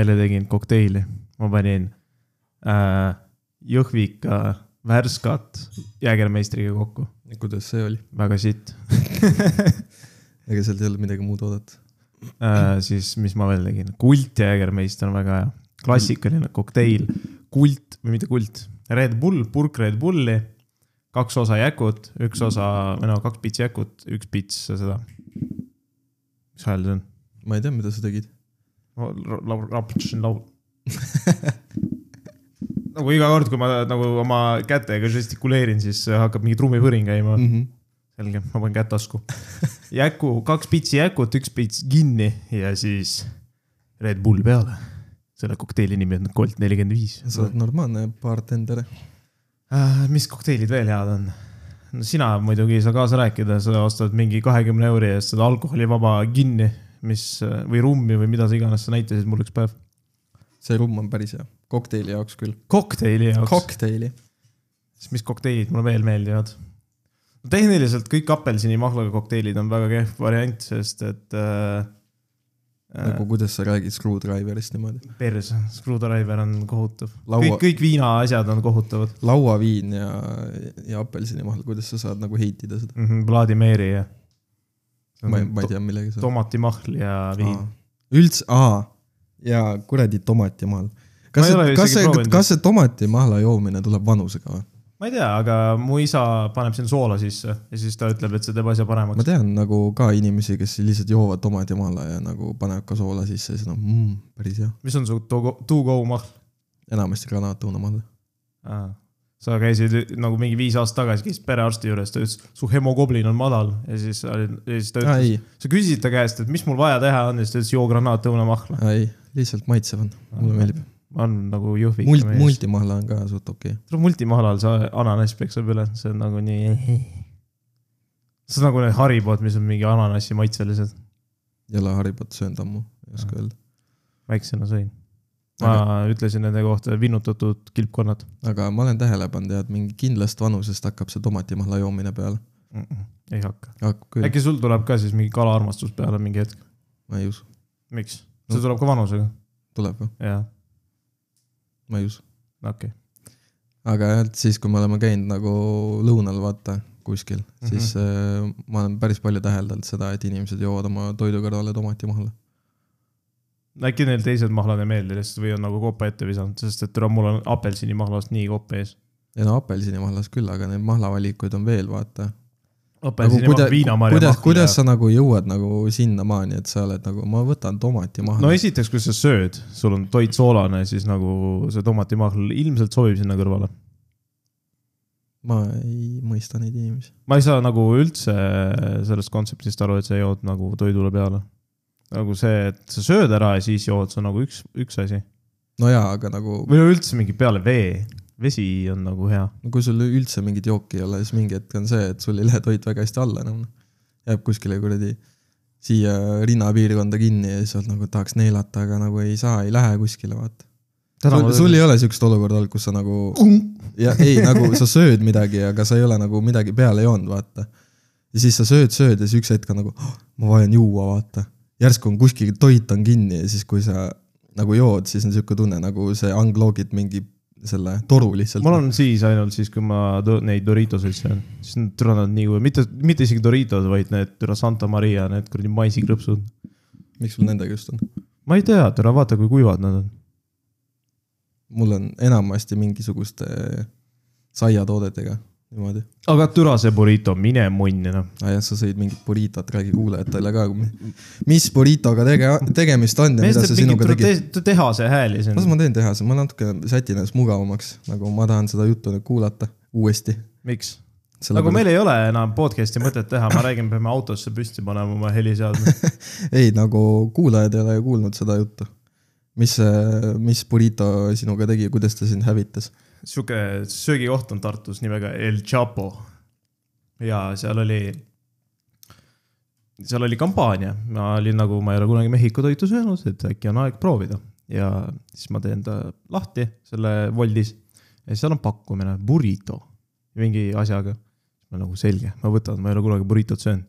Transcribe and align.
eile 0.00 0.16
tegin 0.18 0.46
kokteili, 0.50 1.04
ma 1.38 1.50
panin 1.52 1.88
äh, 2.66 3.16
Jõhvika 3.68 4.54
värskat 4.88 5.58
jäägermeistriga 6.02 6.72
kokku, 6.76 7.06
kuidas 7.42 7.68
see 7.72 7.82
oli? 7.84 7.98
väga 8.16 8.38
sitt 8.40 8.72
ega 10.48 10.62
sealt 10.64 10.80
ei 10.80 10.88
olnud 10.88 11.02
midagi 11.04 11.24
muud 11.24 11.42
oodata. 11.44 11.78
äh,. 12.40 12.78
siis, 12.84 13.12
mis 13.20 13.36
ma 13.38 13.48
veel 13.50 13.66
tegin, 13.68 13.90
kult 14.00 14.38
jäägermeister 14.44 15.10
on 15.10 15.16
väga 15.18 15.40
hea, 15.40 15.50
klassikaline 15.84 16.50
kokteil, 16.54 17.06
kult 17.54 17.98
või 18.02 18.16
mitte 18.16 18.30
kult, 18.30 18.64
Red 18.90 19.18
Bull, 19.20 19.44
purk 19.52 19.78
Red 19.82 19.98
Bulli, 20.00 20.38
kaks 21.14 21.36
osa 21.42 21.58
jäkut, 21.60 22.10
üks 22.24 22.42
osa, 22.44 22.96
või 23.00 23.10
no 23.10 23.18
kaks 23.24 23.42
pitsi 23.42 23.64
jäkut, 23.66 24.06
üks 24.08 24.30
pits 24.32 24.64
seda. 24.70 24.98
mis 25.36 26.66
hääl 26.66 26.84
see 26.86 26.96
on? 26.96 27.04
ma 27.48 27.58
ei 27.58 27.64
tea, 27.64 27.72
mida 27.74 27.92
sa 27.92 28.02
tegid. 28.04 28.28
Raputasin 28.98 30.22
laul. 30.24 30.42
nagu 32.98 33.14
iga 33.14 33.30
kord, 33.30 33.50
kui 33.50 33.60
ma 33.60 33.82
nagu 33.88 34.12
oma 34.24 34.40
kätega 34.68 35.10
žestikuleerin, 35.12 35.80
siis 35.82 36.04
hakkab 36.10 36.44
mingi 36.44 36.58
trummipõrin 36.58 37.06
käima 37.06 37.36
Mm 37.36 37.48
-hmm. 37.48 37.66
selge, 38.18 38.42
ma 38.52 38.60
panen 38.60 38.74
kätt 38.74 38.88
tasku. 38.94 39.22
jäku, 40.02 40.40
kaks 40.42 40.66
pitsi 40.66 40.96
jäkut, 40.98 41.34
üks 41.34 41.50
pits 41.54 41.84
kinni 41.88 42.32
ja 42.50 42.74
siis 42.76 43.26
Red 44.00 44.22
Bull 44.22 44.42
peale. 44.42 44.74
selle 45.38 45.54
kokteili 45.56 45.96
nimi 45.96 46.16
on 46.16 46.26
Colt 46.34 46.58
nelikümmend 46.58 46.98
viis. 46.98 47.22
sa 47.26 47.42
oled 47.42 47.54
normaalne 47.54 48.08
bartender. 48.22 48.82
Äh, 49.72 50.08
mis 50.08 50.26
kokteilid 50.26 50.70
veel 50.70 50.88
head 50.88 51.08
on? 51.08 51.30
no 51.92 52.02
sina 52.04 52.38
muidugi 52.42 52.74
ei 52.78 52.82
saa 52.82 52.92
kaasa 52.92 53.16
rääkida, 53.16 53.60
sa 53.60 53.82
ostad 53.84 54.12
mingi 54.16 54.40
kahekümne 54.44 54.90
euri 54.90 55.14
eest 55.14 55.34
seda 55.34 55.46
alkoholivaba 55.46 56.20
kinni, 56.34 56.68
mis 57.02 57.26
või 57.42 57.82
rummi 57.84 58.16
või 58.20 58.30
mida 58.30 58.48
sa 58.48 58.56
iganes 58.58 58.86
sa 58.86 58.94
näitasid 58.94 59.28
mul 59.28 59.44
üks 59.44 59.54
päev. 59.54 59.74
see 60.60 60.76
rumm 60.76 60.98
on 60.98 61.10
päris 61.10 61.36
hea, 61.36 61.44
kokteili 61.70 62.16
jaoks 62.16 62.38
küll. 62.40 62.56
kokteili 62.66 63.32
jaoks. 63.32 63.50
kokteili. 63.50 64.12
siis 64.98 65.12
mis 65.14 65.22
kokteilid 65.22 65.70
mulle 65.70 65.92
veel 65.92 66.06
meeldivad? 66.06 66.56
tehniliselt 67.46 68.08
kõik 68.10 68.32
apelsinimahlaga 68.34 69.12
kokteilid 69.14 69.60
on 69.60 69.70
väga 69.70 69.88
kehv 69.92 70.18
variant, 70.24 70.66
sest 70.70 71.04
et 71.06 71.38
äh,. 71.38 71.86
nagu 72.88 73.26
kuidas 73.28 73.52
sa 73.54 73.66
räägid 73.68 73.92
Screwdriverist 73.92 74.74
niimoodi. 74.74 75.12
pers, 75.18 75.52
Screwdriver 75.72 76.42
on 76.44 76.54
kohutav 76.68 77.12
Laua- 77.26 77.44
kõik, 77.44 77.58
kõik 77.66 77.82
viinaasjad 77.84 78.48
on 78.48 78.62
kohutavad 78.64 79.12
lauaviin 79.22 79.92
ja, 79.98 80.12
ja 80.88 81.02
apelsinimahl, 81.04 81.62
kuidas 81.66 81.90
sa 81.92 82.00
saad 82.00 82.22
nagu 82.22 82.38
heitida 82.40 82.80
seda? 82.80 82.94
mm. 82.96 83.06
-hmm, 83.06 83.26
Vladimiri 83.28 83.90
ja. 83.92 84.06
Ma 85.22 85.40
ei, 85.40 85.44
ma 85.44 85.64
ei 85.64 85.72
tea, 85.72 85.80
millega 85.82 86.14
sa. 86.14 86.22
tomatimahl 86.22 86.96
ja 86.98 87.18
viin. 87.38 87.58
üldse, 88.14 88.44
aa, 88.48 88.82
ja 89.44 89.62
kuradi 89.86 90.18
tomatimahl. 90.18 90.88
Ma 90.88 91.32
kas 91.32 91.50
see, 91.50 91.76
kas 91.76 91.94
see 91.94 92.26
kas 92.32 92.50
see 92.52 92.60
tomatimahla 92.64 93.40
joomine 93.44 93.82
tuleb 93.84 94.06
vanusega 94.06 94.50
või? 94.52 94.64
ma 94.98 95.06
ei 95.06 95.14
tea, 95.14 95.26
aga 95.38 95.56
mu 95.78 96.00
isa 96.02 96.20
paneb 96.54 96.74
sinna 96.74 96.90
soola 96.90 97.18
sisse 97.20 97.52
ja 97.52 97.78
siis 97.78 97.94
ta 97.98 98.08
ütleb, 98.10 98.34
et 98.34 98.46
see 98.46 98.54
teeb 98.56 98.66
asja 98.70 98.86
ma 98.86 98.90
paremaks. 98.92 99.26
tean 99.26 99.52
nagu 99.54 99.92
ka 99.98 100.10
inimesi, 100.16 100.56
kes 100.58 100.78
lihtsalt 100.82 101.12
joovad 101.14 101.42
tomatimahla 101.44 102.06
ja 102.08 102.22
nagu 102.22 102.54
panevad 102.58 102.86
ka 102.88 102.98
soola 102.98 103.26
sisse 103.28 103.54
ja 103.54 103.60
siis 103.60 103.68
on 103.70 103.78
mmm, 103.78 104.16
päris 104.38 104.58
hea. 104.62 104.70
mis 104.82 104.96
on 104.98 105.06
su 105.06 105.20
to-go 105.30 105.54
to-go 105.70 106.00
mahl? 106.08 106.26
enamasti 106.90 107.30
granaatõunamahl. 107.30 108.00
Sa 109.38 109.58
käisid 109.62 110.16
nagu 110.18 110.38
mingi 110.40 110.58
viis 110.58 110.76
aastat 110.78 111.04
tagasi 111.04 111.26
käisid 111.28 111.44
perearsti 111.46 111.92
juures, 111.92 112.10
ta 112.10 112.22
ütles, 112.22 112.38
su 112.58 112.68
hemoglobin 112.72 113.28
on 113.30 113.36
madal 113.38 113.70
ja 113.86 113.98
siis, 114.02 114.24
ja 114.26 114.38
siis 114.66 114.90
ta 114.94 115.04
ütles, 115.04 115.44
sa 115.62 115.70
küsisid 115.70 116.02
ta 116.02 116.10
käest, 116.12 116.42
et 116.42 116.50
mis 116.50 116.64
mul 116.66 116.78
vaja 116.80 116.98
teha 117.02 117.28
on 117.30 117.38
ja 117.38 117.46
siis 117.46 117.54
ta 117.54 117.60
ütles 117.62 117.72
joo 117.76 117.84
granaatõunamahla. 117.90 118.80
ei, 118.90 119.06
lihtsalt 119.38 119.70
maitsev 119.70 120.02
on, 120.02 120.10
mulle 120.40 120.58
meeldib. 120.58 120.82
on 121.14 121.38
nagu 121.52 121.76
jõhvik 121.78 122.10
mult,. 122.10 122.26
multimahla 122.40 122.98
on 122.98 123.06
ka 123.12 123.20
suht 123.30 123.54
okei 123.54 123.76
okay.. 123.76 124.02
multimahlal, 124.08 124.58
see 124.62 124.90
ananass 125.04 125.38
peksab 125.38 125.70
üle, 125.70 125.86
see 125.98 126.10
on 126.10 126.18
nagu 126.24 126.42
nii. 126.42 126.74
see 128.50 128.62
on 128.62 128.70
nagu 128.72 128.82
need 128.82 128.98
Haribod, 128.98 129.46
mis 129.46 129.60
on 129.60 129.68
mingi 129.70 129.86
ananassi 129.86 130.34
maitselised, 130.38 130.98
ei 131.70 131.78
ole 131.78 131.94
Haribot 132.00 132.34
söönud 132.34 132.58
ammu, 132.66 132.82
ei 133.06 133.20
oska 133.22 133.38
öelda. 133.38 133.54
väiksena 134.34 134.66
sõin. 134.66 134.90
Ma 135.62 136.04
ütlesin 136.10 136.44
nende 136.46 136.62
kohta 136.62 136.96
vinnutatud 137.00 137.72
kilpkonnad 137.74 138.24
aga 138.50 138.68
ma 138.74 138.84
olen 138.84 138.98
tähele 139.00 139.28
pannud 139.32 139.54
jah, 139.54 139.64
et 139.66 139.72
mingi 139.72 139.96
kindlast 139.98 140.40
vanusest 140.40 140.86
hakkab 140.86 141.10
see 141.12 141.22
tomatimahla 141.24 141.80
joomine 141.82 142.12
peale. 142.12 142.38
mm. 142.74 142.84
-mm, 142.84 143.08
ei 143.32 143.42
hakka. 143.42 143.74
küll, 144.10 144.28
äkki 144.28 144.44
sul 144.44 144.60
tuleb 144.62 144.86
ka 144.86 144.98
siis 144.98 145.16
mingi 145.16 145.32
kalaarmastus 145.34 145.92
peale 145.92 146.18
mingi 146.22 146.44
hetk? 146.44 146.58
ma 147.08 147.18
ei 147.18 147.28
usu. 147.32 147.44
miks? 147.90 148.22
see 148.52 148.60
tuleb 148.60 148.78
ka 148.78 148.86
vanusega, 148.86 149.26
tuleb 149.74 150.04
või? 150.04 150.12
jaa, 150.30 150.44
ma 151.88 152.02
ei 152.02 152.10
usu. 152.10 152.22
okei 152.62 152.92
okay.. 152.92 153.34
aga 153.94 154.12
jah, 154.12 154.26
et 154.26 154.44
siis, 154.44 154.58
kui 154.58 154.70
me 154.70 154.78
oleme 154.82 155.00
käinud 155.02 155.34
nagu 155.34 155.56
lõunal 156.06 156.40
vaata 156.44 156.78
kuskil 157.08 157.38
mm, 157.38 157.44
-hmm. 157.60 157.68
siis 157.68 157.96
äh, 157.96 158.54
ma 158.66 158.84
olen 158.84 158.98
päris 159.00 159.20
palju 159.24 159.40
täheldanud 159.40 159.86
seda, 159.88 160.12
et 160.12 160.24
inimesed 160.28 160.60
joovad 160.60 160.90
oma 160.90 161.12
toidu 161.22 161.40
kõrvale 161.44 161.72
tomatimahla. 161.74 162.30
Äkki 163.86 164.06
neil 164.08 164.24
teised 164.24 164.52
mahlad 164.54 164.80
ei 164.82 164.88
meeldi 164.88 165.18
lihtsalt 165.18 165.44
või 165.44 165.54
on 165.56 165.64
nagu 165.66 165.78
kopa 165.82 166.08
ette 166.10 166.26
visanud, 166.28 166.58
sest 166.60 166.84
et 166.86 167.00
mul 167.12 167.30
on 167.32 167.38
apelsinimahlast 167.54 168.34
nii 168.34 168.48
kopp 168.50 168.74
ees. 168.78 168.96
ei 169.38 169.46
no 169.46 169.58
apelsinimahlas 169.60 170.30
küll, 170.34 170.48
aga 170.50 170.66
neid 170.70 170.82
mahlavalikuid 170.86 171.54
on 171.54 171.66
veel, 171.68 171.88
vaata. 171.90 172.30
nagu 172.98 173.12
apelsinimahl, 173.12 174.14
kuidas, 174.16 174.38
kuidas, 174.42 174.74
sa 174.74 174.84
nagu 174.86 175.10
jõuad 175.12 175.46
nagu 175.50 175.84
sinnamaani, 175.94 176.58
et 176.58 176.70
sa 176.70 176.82
oled 176.86 177.04
nagu, 177.06 177.26
ma 177.30 177.44
võtan 177.46 177.78
tomatimahla 177.78 178.42
no 178.42 178.54
esiteks, 178.54 178.90
kui 178.90 179.02
sa 179.02 179.14
sööd, 179.14 179.60
sul 179.74 179.94
on 179.94 180.08
toit 180.10 180.34
soolane, 180.34 180.82
siis 180.88 181.06
nagu 181.06 181.68
see 181.74 181.84
tomatimahl 181.86 182.50
ilmselt 182.54 182.94
sobib 182.94 183.20
sinna 183.20 183.38
kõrvale. 183.38 183.70
ma 185.46 185.60
ei 185.84 186.18
mõista 186.18 186.58
neid 186.58 186.74
inimesi. 186.74 187.12
ma 187.30 187.38
ei 187.38 187.46
saa 187.46 187.62
nagu 187.62 187.86
üldse 188.00 188.34
sellest 189.06 189.30
kontseptist 189.30 189.86
aru, 189.86 190.00
et 190.00 190.10
sa 190.10 190.18
jood 190.18 190.42
nagu 190.42 190.74
toidule 190.80 191.14
peale. 191.14 191.44
Nagu 192.14 192.36
see, 192.38 192.68
et 192.70 192.80
sa 192.92 193.04
sööd 193.04 193.32
ära 193.36 193.54
ja 193.56 193.64
siis 193.64 193.88
jood, 193.88 194.12
see 194.12 194.22
on 194.22 194.28
nagu 194.30 194.44
üks, 194.44 194.62
üks 194.78 195.00
asi. 195.02 195.20
no 195.82 195.90
jaa, 195.92 196.06
aga 196.16 196.32
nagu, 196.32 196.62
või 196.68 196.80
no 196.80 196.88
üldse 196.92 197.18
mingi 197.18 197.36
peale 197.36 197.62
vee, 197.64 198.06
vesi 198.40 198.64
on 198.92 199.02
nagu 199.06 199.28
hea. 199.30 199.46
kui 199.72 199.84
sul 199.84 200.00
üldse 200.06 200.44
mingit 200.44 200.68
jooki 200.70 201.00
ei 201.00 201.06
ole, 201.06 201.22
siis 201.24 201.34
mingi 201.36 201.58
hetk 201.58 201.74
on 201.78 201.88
see, 201.90 202.12
et 202.14 202.24
sul 202.24 202.38
ei 202.38 202.48
lähe 202.48 202.62
toit 202.64 202.86
väga 202.86 203.04
hästi 203.04 203.24
alla 203.24 203.44
enam. 203.44 203.66
jääb 204.28 204.44
kuskile 204.46 204.78
kuradi 204.82 205.14
siia 205.82 206.14
rinnapiirkonda 206.46 207.18
kinni 207.18 207.52
ja 207.52 207.58
siis 207.62 207.76
oled 207.78 207.92
nagu 207.92 208.08
tahaks 208.10 208.34
neelata, 208.38 208.82
aga 208.86 208.98
nagu 209.04 209.20
ei 209.22 209.36
saa, 209.38 209.62
ei 209.64 209.72
lähe 209.74 209.98
kuskile, 210.00 210.34
vaata. 210.38 210.66
sul, 211.22 211.52
sul 211.54 211.74
ei 211.74 211.82
ole 211.82 211.98
siukest 211.98 212.24
olukorda 212.26 212.58
olnud, 212.58 212.70
kus 212.72 212.88
sa 212.88 212.94
nagu 212.94 213.34
ja 213.98 214.14
ei, 214.18 214.38
nagu 214.42 214.72
sa 214.78 214.88
sööd 214.90 215.22
midagi, 215.24 215.62
aga 215.68 215.86
sa 215.86 215.98
ei 215.98 216.06
ole 216.06 216.18
nagu 216.20 216.42
midagi 216.44 216.74
peale 216.74 217.06
joonud, 217.06 217.30
vaata. 217.30 217.68
ja 218.34 218.42
siis 218.42 218.58
sa 218.58 218.66
sööd, 218.68 218.90
sööd 218.94 219.18
ja 219.18 219.26
siis 219.26 219.42
üks 219.42 219.54
hetk 219.54 219.70
on 219.74 219.82
nagu 219.82 219.94
oh,, 219.94 220.18
ma 220.42 220.56
vajan 220.56 220.74
juua, 220.78 221.12
vaata. 221.14 221.46
Järsku 221.82 222.10
on 222.10 222.18
kuskil 222.18 222.54
toit 222.60 222.90
on 222.94 223.04
kinni 223.06 223.42
ja 223.42 223.48
siis, 223.48 223.64
kui 223.68 223.82
sa 223.84 224.08
nagu 224.58 224.74
jood, 224.74 225.06
siis 225.10 225.26
on 225.28 225.34
siuke 225.34 225.56
tunne 225.58 225.78
nagu 225.82 226.10
see 226.18 226.30
angloogid 226.34 226.94
mingi 226.96 227.22
selle 227.66 227.96
toru 228.10 228.30
lihtsalt. 228.38 228.62
mul 228.66 228.76
on 228.76 228.92
siis 228.94 229.22
ainult 229.26 229.54
siis, 229.54 229.70
kui 229.74 229.82
ma 229.82 230.20
do, 230.24 230.38
neid 230.44 230.66
Doritoseid 230.66 231.16
söön, 231.16 231.40
siis 231.62 231.78
need 231.80 232.04
nad 232.06 232.30
nii, 232.30 232.46
mitte, 232.62 232.84
mitte 233.02 233.26
isegi 233.26 233.42
Doritos, 233.42 233.86
vaid 233.90 234.12
need 234.14 234.36
türa 234.38 234.54
Santa 234.58 234.86
Maria, 234.90 235.26
need 235.30 235.50
kuradi 235.50 235.72
maisikrõpsud. 235.74 236.44
miks 237.18 237.34
sul 237.34 237.48
nendega 237.48 237.74
just 237.74 237.90
on? 237.90 238.02
ma 238.46 238.58
ei 238.58 238.64
tea, 238.66 238.86
türa 238.94 239.12
vaata, 239.14 239.36
kui 239.36 239.50
kuivad 239.50 239.82
nad 239.82 240.00
on. 240.02 240.06
mul 241.68 241.98
on 241.98 242.10
enamasti 242.30 242.78
mingisuguste 242.78 243.46
saiatoodetega 244.54 245.36
niimoodi. 245.68 246.02
aga 246.32 246.46
türa 246.52 246.74
see 246.80 246.92
burrito, 246.96 247.34
mine 247.36 247.64
munni 247.72 248.12
noh. 248.12 248.28
aa 248.42 248.54
jah, 248.56 248.62
sa 248.64 248.76
sõid 248.78 248.98
mingit 249.00 249.20
burritot, 249.26 249.72
räägi 249.74 249.92
kuulajatele 249.92 250.52
ka, 250.54 250.66
mis 251.48 251.66
burritoga 251.74 252.24
tege-, 252.28 252.52
tegemist 252.76 253.20
on 253.24 253.34
ja 253.34 253.42
mida 253.42 253.48
mees 253.48 253.58
see 253.60 253.74
teeb 253.74 253.82
sinuga 253.82 254.08
mingit 254.08 254.24
tegi. 254.24 254.46
te 254.54 254.62
tehase 254.70 255.10
hääli 255.12 255.42
siin 255.44 255.58
las. 255.58 255.66
ma 255.68 255.76
teen 255.80 255.96
tehase, 255.96 256.24
ma 256.28 256.38
natuke 256.38 256.72
sätin 256.90 257.20
ennast 257.20 257.36
mugavamaks, 257.38 257.98
nagu 258.08 258.32
ma 258.34 258.48
tahan 258.48 258.70
seda 258.72 258.88
juttu 258.88 259.12
nüüd 259.12 259.26
kuulata 259.26 259.68
uuesti. 259.92 260.36
miks? 260.68 260.96
nagu 261.54 261.70
meil 261.74 261.90
ei 261.90 261.98
ole 262.00 262.14
enam 262.30 262.54
podcast'i 262.56 263.02
mõtet 263.02 263.28
teha, 263.30 263.50
ma 263.52 263.64
räägin, 263.68 263.90
peame 263.92 264.10
autosse 264.10 264.50
püsti 264.54 264.82
panema 264.84 265.14
oma 265.14 265.30
heliseadme. 265.34 265.92
ei, 266.58 266.72
nagu 266.74 267.02
kuulajad 267.36 267.76
ei 267.76 267.84
ole 267.84 267.98
ju 267.98 268.06
kuulnud 268.08 268.40
seda 268.40 268.56
juttu. 268.58 268.88
mis, 269.58 269.76
mis 270.38 270.64
burrito 270.70 271.28
sinuga 271.36 271.68
tegi, 271.68 271.90
kuidas 271.92 272.16
ta 272.16 272.26
sind 272.26 272.48
hävitas? 272.48 272.88
Sihuke 273.24 273.84
söögikoht 273.88 274.52
on 274.52 274.60
Tartus 274.60 275.02
nimega 275.02 275.32
El 275.34 275.62
Chapo. 275.62 276.10
ja 277.20 277.56
seal 277.58 277.78
oli, 277.82 278.12
seal 280.04 280.22
oli 280.22 280.36
kampaania, 280.36 280.94
ma 281.08 281.34
olin 281.34 281.56
nagu, 281.58 281.80
ma 281.82 281.94
ei 281.94 281.98
ole 281.98 282.06
kunagi 282.06 282.30
Mehhiko 282.30 282.62
toitu 282.62 282.86
söönud, 282.86 283.24
et 283.26 283.44
äkki 283.50 283.72
on 283.72 283.82
aeg 283.82 283.98
proovida 283.98 284.38
ja 284.68 284.90
siis 285.34 285.50
ma 285.50 285.60
teen 285.64 285.82
ta 285.82 286.00
lahti 286.30 286.66
selle 286.86 287.32
Woldis 287.34 287.72
ja 287.72 288.34
siis 288.34 288.44
seal 288.44 288.54
on 288.54 288.62
pakkumine, 288.62 289.16
burrito 289.18 289.80
mingi 290.38 290.70
asjaga. 290.76 291.16
ma 291.68 291.76
nagu 291.82 291.96
selge, 292.00 292.30
ma 292.40 292.48
võtan, 292.48 292.78
ma 292.80 292.88
ei 292.88 292.96
ole 292.96 293.02
kunagi 293.04 293.26
burritot 293.28 293.60
söönud. 293.60 293.84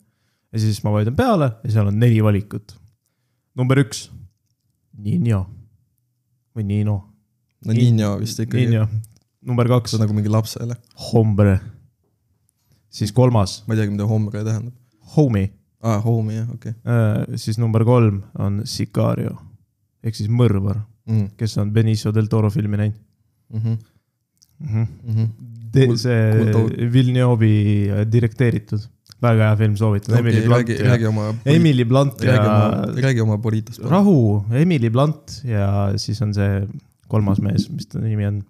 ja 0.51 0.59
siis 0.59 0.81
ma 0.83 0.91
vajutan 0.95 1.15
peale 1.15 1.51
ja 1.63 1.75
seal 1.77 1.91
on 1.91 1.99
neli 1.99 2.23
valikut. 2.23 2.75
number 3.55 3.79
üks, 3.83 4.09
Nino 4.97 5.45
või 6.55 6.65
Nino. 6.65 6.97
no 7.65 7.75
Ninja 7.75 8.15
vist 8.19 8.39
ikkagi, 8.39 8.67
Nino, 8.67 8.87
number 9.45 9.67
kaks 9.67 9.97
nagu 9.99 10.13
mingi 10.13 10.31
lapsele. 10.31 10.75
Hombre. 11.11 11.59
siis 12.89 13.11
kolmas, 13.13 13.63
ma 13.67 13.75
ei 13.75 13.81
teagi, 13.83 13.93
mida 13.93 14.07
hombre 14.09 14.43
tähendab. 14.43 14.73
Homie, 15.15 15.51
aa, 15.81 15.99
homie 16.01 16.39
jah, 16.39 16.49
okei 16.53 17.37
siis 17.37 17.57
number 17.61 17.85
kolm 17.85 18.23
on 18.37 18.61
Sicario 18.65 19.35
ehk 20.03 20.15
siis 20.15 20.29
mõrvar, 20.29 20.79
mm,. 21.09 21.31
kes 21.37 21.57
on 21.61 21.71
Benicio 21.73 22.13
del 22.15 22.27
Toro 22.31 22.49
filmi 22.53 22.77
näinud 22.77 23.05
Mm 23.49 23.59
-hmm. 23.59 23.77
mm. 24.59 24.67
-hmm. 24.67 24.87
Mm 25.03 25.15
-hmm. 25.15 25.85
Cool- 25.85 25.97
see. 25.97 26.91
Villeneuve'i 26.93 27.89
äh, 27.89 28.11
direkteeritud, 28.11 28.79
väga 29.21 29.43
hea 29.43 29.55
film, 29.57 29.75
soovitan 29.75 30.19
okay,. 30.19 30.31
Emily 30.31 30.45
Blunt 30.47 30.69
räägi, 30.69 30.83
ja 30.83 30.89
räägi 30.89 31.05
oma, 31.05 31.35
Emily 31.45 31.85
Blunt 31.85 32.21
räägi 32.21 32.45
ja 32.45 33.01
räägi 33.01 33.21
oma 33.21 33.37
Burritos. 33.37 33.79
rahu, 33.79 34.45
Emily 34.51 34.89
Blunt 34.89 35.41
ja 35.43 35.93
siis 35.97 36.21
on 36.21 36.33
see 36.33 36.67
kolmas 37.07 37.41
mees, 37.41 37.69
mis 37.69 37.87
ta 37.87 37.99
nimi 37.99 38.25
on? 38.25 38.43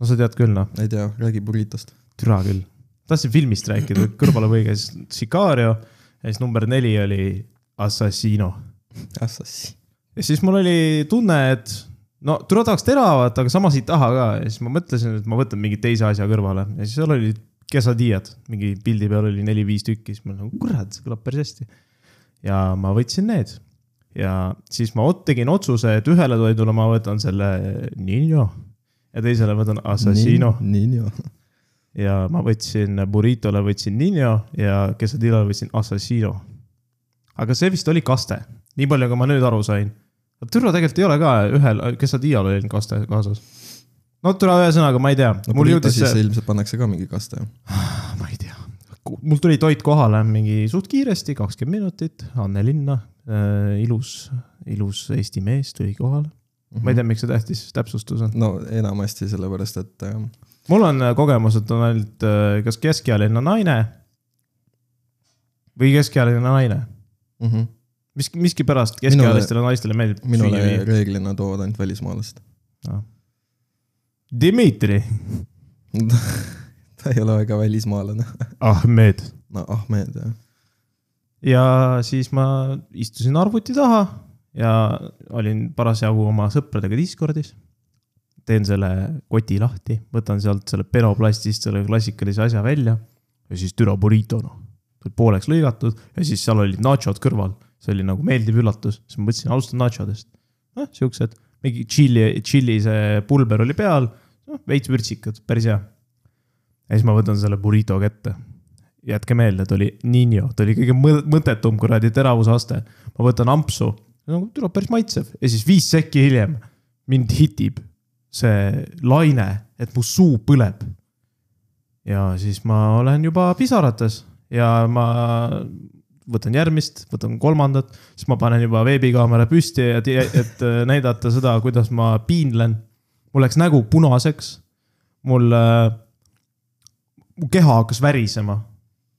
No 0.00 0.08
sa 0.08 0.16
tead 0.18 0.36
küll 0.38 0.54
noh, 0.56 0.70
ei 0.80 0.88
tea, 0.90 1.10
räägi 1.20 1.42
Burritost. 1.44 1.92
türa 2.20 2.40
küll. 2.44 2.64
tahtsin 3.10 3.32
filmist 3.34 3.68
rääkida, 3.68 4.06
kõrvalepõige, 4.20 4.74
siis 4.78 4.96
Sicario 5.12 5.74
ja 5.74 6.26
siis 6.28 6.40
number 6.42 6.66
neli 6.70 6.94
oli 7.00 7.24
Assassino. 7.80 8.52
Assassi. 9.20 9.74
ja 10.16 10.26
siis 10.26 10.42
mul 10.46 10.60
oli 10.62 11.06
tunne, 11.10 11.38
et 11.52 11.74
no 12.26 12.38
türa 12.48 12.64
tahaks 12.66 12.86
teravat, 12.86 13.38
aga 13.38 13.52
samas 13.52 13.76
ei 13.78 13.84
taha 13.86 14.10
ka 14.16 14.26
ja 14.40 14.48
siis 14.48 14.64
ma 14.64 14.74
mõtlesin, 14.78 15.20
et 15.20 15.30
ma 15.30 15.38
võtan 15.40 15.62
mingi 15.62 15.80
teise 15.80 16.08
asja 16.08 16.28
kõrvale 16.30 16.66
ja 16.78 16.84
siis 16.86 16.96
seal 16.98 17.16
olid 17.16 17.40
quesadillad, 17.70 18.32
mingi 18.50 18.74
pildi 18.82 19.08
peal 19.10 19.28
oli 19.28 19.44
neli-viis 19.46 19.84
tükki, 19.86 20.16
siis 20.16 20.24
ma 20.26 20.34
nagu 20.34 20.50
kurat, 20.58 20.90
see 20.90 21.04
kõlab 21.04 21.22
päris 21.26 21.44
hästi. 21.44 21.68
ja 22.46 22.70
ma 22.78 22.94
võtsin 22.96 23.28
need 23.30 23.52
ja 24.16 24.32
siis 24.70 24.96
ma 24.98 25.06
tegin 25.26 25.52
otsuse, 25.52 25.94
et 26.00 26.08
ühele 26.10 26.38
toidule 26.40 26.74
ma 26.74 26.88
võtan 26.90 27.22
selle 27.22 27.50
Nino 27.96 28.48
ja 29.14 29.22
teisele 29.24 29.54
võtan 29.58 29.80
Assassino 29.84 30.54
Ninja. 30.60 31.10
ja 31.98 32.16
ma 32.30 32.42
võtsin 32.46 33.02
burritole 33.10 33.62
võtsin 33.66 33.96
Nino 33.98 34.36
ja 34.58 34.82
quesadillale 34.98 35.48
võtsin 35.48 35.72
Assassino. 35.76 36.34
aga 37.40 37.56
see 37.56 37.72
vist 37.74 37.88
oli 37.90 38.02
kaste, 38.06 38.40
nii 38.78 38.90
palju, 38.90 39.10
kui 39.10 39.18
ma 39.18 39.28
nüüd 39.30 39.46
aru 39.46 39.62
sain. 39.66 39.90
türa 40.50 40.72
tegelikult 40.74 41.02
ei 41.02 41.08
ole 41.08 41.18
ka 41.22 41.32
ühel 41.58 41.82
quesadillal 41.96 42.52
oli 42.52 42.70
kaste 42.70 43.02
kaasas. 43.10 43.42
no 44.22 44.34
türa 44.38 44.60
ühesõnaga, 44.64 45.02
ma 45.02 45.14
ei 45.14 45.18
tea 45.18 45.34
no 45.34 45.58
mul 45.58 45.74
jõudis 45.74 45.98
see, 45.98 46.16
ilmselt 46.22 46.46
pannakse 46.46 46.78
ka 46.78 46.90
mingi 46.90 47.10
kaste. 47.10 47.42
ma 48.20 48.30
ei 48.30 48.38
tea, 48.38 48.54
mul 49.22 49.42
tuli 49.42 49.58
toit 49.58 49.82
kohale 49.82 50.22
mingi 50.24 50.66
suht 50.70 50.86
kiiresti, 50.90 51.34
kakskümmend 51.38 51.80
minutit, 51.80 52.28
Anne 52.38 52.62
linna 52.64 53.00
äh,, 53.26 53.80
ilus, 53.82 54.30
ilus 54.70 55.08
Eesti 55.16 55.42
mees 55.42 55.74
tuli 55.74 55.96
kohale. 55.98 56.30
Ma 56.78 56.92
ei 56.92 56.98
tea, 56.98 57.06
miks 57.06 57.24
see 57.24 57.30
tähtis 57.30 57.64
täpsustus 57.74 58.22
on. 58.24 58.34
no 58.38 58.52
enamasti 58.70 59.28
sellepärast, 59.30 59.80
et 59.82 60.06
äh, 60.06 60.14
mul 60.70 60.86
on 60.86 61.02
äh, 61.02 61.14
kogemus, 61.18 61.58
et 61.58 61.70
on 61.74 61.82
ainult 61.88 62.26
äh, 62.26 62.60
kas 62.66 62.78
keskealine 62.82 63.42
naine 63.42 63.76
või 65.80 65.92
keskealine 65.96 66.42
naine. 66.44 66.82
mm 67.40 67.48
-hmm. 67.48 67.66
mis, 68.14 68.30
miskipärast 68.46 69.00
keskealistele 69.02 69.64
naistele 69.66 69.98
meeldib 69.98 70.24
minule 70.24 70.84
reeglina 70.84 71.34
toovad 71.34 71.66
ainult 71.66 71.78
välismaalased. 71.78 72.38
viia. 72.86 73.02
Dmitri 74.30 75.02
ta 77.02 77.10
ei 77.10 77.22
ole 77.22 77.36
väga 77.42 77.58
välismaalane. 77.58 78.24
Ahmed. 78.60 79.22
no 79.48 79.64
Ahmed 79.68 80.14
jah. 80.14 80.32
ja 81.42 81.64
siis 82.02 82.32
ma 82.32 82.78
istusin 82.94 83.36
arvuti 83.36 83.74
taha 83.74 84.29
ja 84.56 84.70
olin 85.36 85.68
parasjagu 85.76 86.24
oma 86.30 86.48
sõpradega 86.52 86.96
Discordis. 86.98 87.54
teen 88.46 88.64
selle 88.66 88.88
koti 89.30 89.60
lahti, 89.60 90.00
võtan 90.10 90.40
sealt 90.42 90.70
selle 90.72 90.82
penoplastist 90.84 91.66
selle 91.68 91.84
klassikalise 91.86 92.42
asja 92.48 92.62
välja 92.64 92.96
ja 92.96 93.58
siis 93.58 93.74
türa 93.76 93.94
burrito 94.00 94.40
noh, 94.42 94.56
pooleks 95.16 95.46
lõigatud 95.50 95.94
ja 96.16 96.24
siis 96.24 96.42
seal 96.42 96.58
olid 96.64 96.80
nachod 96.82 97.20
kõrval, 97.22 97.52
see 97.78 97.94
oli 97.94 98.06
nagu 98.06 98.24
meeldiv 98.26 98.58
üllatus, 98.62 99.02
siis 99.06 99.20
ma 99.20 99.28
mõtlesin, 99.28 99.52
alustan 99.54 99.82
nachodest. 99.84 100.28
noh, 100.76 100.88
siuksed, 100.96 101.36
mingi 101.62 101.84
tšilli, 101.84 102.26
tšilli 102.42 102.78
see 102.88 103.22
pulber 103.28 103.62
oli 103.62 103.76
peal, 103.76 104.08
noh 104.50 104.62
veits 104.66 104.90
vürtsikad, 104.90 105.42
päris 105.46 105.68
hea. 105.70 105.78
ja 105.78 106.96
siis 106.96 107.06
ma 107.06 107.14
võtan 107.14 107.38
selle 107.38 107.60
burrito 107.60 108.00
kätte 108.02 108.34
jätke 109.06 109.34
meelde, 109.36 109.64
ta 109.64 109.76
oli 109.76 109.90
Nino, 110.04 110.50
ta 110.56 110.64
oli 110.64 110.74
kõige 110.76 110.96
mõ- 110.96 111.24
mõttetum 111.32 111.78
kuradi 111.80 112.10
teravusaste. 112.10 112.82
ma 113.18 113.24
võtan 113.24 113.48
ampsu, 113.48 113.94
nagu 114.28 114.48
tuleb 114.54 114.72
päris 114.74 114.90
maitsev 114.92 115.30
ja 115.40 115.48
siis 115.48 115.64
viis 115.66 115.88
sekki 115.90 116.26
hiljem 116.26 116.58
mind 117.10 117.32
hitib 117.38 117.80
see 118.30 118.84
laine, 119.02 119.46
et 119.80 119.90
mu 119.96 120.04
suu 120.06 120.38
põleb. 120.46 120.84
ja 122.06 122.30
siis 122.40 122.62
ma 122.64 123.00
olen 123.00 123.24
juba 123.24 123.50
pisarates 123.58 124.22
ja 124.50 124.86
ma 124.88 125.06
võtan 126.30 126.54
järgmist, 126.54 127.04
võtan 127.10 127.36
kolmandat, 127.42 127.90
siis 128.14 128.28
ma 128.30 128.38
panen 128.38 128.62
juba 128.62 128.84
veebikaamera 128.86 129.48
püsti, 129.50 129.82
et, 129.98 130.08
et 130.08 130.62
näidata 130.86 131.32
seda, 131.34 131.56
kuidas 131.62 131.90
ma 131.90 132.14
piinlen. 132.26 132.76
mul 133.34 133.44
läks 133.44 133.58
nägu 133.58 133.82
punaseks. 133.90 134.60
mul 135.22 135.52
äh,, 135.52 135.90
mu 137.36 137.48
keha 137.48 137.80
hakkas 137.82 138.00
värisema 138.02 138.60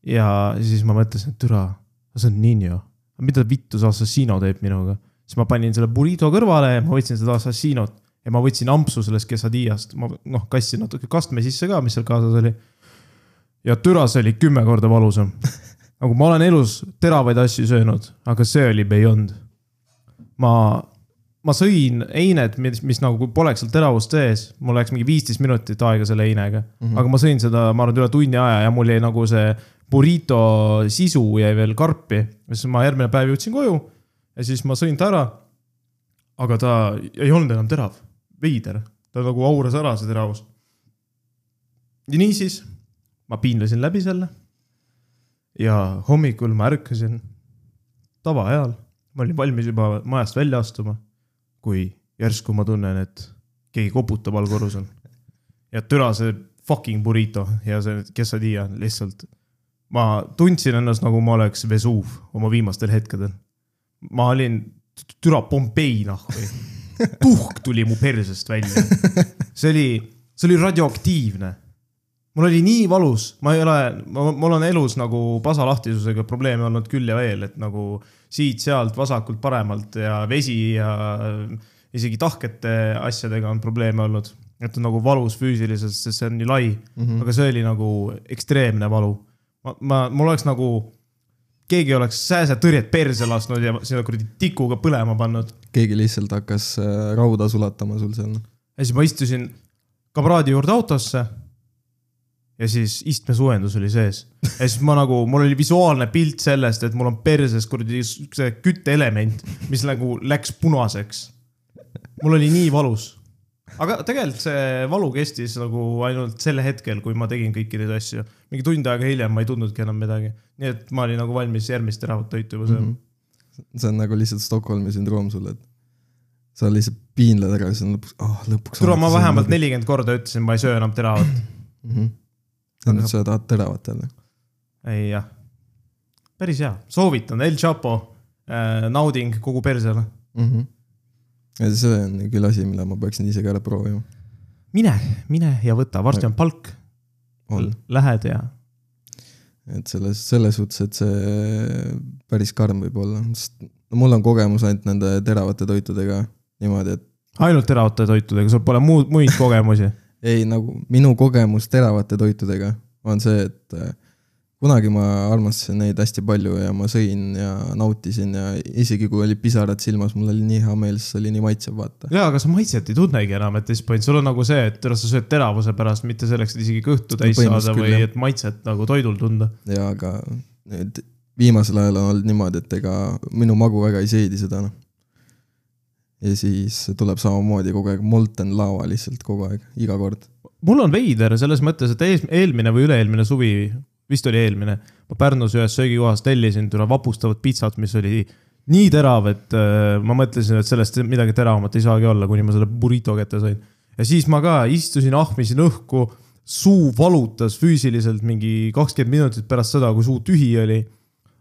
ja 0.06 0.56
siis 0.62 0.84
ma 0.84 0.96
mõtlesin, 0.98 1.36
et 1.36 1.40
türa, 1.42 1.68
see 2.16 2.32
on 2.32 2.42
Nino. 2.42 2.80
Mida 3.22 3.46
vittu 3.48 3.80
see 3.80 3.90
Assassino 3.90 4.40
teeb 4.42 4.62
minuga? 4.66 4.98
siis 5.26 5.40
ma 5.40 5.46
panin 5.48 5.72
selle 5.72 5.88
burrito 5.88 6.28
kõrvale 6.34 6.74
ja 6.76 6.82
ma 6.84 6.98
võtsin 6.98 7.20
seda 7.20 7.38
Assassinot 7.38 7.94
ja 8.26 8.34
ma 8.34 8.42
võtsin 8.44 8.70
ampsu 8.72 9.04
sellest 9.06 9.30
quesadillast, 9.30 9.96
ma 10.00 10.10
noh, 10.12 10.46
kassin 10.52 10.84
natuke 10.84 11.10
kastme 11.12 11.44
sisse 11.46 11.70
ka, 11.70 11.82
mis 11.82 11.98
seal 11.98 12.06
kaasas 12.08 12.38
oli. 12.42 12.54
ja 13.68 13.78
türa, 13.78 14.08
see 14.10 14.24
oli 14.26 14.36
kümme 14.42 14.64
korda 14.68 14.90
valusam. 14.92 15.32
nagu 16.02 16.18
ma 16.18 16.32
olen 16.32 16.46
elus 16.50 16.82
teravaid 17.02 17.38
asju 17.42 17.68
söönud, 17.70 18.12
aga 18.26 18.46
see 18.46 18.68
oli 18.70 18.86
beyond. 18.86 19.34
ma, 20.42 20.54
ma 21.46 21.58
sõin 21.58 22.06
einet, 22.10 22.58
mis, 22.62 22.82
mis 22.86 23.02
nagu 23.02 23.30
poleks 23.34 23.64
seal 23.64 23.74
teravust 23.74 24.14
sees, 24.14 24.48
mul 24.60 24.78
läks 24.78 24.94
mingi 24.94 25.08
viisteist 25.08 25.42
minutit 25.42 25.82
aega 25.82 26.06
selle 26.06 26.28
einega 26.30 26.62
mm, 26.62 26.88
-hmm. 26.88 26.98
aga 27.00 27.10
ma 27.10 27.22
sõin 27.22 27.42
seda, 27.42 27.70
ma 27.74 27.88
arvan, 27.88 28.04
üle 28.04 28.10
tunni 28.14 28.38
aja 28.38 28.66
ja 28.68 28.74
mul 28.74 28.90
jäi 28.90 29.02
nagu 29.02 29.26
see 29.30 29.54
burrito 29.92 30.42
sisu 30.88 31.24
jäi 31.42 31.56
veel 31.56 31.76
karpi. 31.76 32.24
siis 32.52 32.70
ma 32.72 32.86
järgmine 32.86 33.10
päev 33.12 33.34
jõudsin 33.34 33.54
koju 33.54 33.76
ja 34.36 34.46
siis 34.48 34.64
ma 34.68 34.78
sõin 34.80 34.98
ta 34.98 35.10
ära. 35.12 35.24
aga 36.42 36.58
ta 36.58 36.72
ei 36.98 37.30
olnud 37.32 37.52
enam 37.54 37.68
terav, 37.70 37.94
veider, 38.42 38.80
ta 39.14 39.22
nagu 39.22 39.44
auras 39.46 39.76
ära, 39.78 39.94
see 39.98 40.10
teravus. 40.10 40.44
ja 42.08 42.18
niisiis, 42.18 42.62
ma 43.28 43.38
piinlesin 43.38 43.82
läbi 43.82 44.02
selle. 44.02 44.30
ja 45.60 45.76
hommikul 46.08 46.54
ma 46.54 46.72
ärkasin 46.72 47.20
tavaajal, 48.24 48.74
ma 49.14 49.24
olin 49.24 49.38
valmis 49.38 49.68
juba 49.68 50.02
majast 50.06 50.36
välja 50.36 50.60
astuma, 50.60 50.96
kui 51.62 51.92
järsku 52.22 52.54
ma 52.54 52.66
tunnen, 52.66 52.98
et 52.98 53.28
keegi 53.74 53.92
koputab 53.92 54.36
all 54.36 54.48
korrusel. 54.48 54.86
ja 55.72 55.82
türa 55.82 56.14
see 56.14 56.34
fucking 56.68 57.04
burrito 57.04 57.48
ja 57.66 57.82
see 57.82 58.04
quesadilla 58.16 58.68
lihtsalt, 58.80 59.26
ma 59.92 60.24
tundsin 60.38 60.80
ennast 60.80 61.04
nagu 61.04 61.22
ma 61.22 61.38
oleks 61.38 61.66
Vesuv 61.70 62.20
oma 62.34 62.52
viimastel 62.52 62.92
hetkedel. 62.92 63.32
ma 64.12 64.30
olin 64.34 64.62
türa 65.22 65.42
Pompei 65.42 66.04
nahku, 66.06 66.34
tuhk 67.24 67.60
tuli 67.64 67.86
mu 67.86 67.96
persest 67.96 68.50
välja. 68.50 68.84
see 69.54 69.70
oli, 69.70 69.88
see 70.36 70.50
oli 70.50 70.62
radioaktiivne 70.62 71.56
mul 72.36 72.48
oli 72.48 72.62
nii 72.64 72.88
valus, 72.90 73.36
ma 73.44 73.56
ei 73.56 73.64
ole, 73.64 73.78
mul 74.08 74.56
on 74.56 74.64
elus 74.64 74.96
nagu 75.00 75.42
pasalahtisusega 75.44 76.24
probleeme 76.28 76.64
olnud 76.68 76.88
küll 76.92 77.10
ja 77.12 77.18
veel, 77.20 77.48
et 77.50 77.58
nagu 77.60 77.98
siit-sealt, 78.32 78.96
vasakult, 78.96 79.42
paremalt 79.44 79.98
ja 80.00 80.22
vesi 80.32 80.78
ja 80.78 80.92
isegi 81.92 82.20
tahkete 82.20 82.76
asjadega 83.02 83.50
on 83.52 83.60
probleeme 83.64 84.08
olnud. 84.08 84.32
et 84.62 84.76
on 84.78 84.84
nagu 84.86 85.00
valus 85.02 85.34
füüsiliselt, 85.40 85.90
sest 85.90 86.20
see 86.20 86.28
on 86.30 86.36
nii 86.38 86.46
lai 86.46 86.66
mm, 86.70 87.06
-hmm. 87.06 87.22
aga 87.24 87.34
see 87.34 87.48
oli 87.50 87.64
nagu 87.66 88.14
ekstreemne 88.30 88.90
valu. 88.90 89.16
ma, 89.66 89.76
ma, 89.80 90.00
mul 90.10 90.32
oleks 90.32 90.46
nagu, 90.48 90.70
keegi 91.72 91.96
oleks 91.96 92.20
sääsetõrjet 92.28 92.90
perse 92.92 93.28
lasknud 93.30 93.64
ja 93.64 93.76
sinna 93.88 94.04
kuradi 94.08 94.28
tikuga 94.42 94.80
põlema 94.82 95.16
pannud. 95.20 95.54
keegi 95.72 95.98
lihtsalt 95.98 96.34
hakkas 96.36 96.74
äh, 96.82 97.12
rauda 97.18 97.50
sulatama 97.50 98.00
sul 98.00 98.14
seal. 98.18 98.34
ja 98.36 98.86
siis 98.86 98.96
ma 98.98 99.06
istusin 99.08 99.48
kabraadi 100.16 100.56
juurde 100.56 100.74
autosse. 100.74 101.26
ja 102.60 102.68
siis 102.70 103.02
istmesoojendus 103.06 103.78
oli 103.80 103.90
sees 103.90 104.26
ja 104.44 104.68
siis 104.68 104.82
ma 104.86 104.98
nagu, 105.00 105.24
mul 105.28 105.46
oli 105.48 105.58
visuaalne 105.58 106.10
pilt 106.12 106.44
sellest, 106.44 106.84
et 106.84 106.98
mul 106.98 107.14
on 107.14 107.22
perses 107.24 107.68
kuradi 107.70 108.04
see 108.04 108.52
kütteelement, 108.66 109.46
mis 109.70 109.86
nagu 109.88 110.18
läks 110.22 110.54
punaseks. 110.62 111.30
mul 112.24 112.40
oli 112.40 112.50
nii 112.54 112.72
valus. 112.72 113.21
Aga 113.80 113.98
tegelikult 114.08 114.44
see 114.44 114.86
valu 114.92 115.10
kestis 115.16 115.56
nagu 115.62 115.84
ainult 116.08 116.42
sel 116.44 116.62
hetkel, 116.64 117.02
kui 117.06 117.16
ma 117.18 117.28
tegin 117.32 117.54
kõiki 117.56 117.80
neid 117.82 117.94
asju. 117.96 118.26
mingi 118.52 118.66
tund 118.68 118.88
aega 118.92 119.08
hiljem 119.08 119.34
ma 119.34 119.44
ei 119.44 119.50
tundnudki 119.50 119.86
enam 119.86 120.00
midagi. 120.02 120.32
nii 120.62 120.72
et 120.74 120.92
ma 120.96 121.08
olin 121.08 121.22
nagu 121.22 121.36
valmis 121.36 121.70
järgmist 121.72 122.02
teravat 122.04 122.30
toitu 122.32 122.60
juba 122.60 122.70
sööma 122.70 122.86
mm. 122.88 122.96
-hmm. 122.96 123.82
see 123.84 123.92
on 123.92 124.02
nagu 124.04 124.18
lihtsalt 124.18 124.44
Stockholmi 124.44 124.92
sündroom 124.92 125.30
sulle, 125.32 125.56
et 125.56 125.70
sa 126.58 126.72
lihtsalt 126.72 126.98
piinled 127.16 127.54
ära 127.58 127.70
ja 127.70 127.76
siis 127.76 127.88
on 127.88 127.96
lõpuks 127.96 128.18
oh,, 128.20 128.42
lõpuks. 128.54 128.82
tule, 128.84 128.98
ma 129.00 129.12
vähemalt. 129.14 129.52
nelikümmend 129.52 129.88
korda 129.88 130.18
ütlesin, 130.20 130.44
ma 130.46 130.58
ei 130.58 130.64
söö 130.64 130.76
enam 130.78 130.96
teravat. 130.98 131.28
ja 132.86 132.96
nüüd 132.98 133.08
sa 133.08 133.24
tahad 133.24 133.48
teravat 133.48 133.88
jälle. 133.94 134.10
ei 134.92 135.10
jah, 135.14 135.26
päris 136.38 136.60
hea, 136.60 136.76
soovitan, 136.88 137.42
El 137.42 137.58
Chapo 137.62 137.96
äh,, 138.50 138.90
nauding 138.90 139.40
kogu 139.40 139.62
persele. 139.62 140.06
Mhm. 140.34 140.60
ja 140.60 140.81
see 141.60 141.98
on 141.98 142.18
küll 142.32 142.48
asi, 142.48 142.66
mille 142.66 142.86
ma 142.88 142.98
peaksin 143.00 143.28
ise 143.28 143.44
ka 143.44 143.54
ära 143.54 143.62
proovima. 143.64 144.02
mine, 144.74 144.96
mine 145.30 145.58
ja 145.64 145.76
võta, 145.76 146.04
varsti 146.04 146.30
on 146.30 146.38
palk, 146.38 146.72
lähed 147.92 148.28
ja 148.30 148.42
et 149.72 149.88
selles, 149.88 150.20
selles 150.28 150.58
suhtes, 150.58 150.82
et 150.82 150.98
see 150.98 151.96
päris 152.32 152.52
karm 152.56 152.82
võib 152.84 152.98
olla, 153.04 153.22
sest 153.38 153.62
mul 153.96 154.16
on 154.16 154.24
kogemus 154.26 154.66
ainult 154.68 154.88
nende 154.88 155.14
teravate 155.28 155.68
toitudega 155.70 156.24
niimoodi, 156.64 156.96
et 156.98 157.44
ainult 157.46 157.68
teravate 157.70 158.08
toitudega, 158.10 158.52
sul 158.52 158.64
pole 158.66 158.82
muud, 158.84 159.12
muid 159.14 159.32
kogemusi. 159.38 159.92
ei 160.32 160.44
nagu 160.46 160.76
minu 160.94 161.16
kogemus 161.18 161.66
teravate 161.72 162.18
toitudega 162.20 162.74
on 163.10 163.22
see, 163.24 163.48
et 163.48 163.78
kunagi 164.62 164.92
ma 164.94 165.04
armastasin 165.32 165.80
neid 165.82 165.98
hästi 165.98 166.22
palju 166.26 166.60
ja 166.62 166.74
ma 166.76 166.86
sõin 166.92 167.32
ja 167.40 167.52
nautisin 167.78 168.36
ja 168.38 168.52
isegi 168.84 169.08
kui 169.10 169.24
olid 169.26 169.40
pisarad 169.42 169.82
silmas, 169.82 170.14
mul 170.14 170.30
oli 170.30 170.46
nii 170.46 170.62
hea 170.68 170.76
meel, 170.78 171.00
sest 171.02 171.16
see 171.16 171.22
oli 171.24 171.32
nii 171.34 171.46
maitsev, 171.48 171.80
vaata. 171.80 172.12
jaa, 172.14 172.28
aga 172.30 172.42
sa 172.44 172.52
maitset 172.52 172.92
ei 172.94 172.98
tunnegi 173.00 173.38
enam, 173.40 173.58
et 173.58 173.66
this 173.66 173.82
point, 173.88 174.06
sul 174.06 174.20
on 174.20 174.30
nagu 174.30 174.46
see, 174.46 174.68
et 174.70 174.86
sa 174.92 175.02
sööd 175.02 175.26
teravuse 175.32 175.74
pärast, 175.78 176.06
mitte 176.06 176.30
selleks, 176.30 176.54
et 176.54 176.62
isegi 176.68 176.86
kõhtu 176.86 177.18
täis 177.18 177.42
saada 177.42 177.74
küll, 177.74 177.88
või 177.88 177.96
jah. 177.96 178.06
et 178.06 178.22
maitset 178.22 178.62
nagu 178.70 178.86
toidul 178.90 179.18
tunda. 179.18 179.50
ja 179.66 179.90
aga 179.96 180.14
nüüd 180.30 181.02
viimasel 181.42 181.82
ajal 181.82 181.98
on 181.98 182.14
olnud 182.14 182.30
niimoodi, 182.30 182.62
et 182.62 182.80
ega 182.82 182.96
minu 183.34 183.58
magu 183.58 183.82
väga 183.82 184.06
ei 184.06 184.14
seedi 184.14 184.38
seda 184.38 184.62
noh. 184.68 184.74
ja 186.22 186.38
siis 186.38 186.84
tuleb 186.98 187.18
samamoodi 187.22 187.74
kogu 187.74 187.96
aeg 187.96 188.06
molten 188.06 188.54
lava 188.58 188.86
lihtsalt 188.90 189.26
kogu 189.26 189.50
aeg, 189.50 189.64
iga 189.82 189.98
kord. 189.98 190.30
mul 190.62 190.86
on 190.86 190.94
veider 190.94 191.34
selles 191.42 191.66
mõttes, 191.66 191.96
et 191.96 192.06
ees, 192.06 192.30
eelmine 192.30 192.70
või 192.76 192.86
üle-eelmine 192.86 193.26
suvi, 193.26 193.56
vist 194.12 194.28
oli 194.30 194.42
eelmine, 194.44 194.78
ma 195.10 195.18
Pärnus 195.20 195.56
ühes 195.58 195.76
söögikohas 195.80 196.24
tellisin 196.26 196.70
tule 196.72 196.88
vapustavat 196.90 197.42
pitsat, 197.44 197.78
mis 197.82 197.96
oli 198.00 198.22
nii 198.72 198.90
terav, 198.94 199.28
et 199.32 199.58
äh, 199.58 199.98
ma 200.04 200.16
mõtlesin, 200.22 200.62
et 200.62 200.68
sellest 200.68 201.02
midagi 201.08 201.36
teravamat 201.38 201.76
ei 201.76 201.86
saagi 201.86 202.10
olla, 202.12 202.30
kuni 202.30 202.46
ma 202.46 202.56
selle 202.56 202.70
burrito 202.70 203.16
kätte 203.18 203.42
sain. 203.42 203.60
ja 203.98 204.08
siis 204.08 204.28
ma 204.32 204.42
ka 204.44 204.64
istusin, 204.72 205.16
ahmisin 205.18 205.64
õhku, 205.66 206.06
suu 206.46 206.90
valutas 206.98 207.58
füüsiliselt 207.60 208.24
mingi 208.26 208.72
kakskümmend 208.76 209.18
minutit 209.18 209.48
pärast 209.50 209.78
seda, 209.78 209.92
kui 209.96 210.06
suu 210.06 210.20
tühi 210.26 210.56
oli 210.62 210.82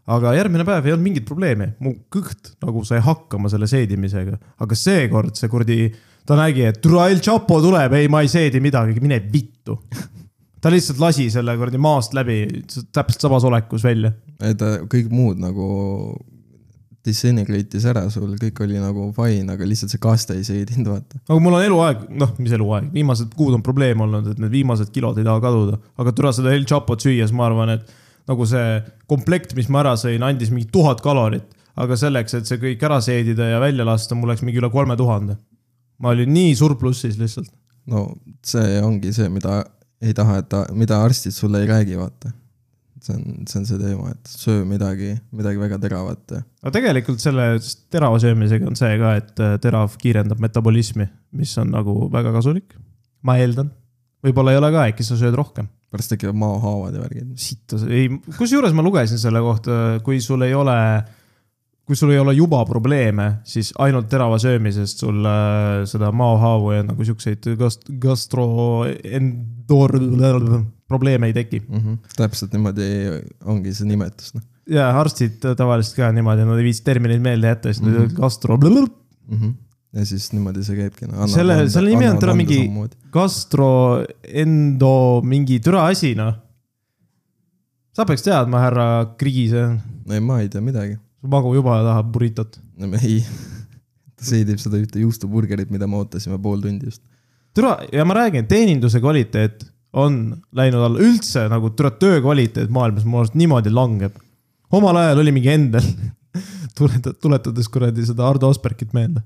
aga 0.09 0.33
järgmine 0.35 0.65
päev 0.65 0.87
ei 0.87 0.95
olnud 0.95 1.05
mingit 1.05 1.27
probleemi, 1.27 1.71
mu 1.83 1.93
kõht 2.13 2.55
nagu 2.63 2.83
sai 2.87 3.01
hakkama 3.05 3.51
selle 3.51 3.69
seedimisega, 3.69 4.39
aga 4.63 4.77
seekord 4.77 5.37
see 5.37 5.51
kuradi, 5.51 5.77
ta 6.27 6.37
nägi, 6.39 6.65
et 6.69 6.81
türa 6.83 7.09
El 7.11 7.21
Chapo 7.23 7.59
tuleb, 7.63 7.93
ei, 7.97 8.09
ma 8.11 8.23
ei 8.23 8.31
seedi 8.31 8.61
midagi, 8.63 8.97
mine 9.03 9.21
vittu. 9.31 9.77
ta 10.61 10.71
lihtsalt 10.73 10.99
lasi 11.01 11.29
selle 11.33 11.55
kuradi 11.57 11.79
maast 11.81 12.13
läbi 12.17 12.43
täpselt 12.93 13.27
samas 13.27 13.45
olekus 13.47 13.85
välja. 13.85 14.13
äh, 14.41 14.77
kõik 14.91 15.09
muud 15.13 15.41
nagu 15.41 15.71
disintegrate'is 17.05 17.85
ära 17.89 18.03
sul, 18.13 18.35
kõik 18.37 18.59
oli 18.61 18.77
nagu 18.77 19.07
fine, 19.15 19.55
aga 19.55 19.65
lihtsalt 19.65 19.93
see 19.93 20.01
kaste 20.01 20.35
ei 20.37 20.43
seedinud, 20.45 20.91
vaata. 20.91 21.21
aga 21.25 21.39
mul 21.41 21.57
on 21.57 21.65
eluaeg, 21.65 22.03
noh, 22.13 22.35
mis 22.37 22.53
eluaeg, 22.57 22.91
viimased 22.93 23.33
kuud 23.37 23.57
on 23.57 23.63
probleem 23.65 24.03
olnud, 24.05 24.27
et 24.29 24.41
need 24.41 24.53
viimased 24.53 24.91
kilod 24.93 25.17
ei 25.17 25.25
taha 25.25 25.41
kaduda, 25.41 25.79
aga 26.01 26.13
türa 26.17 26.33
seda 26.37 26.53
El 26.53 26.67
Chapot 26.69 27.01
süües, 27.01 27.33
ma 27.33 27.47
arvan, 27.49 27.73
et 27.73 27.89
nagu 28.29 28.45
see 28.45 28.77
komplekt, 29.09 29.55
mis 29.57 29.69
ma 29.73 29.81
ära 29.81 29.95
sõin, 29.97 30.21
andis 30.25 30.53
mingi 30.53 30.69
tuhat 30.73 31.01
kalorit, 31.01 31.47
aga 31.81 31.97
selleks, 31.97 32.37
et 32.37 32.49
see 32.49 32.61
kõik 32.61 32.85
ära 32.85 33.01
seedida 33.01 33.49
ja 33.49 33.63
välja 33.63 33.87
lasta, 33.87 34.17
mul 34.17 34.29
läks 34.29 34.45
mingi 34.45 34.61
üle 34.61 34.69
kolme 34.73 34.97
tuhande. 34.99 35.39
ma 36.01 36.13
olin 36.13 36.31
nii 36.33 36.53
surplussis 36.57 37.17
lihtsalt. 37.17 37.49
no 37.89 38.11
see 38.45 38.77
ongi 38.81 39.13
see, 39.13 39.29
mida 39.29 39.63
ei 40.01 40.13
taha, 40.17 40.39
et 40.41 40.49
ta, 40.51 40.63
mida 40.77 40.99
arstid 41.05 41.35
sulle 41.35 41.61
ei 41.61 41.69
räägi, 41.69 41.97
vaata. 41.99 42.31
see 43.01 43.15
on, 43.17 43.45
see 43.49 43.57
on 43.57 43.65
see 43.65 43.79
teema, 43.81 44.11
et 44.13 44.29
söö 44.29 44.61
midagi, 44.69 45.15
midagi 45.33 45.57
väga 45.57 45.79
teravat 45.81 46.35
aga 46.37 46.71
tegelikult 46.75 47.23
selle 47.23 47.47
terava 47.89 48.19
söömisega 48.21 48.67
on 48.69 48.77
see 48.77 48.97
ka, 49.01 49.15
et 49.17 49.41
äh, 49.41 49.55
terav 49.63 49.95
kiirendab 50.01 50.41
metabolismi, 50.43 51.07
mis 51.37 51.53
on 51.61 51.71
nagu 51.73 51.95
väga 52.13 52.33
kasulik. 52.35 52.75
ma 53.25 53.39
eeldan, 53.41 53.71
võib-olla 54.25 54.53
ei 54.53 54.61
ole 54.61 54.69
ka, 54.73 54.85
äkki 54.91 55.05
sa 55.05 55.17
sööd 55.17 55.37
rohkem. 55.37 55.69
pärast 55.91 56.13
tekivad 56.13 56.37
maohaavad 56.37 56.95
ja 56.95 57.01
värgid. 57.01 57.33
sitta, 57.41 57.81
ei, 57.89 58.05
kusjuures 58.37 58.77
ma 58.77 58.85
lugesin 58.85 59.21
selle 59.21 59.41
kohta, 59.41 59.81
kui 60.05 60.21
sul 60.21 60.45
ei 60.45 60.53
ole, 60.53 60.77
kui 61.91 61.97
sul 61.99 62.11
ei 62.15 62.19
ole 62.21 62.31
juba 62.37 62.61
probleeme, 62.65 63.25
siis 63.43 63.73
ainult 63.83 64.07
terava 64.11 64.37
söömisest 64.39 65.01
sul 65.03 65.25
äh, 65.27 65.81
seda 65.91 66.11
maohaavu 66.15 66.71
ja 66.77 66.81
nagu 66.87 67.03
siukseid 67.07 67.43
gast-, 67.59 67.89
gastroendor-, 68.05 70.61
probleeme 70.87 71.27
ei 71.27 71.33
teki. 71.35 71.59
mm. 71.67 71.79
-hmm. 71.81 71.97
täpselt 72.15 72.53
niimoodi 72.55 72.87
ongi 73.45 73.73
see 73.75 73.87
nimetus, 73.87 74.33
noh 74.37 74.43
ja 74.71 74.85
arstid 74.99 75.39
tavaliselt 75.57 75.95
ka 75.97 76.11
niimoodi, 76.15 76.45
nad 76.47 76.57
ei 76.61 76.65
viitsi 76.69 76.83
termineid 76.85 77.21
meelde 77.23 77.47
jätta, 77.51 77.67
siis 77.73 77.81
nad 77.83 77.91
Mhm. 77.91 77.97
ütlevad 78.05 78.21
gastro, 78.21 78.57
mm. 78.57 79.37
-hmm. 79.37 79.53
ja 79.99 80.05
siis 80.05 80.31
niimoodi 80.33 80.63
see 80.63 80.75
käibki 80.77 81.05
no,. 81.07 81.27
Selle- 81.27 81.69
selle 81.69 81.89
nimi 81.89 82.07
on 82.09 82.19
täna 82.19 82.33
mingi- 82.33 82.89
gastroendo 83.11 85.21
mingi 85.23 85.59
türa 85.59 85.85
asi, 85.87 86.15
noh. 86.15 86.33
sa 87.93 88.05
peaks 88.05 88.21
teadma, 88.23 88.59
härra 88.59 89.05
Kriis, 89.17 89.51
ei, 90.09 90.19
ma 90.19 90.39
ei 90.39 90.49
tea 90.49 90.61
midagi. 90.61 90.97
Su 91.21 91.29
magu 91.29 91.53
juba 91.55 91.81
tahab 91.85 92.11
burritot. 92.13 92.57
ei, 93.01 93.21
ta 94.17 94.25
seedib 94.25 94.61
seda 94.61 94.79
ühte 94.81 95.01
juustuburgerit, 95.03 95.69
mida 95.73 95.87
me 95.87 95.99
ootasime 96.01 96.39
pool 96.41 96.61
tundi 96.63 96.89
just. 96.89 97.03
türa, 97.53 97.77
ja 97.93 98.05
ma 98.05 98.17
räägin, 98.17 98.47
teeninduse 98.49 99.01
kvaliteet 99.03 99.67
on 99.93 100.37
läinud 100.55 100.85
alla, 100.87 101.03
üldse 101.03 101.45
nagu 101.51 101.73
türa 101.75 101.91
töö 101.99 102.21
kvaliteet 102.23 102.71
maailmas 102.71 103.05
mu 103.05 103.19
arust 103.21 103.35
niimoodi 103.37 103.73
langeb. 103.73 104.15
omal 104.71 104.97
ajal 104.97 105.21
oli 105.21 105.35
mingi 105.35 105.51
Endel, 105.53 105.85
tuletad, 106.77 107.19
tuletades 107.21 107.69
kuradi 107.69 108.07
seda 108.07 108.25
Ardo 108.29 108.49
Aspergit 108.49 108.95
meelde 108.97 109.21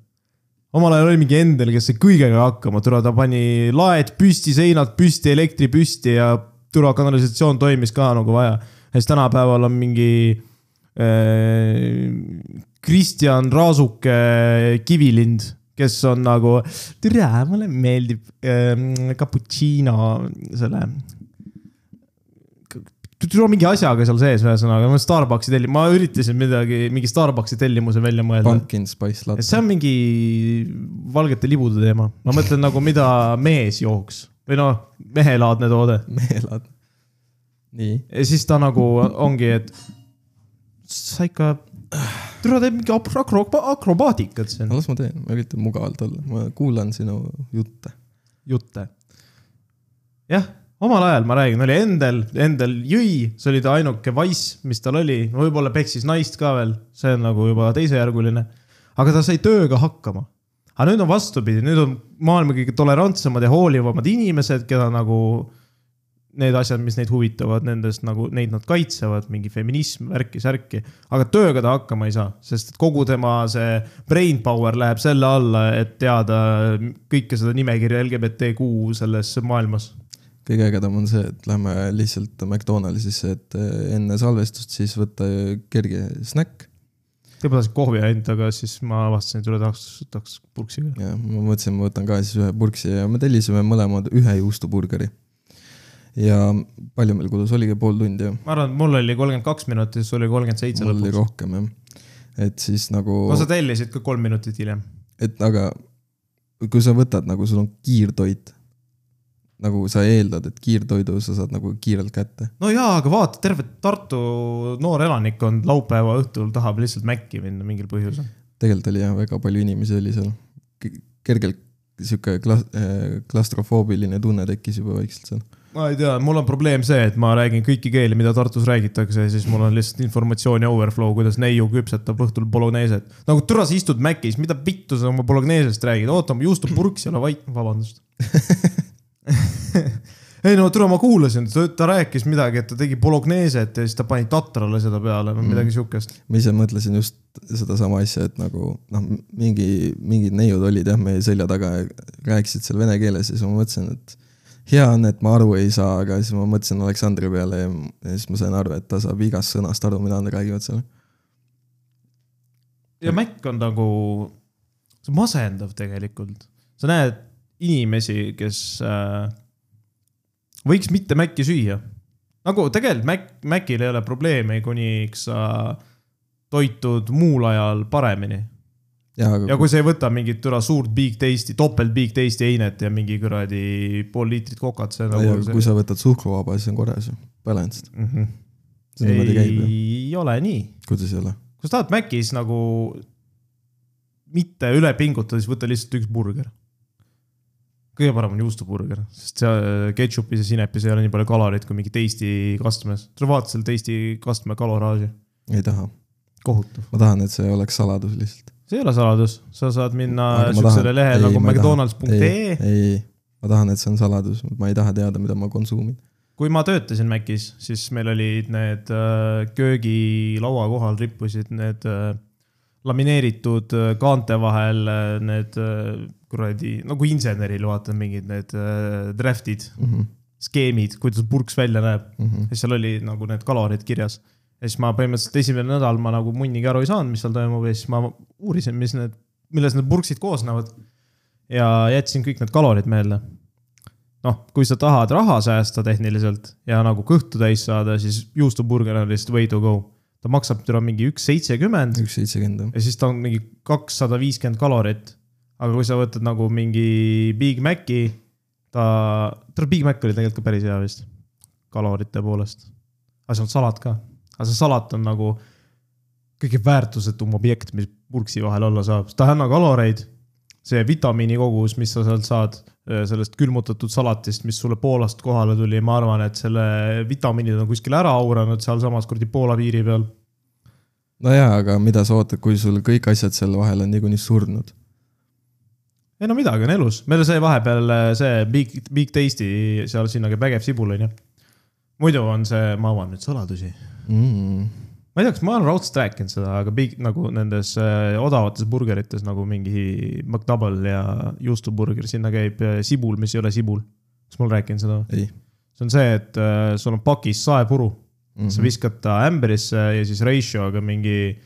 omal 0.75 0.92
ajal 0.98 1.14
oli 1.14 1.22
mingi 1.22 1.38
Endel, 1.40 1.72
kes 1.72 1.86
sai 1.88 1.96
kõigega 2.02 2.42
hakkama, 2.50 2.82
türa 2.84 3.00
ta 3.00 3.14
pani 3.16 3.72
laed 3.72 4.12
püsti, 4.20 4.52
seinad 4.58 4.98
püsti, 5.00 5.32
elektri 5.32 5.70
püsti 5.72 6.18
ja 6.18 6.34
türa 6.75 6.92
kanalisatsioon 6.98 7.62
toimis 7.62 7.96
ka 7.96 8.10
nagu 8.18 8.36
vaja. 8.36 8.58
ja 8.60 9.00
siis 9.00 9.08
tänapäeval 9.08 9.70
on 9.70 9.78
mingi 9.80 10.10
äh, 10.34 10.42
Kristjan 12.86 13.50
Raasuke 13.52 14.16
Kivilind, 14.88 15.44
kes 15.75 15.98
on 16.08 16.22
nagu, 16.24 16.60
tere, 17.04 17.28
mulle 17.50 17.68
meeldib 17.68 18.22
äh, 18.46 18.75
cappuccino 19.20 20.24
selle. 20.56 20.86
tule 23.25 23.48
mingi 23.50 23.66
asjaga 23.66 24.06
seal 24.06 24.20
sees, 24.22 24.44
ühesõnaga, 24.46 24.88
ma 24.92 25.00
Starbucksi 25.02 25.52
tellin, 25.52 25.72
ma 25.74 25.88
üritasin 25.92 26.38
midagi, 26.38 26.86
mingi 26.94 27.10
Starbucksi 27.10 27.58
tellimuse 27.60 28.04
välja 28.04 28.24
mõelda. 28.24 28.48
Pumpkin 28.48 28.86
spice 28.88 29.25
latte. 29.28 29.44
see 29.48 29.60
on 29.60 29.68
mingi 29.68 29.94
valgete 31.16 31.50
libude 31.50 31.82
teema, 31.82 32.08
ma 32.24 32.38
mõtlen 32.38 32.62
nagu, 32.64 32.84
mida 32.86 33.08
mees 33.42 33.82
jooks 33.84 34.28
või 34.46 34.62
noh, 34.62 34.80
mehelaadne 35.18 35.70
toode 35.72 36.00
meelad. 36.22 36.70
nii, 37.75 37.98
ja 38.14 38.25
siis 38.30 38.46
ta 38.48 38.62
nagu 38.62 38.86
ongi, 39.02 39.52
et 39.58 39.74
sa 40.96 41.25
ikka, 41.28 41.54
tule 42.44 42.60
teed 42.64 42.75
mingi 42.78 42.94
akro- 42.96 43.24
akro- 43.24 43.64
akrobaatikat 43.74 44.52
siin, 44.52 44.70
las 44.72 44.88
ma 44.90 44.98
teen, 45.00 45.16
ma 45.24 45.36
üritan 45.36 45.64
mugavalt 45.64 46.02
olla, 46.06 46.22
ma 46.30 46.44
kuulan 46.56 46.94
sinu 46.96 47.22
jutte. 47.56 47.92
jutte. 48.46 48.88
jah, 50.30 50.46
omal 50.86 51.04
ajal 51.08 51.25
ma 51.25 51.38
räägin, 51.40 51.64
oli 51.66 51.78
Endel, 51.80 52.22
Endel 52.46 52.78
jõi, 52.90 53.34
see 53.40 53.52
oli 53.52 53.64
ta 53.66 53.75
ainuke 53.78 54.14
wise, 54.16 54.60
mis 54.70 54.82
tal 54.84 55.00
oli, 55.02 55.25
võib-olla 55.34 55.74
peksis 55.74 56.06
naist 56.08 56.40
ka 56.42 56.54
veel, 56.58 56.75
see 56.94 57.14
on 57.18 57.25
nagu 57.25 57.50
juba 57.50 57.74
teisejärguline. 57.75 58.46
aga 58.96 59.18
ta 59.18 59.25
sai 59.25 59.38
tööga 59.44 59.80
hakkama. 59.82 60.25
aga 60.75 60.92
nüüd 60.92 61.06
on 61.06 61.12
vastupidi, 61.12 61.62
nüüd 61.66 61.82
on 61.82 62.00
maailma 62.20 62.56
kõige 62.58 62.75
tolerantsemad 62.75 63.44
ja 63.44 63.52
hoolivamad 63.54 64.08
inimesed, 64.08 64.66
keda 64.70 64.90
nagu 64.94 65.20
need 66.39 66.56
asjad, 66.58 66.82
mis 66.84 66.98
neid 67.00 67.12
huvitavad, 67.13 67.65
nendest 67.68 68.04
nagu 68.08 68.27
neid 68.36 68.54
nad 68.54 68.65
kaitsevad, 68.68 69.30
mingi 69.34 69.51
feminism, 69.54 70.10
värki-särki, 70.13 70.82
aga 71.15 71.27
tööga 71.34 71.63
ta 71.63 71.75
hakkama 71.77 72.10
ei 72.10 72.15
saa, 72.15 72.30
sest 72.46 72.75
kogu 72.82 73.06
tema 73.08 73.38
see 73.51 73.80
brain 74.10 74.42
power 74.46 74.77
läheb 74.80 75.01
selle 75.01 75.30
alla, 75.38 75.68
et 75.80 75.98
teada 76.01 76.38
kõike 77.12 77.39
seda 77.39 77.56
nimekirja 77.58 78.04
LGBTQ 78.06 78.70
selles 79.00 79.36
maailmas. 79.46 79.94
kõige 80.46 80.68
ägedam 80.68 81.00
on 81.00 81.08
see, 81.10 81.24
et 81.25 81.48
lähme 81.50 81.74
lihtsalt 81.96 82.44
McDonaldsisse, 82.46 83.36
et 83.38 83.58
eh, 83.58 83.96
enne 83.98 84.20
salvestust 84.22 84.75
siis 84.77 84.94
võtta 85.00 85.27
kerge 85.74 86.06
snäkk 86.22 86.70
kõigepealt 87.46 87.65
tahtsin 87.65 87.75
kohvi 87.75 88.01
ainult, 88.04 88.30
aga 88.34 88.50
siis 88.54 88.75
ma 88.86 89.06
avastasin, 89.10 89.42
et 89.42 89.50
üle 89.50 89.60
tahaks, 89.62 89.84
tahaks 90.12 90.39
purksiga. 90.56 90.92
ja 91.01 91.13
ma 91.20 91.44
mõtlesin, 91.46 91.75
ma 91.75 91.88
võtan 91.88 92.08
ka 92.08 92.20
siis 92.24 92.39
ühe 92.42 92.51
purksi 92.58 92.92
ja 92.94 93.08
me 93.12 93.22
tellisime 93.22 93.62
mõlemad 93.65 94.10
ühe 94.13 94.38
juustuburgeri. 94.39 95.10
Ja 96.15 96.38
palju 96.95 97.15
meil 97.17 97.31
kulus, 97.31 97.53
oligi 97.55 97.75
pool 97.79 97.98
tundi 98.00 98.27
ju? 98.27 98.36
ma 98.45 98.55
arvan, 98.55 98.72
et 98.72 98.79
mul 98.79 99.00
oli 99.01 99.15
kolmkümmend 99.19 99.45
kaks 99.45 99.67
minutit, 99.72 100.07
sul 100.07 100.22
oli 100.22 100.31
kolmkümmend 100.31 100.62
seitse 100.62 100.86
mul 100.86 100.95
oli 100.95 101.10
lõpuks. 101.10 101.17
rohkem 101.17 101.57
jah. 101.57 101.65
et 102.48 102.67
siis 102.67 102.88
nagu 102.95 103.25
no 103.31 103.39
sa 103.39 103.48
tellisid 103.50 103.91
ka 103.93 104.03
kolm 104.05 104.24
minutit 104.24 104.60
hiljem. 104.62 104.84
et 105.19 105.41
aga 105.43 105.69
kui 106.72 106.84
sa 106.84 106.95
võtad 106.95 107.27
nagu 107.27 107.48
sul 107.50 107.65
on 107.65 107.67
kiirtoit, 107.84 108.53
nagu 109.65 109.84
sa 109.91 110.05
eeldad, 110.07 110.48
et 110.48 110.62
kiirtoidu 110.63 111.17
sa 111.24 111.36
saad 111.38 111.51
nagu 111.55 111.74
kiirelt 111.84 112.13
kätte. 112.15 112.48
no 112.63 112.72
jaa, 112.72 112.95
aga 113.01 113.12
vaata, 113.12 113.41
terve 113.43 113.67
Tartu 113.84 114.22
noor 114.84 115.03
elanikkond 115.05 115.67
laupäeva 115.67 116.15
õhtul 116.22 116.50
tahab 116.55 116.79
lihtsalt 116.84 117.07
Maci 117.07 117.43
minna 117.43 117.67
mingil 117.67 117.91
põhjusel. 117.91 118.24
tegelikult 118.62 118.91
oli 118.93 119.03
jah, 119.03 119.13
väga 119.19 119.41
palju 119.43 119.67
inimesi 119.67 120.00
oli 120.00 120.15
seal. 120.15 120.31
kergelt 121.25 121.60
sihuke 122.01 122.39
klas-, 122.43 122.65
klastrofoobiline 123.31 124.19
tunne 124.24 124.48
tekkis 124.48 124.79
juba 124.81 124.98
vaikselt 125.00 125.31
seal. 125.34 125.45
Ma 125.75 125.89
ei 125.91 125.98
tea, 126.00 126.13
mul 126.24 126.39
on 126.39 126.46
probleem 126.48 126.84
see, 126.88 127.01
et 127.10 127.17
ma 127.20 127.34
räägin 127.36 127.63
kõiki 127.65 127.91
keeli, 127.91 128.15
mida 128.17 128.32
Tartus 128.36 128.63
räägitakse 128.67 129.27
siis 129.32 129.46
mul 129.51 129.65
on 129.67 129.75
lihtsalt 129.75 130.01
informatsiooni 130.05 130.67
overflow, 130.70 131.12
kuidas 131.17 131.38
neiu 131.41 131.67
küpsetab 131.72 132.22
õhtul 132.25 132.48
bologneeset. 132.51 133.03
nagu 133.27 133.44
türa, 133.48 133.67
sa 133.67 133.75
istud 133.75 134.00
Macis, 134.03 134.39
mida 134.39 134.55
vittu 134.55 135.00
sa 135.00 135.12
oma 135.12 135.24
bologneesest 135.27 135.84
räägid, 135.84 136.12
oota, 136.12 136.38
juustupurks 136.48 137.05
ei 137.05 137.12
ole 137.12 137.24
vait, 137.27 137.44
vabandust. 137.60 138.01
ei 140.48 140.55
no 140.55 140.70
türa, 140.72 140.88
ma 140.88 140.98
kuulasin, 141.01 141.50
ta 141.51 141.91
rääkis 141.91 142.24
midagi, 142.29 142.63
et 142.63 142.72
ta 142.72 142.79
tegi 142.79 142.96
bologneeset 143.01 143.75
ja 143.75 143.84
siis 143.84 144.00
ta 144.00 144.08
pani 144.08 144.29
tatrale 144.32 144.79
seda 144.84 145.01
peale, 145.03 145.36
no 145.36 145.44
midagi 145.44 145.75
siukest. 145.75 146.22
ma 146.32 146.39
ise 146.39 146.55
mõtlesin 146.55 146.96
just 147.01 147.20
sedasama 147.51 148.00
asja, 148.05 148.29
et 148.29 148.39
nagu 148.39 148.77
noh, 148.96 149.08
mingi, 149.36 149.91
mingid 150.00 150.39
neiud 150.39 150.63
olid 150.63 150.88
jah 150.88 151.00
meie 151.00 151.20
selja 151.25 151.50
taga 151.51 151.82
ja 151.82 151.88
rääkisid 152.29 152.63
seal 152.63 152.79
vene 152.79 152.96
keeles 153.01 153.27
ja 153.27 153.36
siis 153.36 153.44
ma 153.44 153.58
mõtlesin, 153.58 153.91
et 153.91 154.22
hea 154.72 154.86
on, 154.89 155.05
et 155.05 155.22
ma 155.25 155.36
aru 155.38 155.53
ei 155.60 155.69
saa, 155.74 156.00
aga 156.03 156.17
siis 156.22 156.34
ma 156.38 156.48
mõtlesin 156.50 156.81
Aleksandri 156.81 157.29
peale 157.31 157.62
ja, 157.62 157.69
ja 158.05 158.15
siis 158.15 158.29
ma 158.31 158.41
sain 158.41 158.57
aru, 158.57 158.75
et 158.79 158.88
ta 158.89 159.00
saab 159.03 159.22
igast 159.25 159.55
sõnast 159.55 159.86
aru, 159.88 160.00
mida 160.03 160.19
nad 160.22 160.34
räägivad 160.34 160.65
seal. 160.65 160.81
ja 163.05 163.13
Mac 163.13 163.45
on 163.45 163.62
nagu, 163.62 163.88
see 165.03 165.13
on 165.13 165.19
masendav 165.19 165.74
tegelikult. 165.77 166.48
sa 166.81 166.89
näed 166.91 167.19
inimesi, 167.65 168.34
kes 168.38 168.62
äh, 168.84 169.27
võiks 170.67 170.89
mitte 170.91 171.15
Maci 171.15 171.45
süüa. 171.48 171.77
nagu 172.45 172.69
tegelikult 172.74 173.10
Mac, 173.10 173.27
Macil 173.45 173.86
ei 173.86 173.93
ole 173.93 174.01
probleemi, 174.05 174.62
kuniks 174.65 175.27
sa 175.29 175.75
toitud 176.50 177.10
muul 177.13 177.45
ajal 177.50 177.86
paremini. 177.91 178.41
ja, 179.19 179.31
aga 179.31 179.51
ja 179.51 179.57
kui 179.60 179.72
sa 179.72 179.79
ei 179.79 179.88
võta 179.88 180.10
mingit 180.13 180.41
türa 180.43 180.62
suurt 180.65 180.91
big 180.95 181.17
taste'i, 181.22 181.57
topelt 181.57 181.93
big 181.95 182.13
taste'i 182.15 182.53
einet 182.53 182.81
ja 182.81 182.91
mingi 182.93 183.19
kuradi 183.22 184.05
pool 184.13 184.31
liitrit 184.34 184.60
kokat, 184.62 184.95
see 184.95 185.07
on 185.07 185.15
nagu 185.15 185.39
kui 185.51 185.65
sa 185.65 185.75
võtad 185.77 186.01
suhkruvaba, 186.01 186.57
siis 186.60 186.74
on 186.74 186.79
korras 186.79 187.10
ju, 187.12 187.17
balanced. 187.48 187.89
mm. 187.95 188.12
-hmm. 188.12 188.31
see 189.00 189.10
niimoodi 189.12 189.36
käib 189.39 189.65
ei 189.65 190.15
ole 190.19 190.39
nii 190.41 190.62
kuidas 190.88 191.13
ei 191.13 191.19
ole? 191.24 191.36
kui 191.60 191.69
sa 191.69 191.77
tahad 191.77 191.93
Macis 191.93 192.31
nagu 192.36 192.60
mitte 194.36 194.72
üle 194.75 194.91
pingutada, 194.98 195.39
siis 195.39 195.50
võta 195.50 195.69
lihtsalt 195.69 196.00
üks 196.01 196.07
burger. 196.12 196.48
kõige 197.95 198.12
parem 198.15 198.34
on 198.36 198.41
juustuburger, 198.43 199.05
sest 199.15 199.43
see 199.43 199.91
ketšupis 199.95 200.41
ja 200.41 200.48
sinepis 200.50 200.86
ei 200.86 200.91
ole 200.91 201.05
nii 201.05 201.13
palju 201.13 201.27
kaloreid 201.29 201.67
kui 201.67 201.77
mingi 201.77 201.93
teisti 201.93 202.29
kastmes. 202.62 203.10
sa 203.15 203.29
vaata 203.29 203.53
seal 203.53 203.63
teisti 203.67 204.17
kastme 204.24 204.57
kaloraaži, 204.60 205.07
ei 205.53 205.63
taha. 205.63 205.88
kohutav. 206.43 206.89
ma 206.91 207.01
tahan, 207.05 207.24
et 207.25 207.31
see 207.31 207.48
oleks 207.51 207.79
saladus 207.79 208.17
lihtsalt. 208.19 208.54
See 208.65 208.79
ei 208.79 208.86
ole 208.86 208.93
saladus, 208.98 209.39
sa 209.53 209.69
saad 209.74 209.95
minna 209.98 210.29
siuksele 210.55 210.93
lehele 210.95 211.29
nagu 211.29 211.41
mcdonalds.ee. 211.43 212.57
ei, 212.57 212.98
ma 213.41 213.51
tahan, 213.51 213.72
et 213.74 213.81
see 213.81 213.92
on 213.92 214.00
saladus, 214.01 214.42
ma 214.57 214.72
ei 214.72 214.77
taha 214.77 214.94
teada, 214.98 215.22
mida 215.22 215.37
ma 215.37 215.50
konsuumin. 215.53 215.96
kui 216.35 216.51
ma 216.51 216.66
töötasin 216.68 217.07
Macis, 217.07 217.53
siis 217.61 217.85
meil 217.96 218.09
olid 218.11 218.50
need 218.51 218.90
äh, 218.92 219.46
köögilaua 219.55 220.66
kohal 220.74 220.98
rippusid 221.00 221.53
need 221.55 221.85
äh, 221.87 222.11
lamineeritud 222.85 223.77
äh, 223.77 223.94
kaante 224.01 224.37
vahel 224.42 224.83
need 225.24 225.55
kuradi 226.29 226.79
nagu 226.90 227.07
inseneril 227.07 227.70
vaata 227.70 227.96
mingid 227.96 228.27
need 228.27 228.51
draft'id, 229.16 229.70
skeemid, 230.46 230.98
kuidas 231.01 231.24
purks 231.29 231.55
välja 231.57 231.81
näeb. 231.85 232.09
Mhm. 232.18 232.50
ja 232.50 232.55
siis 232.55 232.66
seal 232.66 232.75
oli 232.79 232.98
nagu 233.05 233.29
need 233.29 233.46
kalorid 233.48 233.85
kirjas. 233.87 234.20
Ja 234.61 234.70
siis 234.70 234.79
ma 234.81 234.91
põhimõtteliselt 234.98 235.39
esimene 235.44 235.75
nädal 235.75 236.00
ma 236.01 236.13
nagu 236.15 236.33
munnigi 236.35 236.68
aru 236.72 236.83
ei 236.83 236.89
saanud, 236.89 237.11
mis 237.13 237.24
seal 237.25 237.33
toimub 237.35 237.65
ja 237.68 237.74
siis 237.75 237.89
ma 237.91 238.03
uurisin, 238.05 238.77
mis 238.79 238.96
need, 238.98 239.15
millest 239.55 239.77
need 239.77 239.89
purksid 239.91 240.22
koosnevad. 240.24 240.72
ja 241.51 241.65
jätsin 241.94 242.24
kõik 242.25 242.39
need 242.41 242.53
kalorid 242.53 242.87
meelde 242.89 243.20
noh, 244.25 244.37
kui 244.55 244.65
sa 244.68 244.77
tahad 244.79 245.11
raha 245.13 245.37
säästa 245.44 245.83
tehniliselt 245.85 246.53
ja 246.70 246.81
nagu 246.85 247.05
kõhtu 247.07 247.39
täis 247.41 247.65
saada, 247.68 247.98
siis 248.01 248.25
juustuburger 248.37 248.98
on 249.01 249.11
lihtsalt 249.11 249.35
way 249.35 249.50
to 249.51 249.61
go. 249.63 249.75
ta 250.25 250.31
maksab 250.33 250.63
täna 250.65 250.79
mingi 250.81 251.11
üks 251.11 251.27
seitsekümmend 251.29 252.00
üks 252.01 252.18
seitsekümmend. 252.18 252.74
ja 252.74 252.81
siis 252.81 252.98
ta 252.98 253.11
on 253.11 253.22
mingi 253.22 253.41
kakssada 253.68 254.20
viiskümmend 254.22 254.59
kalorit. 254.61 255.15
aga 255.59 255.72
kui 255.74 255.85
sa 255.87 256.00
võtad 256.00 256.25
nagu 256.25 256.50
mingi 256.50 257.33
Big 257.37 257.61
Maci, 257.63 258.09
ta, 258.72 259.31
ta 259.55 259.68
Big 259.70 259.85
Mac 259.85 260.03
oli 260.03 260.18
tegelikult 260.18 260.41
ka 260.41 260.50
päris 260.50 260.65
hea 260.65 260.79
vist, 260.81 261.05
kalorite 261.70 262.24
poolest. 262.25 262.70
aga 263.27 263.37
seal 263.37 263.48
on 263.48 263.53
salat 263.53 263.81
ka, 263.83 263.98
aga 264.35 264.48
see 264.48 264.57
salat 264.57 264.93
on 264.98 265.05
nagu 265.07 265.31
kõige 266.41 266.59
väärtusetum 266.63 267.37
objekt, 267.37 267.71
mis 267.74 267.87
purksi 268.11 268.43
vahel 268.43 268.67
olla 268.67 268.83
saab, 268.85 269.09
ta 269.15 269.27
ei 269.27 269.35
anna 269.35 269.48
kaloreid. 269.51 270.05
see 270.65 270.81
vitamiini 270.81 271.35
kogus, 271.37 271.75
mis 271.77 271.91
sa 271.93 272.01
sealt 272.01 272.25
saad 272.25 272.55
eh, 272.57 273.03
sellest 273.05 273.35
külmutatud 273.37 273.91
salatist, 273.91 274.48
mis 274.50 274.57
sulle 274.57 274.75
Poolast 274.81 275.21
kohale 275.21 275.53
tuli, 275.55 275.77
ma 275.81 276.00
arvan, 276.00 276.24
et 276.25 276.35
selle 276.41 276.63
vitamiinid 277.05 277.59
on 277.61 277.67
kuskil 277.69 277.93
ära 277.93 278.09
auranud 278.09 278.61
sealsamas 278.65 279.05
kuradi 279.05 279.29
Poola 279.29 279.53
piiri 279.59 279.83
peal 279.85 280.07
nojaa, 281.24 281.51
aga 281.59 281.77
mida 281.79 282.03
sa 282.05 282.17
ootad, 282.17 282.41
kui 282.43 282.57
sul 282.59 282.81
kõik 282.85 283.11
asjad 283.11 283.35
seal 283.35 283.55
vahel 283.59 283.85
on 283.85 283.93
niikuinii 283.93 284.19
surnud? 284.19 284.74
ei 286.19 286.29
no 286.31 286.35
midagi 286.37 286.63
on 286.63 286.74
elus, 286.77 287.01
meil 287.11 287.24
sai 287.27 287.41
vahepeal 287.43 287.91
äh, 287.91 288.09
see 288.17 288.43
Big, 288.51 288.75
Big 288.93 289.11
Tasty 289.15 289.48
seal 289.91 290.07
sinna 290.11 290.31
käib 290.31 290.41
vägev 290.45 290.63
sibul 290.63 290.95
onju. 290.95 291.09
Muidu 292.01 292.24
on 292.27 292.44
see, 292.48 292.74
ma 292.81 292.92
avan 292.94 293.14
nüüd 293.14 293.24
saladusi. 293.24 293.72
Mm. 294.05 294.66
ma 295.16 295.24
ei 295.24 295.25
tea, 295.25 295.34
kas 295.38 295.44
ma 295.48 295.55
olen 295.55 295.66
raudselt 295.70 295.98
rääkinud 296.01 296.31
seda, 296.34 296.58
aga 296.60 296.74
Big 296.75 296.98
nagu 297.01 297.29
nendes 297.34 297.74
äh, 297.81 298.18
odavates 298.22 298.68
burgerites 298.70 299.24
nagu 299.25 299.46
mingi 299.48 300.22
McDouble 300.25 300.92
ja 300.92 301.31
juustuburger, 301.42 302.05
sinna 302.12 302.29
käib 302.34 302.62
äh, 302.62 302.81
sibul, 302.86 303.18
mis 303.22 303.34
ei 303.36 303.42
ole 303.42 303.53
sibul. 303.55 303.81
kas 304.29 304.40
ma 304.40 304.48
olen 304.48 304.58
rääkinud 304.58 304.84
seda? 304.84 305.00
see 305.75 305.86
on 305.88 305.92
see, 305.92 306.12
et 306.20 306.38
äh, 306.40 306.75
sul 306.79 306.96
on 306.96 307.01
pakis 307.03 307.42
saepuru 307.48 307.90
mm. 307.90 308.46
-hmm. 308.46 308.50
sa 308.51 308.62
viskad 308.62 309.01
ta 309.01 309.18
ämbrisse 309.27 309.77
ja 309.98 310.05
siis 310.05 310.22
ratio'ga 310.22 310.81
mingi 310.81 311.38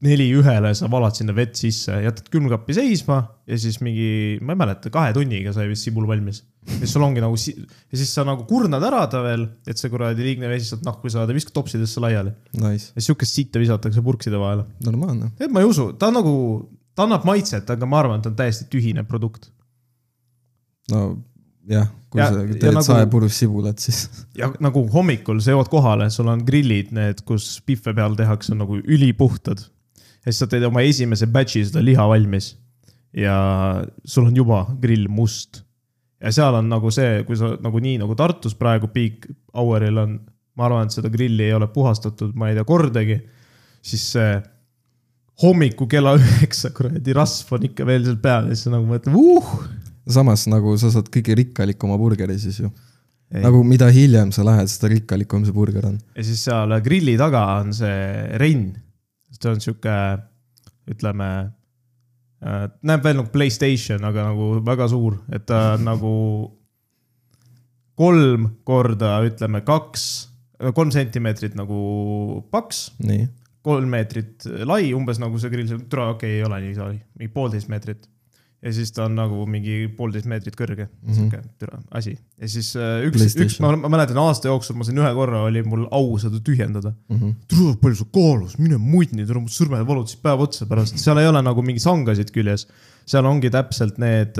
neli 0.00 0.30
ühele, 0.32 0.70
sa 0.76 0.88
valad 0.88 1.16
sinna 1.18 1.34
vett 1.36 1.58
sisse, 1.60 1.92
jätad 2.06 2.30
külmkappi 2.32 2.72
seisma 2.76 3.18
ja 3.50 3.58
siis 3.60 3.80
mingi, 3.84 4.38
ma 4.40 4.54
ei 4.54 4.60
mäleta, 4.62 4.88
kahe 4.92 5.12
tunniga 5.16 5.52
sai 5.52 5.66
vist 5.68 5.84
sibul 5.84 6.06
valmis. 6.08 6.40
ja 6.70 6.78
siis 6.80 6.94
sul 6.94 7.04
ongi 7.04 7.20
nagu 7.20 7.36
ja 7.36 7.98
siis 8.00 8.12
sa 8.14 8.24
nagu 8.24 8.46
kurnad 8.48 8.84
ära 8.86 9.02
ta 9.12 9.20
veel, 9.24 9.46
et 9.68 9.76
see 9.80 9.90
kuradi 9.92 10.24
liigne 10.24 10.48
vesi 10.48 10.70
sealt 10.70 10.84
nahku 10.88 11.12
saada, 11.12 11.34
viskad 11.36 11.52
topsidesse 11.56 12.00
laiali. 12.00 12.32
Nice, 12.60 12.92
ja 12.96 13.04
sihukest 13.04 13.36
sitta 13.36 13.60
visatakse 13.60 14.00
purkside 14.04 14.40
vahele. 14.40 14.64
normaalne. 14.84 15.32
et 15.40 15.52
ma 15.52 15.60
ei 15.60 15.68
usu, 15.68 15.90
ta 16.00 16.08
on 16.08 16.16
nagu, 16.20 16.34
ta 16.96 17.04
annab 17.04 17.24
maitset, 17.28 17.68
aga 17.70 17.86
ma 17.88 18.00
arvan, 18.00 18.20
et 18.20 18.28
ta 18.28 18.32
on 18.32 18.38
täiesti 18.40 18.68
tühine 18.72 19.04
produkt. 19.08 19.50
no 20.90 21.02
jah, 21.68 21.90
kui 22.10 22.20
Ja- 22.20 22.30
sa 22.32 22.46
teed 22.46 22.72
nagu- 22.74 22.84
saepurus 22.88 23.36
sibulat, 23.38 23.78
siis 23.78 24.08
ja 24.36 24.48
nagu 24.60 24.86
hommikul 24.92 25.40
sa 25.44 25.52
jõuad 25.52 25.68
kohale, 25.68 26.08
sul 26.10 26.28
on 26.32 26.40
grillid, 26.44 26.90
need, 26.92 27.20
kus 27.28 27.60
pihve 27.66 27.94
peal 27.94 28.16
tehakse, 28.16 28.54
nagu 28.56 28.80
ülipuhtad. 28.80 29.68
Ja 30.20 30.28
siis 30.28 30.42
sa 30.42 30.50
teed 30.50 30.66
oma 30.68 30.82
esimese 30.84 31.28
batch'i 31.32 31.64
seda 31.68 31.82
liha 31.84 32.04
valmis 32.08 32.52
ja 33.16 33.34
sul 34.04 34.28
on 34.30 34.36
juba 34.36 34.64
grill 34.80 35.08
must. 35.08 35.62
ja 36.20 36.32
seal 36.32 36.54
on 36.54 36.68
nagu 36.68 36.90
see, 36.92 37.22
kui 37.26 37.38
sa 37.38 37.54
nagu 37.64 37.80
nii 37.80 37.98
nagu 38.02 38.14
Tartus 38.16 38.54
praegu 38.58 38.90
Peak 38.92 39.26
Houril 39.56 39.98
on, 39.98 40.18
ma 40.56 40.66
arvan, 40.68 40.86
et 40.86 40.94
seda 40.94 41.10
grilli 41.10 41.46
ei 41.48 41.54
ole 41.56 41.70
puhastatud, 41.72 42.34
ma 42.36 42.50
ei 42.50 42.58
tea 42.58 42.66
kordagi, 42.68 43.16
siis 43.82 44.04
see 44.14 44.34
hommiku 45.40 45.88
kella 45.90 46.14
üheksa 46.20 46.72
kuradi 46.76 47.16
rasv 47.16 47.56
on 47.56 47.66
ikka 47.70 47.88
veel 47.88 48.04
seal 48.06 48.20
peal 48.22 48.50
ja 48.50 48.54
siis 48.54 48.68
sa 48.68 48.76
nagu 48.76 48.86
mõtled, 48.90 49.16
uh. 49.16 49.50
samas 50.10 50.46
nagu 50.52 50.76
sa 50.80 50.92
saad 50.92 51.10
kõige 51.12 51.38
rikkalikuma 51.40 51.98
burgeri 52.00 52.36
siis 52.42 52.60
ju. 52.60 52.70
nagu 53.32 53.64
mida 53.64 53.88
hiljem 53.94 54.34
sa 54.36 54.44
lähed, 54.46 54.68
seda 54.70 54.92
rikkalikum 54.92 55.46
see 55.48 55.56
burger 55.56 55.88
on. 55.88 55.98
ja 56.14 56.26
siis 56.26 56.44
seal 56.44 56.76
grilli 56.84 57.16
taga 57.18 57.46
on 57.62 57.72
see 57.74 57.98
Rein. 59.40 59.42
see 59.42 59.50
on 59.50 59.60
sihuke, 59.60 59.96
ütleme, 60.90 61.52
näeb 62.82 63.04
veel 63.04 63.16
nagu 63.16 63.30
Playstation, 63.32 64.04
aga 64.04 64.30
nagu 64.30 64.60
väga 64.64 64.88
suur, 64.88 65.18
et 65.32 65.46
ta 65.46 65.74
on 65.76 65.84
nagu 65.84 66.14
kolm 68.00 68.48
korda, 68.64 69.20
ütleme 69.28 69.60
kaks, 69.64 70.28
kolm 70.74 70.90
sentimeetrit 70.90 71.56
nagu 71.56 72.44
paks, 72.50 72.88
kolm 73.62 73.90
meetrit 73.92 74.46
lai, 74.64 74.92
umbes 74.96 75.20
nagu 75.20 75.38
see 75.38 75.50
grill, 75.52 75.74
okei 75.76 76.10
okay,, 76.14 76.30
ei 76.38 76.44
ole 76.44 76.60
nii 76.64 76.74
sai, 76.74 77.00
mingi 77.18 77.32
poolteist 77.32 77.68
meetrit. 77.68 78.08
Ja 78.60 78.72
siis 78.76 78.92
ta 78.92 79.06
on 79.08 79.14
nagu 79.16 79.44
mingi 79.48 79.86
poolteist 79.96 80.28
meetrit 80.28 80.56
kõrge 80.58 80.84
mm. 80.84 80.92
-hmm., 81.06 81.16
sihuke 81.16 81.40
türa 81.60 81.80
asi. 81.96 82.12
ja 82.36 82.48
siis 82.52 82.70
äh, 82.76 83.06
üks, 83.08 83.36
üks, 83.40 83.58
ma 83.64 83.72
ma 83.80 83.90
mäletan 83.96 84.20
aasta 84.20 84.50
jooksul 84.50 84.76
ma 84.76 84.84
sain 84.84 85.00
ühe 85.00 85.10
korra 85.16 85.44
oli 85.48 85.62
mul 85.64 85.86
au 85.96 86.18
seda 86.20 86.40
tühjendada. 86.44 86.92
Mhm. 87.08 87.36
tule, 87.48 87.76
palju 87.80 88.02
sul 88.02 88.10
kaalus, 88.12 88.58
mine 88.60 88.76
munni, 88.76 89.24
tule 89.26 89.44
mu 89.44 89.52
sõrmed 89.52 89.86
valutasid 89.88 90.20
päev 90.24 90.44
otsa 90.44 90.68
pärast, 90.68 91.00
seal 91.00 91.20
ei 91.22 91.28
ole 91.30 91.42
nagu 91.44 91.64
mingi 91.64 91.80
sangasid 91.80 92.32
küljes. 92.34 92.66
seal 93.08 93.26
ongi 93.26 93.50
täpselt 93.50 93.96
need, 93.98 94.36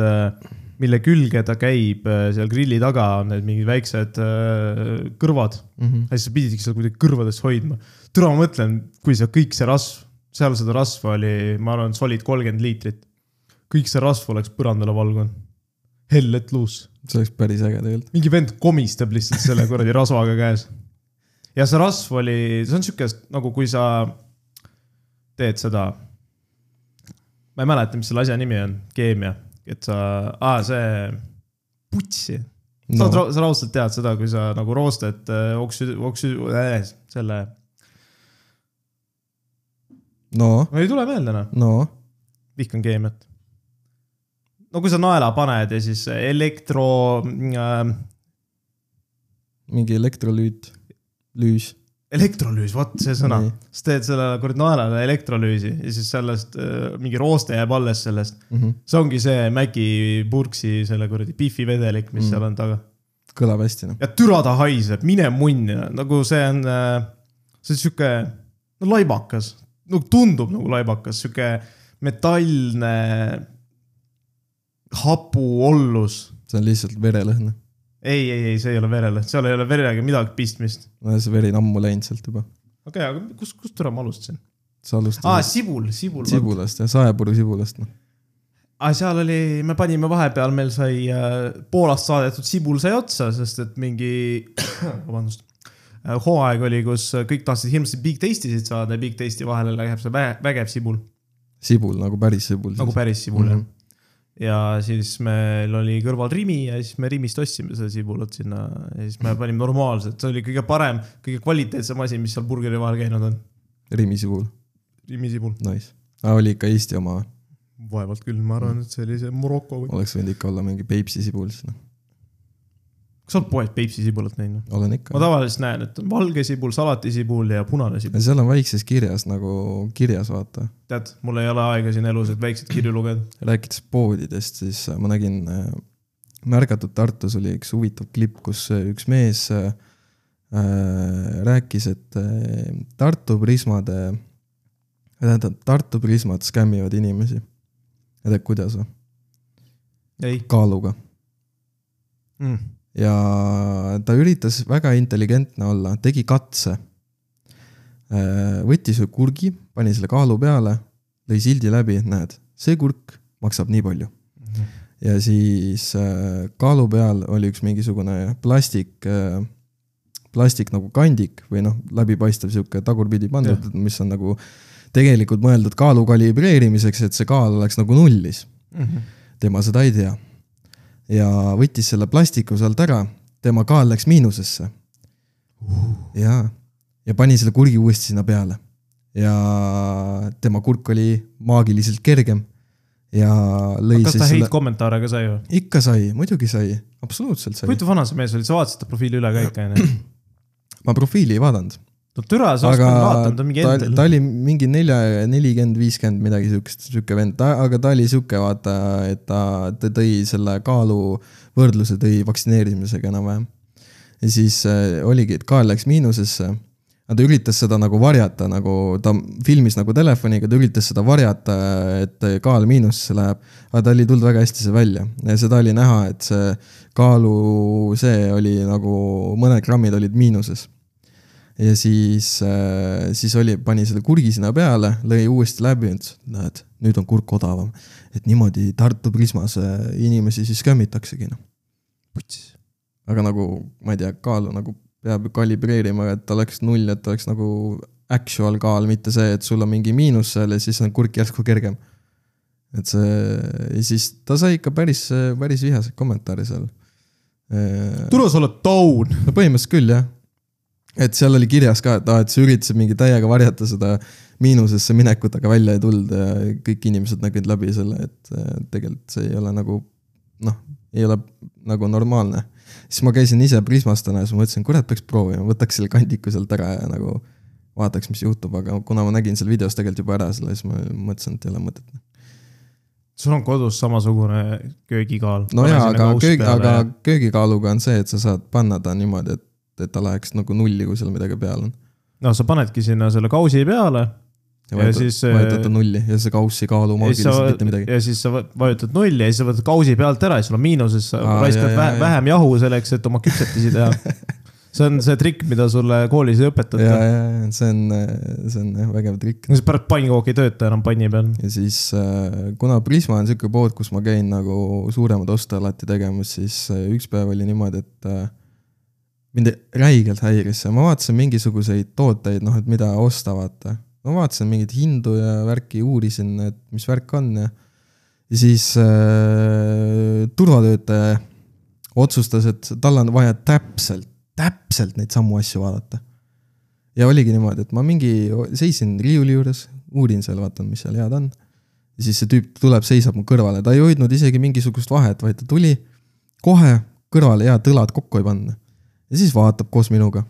mille 0.81 1.01
külge 1.05 1.43
ta 1.45 1.57
käib, 1.61 2.05
seal 2.37 2.49
grilli 2.53 2.79
taga 2.81 3.07
on 3.23 3.33
need 3.33 3.45
mingid 3.49 3.67
väiksed 3.69 4.21
äh, 4.21 4.85
kõrvad. 5.23 5.63
Mhm. 5.81 6.09
ja 6.11 6.17
siis 6.17 6.29
sa 6.29 6.37
pididki 6.37 6.65
seda 6.67 6.77
kuidagi 6.77 7.01
kõrvades 7.01 7.41
hoidma. 7.45 7.81
türa, 8.13 8.29
ma 8.29 8.45
mõtlen, 8.45 8.83
kui 9.01 9.17
see 9.17 9.33
kõik 9.33 9.57
see 9.57 9.69
rasv, 9.69 10.05
seal 10.31 10.55
seda 10.59 10.77
rasva 10.77 11.17
oli, 11.17 11.57
ma 11.59 11.75
arvan, 11.75 11.97
solid 11.97 12.23
kolmkümmend 12.27 12.63
liitrit. 12.63 13.07
Kõik 13.71 13.91
see 13.91 14.03
rasv 14.03 14.33
oleks 14.35 14.53
põrandale 14.57 14.95
valgunud. 14.95 15.33
hell 16.11 16.33
let 16.35 16.51
loose 16.53 16.89
see 17.07 17.21
oleks 17.21 17.33
päris 17.39 17.63
äge 17.65 17.81
tegelikult. 17.81 18.13
mingi 18.17 18.33
vend 18.33 18.55
komistab 18.63 19.13
lihtsalt 19.15 19.43
selle 19.45 19.67
kuradi 19.71 19.95
rasvaga 19.97 20.37
käes. 20.39 20.67
ja 21.57 21.67
see 21.67 21.81
rasv 21.81 22.19
oli, 22.21 22.39
see 22.67 22.79
on 22.79 22.87
siuke 22.87 23.09
nagu 23.35 23.53
kui 23.55 23.69
sa 23.71 23.85
teed 25.41 25.61
seda. 25.61 25.89
ma 27.57 27.65
ei 27.65 27.69
mäleta, 27.69 27.99
mis 28.01 28.11
selle 28.11 28.25
asja 28.25 28.39
nimi 28.41 28.59
on, 28.61 28.77
keemia, 28.97 29.35
et 29.69 29.85
sa, 29.87 29.97
aa 30.41 30.61
see, 30.67 30.91
putsi. 31.93 32.39
sa 32.91 33.07
no 33.07 33.09
no., 33.15 33.25
sa 33.33 33.45
raudselt 33.45 33.73
tead 33.75 33.95
seda, 33.95 34.17
kui 34.19 34.29
sa 34.31 34.51
nagu 34.57 34.77
roosted 34.77 35.33
äh, 35.33 35.55
oksü-, 35.61 35.97
oksü- 36.11 36.37
äh,, 36.53 36.79
selle, 37.13 37.41
no, 40.41 40.53
ei 40.75 40.89
tule 40.91 41.07
meelde 41.09 41.35
enam, 41.35 41.51
no, 41.59 41.73
vihkan 42.59 42.85
keemiat. 42.85 43.30
No 44.71 44.81
kui 44.83 44.91
sa 44.93 45.01
naela 45.03 45.33
paned 45.37 45.73
ja 45.75 45.81
siis 45.83 46.05
elektro 46.15 46.87
äh,, 47.27 47.91
mingi 49.71 49.95
elektrolüüt, 49.99 50.71
lüüs. 51.41 51.71
elektrolüüs, 52.11 52.73
vot 52.75 52.97
see 52.99 53.15
sõna 53.15 53.39
sa 53.71 53.85
teed 53.87 54.07
sellele 54.07 54.41
kuradi 54.43 54.59
naelale 54.59 55.03
elektrolüüsi 55.07 55.71
ja 55.77 55.93
siis 55.95 56.09
sellest 56.11 56.57
äh, 56.59 56.97
mingi 57.03 57.19
rooste 57.21 57.55
jääb 57.55 57.71
alles 57.77 58.03
sellest. 58.07 58.41
Mhm. 58.51 58.73
see 58.87 58.99
ongi 58.99 59.21
see 59.23 59.45
Maci 59.55 59.89
purksi 60.31 60.81
selle 60.89 61.07
kuradi 61.11 61.37
Biffi 61.39 61.67
vedelik, 61.69 62.11
mis 62.13 62.25
Mm. 62.25 62.27
mm. 62.27 62.31
seal 62.35 62.49
on 62.49 62.57
taga. 62.59 62.81
kõlab 63.41 63.63
hästi 63.63 63.87
noh. 63.93 63.97
ja 64.03 64.09
türa 64.11 64.41
ta 64.43 64.57
haiseb, 64.59 65.05
mine 65.07 65.29
munni, 65.31 65.77
nagu 65.95 66.25
see 66.27 66.43
on, 66.51 66.65
see 67.63 67.77
on 67.77 67.79
sihuke, 67.79 68.09
no 68.83 68.89
laibakas, 68.91 69.53
no 69.91 70.01
tundub 70.11 70.51
nagu 70.51 70.67
laibakas, 70.69 71.23
sihuke 71.23 71.53
metallne 72.03 72.91
hapuollus. 75.05 76.21
see 76.51 76.59
on 76.59 76.65
lihtsalt 76.67 76.97
verelõhn. 77.03 77.53
ei, 78.03 78.31
ei, 78.31 78.45
ei, 78.53 78.59
see 78.63 78.73
ei 78.75 78.79
ole 78.81 78.91
verele, 78.91 79.23
seal 79.27 79.47
ei 79.47 79.55
ole 79.55 79.67
verega 79.69 80.03
midagi 80.03 80.35
pistmist. 80.37 80.89
no 81.05 81.19
see 81.21 81.33
veri 81.35 81.51
on 81.55 81.61
ammu 81.63 81.83
läinud 81.85 82.07
sealt 82.07 82.27
juba. 82.27 82.43
okei 82.87 83.03
okay,, 83.03 83.09
aga 83.11 83.39
kus, 83.39 83.53
kust 83.55 83.77
türa 83.79 83.93
ma 83.95 84.03
alustasin? 84.05 84.39
sa 84.83 84.97
aa, 84.97 85.03
alustasid 85.03 85.51
sibul, 85.53 85.91
sibul. 85.93 86.25
sibulast 86.29 86.81
ja 86.83 86.89
saepuru 86.91 87.35
sibulast 87.37 87.79
noh. 87.83 87.89
aga 88.81 88.95
seal 88.97 89.21
oli, 89.23 89.39
me 89.67 89.77
panime 89.79 90.09
vahepeal, 90.11 90.55
meil 90.57 90.71
sai 90.75 91.05
äh, 91.13 91.53
Poolast 91.71 92.09
saadetud 92.11 92.47
sibul 92.49 92.81
sai 92.83 92.95
otsa, 92.97 93.29
sest 93.37 93.61
et 93.67 93.77
mingi, 93.81 94.13
vabandust, 95.07 95.45
hooaeg 96.25 96.63
oli, 96.65 96.79
kus 96.87 97.11
kõik 97.29 97.43
tahtsid 97.45 97.75
hirmsasti 97.75 98.01
Big 98.03 98.17
Tasty'sid 98.23 98.65
saada 98.73 98.97
ja 98.97 99.03
Big 99.03 99.19
Tasty 99.21 99.45
vahele 99.47 99.75
läheb 99.77 100.01
see 100.01 100.11
vä- 100.15 100.39
vägev 100.43 100.71
sibul, 100.73 100.97
sibul 101.61 101.99
nagu 102.01 102.17
päris 102.17 102.47
sibul. 102.49 102.73
nagu 102.81 102.95
päris 102.97 103.21
sibul 103.29 103.45
Mhm. 103.45 103.53
jah. 103.59 103.67
Ja 104.41 104.59
siis 104.85 105.17
meil 105.25 105.75
oli 105.83 105.99
kõrval 106.05 106.31
Rimi 106.33 106.63
ja 106.69 106.79
siis 106.81 106.97
me 107.03 107.11
Rimist 107.13 107.41
ostsime 107.43 107.77
seda 107.77 107.91
sibulat 107.93 108.37
sinna 108.39 108.63
ja 108.95 109.03
siis 109.05 109.19
me 109.25 109.35
panime 109.39 109.61
normaalselt, 109.61 110.17
see 110.21 110.33
oli 110.33 110.45
kõige 110.47 110.65
parem, 110.69 111.03
kõige 111.25 111.43
kvaliteetsem 111.45 112.01
asi, 112.07 112.21
mis 112.23 112.37
seal 112.37 112.47
burgeri 112.49 112.81
vahel 112.81 113.01
käinud 113.03 113.27
on. 113.31 113.37
Rimi 114.01 114.17
sibul, 114.21 114.47
Rimi 115.11 115.33
sibul. 115.33 115.53
nice. 115.67 115.93
aga 116.23 116.39
oli 116.39 116.55
ikka 116.57 116.71
Eesti 116.71 116.97
oma, 117.01 117.19
vaevalt 117.91 118.25
küll, 118.25 118.41
ma 118.41 118.59
arvan, 118.61 118.81
et 118.85 118.97
see 118.97 119.05
oli 119.05 119.21
see 119.21 119.35
Morocco 119.35 119.83
või. 119.83 119.93
oleks 119.97 120.17
võinud 120.17 120.35
ikka 120.35 120.51
olla 120.53 120.65
mingi 120.65 120.89
Peipsi 120.89 121.25
sibul 121.27 121.51
siis 121.53 121.69
noh, 121.69 121.77
kas 123.31 123.37
sa 123.37 123.41
oled 123.45 123.51
poes 123.53 123.69
Peipsi 123.71 124.03
sibulat 124.03 124.35
näinud? 124.41 124.65
olen 124.75 124.97
ikka 124.97 125.15
ma. 125.15 125.21
tavaliselt 125.23 125.63
näen, 125.63 125.85
et 125.87 125.99
on 126.03 126.09
valge 126.11 126.43
sibul, 126.47 126.73
salatisibul 126.75 127.53
ja 127.55 127.63
punane 127.69 128.01
sibul. 128.03 128.23
seal 128.25 128.43
on 128.43 128.49
väikses 128.51 128.83
kirjas 128.87 129.25
nagu 129.31 129.53
kirjas 129.95 130.33
vaata, 130.35 130.67
tead, 130.91 131.13
mul 131.23 131.39
ei 131.39 131.51
ole 131.53 131.63
aega 131.77 131.93
siin 131.95 132.09
elus, 132.11 132.33
et 132.35 132.41
väikseid 132.43 132.73
kirju 132.73 132.95
lugeda. 132.97 133.23
rääkides 133.47 133.85
poodidest, 133.95 134.59
siis 134.65 134.83
äh, 134.91 134.99
ma 134.99 135.13
nägin 135.13 135.45
äh, 135.47 135.69
Märgatud 136.51 136.91
Tartus 136.97 137.37
oli 137.37 137.53
üks 137.55 137.71
huvitav 137.77 138.09
klipp, 138.17 138.41
kus 138.43 138.65
äh, 138.75 138.83
üks 138.91 139.07
mees 139.13 139.45
äh, 139.55 139.71
rääkis, 141.47 141.87
et 141.87 142.17
Tartu 142.99 143.37
Prismade, 143.39 144.01
tähendab 145.21 145.61
Tartu 145.69 146.01
Prismad 146.03 146.43
skämmivad 146.43 146.97
inimesi. 146.99 147.39
ja 147.39 148.33
tead, 148.33 148.43
kuidas 148.43 148.75
või? 148.75 148.89
ei 150.27 150.43
kaaluga 150.51 150.91
mm.. 152.43 152.80
Ja 152.99 153.15
ta 154.05 154.17
üritas 154.19 154.63
väga 154.69 154.95
intelligentne 154.99 155.67
olla, 155.67 155.97
tegi 156.03 156.25
katse. 156.27 156.77
võttis 158.67 158.99
ühe 158.99 159.07
kurgi, 159.07 159.53
pani 159.75 159.93
selle 159.95 160.09
kaalu 160.11 160.35
peale, 160.43 160.75
lõi 161.31 161.39
sildi 161.39 161.71
läbi, 161.71 162.01
näed, 162.03 162.35
see 162.59 162.75
kurk 162.77 163.15
maksab 163.45 163.71
nii 163.71 163.85
palju. 163.87 164.09
ja 165.01 165.15
siis 165.23 165.93
äh, 165.97 166.51
kaalu 166.59 166.89
peal 166.91 167.23
oli 167.31 167.53
üks 167.53 167.63
mingisugune 167.63 168.35
plastik, 168.43 169.07
plastik 170.35 170.75
nagu 170.75 170.91
kandik 170.91 171.45
või 171.51 171.63
noh, 171.65 171.79
läbipaistev 171.95 172.51
sihuke 172.51 172.83
tagurpidi 172.83 173.31
pandud, 173.31 173.71
mis 173.75 173.97
on 174.03 174.11
nagu 174.13 174.35
tegelikult 174.93 175.41
mõeldud 175.43 175.77
kaalu 175.79 176.03
kalibreerimiseks, 176.07 177.07
et 177.07 177.15
see 177.15 177.29
kaal 177.29 177.61
oleks 177.61 177.79
nagu 177.79 177.95
nullis 177.95 178.47
Mm 178.71 178.85
-hmm. 178.85 179.01
tema 179.41 179.63
seda 179.63 179.83
ei 179.83 179.93
tea. 179.93 180.17
Ja 181.11 181.29
võttis 181.59 181.91
selle 181.93 182.09
plastiku 182.11 182.59
sealt 182.59 182.81
ära, 182.81 183.03
tema 183.43 183.65
kaal 183.69 183.91
läks 183.91 184.07
miinusesse. 184.11 184.71
ja, 186.17 186.37
ja 187.07 187.15
pani 187.15 187.39
selle 187.39 187.53
kurgi 187.53 187.79
uuesti 187.79 188.13
sinna 188.13 188.25
peale. 188.25 188.59
ja 189.15 189.33
tema 190.41 190.61
kurk 190.63 190.89
oli 190.89 191.19
maagiliselt 191.39 191.99
kergem 192.07 192.45
ja 193.11 193.31
lõi 193.83 194.05
kas 194.05 194.15
siis 194.15 194.23
ta 194.23 194.29
selle, 194.29 194.47
heitkommentaare 194.47 195.01
ka 195.03 195.11
sai 195.11 195.27
või? 195.27 195.41
ikka 195.61 195.83
sai, 195.83 196.11
muidugi 196.15 196.47
sai, 196.51 196.77
absoluutselt 197.03 197.59
sai. 197.59 197.67
huvitav 197.67 197.91
vana 197.91 198.05
see 198.07 198.19
mees 198.19 198.35
oli, 198.39 198.47
sa 198.47 198.55
vaatasid 198.55 198.85
ta 198.85 198.91
profiili 198.91 199.19
üle 199.19 199.33
ka 199.35 199.43
ikka 199.49 199.65
onju? 199.67 199.89
ma 200.87 200.95
profiili 200.97 201.35
ei 201.37 201.43
vaadanud, 201.43 201.75
no 202.17 202.25
türa, 202.27 202.55
sa 202.59 202.71
oskad 202.73 202.87
vaadata, 202.87 203.35
ta 203.37 203.43
on 203.45 203.51
mingi 203.51 203.65
ta, 203.65 203.75
endel 203.77 203.93
ta. 203.95 204.07
oli 204.09 204.21
mingi 204.21 204.69
nelja, 204.71 204.97
nelikümmend, 205.31 205.79
viiskümmend 205.79 206.25
midagi 206.25 206.51
siukest, 206.53 206.89
sihuke 206.89 207.19
vend, 207.19 207.41
aga 207.41 207.79
ta 207.83 207.93
oli 207.95 208.07
sihuke, 208.11 208.41
vaata, 208.43 208.75
et 209.11 209.23
ta, 209.29 209.43
ta 209.79 209.93
tõi 209.95 210.25
selle 210.29 210.59
kaalu 210.67 210.99
võrdluse 211.59 211.99
tõi 212.03 212.25
vaktsineerimisega 212.27 213.13
enam-vähem. 213.13 213.47
ja 214.21 214.33
siis 214.33 214.65
äh, 214.69 214.99
oligi, 215.07 215.39
et 215.39 215.47
kaal 215.49 215.71
läks 215.71 215.87
miinusesse. 215.91 216.51
aga 217.11 217.19
ta 217.19 217.27
üritas 217.27 217.63
seda 217.63 217.79
nagu 217.79 217.99
varjata, 218.03 218.51
nagu 218.51 218.99
ta 219.03 219.15
filmis 219.47 219.79
nagu 219.79 219.95
telefoniga, 219.95 220.51
ta 220.51 220.59
üritas 220.59 220.91
seda 220.91 221.07
varjata, 221.07 221.57
et 222.09 222.29
kaal 222.43 222.67
miinusesse 222.67 223.15
läheb. 223.15 223.39
aga 223.71 223.85
ta 223.87 223.95
oli 223.95 224.07
tulnud 224.11 224.27
väga 224.27 224.43
hästi 224.43 224.67
see 224.67 224.75
välja 224.75 225.07
ja 225.31 225.39
seda 225.39 225.63
oli 225.63 225.79
näha, 225.79 226.03
et 226.11 226.27
see 226.27 226.53
kaalu, 226.99 227.95
see 227.95 228.29
oli 228.35 228.59
nagu 228.67 228.99
mõned 229.39 229.63
grammid 229.63 229.95
olid 229.95 230.19
miinuses 230.19 230.67
ja 231.61 231.77
siis, 231.77 232.29
siis 233.19 233.35
oli, 233.37 233.57
pani 233.61 233.85
selle 233.89 234.03
kurgi 234.05 234.33
sinna 234.33 234.53
peale, 234.57 234.95
lõi 235.05 235.27
uuesti 235.29 235.65
läbi 235.65 235.91
ütles, 235.93 236.15
et 236.17 236.33
näed, 236.37 236.63
nüüd 236.87 237.01
on 237.01 237.07
kurk 237.09 237.33
odavam. 237.37 237.71
et 238.15 238.27
niimoodi 238.27 238.73
Tartu 238.77 239.13
Prismas 239.15 239.57
äh, 239.61 239.91
inimesi 240.01 240.47
siis 240.49 240.63
skämmitaksegi 240.65 241.29
noh. 241.31 241.39
aga 243.11 243.27
nagu 243.27 243.47
ma 243.85 243.95
ei 243.95 244.01
tea, 244.01 244.13
kaalu 244.25 244.55
nagu 244.55 244.75
peab 245.05 245.31
kalibreerima, 245.33 246.11
et 246.15 246.27
ta 246.27 246.35
oleks 246.37 246.61
null, 246.63 246.89
et 246.93 247.07
oleks 247.09 247.29
nagu 247.29 247.49
actual 248.11 248.59
kaal, 248.61 248.89
mitte 248.91 249.13
see, 249.15 249.37
et 249.37 249.47
sul 249.47 249.63
on 249.63 249.71
mingi 249.71 249.95
miinus 249.97 250.35
seal 250.35 250.53
ja 250.57 250.61
siis 250.61 250.81
on 250.85 250.93
kurk 250.93 251.17
järsku 251.17 251.45
kergem. 251.47 251.77
et 252.77 252.87
see 252.87 253.15
ja 253.77 253.83
siis 253.83 254.13
ta 254.25 254.37
sai 254.39 254.59
ikka 254.59 254.71
päris, 254.75 255.09
päris 255.39 255.63
vihaseid 255.67 255.95
kommentaare 255.99 256.45
seal. 256.47 256.67
türa, 257.51 258.29
sa 258.31 258.41
oled 258.41 258.61
taun. 258.65 259.13
no 259.27 259.35
põhimõtteliselt 259.37 259.75
küll 259.77 259.95
jah. 259.95 260.09
Et 260.97 261.15
seal 261.15 261.35
oli 261.37 261.47
kirjas 261.51 261.83
ka, 261.85 261.99
et 262.01 262.11
aa, 262.11 262.25
et 262.25 262.33
sa 262.33 262.43
üritasid 262.43 262.79
mingi 262.79 262.97
täiega 262.99 263.29
varjata 263.31 263.69
seda 263.69 263.97
miinusesse 264.41 264.97
minekut, 264.97 265.37
aga 265.37 265.53
välja 265.53 265.77
ei 265.77 265.83
tulnud 265.83 266.13
ja 266.17 266.29
kõik 266.67 266.87
inimesed 266.91 267.23
nägid 267.23 267.49
läbi 267.51 267.73
selle, 267.77 268.09
et 268.09 268.35
tegelikult 268.73 269.17
see 269.17 269.29
ei 269.29 269.37
ole 269.39 269.53
nagu 269.55 269.83
noh, 270.47 270.57
ei 270.97 271.05
ole 271.05 271.19
nagu 271.69 271.89
normaalne. 271.89 272.43
siis 272.89 273.03
ma 273.07 273.13
käisin 273.13 273.41
ise 273.45 273.61
Prismas 273.63 274.03
täna 274.03 274.23
ja 274.23 274.27
siis 274.27 274.37
ma 274.37 274.43
mõtlesin, 274.43 274.65
kurat, 274.67 274.87
peaks 274.89 275.05
proovima, 275.07 275.45
võtaks 275.47 275.79
selle 275.79 275.91
kandiku 275.93 276.33
sealt 276.33 276.53
ära 276.57 276.75
ja 276.79 276.89
nagu 276.91 277.19
vaataks, 277.79 278.11
mis 278.11 278.23
juhtub, 278.23 278.55
aga 278.61 278.81
kuna 278.87 279.05
ma 279.07 279.15
nägin 279.15 279.37
seal 279.39 279.51
videos 279.51 279.77
tegelikult 279.77 280.05
juba 280.05 280.17
ära 280.19 280.31
selle, 280.37 280.55
siis 280.57 280.67
ma 280.69 280.81
mõtlesin, 281.11 281.37
et 281.37 281.47
ei 281.47 281.53
ole 281.53 281.63
mõtet. 281.69 281.85
sul 283.21 283.37
on 283.37 283.45
kodus 283.45 283.79
samasugune 283.79 284.43
köögikaal. 284.89 285.47
no 285.55 285.67
jaa, 285.69 285.91
aga 285.93 286.11
köögi, 286.21 286.47
aga 286.47 286.75
köögikaaluga 287.07 287.77
on 287.77 287.81
see, 287.85 288.01
et 288.01 288.09
sa 288.09 288.19
saad 288.19 288.49
panna 288.51 288.81
ta 288.81 288.95
niimoodi, 288.97 289.37
et, 289.39 289.45
et 289.81 289.93
ta 289.93 290.03
läheks 290.05 290.35
nagu 290.37 290.57
nulli, 290.57 290.89
kui 290.89 290.99
seal 290.99 291.13
midagi 291.15 291.39
peal 291.41 291.69
on. 291.69 291.71
no 292.21 292.35
sa 292.37 292.45
panedki 292.49 292.83
sinna 292.85 293.11
selle 293.15 293.31
kausi 293.33 293.65
peale 293.69 294.07
ja 294.07 294.11
Ja 294.71 294.79
vajutad 294.79 294.99
siis,, 295.03 295.23
vajutad 295.27 295.65
ta 295.65 295.71
nulli 295.73 296.01
ja 296.07 296.17
see 296.23 296.31
kauss 296.31 296.63
ei 296.63 296.69
kaalu 296.71 296.95
ja 296.95 297.07
siis 297.11 297.27
maagiliselt 297.27 297.49
mitte 297.51 297.67
midagi. 297.67 297.87
ja 297.91 298.03
siis 298.05 298.21
sa 298.23 298.31
vajutad 298.59 298.93
nulli 298.95 299.25
ja 299.25 299.31
siis 299.33 299.41
sa 299.43 299.47
võtad 299.49 299.67
kausi 299.67 299.97
pealt 299.99 300.27
ära 300.29 300.37
ja 300.39 300.47
sul 300.47 300.59
on 300.59 300.63
miinuses, 300.63 301.09
sa 301.11 301.23
raiskad 301.25 301.65
jaa, 301.65 301.73
jaa, 301.73 301.81
vä 301.81 301.89
jaa. 301.89 302.01
vähem 302.05 302.31
jahu 302.31 302.53
selleks, 302.63 302.93
et 302.95 303.09
oma 303.11 303.19
küpsetisi 303.25 303.73
teha. 303.75 303.91
see 304.77 304.87
on 304.87 305.01
see 305.03 305.19
trikk, 305.19 305.43
mida 305.51 305.67
sulle 305.73 305.97
koolis 306.13 306.39
ei 306.39 306.47
ja, 306.47 306.53
õpetata. 306.53 306.83
ja, 306.85 306.99
ja 307.03 307.49
see 307.57 307.73
on, 307.73 307.81
see 308.47 308.63
on 308.63 308.69
jah, 308.79 308.93
vägev 308.95 309.19
trikk. 309.25 309.49
siis 309.51 309.65
pärast 309.67 309.89
pannkook 309.91 310.31
ei 310.31 310.39
tööta 310.39 310.69
enam 310.71 310.85
panni 310.87 311.11
peal. 311.11 311.33
ja 311.43 311.51
siis 311.51 311.81
äh, 311.99 312.53
kuna 312.61 312.79
Prisma 312.87 313.19
on 313.19 313.27
sihuke 313.27 313.51
pood, 313.51 313.75
kus 313.75 313.91
ma 313.91 314.05
käin 314.07 314.31
nagu 314.31 314.87
suuremad 314.95 315.35
oste 315.35 315.59
alati 315.59 315.89
tegemas, 315.91 316.37
siis 316.39 316.63
äh, 316.71 316.87
üks 316.95 317.11
päev 317.11 317.35
oli 317.35 317.49
niimoodi, 317.49 317.83
et 317.83 318.07
äh, 318.07 318.29
mind 319.37 319.53
räigelt 319.79 320.23
häiris 320.25 320.65
see, 320.65 320.73
ma 320.75 320.89
vaatasin 320.89 321.19
mingisuguseid 321.19 321.95
tooteid, 321.99 322.43
noh, 322.47 322.57
et 322.59 322.69
mida 322.71 322.91
osta, 322.99 323.35
vaata. 323.37 323.77
ma 324.07 324.17
vaatasin 324.23 324.49
mingeid 324.51 324.75
hindu 324.75 325.17
ja 325.19 325.41
värki, 325.47 325.83
uurisin, 325.87 326.35
et 326.49 326.59
mis 326.75 326.87
värk 326.89 327.15
on 327.19 327.33
ja, 327.45 327.49
ja 328.31 328.43
siis 328.45 328.73
äh, 328.81 330.29
turvatöötaja 330.37 331.19
otsustas, 332.01 332.47
et 332.51 332.73
tal 332.81 333.03
on 333.03 333.13
vaja 333.15 333.35
täpselt, 333.35 334.09
täpselt 334.39 334.97
neid 334.97 335.13
samu 335.13 335.39
asju 335.39 335.63
vaadata 335.63 336.01
ja 336.97 337.09
oligi 337.09 337.35
niimoodi, 337.35 337.65
et 337.65 337.75
ma 337.77 337.85
mingi 337.87 338.31
seisin 338.59 338.97
riiuli 339.03 339.37
juures, 339.37 339.67
uurin 339.95 340.25
seal, 340.25 340.41
vaatan, 340.43 340.69
mis 340.71 340.83
seal 340.85 340.97
head 340.99 341.15
on. 341.17 341.31
ja 341.99 342.07
siis 342.07 342.21
see 342.23 342.31
tüüp 342.31 342.57
tuleb, 342.61 342.85
seisab 342.87 343.17
mu 343.19 343.25
kõrvale, 343.29 343.63
ta 343.65 343.75
ei 343.77 343.83
hoidnud 343.83 344.13
isegi 344.13 344.41
mingisugust 344.43 344.91
vahet, 344.93 345.23
vaid 345.23 345.39
ta 345.41 345.49
tuli 345.49 345.75
kohe 346.45 346.79
kõrvale 347.13 347.49
ja 347.49 347.59
tõlad 347.61 347.93
kokku 347.95 348.21
ei 348.21 348.27
pannud. 348.27 348.57
Ja 349.11 349.21
siis 349.21 349.35
vaatab 349.35 349.71
koos 349.73 349.91
minuga. 349.91 350.25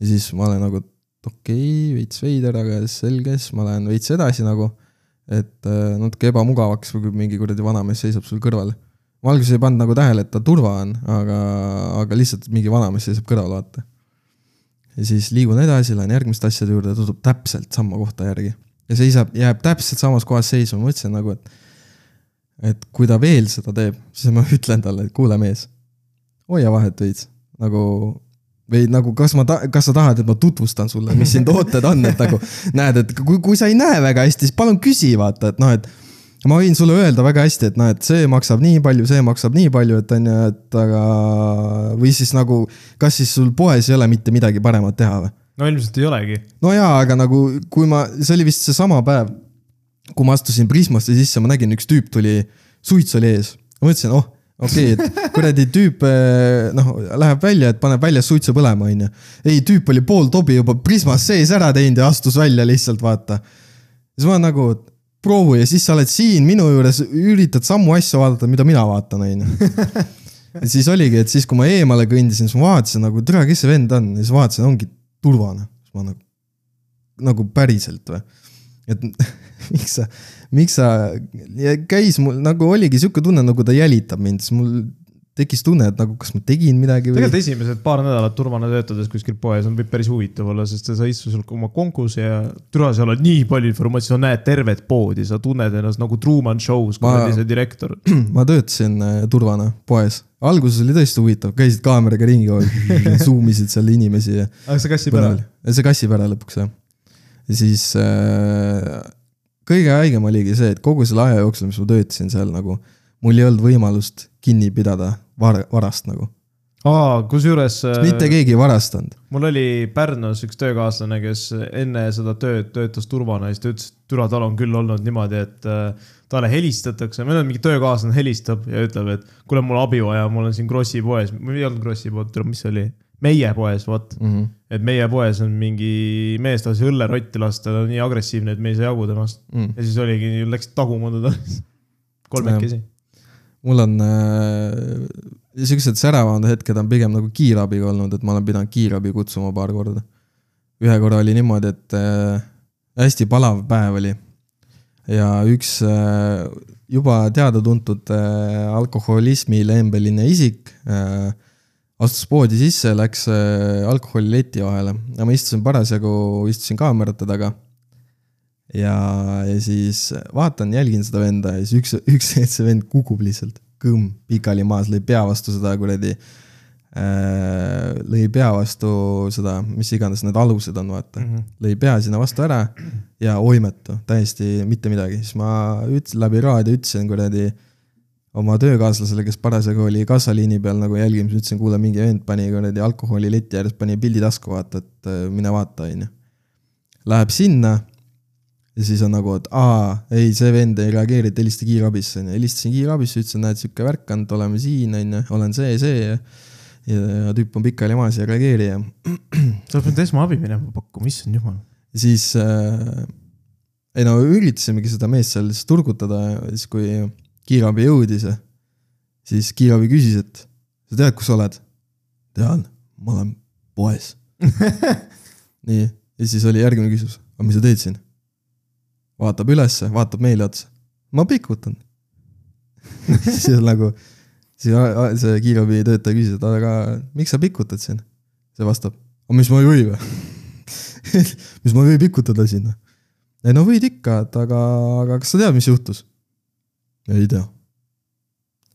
ja 0.00 0.06
siis 0.06 0.30
ma 0.36 0.48
olen 0.48 0.62
nagu, 0.64 0.80
et 0.82 1.26
okei 1.26 1.54
okay,, 1.58 1.94
veits 1.98 2.22
veider, 2.22 2.56
aga 2.60 2.80
selge, 2.90 3.38
siis 3.38 3.54
ma 3.56 3.68
lähen 3.68 3.88
veits 3.90 4.10
edasi 4.14 4.46
nagu. 4.46 4.70
et 5.28 5.66
äh, 5.70 5.94
natuke 6.00 6.28
ebamugavaks, 6.28 6.92
kui 6.92 7.14
mingi 7.14 7.40
kuradi 7.40 7.64
vanamees 7.64 8.04
seisab 8.04 8.26
sul 8.28 8.42
kõrval. 8.44 8.74
ma 9.22 9.32
alguses 9.32 9.56
ei 9.56 9.62
pannud 9.62 9.80
nagu 9.80 9.96
tähele, 9.96 10.26
et 10.26 10.30
ta 10.30 10.42
turva 10.44 10.76
on, 10.82 10.94
aga, 11.08 11.40
aga 12.02 12.20
lihtsalt 12.20 12.50
mingi 12.52 12.72
vanamees 12.72 13.08
seisab 13.10 13.26
kõrval, 13.28 13.58
vaata 13.58 13.84
ja 14.96 15.06
siis 15.06 15.30
liigun 15.34 15.58
edasi, 15.58 15.96
lähen 15.96 16.12
järgmiste 16.14 16.46
asjade 16.46 16.72
juurde, 16.72 16.94
ta 16.94 17.02
tuleb 17.02 17.20
täpselt 17.24 17.72
sama 17.72 17.98
kohta 17.98 18.28
järgi. 18.28 18.54
ja 18.88 18.96
seisab, 18.96 19.30
jääb 19.34 19.62
täpselt 19.62 19.98
samas 19.98 20.26
kohas 20.28 20.50
seisma, 20.52 20.78
ma 20.78 20.90
mõtlesin 20.90 21.14
nagu, 21.14 21.34
et 21.34 21.60
et 22.70 22.84
kui 22.94 23.08
ta 23.10 23.16
veel 23.20 23.48
seda 23.50 23.72
teeb, 23.74 23.96
siis 24.14 24.32
ma 24.32 24.44
ütlen 24.56 24.82
talle, 24.84 25.08
et 25.08 25.12
kuule 25.16 25.38
mees, 25.40 25.66
hoia 26.48 26.70
vahet 26.70 27.00
veits, 27.00 27.26
nagu 27.64 27.84
või 28.70 28.86
nagu 28.88 29.12
kas 29.16 29.34
ma 29.36 29.44
ta-, 29.48 29.64
kas 29.72 29.90
sa 29.90 29.96
tahad, 29.96 30.22
et 30.22 30.28
ma 30.28 30.36
tutvustan 30.40 30.88
sulle, 30.88 31.14
mis 31.18 31.34
siin 31.34 31.44
tooted 31.44 31.84
on, 31.84 32.00
et 32.08 32.20
nagu 32.20 32.40
näed, 32.76 33.02
et 33.02 33.12
kui, 33.20 33.40
kui 33.44 33.60
sa 33.60 33.68
ei 33.68 33.76
näe 33.78 34.00
väga 34.04 34.24
hästi, 34.24 34.48
siis 34.48 34.56
palun 34.56 34.80
küsi, 34.82 35.12
vaata, 35.20 35.52
et 35.52 35.60
noh, 35.60 35.74
et 35.76 35.88
ma 36.48 36.58
võin 36.60 36.76
sulle 36.76 36.96
öelda 36.96 37.24
väga 37.24 37.44
hästi, 37.44 37.70
et 37.72 37.78
noh, 37.80 37.92
et 37.92 38.04
see 38.04 38.26
maksab 38.30 38.64
nii 38.64 38.80
palju, 38.84 39.06
see 39.08 39.24
maksab 39.24 39.56
nii 39.56 39.70
palju, 39.74 40.00
et 40.00 40.16
on 40.16 40.28
ju, 40.30 40.40
et 40.50 40.78
aga 40.80 41.04
või 42.00 42.12
siis 42.16 42.34
nagu, 42.36 42.64
kas 43.00 43.20
siis 43.20 43.32
sul 43.36 43.52
poes 43.56 43.88
ei 43.88 43.96
ole 43.98 44.08
mitte 44.12 44.34
midagi 44.34 44.62
paremat 44.64 44.96
teha 45.00 45.22
või? 45.26 45.32
no 45.60 45.70
ilmselt 45.70 45.98
ei 46.00 46.08
olegi. 46.08 46.40
no 46.64 46.72
jaa, 46.74 46.92
aga 47.00 47.18
nagu 47.20 47.46
kui 47.72 47.88
ma, 47.90 48.04
see 48.20 48.34
oli 48.36 48.48
vist 48.48 48.64
seesama 48.66 49.00
päev, 49.06 49.30
kui 50.12 50.26
ma 50.26 50.36
astusin 50.36 50.68
Prismasse 50.70 51.14
sisse, 51.16 51.40
ma 51.40 51.52
nägin, 51.52 51.72
üks 51.76 51.88
tüüp 51.90 52.10
tuli, 52.12 52.40
suits 52.84 53.16
oli 53.20 53.36
ees. 53.36 53.54
ma 53.80 53.90
mõtlesin, 53.90 54.16
oh, 54.16 54.26
okei 54.62 54.92
okay,, 54.94 55.08
et 55.08 55.34
kuradi 55.34 55.66
tüüp 55.74 56.04
eh, 56.06 56.70
noh, 56.76 56.94
läheb 57.18 57.42
välja, 57.42 57.72
et 57.74 57.80
paneb 57.82 58.02
välja 58.02 58.22
suitsu 58.22 58.54
põlema, 58.56 58.88
onju. 58.90 59.10
ei, 59.44 59.60
tüüp 59.66 59.88
oli 59.90 60.04
pool 60.06 60.30
tobi 60.32 60.58
juba 60.60 60.76
Prismas 60.84 61.26
sees 61.26 61.50
ära 61.54 61.72
teinud 61.74 62.02
ja 62.02 62.08
astus 62.10 62.38
välja 62.38 62.66
lihtsalt, 62.68 63.02
vaata. 63.02 63.40
siis 64.14 64.28
ma 64.30 64.38
nagu, 64.42 64.68
proovi 65.24 65.62
ja 65.62 65.68
siis 65.68 65.86
sa 65.86 65.96
oled 65.96 66.10
siin 66.10 66.46
minu 66.46 66.68
juures, 66.70 67.00
üritad 67.08 67.66
samu 67.66 67.96
asju 67.96 68.20
vaadata, 68.22 68.50
mida 68.50 68.66
mina 68.68 68.84
vaatan, 68.88 69.24
onju. 69.26 70.04
ja 70.60 70.68
siis 70.70 70.88
oligi, 70.92 71.24
et 71.24 71.32
siis, 71.32 71.48
kui 71.50 71.58
ma 71.58 71.66
eemale 71.70 72.06
kõndisin, 72.10 72.50
siis 72.50 72.58
ma 72.60 72.76
vaatasin 72.76 73.02
nagu, 73.08 73.24
tere, 73.26 73.42
kes 73.48 73.64
see 73.64 73.72
vend 73.72 73.94
on 73.96 74.12
ja 74.14 74.22
siis 74.22 74.34
vaatasin, 74.36 74.68
ongi 74.70 74.88
turvane. 75.24 75.66
siis 75.82 75.98
ma 75.98 76.10
nagu, 76.12 76.20
nagu 77.30 77.48
päriselt 77.56 78.14
või? 78.14 78.22
et 78.90 79.02
miks 79.74 79.98
sa, 79.98 80.06
miks 80.54 80.76
sa, 80.80 80.88
käis 81.88 82.20
mul 82.22 82.42
nagu 82.44 82.68
oligi 82.74 83.00
sihuke 83.00 83.22
tunne, 83.24 83.44
nagu 83.46 83.64
ta 83.66 83.74
jälitab 83.76 84.20
mind, 84.22 84.44
siis 84.44 84.54
mul 84.56 84.84
tekkis 85.34 85.64
tunne, 85.66 85.88
et 85.90 85.98
nagu 85.98 86.14
kas 86.20 86.30
ma 86.34 86.40
tegin 86.46 86.76
midagi 86.78 87.10
või 87.10 87.18
tegelikult 87.18 87.40
esimesed 87.40 87.80
paar 87.82 88.04
nädalat 88.04 88.36
turvana 88.38 88.68
töötades 88.70 89.08
kuskil 89.10 89.34
poes 89.40 89.66
on 89.66 89.74
võib 89.74 89.88
päris 89.90 90.06
huvitav 90.10 90.46
olla, 90.52 90.66
sest 90.70 90.92
sa 90.94 91.08
istud 91.10 91.32
seal 91.32 91.42
oma 91.56 91.70
kongus 91.74 92.14
ja 92.20 92.44
türa, 92.74 92.92
seal 92.94 93.10
on 93.10 93.22
nii 93.24 93.42
palju 93.50 93.72
informatsiooni, 93.72 94.14
sa 94.14 94.28
näed 94.28 94.44
tervet 94.46 94.84
poodi, 94.90 95.26
sa 95.26 95.40
tunned 95.42 95.74
ennast 95.80 95.98
nagu 96.02 96.18
Truman 96.22 96.62
Show's, 96.62 97.00
kui 97.02 97.10
Ma- 97.10 97.24
oli 97.24 97.34
see 97.34 97.48
direktor. 97.50 97.96
ma 98.36 98.46
töötasin 98.46 98.94
äh, 99.02 99.16
turvana 99.32 99.72
poes, 99.90 100.20
alguses 100.44 100.84
oli 100.86 100.94
tõesti 101.00 101.22
huvitav, 101.24 101.56
käisid 101.58 101.82
kaameraga 101.82 102.30
ringi, 102.30 102.46
zoom 103.26 103.50
isid 103.50 103.74
seal 103.74 103.90
inimesi 103.90 104.38
ja 104.38 104.46
aga 104.68 104.78
see 104.78 104.94
kassib 104.94 105.18
ära. 105.18 105.34
see 105.66 105.88
kassib 105.90 106.14
ära 106.14 106.30
lõpuks 106.30 106.62
jah. 106.62 106.70
ja 107.50 107.58
siis 107.64 107.90
äh, 107.98 109.02
kõige 109.68 109.92
haigem 109.94 110.24
oligi 110.28 110.54
see, 110.58 110.74
et 110.74 110.82
kogu 110.84 111.06
selle 111.08 111.26
aja 111.28 111.42
jooksul, 111.42 111.70
mis 111.70 111.80
ma 111.80 111.88
töötasin 111.90 112.32
seal 112.32 112.52
nagu, 112.54 112.78
mul 113.24 113.40
ei 113.40 113.46
olnud 113.48 113.64
võimalust 113.64 114.28
kinni 114.44 114.70
pidada 114.74 115.14
var-, 115.40 115.64
varast 115.72 116.08
nagu. 116.10 116.28
aa, 116.84 117.22
kusjuures. 117.30 117.78
mitte 118.04 118.28
keegi 118.32 118.52
ei 118.52 118.60
varastanud. 118.60 119.14
mul 119.32 119.48
oli 119.50 119.66
Pärnus 119.94 120.44
üks 120.46 120.60
töökaaslane, 120.60 121.20
kes 121.22 121.46
enne 121.72 122.04
seda 122.12 122.36
tööd 122.40 122.74
töötas 122.76 123.08
turvana 123.10 123.48
ja 123.48 123.56
siis 123.56 123.64
ta 123.64 123.72
ütles, 123.72 123.88
et 123.92 124.12
türa, 124.12 124.28
tal 124.32 124.44
on 124.48 124.58
küll 124.60 124.80
olnud 124.82 125.04
niimoodi, 125.06 125.40
et 125.46 125.70
äh, 125.70 126.10
talle 126.28 126.50
helistatakse, 126.52 127.24
meil 127.24 127.40
on 127.40 127.48
mingi 127.48 127.62
töökaaslane 127.64 128.16
helistab 128.16 128.68
ja 128.70 128.84
ütleb, 128.84 129.16
et 129.16 129.40
kuule, 129.48 129.64
mul 129.64 129.80
abi 129.80 130.04
vaja, 130.04 130.28
mul 130.32 130.50
on 130.50 130.56
siin 130.56 130.68
Krossi 130.68 131.02
poes, 131.04 131.32
või 131.34 131.62
ei 131.62 131.68
olnud 131.70 131.82
Krossi 131.84 132.12
pood, 132.12 132.36
mis 132.48 132.64
see 132.64 132.72
oli? 132.74 132.86
Meie 133.22 133.52
poes, 133.54 133.86
vot. 133.86 134.16
Mm 134.20 134.32
-hmm. 134.32 134.48
et 134.70 134.82
meie 134.82 135.08
poes 135.08 135.40
on 135.44 135.52
mingi 135.58 136.38
mees 136.40 136.62
tahtis 136.62 136.82
õllerotti 136.88 137.38
lasta, 137.38 137.70
ta 137.70 137.84
on 137.84 137.92
nii 137.92 138.00
agressiivne, 138.00 138.52
et 138.52 138.58
me 138.58 138.72
ei 138.72 138.76
saa 138.80 138.90
jagu 138.90 139.06
temast. 139.06 139.42
Mm. 139.52 139.70
ja 139.76 139.82
siis 139.82 139.98
oligi, 139.98 140.32
läksid 140.50 140.74
taguma 140.74 141.10
teda 141.14 141.32
kolmekesi. 142.34 142.80
mul 143.62 143.78
on 143.78 144.00
äh, 144.00 145.64
siuksed 145.64 145.96
säravamad 145.96 146.48
hetked 146.48 146.76
on 146.76 146.88
pigem 146.88 147.12
nagu 147.12 147.30
kiirabiga 147.30 147.88
olnud, 147.92 148.14
et 148.14 148.22
ma 148.22 148.32
olen 148.32 148.44
pidanud 148.44 148.68
kiirabi 148.68 149.12
kutsuma 149.12 149.52
paar 149.52 149.72
korda. 149.72 150.02
ühe 150.84 150.98
korra 151.00 151.22
oli 151.22 151.34
niimoodi, 151.34 151.72
et 151.72 151.94
äh, 151.94 152.42
hästi 152.98 153.26
palav 153.26 153.64
päev 153.68 154.00
oli 154.00 154.14
ja 155.10 155.28
üks 155.48 155.78
äh, 155.84 156.44
juba 156.88 157.24
teada-tuntud 157.34 158.10
äh, 158.12 158.68
alkoholismi 158.76 159.62
lembeline 159.66 160.26
isik 160.28 160.72
äh, 160.88 161.32
astus 162.02 162.26
poodi 162.30 162.58
sisse, 162.58 162.90
läks 162.96 163.28
äh, 163.30 163.84
alkoholileti 163.90 164.64
vahele 164.64 164.96
ja 165.16 165.26
ma 165.26 165.34
istusin 165.34 165.62
parasjagu, 165.66 166.14
istusin 166.50 166.78
kaamerate 166.80 167.26
taga 167.28 167.52
ja, 168.74 168.94
ja 169.46 169.58
siis 169.62 170.08
vaatan, 170.34 170.74
jälgin 170.74 171.04
seda 171.06 171.22
venda 171.22 171.54
ja 171.58 171.66
siis 171.66 171.82
üks, 171.82 171.98
üks 172.10 172.32
hetk 172.38 172.52
see 172.56 172.66
vend 172.66 172.88
kukub 172.90 173.22
lihtsalt, 173.24 173.60
kõmm, 173.82 174.10
pikali 174.30 174.66
maas, 174.66 174.90
lõi 174.90 175.02
pea 175.06 175.22
vastu 175.28 175.54
seda 175.54 175.74
kuradi 175.78 176.14
äh,, 176.14 177.92
lõi 178.02 178.26
pea 178.32 178.50
vastu 178.56 178.90
seda, 179.34 179.60
mis 179.66 179.92
iganes 179.94 180.24
need 180.26 180.38
alused 180.40 180.76
on, 180.80 180.90
vaata 180.96 181.22
mm. 181.22 181.28
-hmm. 181.28 181.46
lõi 181.66 181.76
pea 181.78 181.98
sinna 182.02 182.22
vastu 182.22 182.46
ära 182.46 182.64
ja 183.22 183.38
oimetu, 183.38 184.00
täiesti 184.08 184.64
mitte 184.66 184.90
midagi, 184.90 185.22
siis 185.22 185.38
ma 185.38 185.52
ütlesin 185.86 186.26
läbi 186.26 186.42
raadio, 186.42 186.74
ütlesin 186.80 187.06
kuradi 187.10 187.52
oma 188.34 188.56
töökaaslasele, 188.58 189.24
kes 189.26 189.38
parasjagu 189.42 189.86
oli 189.86 190.02
kassaliini 190.08 190.58
peal 190.62 190.80
nagu 190.82 190.98
jälgimas, 190.98 191.36
ütlesin, 191.38 191.58
kuule, 191.60 191.78
mingi 191.82 192.02
vend 192.02 192.24
pani 192.26 192.48
kuradi 192.50 192.82
alkoholi 192.82 193.30
leti 193.30 193.60
ääres, 193.60 193.76
pani 193.78 193.96
pildi 194.00 194.22
tasku, 194.24 194.54
vaata, 194.56 194.82
et 194.82 195.10
äh, 195.10 195.26
mine 195.30 195.52
vaata, 195.54 195.86
onju. 195.86 196.08
Läheb 197.10 197.34
sinna 197.34 197.76
ja 198.74 198.86
siis 198.88 199.04
on 199.06 199.14
nagu, 199.14 199.36
et 199.38 199.46
aa, 199.54 200.00
ei, 200.16 200.32
see 200.34 200.50
vend 200.54 200.80
ei 200.82 200.90
reageeri, 200.94 201.30
et 201.30 201.38
helista 201.38 201.68
kiirabisse, 201.68 202.24
onju. 202.24 202.34
helistasin 202.34 202.74
kiirabisse, 202.74 203.22
ütlesin, 203.22 203.46
näed, 203.46 203.60
sihuke 203.60 203.86
värk 203.86 204.10
on, 204.16 204.26
et 204.26 204.34
oleme 204.38 204.58
siin, 204.62 204.98
onju, 204.98 205.22
olen 205.38 205.54
see, 205.54 205.78
see 205.82 206.00
ja 206.00 206.18
ja, 206.90 207.32
tüüp 207.36 207.54
on 207.56 207.64
pikali 207.64 207.96
maas 207.96 208.18
ja 208.18 208.26
ei 208.26 208.30
reageeri 208.34 208.66
ja 208.68 208.78
sa 209.70 209.78
oleks 209.78 209.86
pidanud 209.86 210.02
esmaabi 210.04 210.36
minema 210.40 210.72
pakkuma, 210.74 211.08
issand 211.08 211.38
jumal. 211.38 211.56
siis 211.96 212.32
äh, 212.36 213.06
ei 213.96 214.04
no 214.04 214.18
üritasimegi 214.20 214.90
seda 214.92 215.08
meest 215.08 215.36
seal 215.36 215.48
siis 215.52 215.64
turgutada 215.70 216.20
siis, 216.50 216.66
kui 216.68 216.90
kiirabi 217.48 217.86
jõudis, 217.86 218.26
siis 219.28 219.52
kiirabi 219.56 219.88
küsis, 219.92 220.20
et 220.22 220.44
sa 220.90 220.98
tead, 221.00 221.14
kus 221.18 221.30
sa 221.30 221.36
oled? 221.38 221.60
tean, 222.34 222.64
ma 222.98 223.12
olen 223.14 223.28
poes. 223.78 224.14
nii, 225.68 225.84
ja 226.18 226.26
siis 226.26 226.42
oli 226.50 226.64
järgmine 226.64 226.90
küsimus, 226.90 227.20
aga 227.36 227.46
mis 227.46 227.58
sa 227.58 227.62
teed 227.64 227.82
siin? 227.82 227.98
vaatab 229.22 229.52
ülesse, 229.54 229.86
vaatab 229.94 230.24
meile 230.24 230.48
otsa. 230.48 230.66
ma 231.14 231.26
pikutan. 231.30 231.76
siis 233.24 233.60
nagu, 233.62 233.92
siis 234.58 234.74
see 235.22 235.36
kiirabi 235.44 235.84
töötaja 235.86 236.18
küsis, 236.18 236.38
et 236.38 236.48
aga 236.48 236.74
miks 237.14 237.34
sa 237.34 237.40
pikutad 237.42 237.82
siin? 237.82 238.02
see 238.58 238.66
vastab, 238.66 238.96
aga 239.28 239.38
mis 239.38 239.52
ma 239.52 239.62
ei 239.62 239.70
või 239.70 239.86
või? 239.92 240.14
mis 241.64 241.76
ma 241.76 241.84
ei 241.84 241.94
või 241.94 242.02
pikutada 242.08 242.48
siin 242.50 242.72
ei 243.44 243.52
no 243.52 243.64
võid 243.66 243.84
ikka, 243.84 244.22
et 244.24 244.36
aga, 244.40 244.58
aga 245.04 245.20
kas 245.20 245.34
sa 245.34 245.40
tead, 245.40 245.54
mis 245.56 245.68
juhtus? 245.68 246.02
Ei 247.08 247.26
tea. 247.28 247.44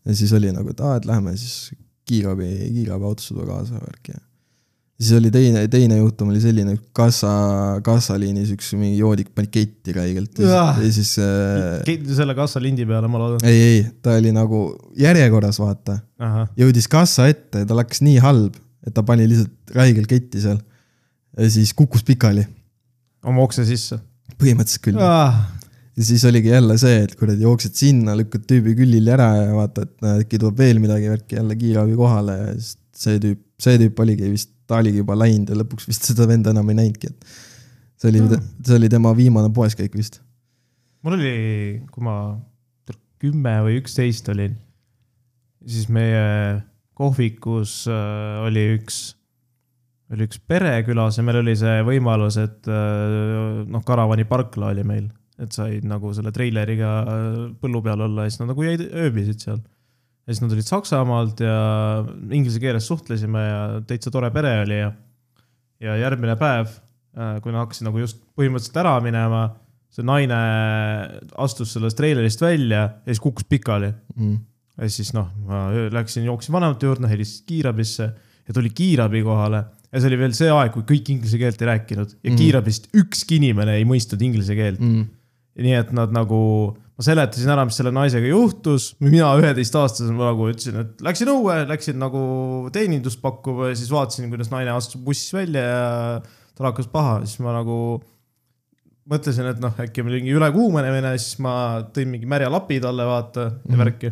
ja 0.05 0.15
siis 0.15 0.33
oli 0.33 0.51
nagu, 0.53 0.69
et 0.73 0.81
aa, 0.85 0.97
et 0.99 1.05
lähme 1.09 1.35
siis 1.37 1.71
kiirabi, 2.09 2.49
kiirabiautosse 2.73 3.33
tule 3.33 3.47
kaasa 3.49 3.81
värki 3.81 4.15
ja 4.15 4.21
siis 4.99 5.15
oli 5.15 5.31
teine, 5.31 5.63
teine 5.71 5.97
juhtum 5.97 6.31
oli 6.33 6.41
selline, 6.43 6.75
kassa, 6.95 7.29
kassaliinis 7.85 8.51
üks 8.55 8.73
mingi 8.75 8.99
joodik 8.99 9.31
pani 9.35 9.47
ketti 9.51 9.95
räigelt 9.95 10.41
ja 10.43 10.65
ja 10.75 10.91
siis 10.91 11.13
äh, 11.23 12.09
selle 12.17 12.35
kassalindi 12.37 12.87
peale, 12.89 13.07
ma 13.11 13.21
loodan. 13.21 13.45
ei, 13.47 13.61
ei, 13.69 13.85
ta 14.03 14.17
oli 14.19 14.33
nagu 14.35 14.63
järjekorras, 14.99 15.61
vaata, 15.61 15.99
jõudis 16.59 16.89
kassa 16.91 17.29
ette 17.31 17.63
ja 17.63 17.69
tal 17.69 17.79
hakkas 17.83 18.03
nii 18.05 18.19
halb, 18.23 18.59
et 18.85 18.95
ta 18.95 19.05
pani 19.07 19.27
lihtsalt 19.29 19.75
räigelt 19.77 20.11
ketti 20.11 20.43
seal. 20.43 20.59
ja 21.37 21.49
siis 21.53 21.71
kukkus 21.77 22.03
pikali, 22.03 22.43
oma 23.23 23.47
ukse 23.47 23.65
sisse 23.69 24.01
põhimõtteliselt 24.39 24.83
küll. 24.89 24.99
ah,. 25.03 25.39
Ja 25.99 26.05
siis 26.07 26.23
oligi 26.29 26.53
jälle 26.53 26.77
see, 26.79 27.01
et 27.03 27.15
kuradi 27.19 27.43
jooksed 27.43 27.75
sinna, 27.75 28.15
lükkad 28.15 28.45
tüübi 28.47 28.75
külili 28.77 29.12
ära 29.12 29.33
ja 29.35 29.49
vaata, 29.51 29.83
et 29.83 30.05
näed, 30.05 30.23
äkki 30.23 30.39
tuleb 30.39 30.62
veel 30.62 30.79
midagi, 30.79 31.09
värki 31.12 31.35
jälle 31.35 31.57
kiirabi 31.59 31.97
kohale 31.99 32.38
ja 32.38 32.53
siis 32.55 32.77
see 32.99 33.19
tüüp, 33.23 33.41
see 33.59 33.81
tüüp 33.83 33.99
oligi 34.05 34.31
vist, 34.31 34.53
ta 34.69 34.79
oligi 34.79 35.03
juba 35.03 35.17
läinud 35.19 35.51
ja 35.51 35.59
lõpuks 35.59 35.89
vist 35.89 36.07
seda 36.07 36.27
venda 36.29 36.53
enam 36.55 36.71
ei 36.71 36.79
näinudki, 36.79 37.12
et 37.12 37.99
see 37.99 38.13
oli, 38.13 38.23
see 38.63 38.79
oli 38.79 38.91
tema 38.91 39.12
viimane 39.17 39.51
poeskäik 39.55 39.97
vist. 39.99 40.21
mul 41.03 41.19
oli, 41.19 41.35
kui 41.91 42.07
ma 42.07 42.15
kümme 43.19 43.57
või 43.65 43.79
üksteist 43.81 44.31
olin, 44.31 44.55
siis 45.67 45.89
meie 45.91 46.59
kohvikus 46.95 47.81
äh, 47.91 48.39
oli 48.47 48.63
üks, 48.77 49.01
oli 50.13 50.27
üks 50.27 50.39
pere 50.47 50.77
külas 50.88 51.19
ja 51.19 51.27
meil 51.27 51.41
oli 51.41 51.55
see 51.59 51.81
võimalus, 51.88 52.39
et 52.39 52.71
äh, 52.71 53.65
noh, 53.67 53.83
karavani 53.88 54.23
parkla 54.29 54.71
oli 54.71 54.88
meil, 54.88 55.09
et 55.39 55.56
said 55.56 55.86
nagu 55.88 56.12
selle 56.13 56.32
treileriga 56.36 56.89
äh, 57.04 57.28
põllu 57.62 57.82
peal 57.86 58.02
olla 58.08 58.25
ja 58.25 58.32
siis 58.34 58.41
nad 58.41 58.52
nagu 58.52 58.63
jäid, 58.65 58.82
ööbisid 58.91 59.39
seal. 59.45 59.62
ja 60.28 60.34
siis 60.34 60.41
nad 60.43 60.52
olid 60.58 60.67
Saksamaalt 60.67 61.39
ja 61.45 61.56
inglise 62.36 62.60
keeles 62.60 62.88
suhtlesime 62.88 63.39
ja 63.45 63.62
täitsa 63.88 64.12
tore 64.12 64.30
pere 64.36 64.52
oli 64.65 64.78
ja, 64.82 64.91
ja 65.82 65.95
järgmine 66.04 66.36
päev, 66.39 66.75
kui 67.41 67.52
nad 67.52 67.63
hakkasid 67.65 67.88
nagu 67.88 67.99
just 68.04 68.19
põhimõtteliselt 68.38 68.78
ära 68.84 68.97
minema 69.04 69.41
see 69.89 70.06
naine 70.06 70.38
astus 71.41 71.71
sellest 71.73 71.97
treilerist 71.97 72.41
välja 72.43 72.82
ja 72.84 73.10
siis 73.10 73.21
kukkus 73.23 73.47
pikali. 73.49 73.89
Mm. 74.19 74.38
ja 74.80 74.89
siis 74.91 75.10
noh, 75.17 75.28
ma 75.47 75.65
läksin, 75.91 76.28
jooksin 76.30 76.54
vanemate 76.56 76.86
juurde, 76.88 77.10
helistasin 77.10 77.47
kiirabisse 77.49 78.06
ja 78.47 78.54
tuli 78.56 78.69
kiirabi 78.75 79.23
kohale. 79.25 79.63
ja 79.91 79.99
see 79.99 80.12
oli 80.12 80.19
veel 80.21 80.36
see 80.38 80.49
aeg, 80.54 80.71
kui 80.75 80.86
kõik 80.91 81.10
inglise 81.15 81.39
keelt 81.41 81.62
ei 81.63 81.67
rääkinud 81.71 82.13
ja 82.19 82.30
Mhm. 82.30 82.38
kiirabist 82.38 82.88
ükski 82.93 83.39
inimene 83.41 83.80
ei 83.80 83.88
mõistnud 83.89 84.21
inglise 84.21 84.56
keelt. 84.56 84.80
Mm. 84.80 85.08
Nii 85.60 85.76
et 85.80 85.89
nad 85.95 86.12
nagu, 86.15 86.39
ma 86.98 87.04
seletasin 87.06 87.52
ära, 87.54 87.65
mis 87.67 87.78
selle 87.80 87.91
naisega 87.95 88.28
juhtus, 88.32 88.93
mina 89.04 89.32
üheteistaastasena 89.39 90.30
nagu 90.32 90.48
ütlesin, 90.52 90.80
et 90.84 91.02
läksin 91.06 91.32
õue, 91.34 91.58
läksin 91.69 92.00
nagu 92.02 92.22
teenindust 92.76 93.22
pakkuma 93.24 93.72
ja 93.72 93.80
siis 93.80 93.91
vaatasin, 93.93 94.30
kuidas 94.32 94.52
naine 94.54 94.72
astus 94.76 95.02
bussist 95.04 95.36
välja 95.36 95.63
ja 95.65 95.84
tal 96.56 96.69
hakkas 96.72 96.88
paha, 96.91 97.19
siis 97.26 97.39
ma 97.43 97.54
nagu 97.56 97.76
mõtlesin, 99.10 99.48
et 99.50 99.62
noh, 99.63 99.74
äkki 99.82 100.04
on 100.04 100.10
mingi 100.12 100.34
ülekuumenemine, 100.38 101.13
siis 101.22 101.39
ma 101.43 101.54
tõin 101.95 102.12
mingi 102.12 102.28
märja 102.30 102.50
lapi 102.54 102.80
talle, 102.84 103.06
vaata 103.10 103.45
ja 103.50 103.76
Mhm. 103.76 103.80
värki. 103.84 104.12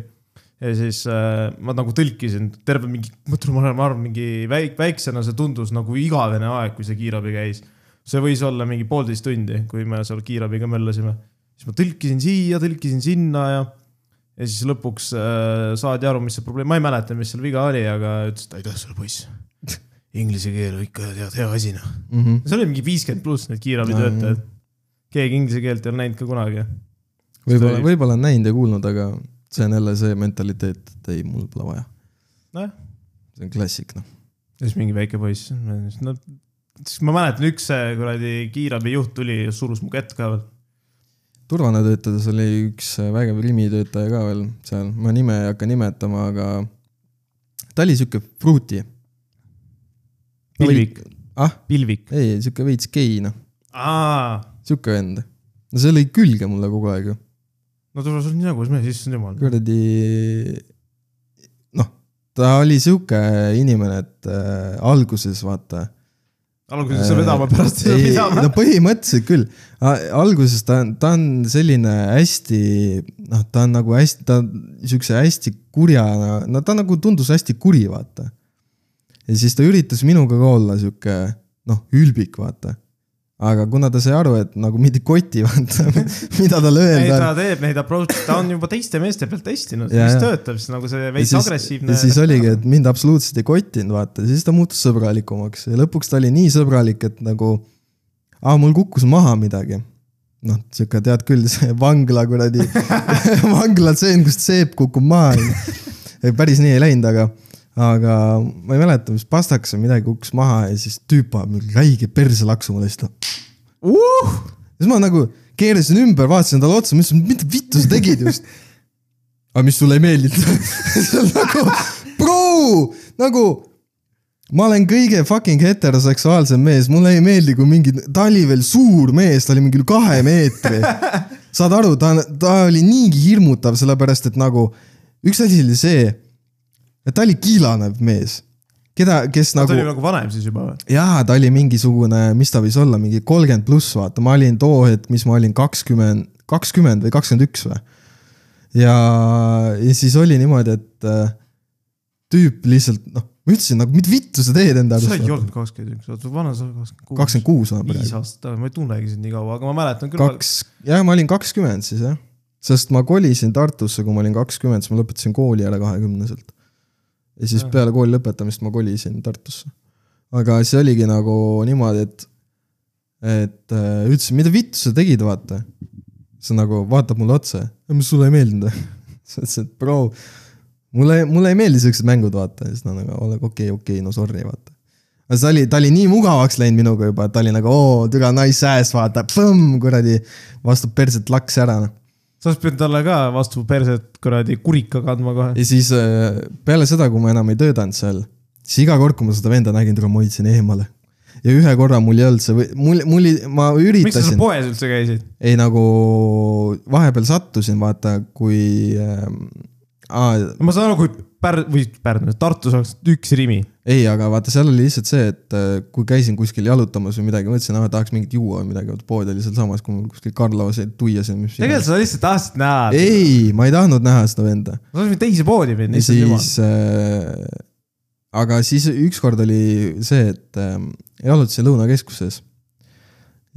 ja 0.60 0.72
siis 0.74 1.04
äh, 1.06 1.52
ma 1.62 1.70
nagu 1.72 1.92
tõlkisin 1.94 2.48
terve 2.66 2.88
mingi, 2.90 3.12
ma 3.28 3.36
ütlen, 3.36 3.54
ma 3.54 3.84
arvan, 3.84 4.00
mingi 4.02 4.48
väik-, 4.50 4.74
väiksena 4.80 5.22
see 5.22 5.36
tundus 5.38 5.70
nagu 5.70 5.94
igavene 5.94 6.48
aeg, 6.50 6.74
kui 6.74 6.84
see 6.84 6.96
kiirabi 6.98 7.30
käis. 7.32 7.62
see 8.08 8.18
võis 8.24 8.42
olla 8.42 8.64
mingi 8.66 8.84
poolteist 8.88 9.22
tundi, 9.22 9.66
kui 9.68 9.84
me 9.84 10.02
seal 10.02 10.22
kiirabiga 10.24 10.66
möllasime. 10.66 11.14
Siis 11.58 11.68
ma 11.68 11.74
tõlkisin 11.76 12.22
siia, 12.22 12.60
tõlkisin 12.62 13.02
sinna 13.04 13.44
ja, 13.50 13.62
ja 14.38 14.46
siis 14.48 14.66
lõpuks 14.68 15.10
äh, 15.18 15.74
saadi 15.80 16.08
aru, 16.08 16.22
mis 16.24 16.38
see 16.38 16.46
probleem, 16.46 16.68
ma 16.70 16.78
ei 16.78 16.84
mäleta, 16.84 17.16
mis 17.18 17.34
seal 17.34 17.42
viga 17.44 17.66
oli, 17.68 17.82
aga 17.90 18.20
ütles, 18.30 18.46
et 18.46 18.60
aitäh 18.60 18.76
sulle, 18.78 18.96
poiss. 18.98 19.26
Inglise 20.18 20.50
keel 20.54 20.78
ikka 20.86 21.10
tead, 21.12 21.34
hea 21.36 21.48
asi 21.52 21.74
noh. 21.74 21.88
Mm 22.08 22.22
-hmm. 22.22 22.44
seal 22.48 22.62
oli 22.62 22.70
mingi 22.70 22.84
viiskümmend 22.86 23.22
pluss 23.22 23.50
need 23.50 23.60
kiirabitöötajad. 23.62 24.40
keegi 25.12 25.36
inglise 25.36 25.60
keelt 25.64 25.86
ei 25.86 25.90
ole 25.90 25.98
näinud 26.00 26.18
ka 26.18 26.26
kunagi. 26.26 26.64
võib-olla, 27.48 27.82
võib-olla 27.84 28.16
on 28.16 28.24
näinud 28.24 28.48
ja 28.48 28.54
kuulnud, 28.56 28.88
aga 28.88 29.10
see 29.52 29.66
on 29.66 29.76
jälle 29.76 29.96
see 29.96 30.14
mentaliteet, 30.14 30.80
et 30.94 31.10
ei, 31.12 31.22
mul 31.24 31.46
pole 31.52 31.66
vaja. 31.72 31.84
nojah, 32.56 32.72
see 33.36 33.44
on 33.44 33.52
klassik, 33.52 33.94
noh. 33.96 34.04
ja 34.60 34.66
siis 34.66 34.76
mingi 34.80 34.96
väike 34.96 35.20
poiss, 35.20 35.52
no 35.52 36.14
siis 36.84 37.02
ma 37.04 37.14
mäletan, 37.16 37.48
üks 37.50 37.68
kuradi 37.98 38.34
kiirabi 38.54 38.94
juht 38.94 39.14
tuli 39.16 39.42
ja 39.44 39.52
surus 39.54 39.82
mu 39.82 39.90
kätt 39.92 40.14
ka 40.16 40.30
veel. 40.32 40.44
Turvana 41.48 41.80
töötades 41.84 42.26
oli 42.30 42.46
üks 42.68 42.90
vägev 43.14 43.40
Rimi 43.42 43.68
töötaja 43.72 44.10
ka 44.12 44.24
veel 44.26 44.42
seal, 44.68 44.90
ma 44.92 45.12
nime 45.16 45.36
ei 45.42 45.50
hakka 45.50 45.68
nimetama, 45.68 46.26
aga 46.32 46.48
ta 47.72 47.86
oli 47.86 47.96
sihuke 47.96 48.20
fruuti. 48.42 48.82
pilvik, 50.58 51.00
ah, 51.38 51.54
pilvik. 51.70 52.08
ei, 52.12 52.36
sihuke 52.44 52.66
veits 52.66 52.90
gei, 52.92 53.20
noh, 53.24 53.36
sihuke 54.66 54.92
vend. 54.92 55.22
no 55.72 55.80
see 55.80 55.94
lõi 55.94 56.08
külge 56.12 56.48
mulle 56.50 56.68
kogu 56.72 56.92
aeg 56.92 57.12
ju, 57.12 57.18
no 57.94 58.04
tule 58.04 58.20
sul 58.24 58.36
nii 58.36 58.50
nägus 58.50 58.72
mees, 58.72 58.88
issand 58.92 59.16
jumal. 59.16 59.38
kuradi. 59.40 59.78
noh, 61.80 61.88
ta 62.36 62.58
oli 62.60 62.76
sihuke 62.82 63.22
inimene, 63.56 64.02
et 64.04 64.28
äh, 64.28 64.76
alguses 64.84 65.40
vaata 65.46 65.86
alguses 66.68 67.08
sa 67.08 67.16
vedama, 67.16 67.46
pärast 67.48 67.80
ei 67.86 67.88
saa 67.88 68.00
pidama 68.28 68.42
no. 68.44 68.50
põhimõtteliselt 68.52 69.26
küll. 69.28 69.46
alguses 70.16 70.64
ta 70.68 70.82
on, 70.82 70.90
ta 71.00 71.14
on 71.16 71.22
selline 71.48 71.94
hästi, 72.12 72.60
noh, 73.30 73.44
ta 73.52 73.64
on 73.64 73.76
nagu 73.78 73.94
hästi, 73.96 74.26
ta 74.28 74.40
on 74.42 74.50
siukse 74.88 75.16
hästi 75.16 75.54
kurja, 75.74 76.04
no 76.50 76.62
ta 76.64 76.76
nagu 76.76 76.98
tundus 77.00 77.30
hästi 77.32 77.56
kuri, 77.60 77.86
vaata. 77.88 78.28
ja 79.24 79.38
siis 79.38 79.56
ta 79.56 79.64
üritas 79.64 80.04
minuga 80.04 80.36
ka 80.36 80.52
olla 80.58 80.76
sihuke, 80.80 81.16
noh, 81.68 81.80
ülbik, 81.96 82.36
vaata. 82.40 82.76
Aga 83.38 83.68
kuna 83.70 83.86
ta 83.90 84.00
sai 84.02 84.14
aru, 84.18 84.32
et 84.40 84.54
nagu 84.58 84.80
mind 84.82 84.96
ei 84.98 85.04
koti, 85.06 85.44
vaata, 85.46 85.86
mida 86.40 86.58
talle 86.62 86.84
ei, 86.84 86.94
öelda 87.04 87.18
ta 87.22 87.34
teeb 87.38 87.62
neid 87.62 87.78
approach'e, 87.78 88.24
ta 88.26 88.38
on 88.40 88.50
juba 88.50 88.70
teiste 88.70 88.98
meeste 89.02 89.28
pealt 89.30 89.44
testinud, 89.46 89.92
mis 89.92 90.16
ja. 90.16 90.22
töötab, 90.22 90.58
siis 90.58 90.72
nagu 90.74 90.90
see 90.90 91.12
veits 91.14 91.34
agressiivne. 91.38 91.94
ja 91.94 92.00
siis 92.00 92.18
oligi, 92.22 92.50
et 92.56 92.66
mind 92.66 92.90
absoluutselt 92.90 93.38
ei 93.38 93.46
kottinud, 93.46 93.94
vaata, 93.94 94.26
siis 94.26 94.42
ta 94.46 94.54
muutus 94.54 94.82
sõbralikumaks 94.82 95.68
ja 95.70 95.78
lõpuks 95.78 96.10
ta 96.10 96.18
oli 96.18 96.32
nii 96.34 96.50
sõbralik, 96.56 97.06
et 97.06 97.22
nagu, 97.22 97.54
aa, 98.42 98.58
mul 98.58 98.74
kukkus 98.76 99.06
maha 99.06 99.36
midagi. 99.38 99.78
noh, 100.48 100.58
sihuke 100.74 101.02
tead 101.06 101.22
küll, 101.26 101.46
see 101.50 101.70
vangla 101.78 102.26
kuradi, 102.30 102.66
vanglatseen, 103.54 104.26
kust 104.26 104.42
seep 104.42 104.74
kukub 104.78 105.06
maha. 105.14 105.38
päris 106.34 106.58
nii 106.58 106.74
ei 106.74 106.82
läinud, 106.82 107.06
aga, 107.06 107.30
aga 107.78 108.14
ma 108.42 108.74
ei 108.74 108.80
mäleta, 108.82 109.14
mis 109.14 109.26
pastakas 109.28 109.74
või 109.76 109.84
midagi 109.86 110.06
kukkus 110.08 110.32
maha 110.36 110.64
ja 110.72 110.78
siis 110.80 110.98
tüüp 111.10 111.30
paneb 111.34 111.58
mingi 111.58 111.76
räige 111.76 112.08
perselaksu 112.10 112.74
mulle 112.74 112.88
lihtsalt 112.88 113.28
uh!. 113.86 114.32
siis 114.78 114.90
ma 114.90 114.98
nagu 115.02 115.28
keerasin 115.58 116.02
ümber, 116.04 116.28
vaatasin 116.30 116.62
talle 116.62 116.78
otsa, 116.78 116.96
mõtlesin, 116.96 117.22
mida 117.26 117.46
vittu 117.50 117.80
sa 117.82 117.90
tegid 117.90 118.22
just. 118.26 118.44
aga 119.54 119.64
mis 119.66 119.78
sulle 119.80 119.98
ei 119.98 120.04
meeldinud? 120.04 120.68
nagu, 121.38 121.64
bro, 122.18 122.44
nagu 123.18 123.44
ma 124.54 124.68
olen 124.68 124.86
kõige 124.88 125.24
fucking 125.28 125.62
heteroseksuaalsem 125.66 126.62
mees, 126.62 126.86
mulle 126.92 127.16
ei 127.16 127.24
meeldi, 127.24 127.56
kui 127.58 127.66
mingi, 127.68 127.92
ta 128.14 128.28
oli 128.30 128.44
veel 128.48 128.62
suur 128.64 129.12
mees, 129.16 129.44
ta 129.44 129.54
oli 129.54 129.66
mingi 129.66 129.82
kahe 129.88 130.22
meetri. 130.26 130.80
saad 131.58 131.74
aru, 131.74 131.96
ta, 132.00 132.14
ta 132.40 132.54
oli 132.68 132.84
niigi 132.86 133.20
hirmutav, 133.26 133.76
sellepärast 133.80 134.30
et 134.30 134.38
nagu 134.40 134.68
üks 135.26 135.42
asi 135.44 135.60
oli 135.64 135.76
see, 135.76 136.08
ta 137.14 137.24
oli 137.24 137.36
kiilanev 137.40 138.00
mees, 138.04 138.40
keda, 138.98 139.20
kes 139.32 139.54
ta 139.54 139.62
nagu 139.62 139.74
oli 139.76 139.86
nagu 139.86 140.04
vanem 140.04 140.30
siis 140.34 140.48
juba 140.48 140.66
või? 140.70 140.78
jaa, 140.92 141.22
ta 141.26 141.36
oli 141.38 141.50
mingisugune, 141.54 142.22
mis 142.38 142.52
ta 142.54 142.62
võis 142.64 142.78
olla, 142.80 143.00
mingi 143.00 143.22
kolmkümmend 143.26 143.66
pluss, 143.68 143.96
vaata, 143.98 144.24
ma 144.24 144.36
olin 144.38 144.58
too 144.60 144.82
hetk, 144.86 145.08
mis 145.12 145.26
ma 145.28 145.38
olin 145.38 145.54
kakskümmend, 145.56 146.28
kakskümmend 146.50 147.06
või 147.06 147.14
kakskümmend 147.14 147.48
üks 147.48 147.66
või. 147.68 147.80
ja, 148.82 148.94
ja 149.80 149.96
siis 149.96 150.16
oli 150.20 150.38
niimoodi, 150.40 150.78
et 150.78 151.08
äh, 151.08 151.34
tüüp 152.32 152.66
lihtsalt 152.68 153.04
noh, 153.14 153.26
ma 153.48 153.54
ütlesin 153.56 153.80
nagu, 153.80 153.94
mida 153.96 154.10
vittu 154.12 154.44
sa 154.44 154.52
teed 154.56 154.76
enda 154.82 154.98
sa 155.00 155.08
ei 155.08 155.22
arust. 155.22 155.32
olnud 155.38 155.52
kakskümmend 155.54 155.96
üks, 155.96 156.10
oota 156.12 156.32
vana 156.32 156.52
sa 156.52 156.66
oled 156.66 156.76
kakskümmend 156.76 157.08
kuus. 157.08 157.18
kakskümmend 157.22 157.46
kuus 157.46 157.72
olen 157.72 157.86
viis 157.88 158.00
praegu. 158.02 158.18
aastat 158.20 158.42
tagasi, 158.44 158.60
ma 158.60 158.68
ei 158.68 158.74
tunnegi 158.74 159.12
sind 159.14 159.24
nii 159.24 159.34
kaua, 159.34 159.56
aga 159.56 159.70
ma 159.70 159.76
mäletan 159.78 160.12
küll. 160.12 160.24
kaks, 160.24 160.52
jah, 160.88 161.04
ma 161.06 161.16
olin 161.16 161.30
kakskümmend 161.30 161.86
siis 161.86 162.02
jah. 162.04 162.18
sest 162.68 162.92
ma 162.92 163.04
kolisin 163.08 163.54
Tartusse, 163.56 164.04
kui 164.04 164.12
ma 164.12 164.24
olin 164.24 164.36
kakskümmend, 164.36 164.84
siis 164.84 164.92
ma 164.92 165.00
lõpetasin 165.00 165.32
kooli 165.36 165.64
ära 165.64 165.80
kahekümneselt. 165.80 166.44
Ja 167.38 167.50
siis 167.50 167.64
Ah. 167.64 167.70
peale 167.72 167.94
kooli 167.94 168.14
lõpetamist 168.16 168.62
ma 168.64 168.72
kolisin 168.74 169.20
Tartusse. 169.22 169.70
aga 170.32 170.58
see 170.64 170.80
oligi 170.82 171.06
nagu 171.08 171.34
niimoodi, 171.64 172.04
et, 172.04 172.26
et 173.22 173.72
äh, 173.72 174.06
ütlesin, 174.10 174.36
mida 174.36 174.52
vittu 174.52 174.78
sa 174.78 174.92
tegid, 174.92 175.22
vaata. 175.24 175.62
see 176.38 176.56
nagu 176.56 176.84
vaatab 176.90 177.18
mulle 177.18 177.38
otsa, 177.38 177.64
mis 177.90 178.08
sulle 178.08 178.28
ei 178.28 178.34
meeldinud 178.34 178.70
siis 179.28 179.38
ma 179.38 179.44
ütlesin, 179.44 179.68
et 179.68 179.78
bro, 179.78 179.98
mulle, 180.96 181.22
mulle 181.28 181.54
ei 181.54 181.58
meeldi 181.58 181.80
siuksed 181.82 182.06
mängud, 182.08 182.34
vaata, 182.34 182.66
ja 182.66 182.74
siis 182.74 182.84
ta 182.86 182.94
nagu, 182.94 183.14
okei 183.14 183.38
okay,, 183.38 183.70
okei 183.70 183.70
okay,, 183.98 184.02
no 184.04 184.12
sorry, 184.12 184.42
vaata. 184.44 184.74
aga 185.28 185.40
see 185.40 185.52
oli, 185.52 185.66
ta 185.70 185.80
oli 185.80 185.92
nii 185.94 186.08
mugavaks 186.10 186.58
läinud 186.60 186.82
minuga 186.82 187.10
juba, 187.10 187.28
et 187.28 187.34
ta 187.34 187.44
oli 187.44 187.54
nagu 187.54 187.72
oo, 187.72 188.08
türa 188.12 188.32
nice 188.36 188.66
ass, 188.68 188.94
vaata, 188.96 189.24
kuradi, 189.80 190.18
vastu 190.64 190.90
perset 190.94 191.30
laks 191.32 191.58
ära, 191.64 191.80
noh. 191.86 191.94
Sa 192.38 192.50
oleks 192.50 192.60
pidanud 192.62 192.82
talle 192.82 193.00
ka 193.06 193.16
vastu 193.34 193.64
perset 193.68 194.20
kuradi 194.22 194.58
kurika 194.62 195.02
kandma 195.04 195.34
kohe. 195.36 195.54
ja 195.58 195.66
siis 195.66 195.90
äh, 195.94 196.38
peale 196.64 196.86
seda, 196.90 197.10
kui 197.10 197.22
ma 197.22 197.32
enam 197.34 197.50
ei 197.52 197.58
töötanud 197.58 197.96
seal, 197.96 198.22
siis 198.62 198.84
iga 198.86 198.98
kord, 199.00 199.18
kui 199.18 199.28
ma 199.28 199.36
seda 199.36 199.52
venda 199.52 199.74
nägin, 199.74 199.96
tule 199.98 200.10
ma 200.12 200.22
hoidsin 200.22 200.50
eemale. 200.50 200.88
ja 201.44 201.54
ühe 201.54 201.74
korra 201.78 202.00
mul 202.02 202.18
ei 202.18 202.28
olnud 202.28 202.42
see 202.42 202.56
või 202.56 202.68
mul, 202.74 203.02
mul, 203.06 203.30
ma 203.46 203.70
miks 203.74 203.82
sa 203.82 203.88
üritasin 203.92 204.28
seal, 204.32 204.42
poes 204.42 204.68
üldse 204.70 204.90
käisid? 204.90 205.24
ei 205.40 205.58
nagu 205.58 205.82
vahepeal 206.90 207.26
sattusin, 207.28 207.80
vaata, 207.82 208.20
kui 208.34 208.60
ähm,. 208.98 209.48
Aa, 210.08 210.38
ma 210.64 210.72
saan 210.72 210.88
aru, 210.88 211.02
kui 211.02 211.26
Pärn- 211.38 211.68
või 211.70 211.84
Pärnus, 212.02 212.34
Tartus 212.38 212.74
oleks 212.74 212.96
üks 213.06 213.30
Rimi. 213.38 213.60
ei, 213.86 214.02
aga 214.10 214.26
vaata, 214.32 214.50
seal 214.50 214.66
oli 214.66 214.82
lihtsalt 214.88 215.06
see, 215.06 215.28
et 215.30 215.54
äh, 215.54 215.68
kui 215.94 216.06
käisin 216.08 216.34
kuskil 216.38 216.66
jalutamas 216.66 217.18
või 217.20 217.28
midagi, 217.28 217.50
mõtlesin, 217.52 217.78
et 217.78 217.92
tahaks 217.94 218.14
mingit 218.14 218.34
juua 218.34 218.64
või 218.64 218.72
midagi, 218.72 218.96
pood 219.06 219.30
oli 219.30 219.44
sealsamas, 219.44 219.84
kui 219.84 219.94
mul 219.94 220.08
kuskil 220.10 220.34
Karlovas 220.36 220.80
tuiasin. 220.98 221.44
tegelikult 221.46 221.86
sa 221.86 222.00
lihtsalt 222.00 222.24
tahtsid 222.24 222.58
näha. 222.58 222.88
ei, 222.98 223.52
ma 223.54 223.68
ei 223.68 223.74
tahtnud 223.74 224.02
näha 224.02 224.24
seda 224.32 224.48
venda. 224.48 224.74
sa 224.90 225.04
võinud 225.04 225.22
teise 225.22 225.46
poodi 225.46 225.78
minna, 225.78 226.02
issand 226.02 226.18
jumal. 226.24 226.42
siis 226.42 226.58
äh,, 226.64 227.62
aga 228.42 228.58
siis 228.66 228.88
ükskord 228.90 229.38
oli 229.46 229.62
see, 230.06 230.32
et 230.34 230.58
äh, 230.58 230.74
jalutasin 231.22 231.68
Lõunakeskuses. 231.70 232.42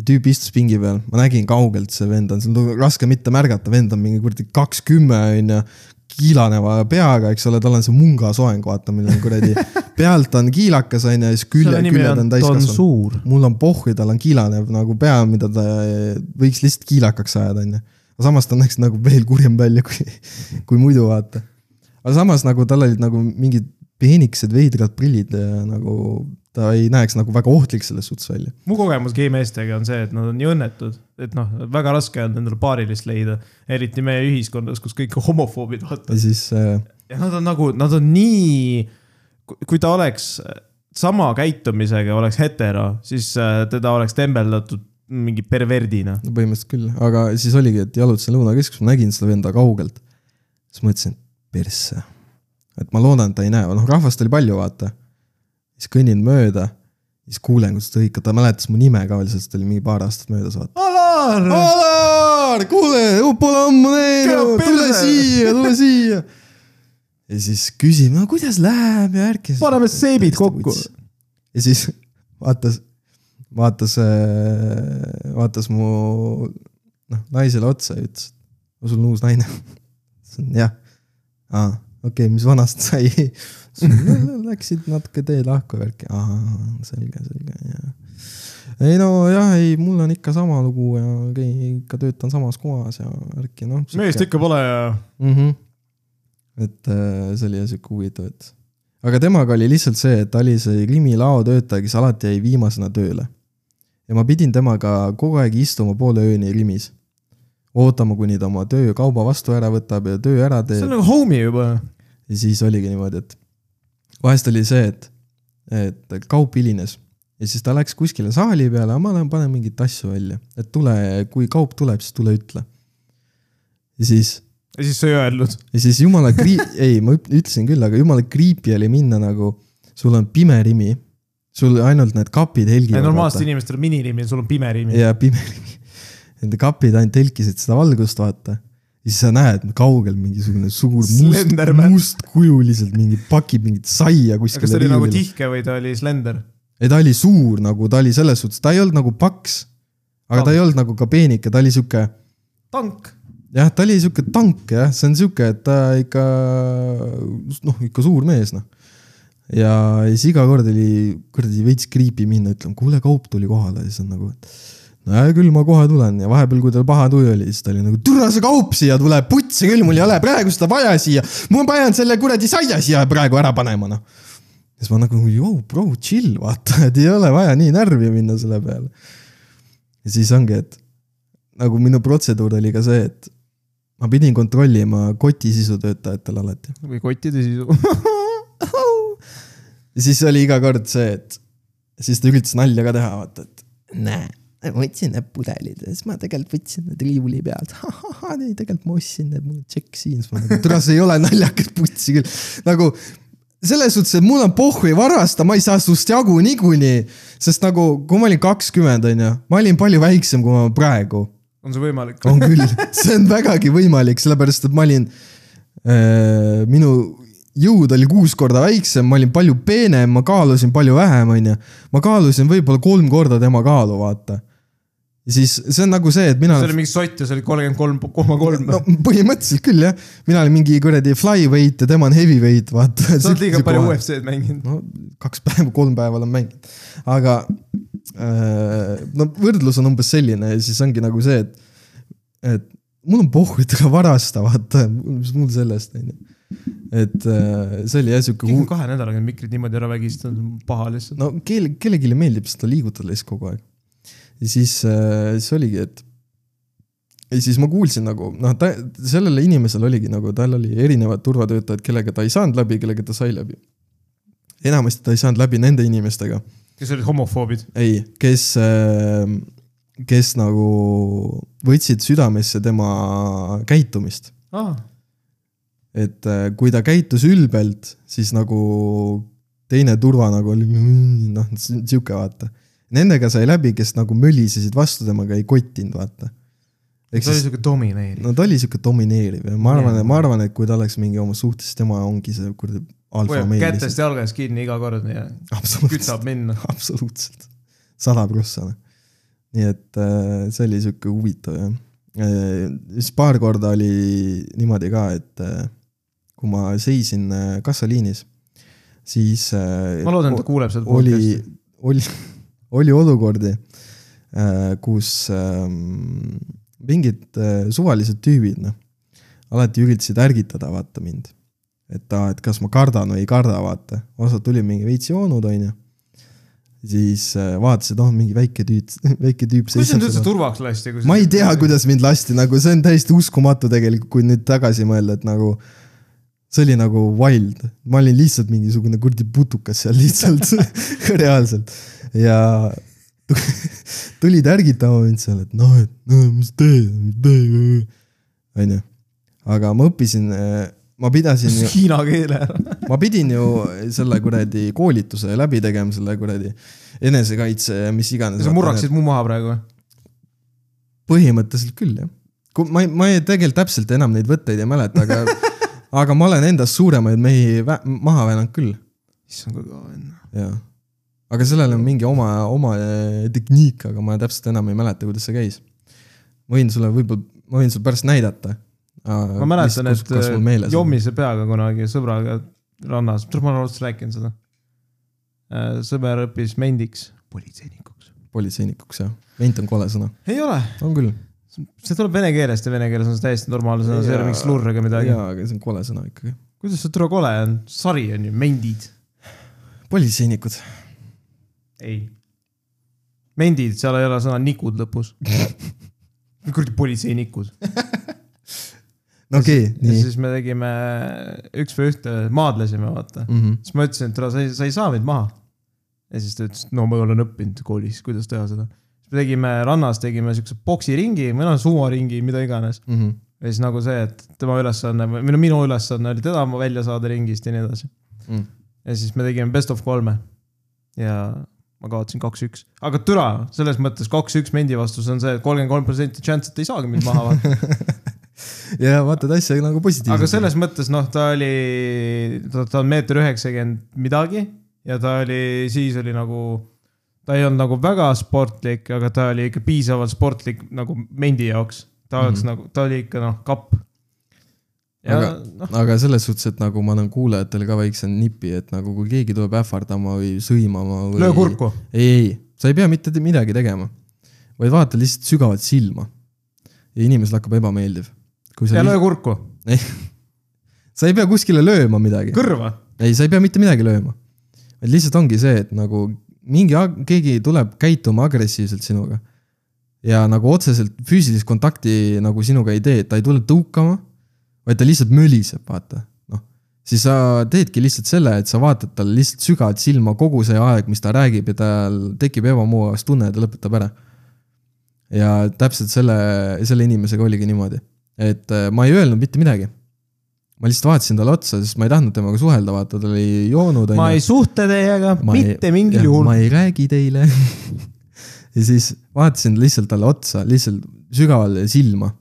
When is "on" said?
2.34-2.42, 2.54-2.78, 3.94-4.02, 7.78-7.86, 9.16-9.22, 10.40-10.52, 12.14-12.24, 12.26-12.32, 13.48-13.58, 14.14-14.20, 29.78-29.86, 30.32-30.38, 32.24-32.36, 37.40-37.48, 37.96-38.12, 79.00-79.10, 90.04-90.12, 110.90-110.98, 130.18-130.28, 133.80-133.86, 134.44-134.50, 155.10-155.18, 164.06-164.14, 199.60-199.66, 204.42-204.56, 211.62-211.74, 212.30-212.42, 213.18-213.28, 225.86-225.92, 232.10-232.18, 239.82-239.94, 243.28-243.32, 248.34-248.50, 332.78-332.86, 371.76-371.84, 389.60-389.68, 390.86-390.96, 393.10-393.18, 395.58-395.64, 397.44-397.58, 398.16-398.30, 435.10-435.22, 442.84-442.92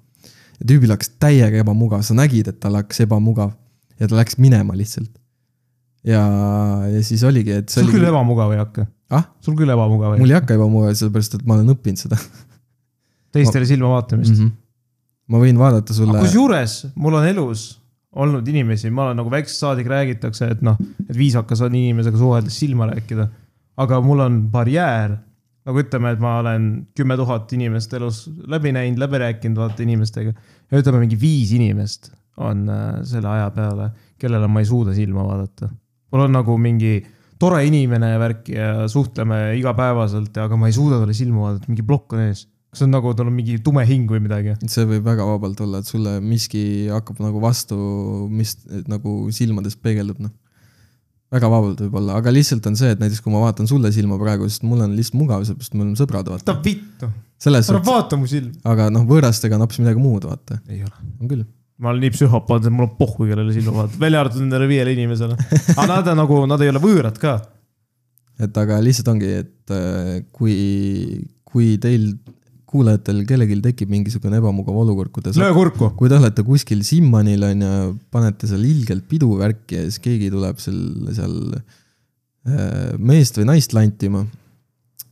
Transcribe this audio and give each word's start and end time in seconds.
ja 0.59 0.69
tüübil 0.73 0.93
hakkas 0.95 1.13
täiega 1.21 1.61
ebamugav, 1.61 2.05
sa 2.07 2.17
nägid, 2.17 2.49
et 2.49 2.61
tal 2.63 2.79
hakkas 2.81 3.05
ebamugav 3.05 3.53
ja 4.01 4.09
ta 4.09 4.17
läks 4.17 4.39
minema 4.41 4.77
lihtsalt. 4.79 5.13
ja, 6.09 6.23
ja 6.89 7.03
siis 7.05 7.25
oligi, 7.29 7.59
et 7.61 7.69
sul 7.69 7.91
küll 7.93 8.07
oli, 8.07 8.13
ebamugav 8.15 8.55
ei 8.57 8.63
hakka, 8.63 8.87
ah, 9.13 9.29
sul 9.45 9.59
küll 9.59 9.69
ebamugav 9.69 10.17
ei 10.17 10.23
mul 10.23 10.33
hakka, 10.33 10.33
ei 10.33 10.39
hakka 10.41 10.57
ebamugav, 10.57 10.97
sellepärast 10.97 11.37
et 11.37 11.45
ma 11.45 11.59
olen 11.59 11.75
õppinud 11.77 12.07
seda 12.07 12.17
teistele 13.37 13.69
silma 13.69 13.93
vaatamist 13.99 14.33
mm. 14.33 14.47
-hmm. 14.47 14.57
ma 15.29 15.45
võin 15.45 15.61
vaadata 15.61 15.95
sulle 15.95 16.25
kusjuures 16.25 16.87
mul 16.97 17.21
on 17.21 17.29
elus 17.29 17.69
olnud 18.19 18.47
inimesi, 18.51 18.91
ma 18.91 19.09
olen 19.09 19.21
nagu 19.21 19.31
väiksest 19.31 19.63
saadik 19.63 19.89
räägitakse, 19.91 20.51
et 20.55 20.63
noh, 20.67 20.79
et 21.07 21.17
viisakas 21.17 21.63
on 21.63 21.75
inimesega 21.79 22.19
suheldes 22.19 22.57
silma 22.59 22.91
rääkida. 22.91 23.29
aga 23.81 24.01
mul 24.05 24.21
on 24.21 24.41
barjäär, 24.53 25.15
nagu 25.67 25.81
ütleme, 25.81 26.13
et 26.13 26.21
ma 26.21 26.39
olen 26.41 26.71
kümme 26.97 27.17
tuhat 27.17 27.53
inimest 27.57 27.93
elus 27.95 28.25
läbi 28.51 28.73
näinud, 28.75 28.99
läbi 29.01 29.21
rääkinud, 29.23 29.61
vaata 29.63 29.83
inimestega. 29.83 30.35
ja 30.71 30.83
ütleme, 30.83 31.05
mingi 31.05 31.21
viis 31.21 31.53
inimest 31.55 32.11
on 32.41 32.67
äh, 32.69 33.01
selle 33.07 33.29
aja 33.29 33.51
peale, 33.55 33.91
kellele 34.19 34.49
ma 34.49 34.61
ei 34.61 34.69
suuda 34.69 34.95
silma 34.97 35.25
vaadata. 35.27 35.71
mul 36.11 36.27
on 36.27 36.33
nagu 36.35 36.59
mingi 36.59 36.99
tore 37.41 37.63
inimene 37.67 38.11
ja 38.11 38.21
värk 38.21 38.49
ja 38.53 38.71
suhtleme 38.89 39.57
igapäevaselt, 39.57 40.37
aga 40.37 40.57
ma 40.57 40.69
ei 40.69 40.77
suuda 40.77 40.99
talle 41.01 41.15
silma 41.17 41.47
vaadata, 41.47 41.71
mingi 41.71 41.87
plokk 41.87 42.17
on 42.17 42.27
ees. 42.27 42.49
Kas 42.71 42.85
on 42.87 42.93
nagu, 42.95 43.11
tal 43.19 43.29
on 43.29 43.35
mingi 43.35 43.59
tume 43.65 43.83
hing 43.87 44.11
või 44.11 44.23
midagi? 44.23 44.55
see 44.71 44.87
võib 44.89 45.07
väga 45.07 45.27
vabalt 45.27 45.61
olla, 45.65 45.81
et 45.83 45.91
sulle 45.91 46.19
miski 46.23 46.63
hakkab 46.93 47.19
nagu 47.23 47.43
vastu, 47.43 47.77
mis 48.31 48.57
nagu 48.91 49.25
silmades 49.35 49.75
peegeldub, 49.81 50.21
noh. 50.23 50.33
väga 51.35 51.51
vabalt 51.51 51.83
võib 51.83 51.99
olla, 52.01 52.19
aga 52.23 52.35
lihtsalt 52.35 52.67
on 52.71 52.79
see, 52.79 52.93
et 52.95 53.03
näiteks 53.03 53.25
kui 53.25 53.35
ma 53.35 53.43
vaatan 53.43 53.71
sulle 53.71 53.91
silma 53.95 54.19
praegu, 54.23 54.47
sest 54.51 54.67
mul 54.67 54.85
on 54.87 54.95
lihtsalt 54.99 55.19
mugav, 55.19 55.43
sellepärast 55.49 55.75
me 55.75 55.87
oleme 55.87 55.99
sõbrad, 55.99 56.31
vaata. 56.31 56.47
võta 56.47 56.69
vittu, 56.69 57.11
ära 57.51 57.65
suhtes, 57.67 57.87
vaata 57.91 58.21
mu 58.21 58.31
silma. 58.31 58.55
aga 58.71 58.91
noh, 58.95 59.07
võõrastega 59.11 59.59
on 59.59 59.67
hoopis 59.67 59.83
midagi 59.83 60.05
muud, 60.07 60.31
vaata. 60.31 60.63
ei 60.71 60.85
ole. 60.87 60.95
on 61.19 61.35
küll. 61.35 61.47
ma 61.83 61.91
olen 61.91 62.07
nii 62.07 62.15
psühhopaat, 62.15 62.71
et 62.71 62.77
mul 62.77 62.87
on 62.87 62.97
pohhu, 63.03 63.27
kellele 63.27 63.55
silma 63.57 63.81
vaadata, 63.81 64.05
välja 64.07 64.23
arvatud 64.23 64.47
nendele 64.47 64.71
viiele 64.71 64.95
inimesele. 64.95 65.35
aga 65.75 65.91
nad 65.97 66.15
on 66.15 66.23
nagu, 66.23 66.43
nad 66.47 66.63
ei 66.63 66.71
ole 66.71 66.87
võõrad 66.87 67.19
ka. 67.19 67.41
et 68.47 68.63
aga 68.63 68.79
lihtsalt 68.79 69.11
ongi, 69.11 69.39
et 69.43 69.75
äh, 69.75 70.21
kui, 70.31 70.61
kui 71.43 71.75
teil 71.83 72.13
kuulajatel 72.71 73.25
kellelgi 73.29 73.57
tekib 73.65 73.91
mingisugune 73.91 74.39
ebamugav 74.39 74.77
olukord, 74.85 75.11
kui 75.15 75.25
te 75.27 75.33
löö 75.35 75.53
kurku. 75.57 75.89
kui 75.99 76.09
te 76.13 76.17
olete 76.21 76.45
kuskil 76.47 76.83
Simmanil 76.87 77.43
on 77.49 77.65
ju, 77.67 77.71
panete 78.15 78.47
seal 78.51 78.63
ilgelt 78.69 79.07
pidu 79.11 79.33
värki 79.41 79.81
ja 79.81 79.87
siis 79.89 79.99
keegi 80.05 80.31
tuleb 80.31 80.61
seal, 80.63 80.79
seal 81.17 81.35
äh, 81.57 82.93
meest 82.99 83.39
või 83.41 83.49
naist 83.51 83.75
lantima. 83.77 84.25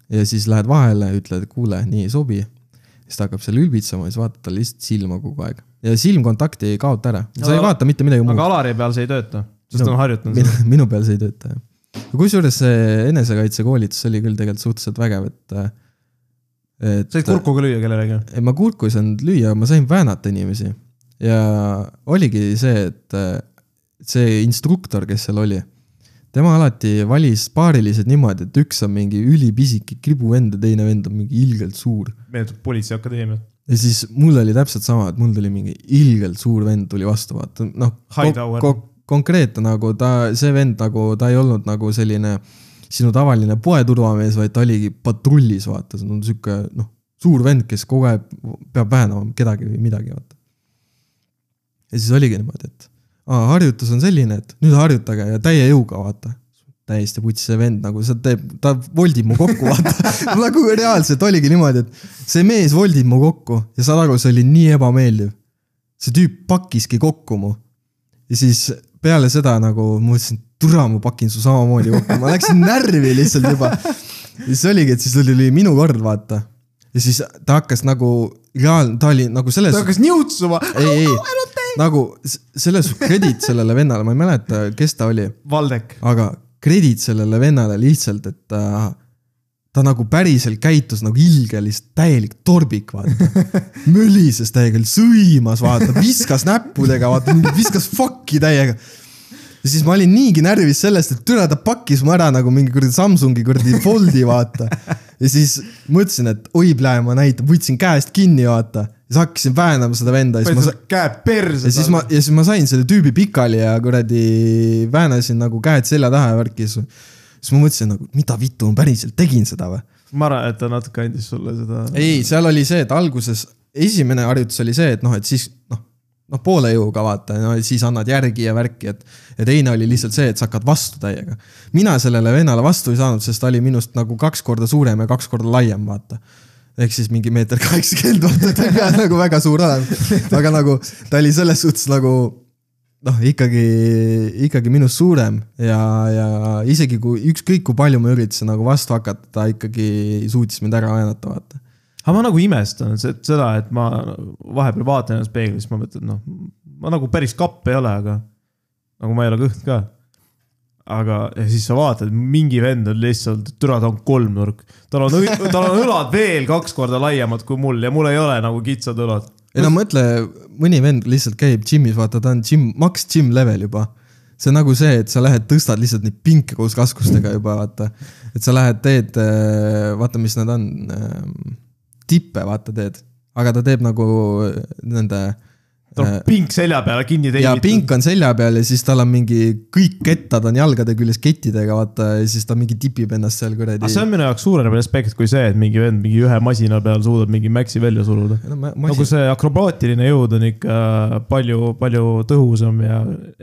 ja 0.09 0.23
siis 0.29 0.47
lähed 0.49 0.69
vahele, 0.71 1.11
ütled, 1.19 1.45
kuule, 1.53 1.83
nii 1.89 2.07
ei 2.07 2.13
sobi. 2.13 2.39
siis 3.09 3.17
ta 3.19 3.27
hakkab 3.27 3.43
seal 3.45 3.59
ülbitsema 3.61 4.07
ja 4.07 4.13
siis 4.15 4.21
vaatad 4.23 4.41
talle 4.47 4.63
lihtsalt 4.63 4.85
silma 4.87 5.19
kogu 5.21 5.43
aeg. 5.49 5.61
ja 5.85 5.97
silmkontakti 6.01 6.73
ei 6.75 6.79
kaota 6.81 7.13
ära, 7.13 7.25
sa 7.39 7.53
ei 7.53 7.59
Aga- 7.59 7.67
vaata 7.71 7.89
mitte 7.89 8.05
midagi 8.07 8.23
muud 8.25 8.37
aga. 8.37 8.47
Alari 8.53 8.75
peal 8.79 8.95
see 8.97 9.05
ei 9.07 9.11
tööta, 9.11 9.45
sest 9.71 9.83
ta 9.85 9.91
No, 9.91 9.97
on 9.97 10.01
harjutanud 10.05 10.39
minu, 10.41 10.55
seda. 10.55 10.69
minu 10.77 10.87
peal 10.95 11.05
see 11.07 11.19
ei 11.19 11.23
tööta 11.27 11.53
jah. 11.53 11.61
kusjuures 12.15 12.63
see 12.63 12.81
enesekaitsekoolitus 13.11 14.07
oli 14.09 14.23
küll 14.25 14.37
tegelikult 14.39 14.65
suhteliselt 14.65 14.99
vägev, 15.05 15.29
et. 15.33 15.59
Et 16.79 17.11
said 17.11 17.27
kurkuga 17.27 17.65
lüüa 17.65 17.81
kellelegi? 17.83 18.21
ei, 18.35 18.43
ma 18.45 18.55
kurku 18.57 18.87
ei 18.87 18.95
saanud 18.95 19.23
lüüa, 19.27 19.55
ma 19.59 19.67
sain 19.67 19.87
väänata 19.89 20.31
inimesi. 20.31 20.71
ja 21.23 21.41
oligi 22.07 22.53
see, 22.61 22.87
et 22.91 23.17
äh, 23.19 23.41
see 24.05 24.43
instruktor, 24.45 25.07
kes 25.09 25.27
seal 25.27 25.41
oli, 25.43 25.59
tema 26.35 26.55
alati 26.55 27.03
valis 27.09 27.49
paarilised 27.55 28.09
niimoodi, 28.11 28.47
et 28.47 28.61
üks 28.63 28.85
on 28.87 28.93
mingi 28.95 29.21
ülipisike 29.27 29.99
kribuvend 30.05 30.55
ja 30.55 30.63
teine 30.69 30.87
vend 30.87 31.09
on 31.11 31.17
mingi 31.23 31.43
ilgelt 31.43 31.79
suur. 31.79 32.13
meenutab 32.31 32.63
Politseiakadeemiat. 32.67 33.43
ja 33.69 33.81
siis 33.81 34.05
mul 34.15 34.39
oli 34.39 34.55
täpselt 34.55 34.87
sama, 34.87 35.11
et 35.11 35.19
mul 35.19 35.35
tuli 35.35 35.51
mingi 35.51 35.75
ilgelt 35.99 36.39
suur 36.39 36.63
vend 36.69 36.87
tuli 36.93 37.09
vastu, 37.09 37.41
vaata, 37.41 37.67
noh. 37.75 37.97
Hightower. 38.15 38.63
konkreetne 39.09 39.65
nagu 39.65 39.95
ta, 39.99 40.31
see 40.39 40.55
vend 40.55 40.79
nagu, 40.79 41.11
ta 41.19 41.33
ei 41.33 41.39
olnud 41.41 41.67
nagu 41.67 41.91
selline 41.97 42.37
sinu 42.93 43.13
tavaline 43.13 43.57
poeturvamees, 43.63 44.37
vaid 44.39 44.55
ta 44.55 44.65
oligi 44.65 44.91
patrullis, 44.91 45.69
vaata, 45.69 46.01
see 46.01 46.09
on 46.09 46.23
sihuke 46.25 46.57
noh, 46.73 46.89
suur 47.23 47.45
vend, 47.45 47.67
kes 47.69 47.85
kogu 47.89 48.09
aeg 48.09 48.25
peab 48.75 48.93
väänama 48.93 49.33
kedagi 49.37 49.69
või 49.69 49.81
midagi, 49.83 50.13
vaata. 50.15 50.37
ja 51.93 52.01
siis 52.01 52.11
oligi 52.17 52.39
niimoodi, 52.41 52.71
et 52.71 52.89
aa, 53.29 53.47
harjutus 53.55 53.93
on 53.95 54.03
selline, 54.03 54.41
et 54.41 54.55
nüüd 54.65 54.77
harjutage 54.79 55.27
ja 55.35 55.41
täie 55.43 55.67
jõuga, 55.69 56.01
vaata. 56.09 56.35
täiesti 56.89 57.21
putsi 57.21 57.45
see 57.45 57.59
vend 57.61 57.83
nagu, 57.85 58.01
see 58.01 58.17
teeb, 58.25 58.45
ta 58.65 58.73
voldib 58.97 59.27
mu 59.29 59.37
kokku, 59.37 59.69
vaata. 59.69 60.13
nagu 60.45 60.65
reaalselt 60.73 61.23
oligi 61.29 61.51
niimoodi, 61.53 61.85
et 61.85 62.29
see 62.33 62.47
mees 62.49 62.73
voldib 62.77 63.09
mu 63.11 63.21
kokku 63.21 63.61
ja 63.77 63.85
saad 63.85 64.07
aru, 64.07 64.17
see 64.21 64.33
oli 64.33 64.47
nii 64.49 64.77
ebameeldiv. 64.79 65.35
see 65.99 66.15
tüüp 66.15 66.45
pakkiski 66.49 67.01
kokku 67.03 67.37
mu. 67.37 67.53
ja 68.31 68.37
siis 68.39 68.71
peale 69.03 69.29
seda 69.31 69.57
nagu 69.63 69.99
ma 70.01 70.13
mõtlesin, 70.15 70.39
türa, 70.59 70.89
ma 70.91 70.99
pakin 71.03 71.31
su 71.31 71.41
samamoodi 71.45 71.93
kokku, 71.95 72.17
ma 72.23 72.33
läksin 72.35 72.61
närvi 72.65 73.13
lihtsalt 73.19 73.47
juba. 73.53 73.73
ja 73.79 74.47
siis 74.49 74.65
oligi, 74.71 74.97
et 74.97 75.01
siis 75.05 75.15
tuli 75.15 75.51
minu 75.55 75.75
kord, 75.79 76.01
vaata. 76.03 76.41
ja 76.95 77.01
siis 77.05 77.21
ta 77.47 77.61
hakkas 77.61 77.85
nagu 77.87 78.11
reaalne, 78.59 78.99
ta 78.99 79.13
oli 79.13 79.29
nagu 79.31 79.51
selles 79.55 79.75
ta 79.77 79.83
hakkas 79.85 80.01
niutsuma. 80.03 80.59
ei, 80.81 81.05
ei, 81.07 81.17
nagu 81.79 82.05
s- 82.27 82.41
selles 82.57 82.91
kredit 82.99 83.45
sellele 83.47 83.75
vennale, 83.77 84.03
ma 84.07 84.15
ei 84.17 84.23
mäleta, 84.25 84.65
kes 84.77 84.95
ta 84.99 85.07
oli, 85.13 85.29
Valdek. 85.51 85.99
aga 86.03 86.33
kredit 86.61 86.99
sellele 87.05 87.39
vennale 87.41 87.77
lihtsalt, 87.79 88.27
et 88.27 88.39
ta, 88.51 88.63
ta 89.79 89.85
nagu 89.87 90.05
päriselt 90.11 90.59
käitus 90.63 91.05
nagu 91.07 91.19
ilge, 91.23 91.61
lihtsalt 91.63 91.93
täielik 91.99 92.39
torbik, 92.47 92.95
vaata. 92.95 93.29
mölises 93.95 94.51
täiega, 94.55 94.81
sõimas, 94.89 95.63
vaata, 95.65 95.93
viskas 95.99 96.47
näppudega, 96.49 97.11
vaata, 97.13 97.37
viskas 97.57 97.87
fuck'i 97.95 98.41
täiega. 98.43 98.75
ja 99.63 99.71
siis 99.71 99.85
ma 99.87 99.95
olin 99.95 100.11
niigi 100.15 100.43
närvis 100.45 100.83
sellest, 100.85 101.15
et 101.15 101.25
türa 101.27 101.47
ta 101.51 101.59
pakkis 101.63 102.03
mu 102.07 102.15
ära 102.15 102.31
nagu 102.35 102.51
mingi 102.55 102.75
kuradi 102.75 102.95
Samsungi 102.95 103.45
kuradi 103.47 103.79
Foldi, 103.85 104.25
vaata. 104.27 104.69
ja 105.19 105.31
siis 105.31 105.59
mõtlesin, 105.91 106.33
et 106.35 106.49
oi 106.59 106.73
plee, 106.79 107.03
ma 107.07 107.15
näitan, 107.19 107.47
võtsin 107.47 107.79
käest 107.79 108.11
kinni, 108.17 108.49
vaata. 108.51 108.89
siis 109.09 109.21
hakkasin 109.23 109.55
väänama 109.57 109.99
seda 109.99 110.15
venda 110.15 110.43
ma 110.43 110.65
sa- 110.65 110.75
käe 110.91 111.13
perse. 111.27 111.69
ja 111.71 111.77
siis 111.79 111.93
ma, 111.93 112.03
ja 112.09 112.19
siis 112.23 112.35
ma 112.35 112.47
sain 112.47 112.67
selle 112.71 112.89
tüübi 112.89 113.15
pikali 113.15 113.63
ja 113.63 113.77
kuradi 113.85 114.89
väänasin 114.93 115.39
nagu 115.39 115.63
käed 115.63 115.87
selja 115.87 116.11
taha 116.11 116.35
ja 116.35 116.41
värki, 116.43 116.67
siis 117.41 117.55
ma 117.55 117.63
mõtlesin 117.63 117.93
nagu, 117.95 118.09
mida 118.17 118.37
vittu 118.41 118.71
ma 118.71 118.83
päriselt 118.83 119.17
tegin 119.19 119.47
seda 119.49 119.71
või? 119.73 119.85
ma 120.13 120.29
arvan, 120.31 120.49
et 120.53 120.59
ta 120.61 120.71
natuke 120.73 121.05
andis 121.05 121.29
sulle 121.33 121.55
seda. 121.57 121.85
ei, 121.99 122.23
seal 122.27 122.49
oli 122.49 122.65
see, 122.69 122.83
et 122.87 122.95
alguses 122.95 123.45
esimene 123.75 124.25
harjutus 124.29 124.65
oli 124.65 124.75
see, 124.77 124.97
et 124.97 125.05
noh, 125.05 125.15
et 125.17 125.29
siis 125.29 125.49
noh, 125.71 125.81
noh 126.33 126.43
poole 126.45 126.73
jõuga 126.73 127.05
vaata, 127.05 127.37
no 127.43 127.55
siis 127.65 127.85
annad 127.87 128.09
järgi 128.09 128.49
ja 128.49 128.57
värki, 128.57 128.95
et 128.95 129.05
ja 129.39 129.49
teine 129.49 129.73
oli 129.75 129.89
lihtsalt 129.91 130.17
see, 130.17 130.33
et 130.33 130.41
sa 130.41 130.49
hakkad 130.49 130.67
vastu 130.69 131.01
täiega. 131.03 131.37
mina 131.77 131.99
sellele 132.03 132.33
vennale 132.35 132.65
vastu 132.65 132.95
ei 132.95 133.01
saanud, 133.01 133.25
sest 133.25 133.43
ta 133.43 133.51
oli 133.53 133.63
minust 133.65 133.95
nagu 133.99 134.17
kaks 134.19 134.45
korda 134.47 134.69
suurem 134.71 135.05
ja 135.05 135.09
kaks 135.11 135.29
korda 135.29 135.53
laiem, 135.59 135.87
vaata 135.89 136.21
ehk 136.79 136.95
siis 136.95 137.09
mingi 137.11 137.31
meeter 137.35 137.59
kaheksakümmend, 137.59 138.23
vaata 138.23 138.53
ta 138.55 138.69
ei 138.69 138.77
pea 138.77 138.91
nagu 139.03 139.19
väga 139.19 139.41
suur 139.43 139.63
olema, 139.67 140.03
aga 140.41 140.53
nagu 140.55 140.79
ta 141.11 141.21
oli 141.21 141.33
selles 141.35 141.65
suhtes 141.67 141.89
nagu 141.91 142.13
noh, 143.07 143.19
ikkagi, 143.31 143.65
ikkagi 144.49 144.71
minust 144.75 144.99
suurem 144.99 145.37
ja, 145.63 145.79
ja 146.11 146.27
isegi 146.67 146.99
kui 147.03 147.21
ükskõik 147.31 147.63
kui 147.69 147.77
palju 147.79 148.01
ma 148.03 148.11
üritasin 148.15 148.51
nagu 148.51 148.65
vastu 148.67 148.97
hakata, 148.97 149.29
ta 149.35 149.45
ikkagi 149.53 150.27
suutis 150.33 150.63
mind 150.65 150.75
ära 150.75 150.91
väänata, 150.97 151.31
vaata. 151.37 151.61
aga 152.05 152.17
ma 152.17 152.25
nagu 152.27 152.41
imestan 152.43 152.97
se- 152.99 153.15
seda, 153.23 153.53
et 153.61 153.71
ma 153.75 153.87
vahepeal 154.59 154.87
vaatan 154.89 155.19
ennast 155.21 155.35
peeglis, 155.35 155.69
ma 155.71 155.79
mõtlen, 155.85 156.09
noh, 156.11 156.19
ma 156.83 156.91
nagu 156.95 157.07
päris 157.13 157.37
kapp 157.39 157.69
ei 157.71 157.79
ole, 157.79 157.93
aga 158.03 158.19
nagu 158.99 159.15
ma 159.15 159.25
ei 159.27 159.33
ole 159.33 159.41
kõht 159.47 159.63
ka. 159.67 159.79
aga, 160.89 161.17
ja 161.37 161.45
siis 161.53 161.67
sa 161.69 161.75
vaatad, 161.77 162.11
mingi 162.11 162.63
vend 162.65 162.89
on 162.89 162.97
lihtsalt, 163.03 163.51
türa, 163.61 163.77
ta 163.79 163.91
on 163.93 163.99
kolmnurk. 164.09 164.63
tal 164.91 165.05
on, 165.07 165.13
tal 165.53 165.67
on 165.71 165.83
õlad 165.85 166.11
veel 166.15 166.47
kaks 166.49 166.73
korda 166.75 166.99
laiemad 167.03 167.45
kui 167.47 167.59
mul 167.61 167.83
ja 167.85 167.91
mul 167.95 168.09
ei 168.11 168.17
ole 168.19 168.39
nagu 168.43 168.63
kitsad 168.65 168.99
õlad. 169.05 169.29
Ei 169.57 169.65
no 169.65 169.71
mõtle, 169.73 170.03
mõni 170.61 170.81
vend 170.85 171.07
lihtsalt 171.09 171.39
käib 171.41 171.65
džimmis, 171.67 171.97
vaata, 171.99 172.21
ta 172.23 172.35
on 172.35 172.43
džimm, 172.45 172.75
maks 172.79 173.07
džimm 173.09 173.33
level 173.37 173.65
juba. 173.69 173.87
see 174.39 174.53
on 174.53 174.59
nagu 174.61 174.75
see, 174.79 175.01
et 175.03 175.11
sa 175.11 175.23
lähed, 175.25 175.49
tõstad 175.51 175.81
lihtsalt 175.83 176.05
neid 176.05 176.19
pinke 176.23 176.55
koos 176.55 176.77
raskustega 176.79 177.33
juba 177.35 177.57
vaata. 177.63 177.91
et 178.35 178.45
sa 178.45 178.55
lähed, 178.55 178.83
teed, 178.85 179.19
vaata, 179.99 180.21
mis 180.23 180.37
need 180.39 180.53
on, 180.55 180.69
tippe 182.09 182.45
vaata 182.47 182.75
teed, 182.75 183.03
aga 183.39 183.53
ta 183.57 183.65
teeb 183.67 183.85
nagu 183.85 184.09
äh, 184.49 184.65
nende. 184.83 185.21
tal 185.33 185.45
on 186.03 186.15
pink 186.27 186.55
selja 186.55 186.81
peale 186.87 187.05
kinni 187.09 187.33
ja 187.43 187.55
pink 187.63 187.91
on 187.95 188.05
selja 188.05 188.31
peal 188.39 188.61
ja 188.61 188.65
siis 188.67 188.85
tal 188.87 189.03
on 189.05 189.11
mingi 189.11 189.41
kõik 189.75 189.99
kettad 190.07 190.49
on 190.51 190.59
jalgade 190.59 190.95
küljes 190.99 191.21
kettidega, 191.23 191.77
vaata 191.79 192.09
ja 192.21 192.27
siis 192.31 192.47
ta 192.49 192.57
mingi 192.59 192.79
tipib 192.81 193.13
ennast 193.17 193.43
seal 193.43 193.57
kuradi 193.59 193.83
aga 193.83 193.93
see 193.93 194.05
on 194.05 194.13
minu 194.13 194.27
jaoks 194.27 194.47
suurem 194.47 194.73
respekt 194.75 195.17
kui 195.19 195.31
see, 195.31 195.45
et 195.53 195.59
mingi 195.59 195.83
vend 195.83 196.03
mingi 196.05 196.23
ühe 196.25 196.41
masina 196.45 196.81
peal 196.85 197.03
suudab 197.05 197.33
mingi 197.33 197.53
mäksi 197.53 197.83
välja 197.83 198.07
suruda. 198.07 198.41
no, 198.49 198.59
nagu 198.65 198.83
masin... 198.89 199.11
see 199.13 199.29
akrobaatiline 199.33 200.11
jõud 200.11 200.37
on 200.39 200.49
ikka 200.51 200.79
palju, 201.31 201.73
palju 201.81 202.05
tõhusam 202.31 202.83
ja 202.85 203.01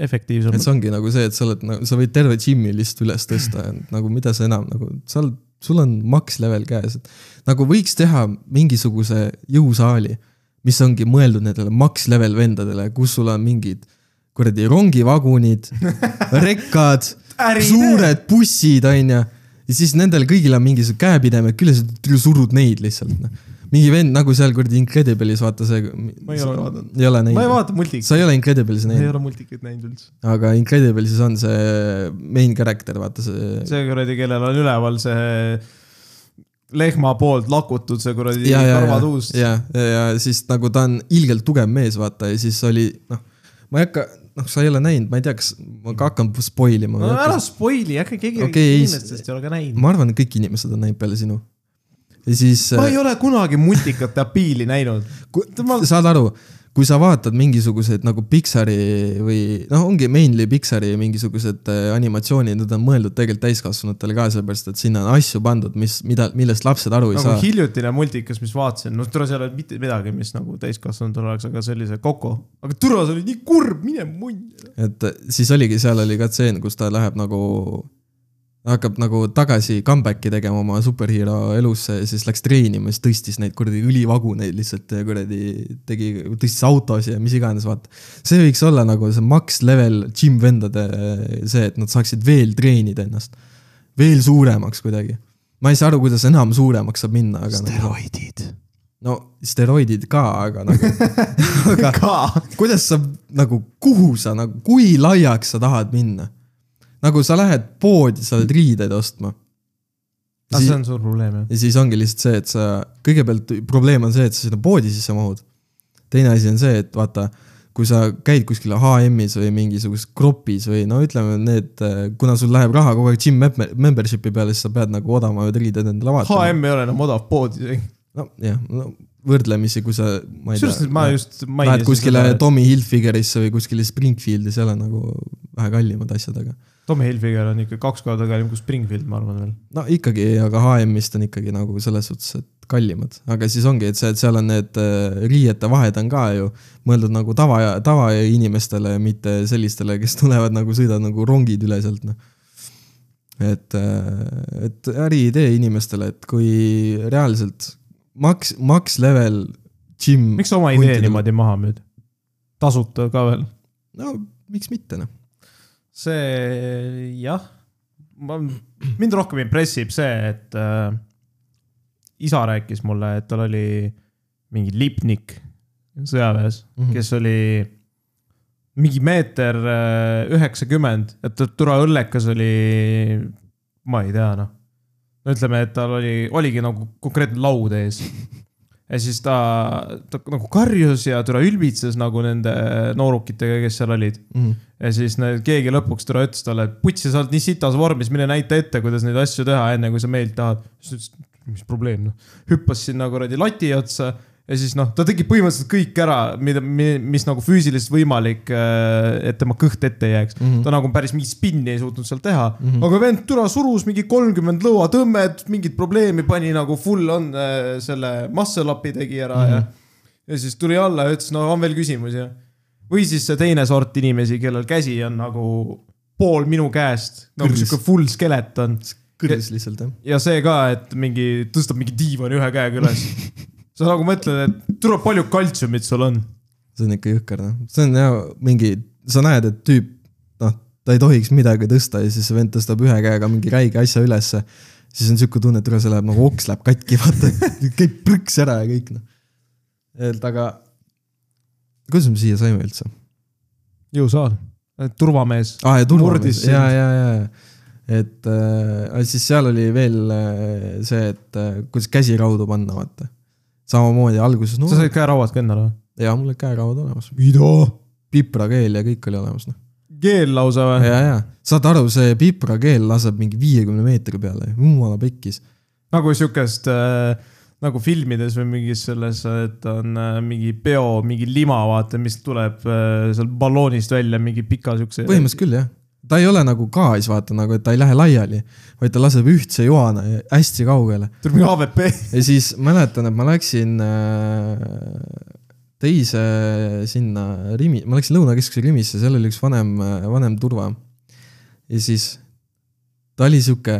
efektiivsem 0.07 0.55
et. 0.55 0.65
see 0.65 0.73
ongi 0.73 0.93
nagu 0.93 1.11
see, 1.13 1.29
et 1.29 1.37
sa 1.37 1.45
oled 1.47 1.65
nagu, 1.67 1.87
sa 1.87 1.99
võid 1.99 2.13
terve 2.15 2.37
džimmi 2.39 2.73
lihtsalt 2.75 3.05
üles 3.07 3.27
tõsta, 3.29 3.69
nagu 3.93 4.11
mida 4.13 4.33
sa 4.35 4.47
enam 4.49 4.67
nagu, 4.71 4.91
sa 5.09 5.21
oled, 5.23 5.35
sul 5.65 5.81
on 5.81 5.97
max 6.11 6.39
level 6.43 6.65
käes, 6.69 6.99
et 6.99 7.49
nagu 7.49 7.67
võiks 7.69 7.97
teha 7.97 8.25
mingisuguse 8.53 9.29
jõusaali, 9.51 10.17
mis 10.65 10.81
ongi 10.81 11.05
mõeldud 11.07 11.45
nendele 11.45 11.73
max 11.73 12.09
level 12.11 12.35
vendadele, 12.37 12.89
kus 12.95 13.15
sul 13.19 13.29
on 13.31 13.43
mingid 13.45 13.83
kuradi 14.35 14.67
rongivagunid, 14.67 15.69
rekkad, 16.45 17.07
suured 17.63 18.25
bussid, 18.29 18.85
onju. 18.89 19.19
ja 19.65 19.75
siis 19.77 19.95
nendel 19.97 20.25
kõigil 20.27 20.55
on 20.57 20.63
mingisugused 20.65 20.99
käepidemed, 21.01 21.55
küll 21.59 21.71
sa 21.75 22.19
surud 22.19 22.55
neid 22.55 22.81
lihtsalt, 22.83 23.13
noh. 23.15 23.53
mingi 23.71 23.93
vend 23.93 24.11
nagu 24.15 24.35
seal 24.35 24.51
kuradi 24.55 24.77
Incredibilis, 24.81 25.39
vaata 25.43 25.67
see. 25.67 25.87
Ma 25.87 26.35
ei 26.35 26.43
ole 26.43 26.57
vaadanud. 26.59 26.91
ei 26.99 27.07
ole 27.07 27.23
näinud. 27.29 27.39
ma 27.39 27.45
ei 27.45 27.53
vaata 27.53 27.77
multikaid, 27.77 28.09
sa 28.09 28.19
ei 28.19 28.25
ole 28.27 28.35
Incredibilis 28.35 28.89
ma 28.89 28.97
ei 28.97 28.99
näinud? 28.99 29.13
ole 29.13 29.23
multikaid 29.29 29.63
näinud 29.63 29.87
üldse. 29.93 30.11
aga 30.35 30.51
Incrediblises 30.59 31.23
on 31.23 31.39
see 31.39 32.11
main 32.19 32.57
character, 32.57 32.99
vaata 32.99 33.23
see, 33.23 33.39
see.... 33.39 33.71
see 33.71 33.87
kuradi, 33.87 34.19
kellel 34.19 34.49
on 34.51 34.61
üleval 34.65 34.99
see 35.01 35.23
lehma 36.73 37.13
poolt 37.19 37.49
lakutud 37.51 38.01
see 38.01 38.13
kuradi 38.17 38.49
ja, 38.49 38.61
ja, 38.65 38.79
ja 39.37 39.51
ja, 39.73 40.03
siis 40.21 40.41
nagu 40.49 40.71
ta 40.73 40.85
on 40.89 40.99
ilgelt 41.13 41.45
tugev 41.45 41.69
mees, 41.69 41.97
vaata 41.99 42.31
ja 42.31 42.39
siis 42.41 42.57
oli 42.65 42.87
noh, 43.11 43.21
ma 43.69 43.81
ei 43.81 43.87
hakka, 43.87 44.05
noh, 44.39 44.47
sa 44.49 44.63
ei 44.63 44.71
ole 44.71 44.81
näinud, 44.83 45.11
ma 45.11 45.19
ei 45.19 45.25
tea, 45.25 45.35
kas 45.37 45.53
ma 45.59 45.93
ka 45.97 46.09
hakkan 46.09 46.31
spoil 46.45 46.87
ima 46.87 47.01
no 47.01 47.11
ära 47.13 47.37
spoil'i, 47.43 47.99
äkki 48.01 48.19
keegi 48.21 48.43
okay, 48.47 48.79
inimestest 48.81 49.29
ei 49.29 49.35
ole 49.35 49.43
ka 49.45 49.53
näinud. 49.53 49.77
ma 49.81 49.93
arvan, 49.93 50.11
et 50.11 50.19
kõik 50.23 50.39
inimesed 50.41 50.73
on 50.73 50.81
näinud 50.87 50.99
peale 51.01 51.19
sinu. 51.19 51.37
ja 52.25 52.39
siis, 52.41 52.67
ma 52.79 52.89
ei 52.89 52.97
ole 53.01 53.13
kunagi 53.21 53.61
multikate 53.61 54.23
apiili 54.25 54.67
näinud. 54.69 55.05
ma- 55.69 55.81
saad 55.85 56.09
aru, 56.15 56.31
kui 56.75 56.83
sa 56.83 56.97
vaatad 56.99 57.35
mingisuguseid 57.37 58.03
nagu 58.03 58.19
Pixari 58.27 58.75
või 59.23 59.39
noh, 59.69 59.85
ongi 59.87 60.09
mainly 60.11 60.43
Pixari 60.51 60.89
mingisugused 60.99 61.69
äh, 61.71 61.85
animatsioonid, 61.95 62.57
need 62.59 62.73
on 62.75 62.83
mõeldud 62.83 63.15
tegelikult 63.15 63.45
täiskasvanutele 63.45 64.15
ka, 64.17 64.25
sellepärast 64.33 64.73
et 64.73 64.81
sinna 64.81 65.05
on 65.05 65.15
asju 65.15 65.39
pandud, 65.45 65.77
mis, 65.79 66.01
mida, 66.07 66.27
millest 66.35 66.67
lapsed 66.67 66.91
aru 66.95 67.13
ei 67.13 67.19
nagu 67.19 67.29
saa. 67.29 67.39
hiljutine 67.39 67.93
multikas, 67.95 68.41
mis 68.43 68.51
vaatasin, 68.57 68.95
noh, 68.99 69.07
tule 69.11 69.27
seal 69.29 69.39
ei 69.39 69.47
olnud 69.47 69.61
mitte 69.61 69.79
midagi, 69.79 70.11
mis 70.15 70.33
nagu 70.35 70.57
täiskasvanutel 70.59 71.29
oleks, 71.29 71.47
aga 71.47 71.63
see 71.63 72.01
Coco. 72.03 72.33
aga 72.65 72.75
tule, 72.75 72.99
see 73.05 73.15
oli 73.15 73.23
nii 73.29 73.39
kurb, 73.47 73.79
mine 73.85 74.03
munn. 74.09 74.43
et 74.75 75.07
siis 75.31 75.51
oligi, 75.55 75.79
seal 75.79 76.03
oli 76.03 76.19
ka 76.19 76.27
tseen, 76.27 76.59
kus 76.63 76.75
ta 76.75 76.91
läheb 76.91 77.15
nagu, 77.15 77.39
hakkab 78.65 78.97
nagu 78.97 79.19
tagasi 79.35 79.79
comeback'i 79.85 80.31
tegema 80.33 80.57
oma 80.63 80.79
superhero 80.81 81.53
elusse 81.53 81.99
ja 81.99 82.07
siis 82.09 82.25
läks 82.25 82.41
treenima, 82.45 82.89
siis 82.89 83.03
tõstis 83.03 83.37
neid 83.41 83.53
kuradi 83.57 83.83
õlivaguneid 83.85 84.55
lihtsalt 84.57 84.95
ja 84.97 85.05
kuradi 85.05 85.41
tegi, 85.85 86.09
tõstis 86.31 86.63
autosid 86.65 87.13
ja 87.13 87.21
mis 87.21 87.35
iganes, 87.37 87.67
vaata. 87.69 87.91
see 88.25 88.41
võiks 88.41 88.63
olla 88.65 88.85
nagu 88.87 89.11
see 89.13 89.25
max 89.25 89.61
level 89.65 90.07
gym 90.09 90.39
vendade 90.41 90.85
see, 91.45 91.67
et 91.69 91.77
nad 91.81 91.93
saaksid 91.93 92.25
veel 92.25 92.55
treenida 92.57 93.05
ennast. 93.05 93.37
veel 93.97 94.23
suuremaks 94.25 94.81
kuidagi. 94.81 95.13
ma 95.61 95.69
ei 95.69 95.77
saa 95.77 95.91
aru, 95.91 96.01
kuidas 96.01 96.25
enam 96.25 96.53
suuremaks 96.55 97.05
saab 97.05 97.13
minna, 97.13 97.45
aga 97.45 97.61
nagu, 97.61 97.69
steroidid. 97.69 98.47
no 99.05 99.19
steroidid 99.45 100.09
ka, 100.09 100.25
aga 100.47 100.65
nagu 100.65 100.89
aga 101.75 101.93
ka. 101.99 102.17
kuidas 102.57 102.89
sa 102.89 102.97
nagu, 103.29 103.61
kuhu 103.77 104.15
sa 104.17 104.33
nagu, 104.33 104.57
kui 104.65 104.95
laiaks 104.97 105.53
sa 105.53 105.61
tahad 105.61 105.93
minna? 105.93 106.31
Nagu 107.05 107.23
sa 107.25 107.37
lähed 107.39 107.73
poodi, 107.81 108.25
sa 108.25 108.39
oled 108.39 108.51
riideid 108.57 108.93
ostma. 108.95 109.33
Ah, 110.53 110.61
see 110.61 110.75
on 110.75 110.85
suur 110.85 111.01
probleem 111.01 111.33
jah. 111.33 111.47
ja 111.49 111.57
siis 111.57 111.75
ongi 111.81 111.97
lihtsalt 111.97 112.21
see, 112.21 112.39
et 112.43 112.51
sa, 112.51 112.65
kõigepealt 113.05 113.55
probleem 113.69 114.03
on 114.05 114.13
see, 114.13 114.27
et 114.29 114.35
sa 114.35 114.45
sinna 114.45 114.59
poodi 114.61 114.91
sisse 114.93 115.13
mahud. 115.17 115.41
teine 116.13 116.29
asi 116.31 116.51
on 116.51 116.59
see, 116.61 116.83
et 116.83 116.91
vaata, 116.95 117.25
kui 117.75 117.87
sa 117.89 118.03
käid 118.27 118.45
kuskil 118.47 118.75
HM-is 118.77 119.35
või 119.39 119.49
mingisuguses 119.55 120.05
grupis 120.15 120.67
või 120.69 120.83
no 120.87 121.01
ütleme 121.03 121.39
need, 121.41 121.81
kuna 122.21 122.37
sul 122.39 122.53
läheb 122.53 122.77
raha 122.77 122.93
kogu 122.95 123.09
aeg 123.11 123.19
gym 123.25 123.41
mem- 123.41 123.73
membership'i 123.73 124.31
peale, 124.35 124.53
siis 124.53 124.67
sa 124.67 124.71
pead 124.77 124.93
nagu 124.93 125.17
odavamaid 125.17 125.57
riideid 125.59 125.89
endale 125.91 126.13
vaatama. 126.19 126.45
HM 126.45 126.69
ei 126.69 126.75
ole 126.75 126.85
enam 126.87 127.03
odav 127.07 127.25
pood 127.31 127.57
isegi. 127.57 127.81
nojah, 128.15 128.61
no 128.69 128.93
võrdlemisi, 129.25 129.81
kui 129.81 129.95
sa, 129.97 130.05
ma 130.45 130.53
ei 130.53 130.61
kusjuures 130.61 130.79
tea. 130.83 130.93
ma 130.93 131.07
just 131.09 131.41
Lähed 131.41 131.57
mainisin 131.57 131.87
kuskile 131.89 132.23
Tommy 132.39 132.63
Hilfigerisse 132.67 133.41
või 133.41 133.51
kuskile 133.57 133.85
Springfieldi, 133.87 134.53
seal 134.53 134.69
on 134.71 134.83
nagu 134.85 135.01
vähe 135.57 135.71
kallimad 135.73 136.13
asjad, 136.15 136.37
aga 136.43 136.53
Tommy 136.85 137.07
Hilfiger 137.07 137.47
on 137.49 137.61
ikka 137.63 137.79
kaks 137.81 138.03
korda 138.05 138.27
kallim 138.29 138.49
kui 138.51 138.59
Springfield, 138.59 139.07
ma 139.09 139.17
arvan 139.17 139.39
veel. 139.41 139.53
no 139.77 139.85
ikkagi, 139.89 140.25
aga 140.43 140.61
HM-ist 140.61 141.17
on 141.17 141.25
ikkagi 141.25 141.53
nagu 141.55 141.79
selles 141.81 142.11
suhtes, 142.11 142.35
et 142.41 142.69
kallimad, 142.69 143.17
aga 143.29 143.49
siis 143.49 143.65
ongi, 143.69 143.89
et 143.89 143.97
see, 143.97 144.11
et 144.13 144.21
seal 144.21 144.37
on 144.39 144.47
need 144.49 144.77
äh, 144.81 145.25
riiete 145.29 145.69
vahed 145.69 145.97
on 146.01 146.11
ka 146.11 146.27
ju 146.37 146.51
mõeldud 146.89 147.13
nagu 147.13 147.33
tava, 147.37 147.59
tavainimestele, 147.85 148.95
mitte 149.01 149.37
sellistele, 149.49 149.97
kes 150.01 150.17
tulevad 150.21 150.53
nagu 150.55 150.77
sõidavad 150.77 151.07
nagu 151.07 151.25
rongid 151.29 151.65
üle 151.65 151.81
sealt, 151.81 152.05
noh. 152.05 152.17
et, 153.41 153.77
et 154.69 154.93
äriidee 155.07 155.55
inimestele, 155.57 156.13
et 156.13 156.29
kui 156.29 156.53
reaalselt 157.09 157.73
max, 158.13 158.53
max 158.61 158.99
level 159.01 159.43
gym. 160.01 160.35
miks 160.39 160.53
sa 160.53 160.61
oma 160.61 160.73
idee 160.75 161.01
niimoodi 161.03 161.33
maha 161.35 161.57
müüd? 161.59 161.81
tasuta 162.61 163.09
ka 163.13 163.25
veel? 163.29 163.45
no 163.99 164.17
miks 164.51 164.69
mitte, 164.71 164.99
noh. 165.01 165.09
See 165.95 167.11
jah, 167.21 167.43
ma, 168.19 168.39
mind 168.99 169.15
rohkem 169.15 169.45
impressib 169.45 169.93
see, 169.95 170.31
et 170.33 170.57
äh, 170.59 170.91
isa 172.25 172.43
rääkis 172.49 172.83
mulle, 172.87 173.17
et 173.19 173.29
tal 173.31 173.45
oli 173.47 173.65
mingi 174.55 174.75
lipnik 174.75 175.37
sõjaväes 175.95 176.63
mm. 176.63 176.83
-hmm. 176.83 176.93
kes 176.95 177.13
oli 177.15 177.39
mingi 178.75 178.99
meeter 178.99 179.55
äh, 179.55 180.35
üheksakümmend, 180.35 181.15
et 181.23 181.43
tule 181.55 181.79
õllekas 181.85 182.27
oli, 182.31 182.51
ma 183.87 184.03
ei 184.03 184.11
tea 184.15 184.33
noh. 184.41 184.51
no 185.23 185.35
ütleme, 185.35 185.61
et 185.63 185.73
tal 185.75 185.95
oli, 186.01 186.15
oligi 186.31 186.63
nagu 186.63 186.89
konkreetne 186.99 187.39
laud 187.39 187.75
ees. 187.77 188.01
ja 188.89 188.99
siis 189.01 189.17
ta, 189.25 189.35
ta 190.13 190.19
nagu 190.29 190.47
karjus 190.53 191.07
ja 191.07 191.23
tule 191.25 191.41
ülbitses 191.47 191.95
nagu 191.97 192.21
nende 192.21 192.51
noorukitega, 192.99 193.61
kes 193.65 193.79
seal 193.81 193.95
olid 193.95 194.19
Mhm. 194.35 194.51
ja 194.85 194.91
siis 194.93 195.17
need, 195.21 195.41
keegi 195.47 195.73
lõpuks 195.73 196.05
tule 196.05 196.25
ütles 196.27 196.43
talle, 196.45 196.67
et 196.69 196.75
putsi, 196.83 197.09
sa 197.09 197.23
oled 197.23 197.33
nii 197.33 197.41
sitas 197.47 197.77
vormis, 197.79 198.11
mine 198.13 198.27
näita 198.29 198.59
ette, 198.61 198.81
kuidas 198.85 199.03
neid 199.07 199.17
asju 199.17 199.45
teha, 199.47 199.73
enne 199.73 199.89
kui 199.89 199.99
sa 200.03 200.07
meilt 200.11 200.35
tahad. 200.37 200.61
siis 200.79 201.09
ta 201.09 201.17
ütles, 201.17 201.51
mis 201.55 201.63
probleem 201.65 202.05
noh, 202.09 202.13
hüppas 202.49 202.85
sinna 202.87 203.09
kuradi 203.09 203.37
lati 203.37 203.73
otsa 203.73 204.13
ja 204.45 204.57
siis 204.61 204.75
noh, 204.77 204.91
ta 204.93 205.01
tegi 205.07 205.25
põhimõtteliselt 205.25 205.69
kõik 205.71 205.99
ära, 206.03 206.17
mida, 206.37 206.61
mis 206.61 207.25
nagu 207.25 207.41
füüsiliselt 207.41 207.93
võimalik, 207.93 208.51
et 208.51 209.39
tema 209.41 209.57
kõht 209.57 209.81
ette 209.87 210.05
ei 210.05 210.13
jääks 210.13 210.37
mm. 210.37 210.43
Mhm. 210.43 210.51
-hmm. 210.53 210.63
ta 210.67 210.73
nagu 210.75 210.91
päris 210.93 211.15
mingit 211.15 211.31
spinni 211.31 211.73
ei 211.73 211.81
suutnud 211.81 212.05
seal 212.05 212.21
teha 212.21 212.49
mm, 212.51 212.65
Mhm. 212.65 212.75
-hmm. 212.75 212.85
aga 212.85 212.99
vend 213.01 213.25
türa 213.25 213.47
surus 213.49 213.85
mingi 213.85 214.03
kolmkümmend 214.03 214.61
lõuatõmmet, 214.61 215.47
mingit 215.49 215.75
probleemi 215.75 216.23
pani 216.23 216.53
nagu 216.53 216.77
full 216.77 217.09
on 217.09 217.33
äh, 217.33 217.79
selle 217.79 218.29
muscle 218.29 218.69
up'i 218.71 218.93
tegi 218.93 219.19
ära 219.19 219.35
mm 219.35 219.49
-hmm. 219.49 219.53
ja, 219.53 219.63
ja 220.27 220.37
siis 220.37 220.55
tuli 220.55 220.77
alla 220.77 221.03
ja 221.03 221.15
ütles, 221.17 221.31
no 221.31 221.51
on 221.51 221.61
veel 221.61 221.73
küsimusi 221.73 222.17
ja 222.17 222.29
või 222.91 223.05
siis 223.05 223.25
see 223.25 223.37
teine 223.37 223.65
sort 223.65 223.97
inimesi, 223.97 224.39
kellel 224.39 224.65
käsi 224.69 225.03
on 225.03 225.17
nagu 225.17 225.45
pool 226.17 226.45
minu 226.45 226.69
käest, 226.69 227.29
nagu 227.37 227.55
sihuke 227.55 227.81
full 227.83 228.07
skeleton 228.07 228.77
kõrs 229.21 229.49
lihtsalt 229.51 229.81
jah. 229.81 229.91
ja 230.13 230.19
see 230.19 230.41
ka, 230.45 230.55
et 230.75 230.93
mingi 230.93 231.47
tõstab 231.55 231.79
mingi 231.79 231.95
diivani 231.97 232.37
ühe 232.39 232.51
käega 232.51 232.81
üles. 232.83 233.05
sa 233.75 233.89
nagu 233.89 234.05
mõtled, 234.07 234.45
et 234.45 234.77
tule 234.81 234.97
palju 235.03 235.25
kaltsiumit 235.31 235.85
sul 235.87 236.05
on. 236.07 236.21
see 236.75 236.87
on 236.87 236.95
ikka 236.97 237.15
jõhker 237.15 237.43
noh, 237.43 237.55
see 237.71 237.87
on 237.87 237.97
jah 237.99 238.15
mingi, 238.43 238.75
sa 239.11 239.23
näed, 239.25 239.49
et 239.51 239.61
tüüp 239.67 239.91
noh, 240.43 240.55
ta 240.87 240.95
ei 240.95 241.01
tohiks 241.01 241.31
midagi 241.35 241.69
tõsta 241.71 242.03
ja 242.03 242.11
siis 242.11 242.27
see 242.27 242.37
vend 242.37 242.53
tõstab 242.55 242.83
ühe 242.85 242.97
käega 243.05 243.29
mingi 243.31 243.51
räige 243.53 243.81
asja 243.81 244.03
ülesse. 244.05 244.43
siis 244.95 245.11
on 245.11 245.19
sihuke 245.19 245.41
tunne, 245.43 245.59
et 245.59 245.71
üle 245.71 245.81
see 245.83 245.91
läheb 245.91 246.07
nagu 246.07 246.27
oks 246.27 246.49
läheb 246.51 246.63
katki, 246.67 246.99
vaata, 247.01 247.31
käib 247.79 247.99
prõks 248.07 248.39
ära 248.43 248.61
ja 248.61 248.69
kõik 248.71 248.93
noh. 248.95 249.03
et 250.11 250.29
aga, 250.31 250.51
kuidas 251.91 252.11
me 252.11 252.21
siia 252.21 252.39
saime 252.39 252.63
üldse? 252.63 252.87
jõusaal, 253.95 254.37
turvamees. 254.99 255.57
aa, 255.63 255.81
ja 255.81 255.89
turvamees, 255.89 256.43
ja, 256.47 256.63
ja, 256.71 256.87
ja, 256.95 257.11
et 257.99 258.27
äh, 258.27 259.03
siis 259.07 259.27
seal 259.27 259.51
oli 259.51 259.67
veel 259.75 259.99
äh, 260.11 260.63
see, 260.85 261.11
et 261.13 261.39
äh, 261.39 261.61
kuidas 261.69 261.91
käsiraudu 261.91 262.47
panna, 262.49 262.79
vaata. 262.79 263.07
Samamoodi 263.69 264.21
alguses 264.21 264.59
no, 264.61 264.69
sa, 264.69 264.79
said 264.79 264.93
käerauad 264.93 265.33
ka 265.33 265.41
endale 265.41 265.67
või? 265.67 265.75
ja 266.05 266.15
mul 266.15 266.31
olid 266.31 266.39
käerauad 266.41 266.81
olemas, 266.85 267.11
mida? 267.17 267.51
piprakeel 268.15 268.79
ja 268.79 268.83
kõik 268.85 269.09
oli 269.09 269.21
olemas 269.21 269.47
noh. 269.49 269.57
keel 270.01 270.35
lausa 270.37 270.67
või? 270.69 270.89
ja, 270.89 270.99
ja 271.09 271.21
saad 271.45 271.69
aru, 271.71 271.85
see 271.93 272.17
piprakeel 272.19 272.87
laseb 272.89 273.17
mingi 273.21 273.39
viiekümne 273.41 273.85
meetri 273.85 274.21
peale, 274.21 274.51
jumala 274.55 274.99
pekkis. 275.01 275.41
nagu 275.93 276.13
siukest 276.17 276.69
äh, 276.71 277.15
nagu 277.63 277.81
filmides 277.81 278.35
või 278.39 278.47
mingis 278.57 278.83
selles, 278.87 279.23
et 279.25 279.65
on 279.69 279.95
äh, 279.97 280.19
mingi 280.25 280.51
peo, 280.65 280.99
mingi 281.07 281.27
lima, 281.29 281.61
vaata, 281.69 281.99
mis 282.01 282.19
tuleb 282.25 282.65
äh, 282.67 283.11
sealt 283.15 283.33
balloonist 283.39 283.93
välja, 283.95 284.19
mingi 284.21 284.43
pika 284.47 284.75
siukse. 284.79 285.07
põhimõtteliselt 285.07 285.41
küll 285.41 285.57
jah. 285.57 285.69
Ta 286.09 286.19
ei 286.21 286.27
ole 286.29 286.43
nagu 286.45 286.67
gaas, 286.73 287.07
vaata 287.09 287.35
nagu, 287.37 287.55
et 287.55 287.63
ta 287.65 287.73
ei 287.73 287.79
lähe 287.81 287.95
laiali, 287.97 288.41
vaid 288.81 288.93
ta 288.93 289.01
laseb 289.01 289.27
ühtse 289.31 289.65
joane 289.67 290.21
hästi 290.31 290.67
kaugele. 290.67 291.09
tuleb 291.23 291.39
mingi 291.39 291.49
AVP. 291.49 291.81
ja 292.13 292.23
siis 292.25 292.53
mäletan, 292.61 293.09
et 293.09 293.17
ma 293.17 293.27
läksin 293.29 293.79
äh, 293.83 294.67
teise 295.81 296.21
sinna 296.89 297.55
Rimi, 297.59 297.83
ma 297.85 297.99
läksin 297.99 298.17
Lõunakeskuse 298.17 298.63
Rimisse, 298.65 299.01
seal 299.01 299.17
oli 299.17 299.31
üks 299.31 299.41
vanem, 299.41 299.75
vanem 300.11 300.37
turva. 300.41 300.69
ja 301.71 301.81
siis 301.81 302.15
ta 303.17 303.29
oli 303.29 303.41
sihuke, 303.43 303.79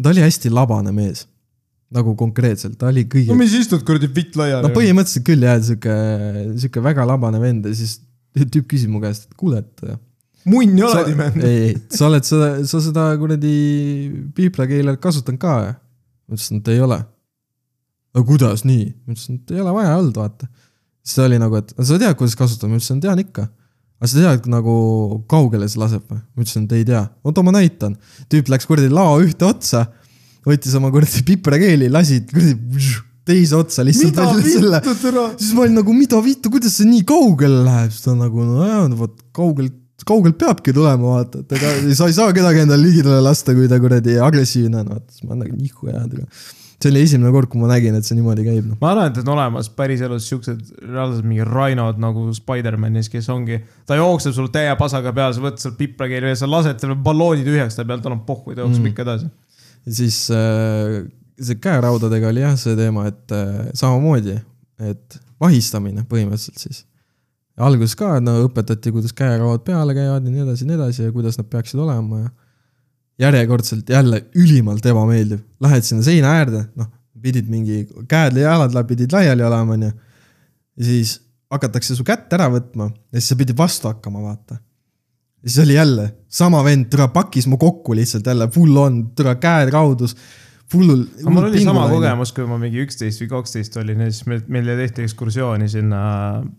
ta 0.00 0.10
oli 0.10 0.24
hästi 0.24 0.52
labane 0.52 0.94
mees. 0.94 1.28
nagu 1.94 2.16
konkreetselt, 2.18 2.74
ta 2.80 2.88
oli 2.90 3.04
kõige 3.06 3.30
no 3.30 3.38
mis 3.38 3.52
istud 3.54 3.84
kuradi 3.86 4.08
vitt 4.10 4.34
laiali 4.34 4.66
no? 4.66 4.72
põhimõtteliselt 4.74 5.26
küll 5.28 5.44
jah, 5.46 5.60
sihuke, 5.62 5.92
sihuke 6.58 6.82
väga 6.82 7.04
labane 7.06 7.38
vend 7.38 7.68
ja 7.68 7.74
siis 7.76 8.00
tüüp 8.34 8.66
küsis 8.72 8.90
mu 8.90 8.98
käest, 9.02 9.28
et 9.28 9.36
kuule, 9.38 9.60
et 9.62 9.84
munni 10.50 10.82
sa, 10.82 10.90
oled 10.92 11.10
imenud. 11.14 11.46
ei, 11.46 11.64
ei, 11.70 11.74
sa 11.94 12.08
oled 12.08 12.26
seda, 12.28 12.50
sa 12.68 12.80
seda 12.84 13.08
kuradi 13.20 13.54
piiplakeelet 14.36 15.00
kasutanud 15.02 15.40
ka 15.42 15.56
või? 15.62 15.74
ma 15.74 16.38
ütlesin, 16.38 16.60
et 16.62 16.70
ei 16.74 16.84
ole. 16.84 17.00
aga 18.14 18.24
kuidas 18.28 18.64
nii? 18.68 18.86
ma 19.04 19.16
ütlesin, 19.16 19.40
et 19.40 19.54
ei 19.56 19.64
ole 19.64 19.74
vaja 19.76 19.96
olnud, 19.98 20.20
vaata. 20.20 20.48
siis 21.04 21.18
ta 21.18 21.28
oli 21.28 21.40
nagu, 21.42 21.60
et 21.60 21.74
sa 21.80 22.00
tead, 22.00 22.16
kuidas 22.20 22.38
kasutada, 22.40 22.72
ma 22.72 22.80
ütlesin, 22.80 23.02
tean 23.04 23.24
ikka. 23.24 23.48
aga 24.00 24.12
sa 24.12 24.20
tead 24.20 24.48
nagu 24.52 24.76
kaugele 25.30 25.68
see 25.70 25.82
laseb 25.82 26.04
või? 26.10 26.20
ma 26.20 26.46
ütlesin, 26.46 26.68
et 26.68 26.78
ei 26.80 26.88
tea. 26.92 27.06
oota, 27.24 27.46
ma 27.46 27.54
näitan. 27.56 27.98
tüüp 28.32 28.52
läks 28.52 28.68
kuradi 28.70 28.92
lao 28.92 29.18
ühte 29.24 29.48
otsa 29.48 29.86
võttis 30.44 30.76
oma 30.76 30.92
kuradi 30.92 31.24
piprakeeli, 31.24 31.88
lasid 31.92 32.28
kuradi 32.32 32.56
teise 33.24 33.56
otsa 33.56 33.84
lihtsalt 33.86 34.18
välja 34.18 34.42
selle. 34.44 34.80
siis 35.38 35.54
ma 35.56 35.64
olin 35.64 35.78
nagu, 35.80 35.94
mida 35.96 36.20
vittu, 36.24 36.52
kuidas 36.52 36.76
see 36.78 36.88
nii 36.88 37.04
kaugele 37.08 37.62
läheb, 37.64 37.92
siis 37.94 38.04
ta 38.04 38.16
nagu 38.18 38.44
nojah, 38.44 38.84
no 38.90 38.98
vot 39.00 39.16
kaugelt, 39.36 39.76
kaugelt 40.08 40.36
peabki 40.40 40.72
tulema, 40.76 41.16
vaata, 41.18 41.44
et 41.44 41.56
ega 41.58 41.70
sa 41.96 42.10
ei 42.10 42.16
saa 42.16 42.32
kedagi 42.36 42.64
endale 42.64 42.82
ligidale 42.84 43.22
lasta, 43.24 43.54
kui 43.56 43.68
ta 43.70 43.80
kuradi 43.82 44.18
agressiivne 44.20 44.82
on, 44.82 44.92
vaata, 44.96 45.08
siis 45.16 45.24
ma 45.28 45.38
nagu 45.40 45.56
nihu 45.56 45.88
jääd, 45.90 46.14
aga 46.18 46.28
see 46.84 46.90
oli 46.92 47.00
esimene 47.06 47.30
kord, 47.32 47.48
kui 47.48 47.60
ma 47.62 47.68
nägin, 47.70 47.94
et 47.96 48.04
see 48.04 48.16
niimoodi 48.18 48.42
käib, 48.44 48.66
noh. 48.68 48.76
ma 48.82 48.90
arvan, 48.92 49.08
et 49.08 49.20
on 49.22 49.30
olemas 49.32 49.70
päriselus 49.72 50.26
siuksed 50.28 50.58
reaalselt 50.84 51.24
mingi 51.24 51.46
Rhinod 51.48 52.00
nagu 52.02 52.26
Spider-manis, 52.36 53.08
kes 53.08 53.30
ongi, 53.32 53.56
ta 53.88 53.96
jookseb 53.96 54.34
sul 54.36 54.50
täie 54.52 54.74
pasaga 54.76 55.14
peal, 55.16 55.32
sa 55.32 55.40
võtad 55.40 55.62
seal 55.62 55.76
piprakeeli 55.78 56.34
ja 56.34 56.40
sa 56.42 56.50
lased 56.50 56.82
selle 56.84 56.98
ballooni 57.06 57.46
tühjaks 57.46 57.78
ta 57.78 57.86
pealt, 57.88 58.04
tal 58.04 58.18
on 58.18 58.24
pohhu 58.28 58.52
ja 58.52 58.58
ta 58.58 58.66
jookseb 58.66 58.82
Mm. 58.84 58.90
ikka 58.92 59.06
edasi. 59.06 59.30
ja 59.86 59.94
siis 60.02 60.18
äh, 60.34 61.06
see 61.40 61.56
käeraudadega 61.64 62.28
oli 62.28 62.44
jah 62.44 62.58
see 62.60 62.76
teema, 62.76 63.06
et 63.08 63.32
äh, 63.32 63.70
samamoodi, 63.72 64.36
et 64.90 65.18
vahistamine 65.40 66.04
põhimõtteliselt 66.10 66.60
siis. 66.68 66.84
Alguses 67.56 67.94
ka, 67.98 68.16
no 68.20 68.38
õpetati, 68.48 68.92
kuidas 68.94 69.14
käerauad 69.16 69.62
peale 69.66 69.94
käivad 69.94 70.24
ja 70.26 70.30
nii 70.32 70.42
edasi 70.46 70.64
ja 70.64 70.70
nii 70.70 70.78
edasi 70.80 71.04
ja 71.06 71.12
kuidas 71.14 71.38
nad 71.38 71.46
peaksid 71.50 71.80
olema 71.80 72.24
ja 72.24 72.30
järjekordselt 73.28 73.90
jälle 73.90 74.24
ülimalt 74.34 74.86
ebameeldiv, 74.86 75.44
lähed 75.62 75.86
sinna 75.86 76.02
seina 76.02 76.32
äärde, 76.40 76.64
noh, 76.74 76.88
pidid 77.22 77.46
mingi 77.48 77.84
käed 78.10 78.36
ja 78.36 78.50
jalad 78.50 78.74
la- 78.74 78.84
pidid 78.84 79.12
laiali 79.14 79.44
olema, 79.46 79.76
onju. 79.78 79.90
ja 80.76 80.84
siis 80.84 81.20
hakatakse 81.50 81.94
su 81.96 82.04
kätt 82.04 82.32
ära 82.34 82.48
võtma 82.50 82.90
ja 82.90 83.20
siis 83.20 83.30
sa 83.32 83.38
pidid 83.38 83.58
vastu 83.58 83.88
hakkama, 83.88 84.22
vaata. 84.24 84.58
Ja 85.44 85.50
siis 85.50 85.62
oli 85.66 85.76
jälle 85.76 86.08
sama 86.28 86.62
vend, 86.64 86.88
türa 86.90 87.08
pakkis 87.12 87.46
mu 87.46 87.58
kokku 87.60 87.94
lihtsalt 87.94 88.26
jälle 88.26 88.48
full 88.50 88.76
on, 88.80 89.02
türa 89.14 89.36
käed 89.38 89.70
raudus, 89.72 90.16
fullul. 90.72 91.04
aga 91.20 91.32
mul 91.34 91.48
oli 91.48 91.62
sama 91.64 91.86
kogemus, 91.90 92.32
kui 92.36 92.46
ma 92.48 92.58
mingi 92.60 92.82
üksteist 92.84 93.22
või 93.24 93.30
kaksteist 93.32 93.76
olin 93.80 94.04
ja 94.04 94.10
siis 94.10 94.28
meil, 94.30 94.44
meile 94.56 94.76
tehti 94.80 95.04
ekskursiooni 95.06 95.68
sinna 95.70 96.00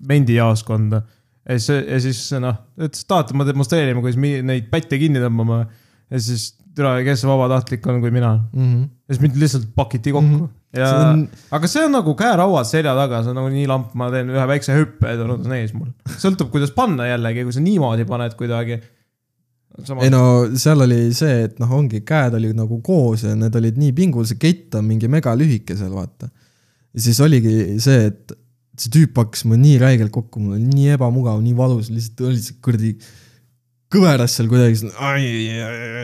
vendijaoskonda. 0.10 1.02
ja 1.50 1.58
siis, 1.60 1.88
ja 1.88 2.02
siis 2.04 2.22
noh, 2.42 2.60
ütles, 2.80 3.06
et 3.06 3.10
tahate, 3.10 3.38
me 3.38 3.48
demonstreerime, 3.48 4.04
kuidas 4.04 4.20
neid 4.20 4.70
pätte 4.72 5.00
kinni 5.02 5.24
tõmbame. 5.24 5.66
ja 6.12 6.22
siis, 6.22 6.54
türa, 6.76 6.98
kes 7.08 7.24
vabatahtlik 7.28 7.88
on, 7.88 8.02
kui 8.04 8.12
mina. 8.12 8.36
mm. 8.52 8.62
-hmm. 8.62 8.84
ja 9.08 9.16
siis 9.16 9.24
mind 9.24 9.42
lihtsalt 9.42 9.70
pakiti 9.76 10.12
kokku 10.12 10.38
mm. 10.38 10.46
-hmm. 10.46 10.80
ja 10.80 10.90
See 10.90 11.06
on-, 11.10 11.28
aga 11.52 11.68
see 11.68 11.86
on 11.86 11.92
nagu 11.92 12.16
käerauad 12.16 12.66
selja 12.66 12.96
taga, 12.96 13.24
see 13.24 13.34
on 13.34 13.40
nagu 13.42 13.54
nii 13.54 13.68
lamp, 13.68 13.94
ma 13.94 14.12
teen 14.12 14.30
ühe 14.30 14.48
väikse 14.48 14.76
hüppe 14.76 15.14
ja 15.14 15.24
nad 15.24 15.46
on 15.46 15.56
ees 15.56 15.74
mul. 15.74 15.94
sõltub, 16.18 16.52
kuidas 16.52 16.72
panna 16.76 17.08
jällegi, 17.08 17.44
kui 17.44 17.54
sa 17.54 17.64
niimoodi 17.64 18.06
paned 18.06 18.36
kuidagi. 18.38 18.82
Ei 20.02 20.10
no 20.14 20.22
seal 20.60 20.82
oli 20.86 21.00
see, 21.18 21.44
et 21.50 21.60
noh, 21.60 21.72
ongi 21.76 22.00
käed 22.08 22.38
olid 22.38 22.56
nagu 22.58 22.80
koos 22.86 23.26
ja 23.28 23.34
need 23.36 23.56
olid 23.60 23.78
nii 23.82 23.92
pingul, 23.98 24.26
see 24.30 24.40
kett 24.40 24.78
on 24.80 24.88
mingi 24.88 25.10
megalühike 25.12 25.76
seal, 25.78 25.92
vaata. 25.96 26.30
ja 26.96 27.04
siis 27.04 27.20
oligi 27.24 27.76
see, 27.84 28.08
et 28.12 28.36
see 28.80 28.92
tüüp 28.92 29.20
hakkas 29.20 29.46
mu 29.48 29.58
nii 29.60 29.78
räigelt 29.82 30.12
kokku, 30.16 30.40
mul 30.44 30.58
oli 30.58 30.66
nii 30.68 30.96
ebamugav, 30.96 31.42
nii 31.44 31.56
valus, 31.58 31.92
lihtsalt 31.94 32.26
oli 32.30 32.42
see 32.44 32.58
kuradi 32.64 32.94
kõveras 33.96 34.34
seal 34.36 34.48
kuidagi, 34.52 34.90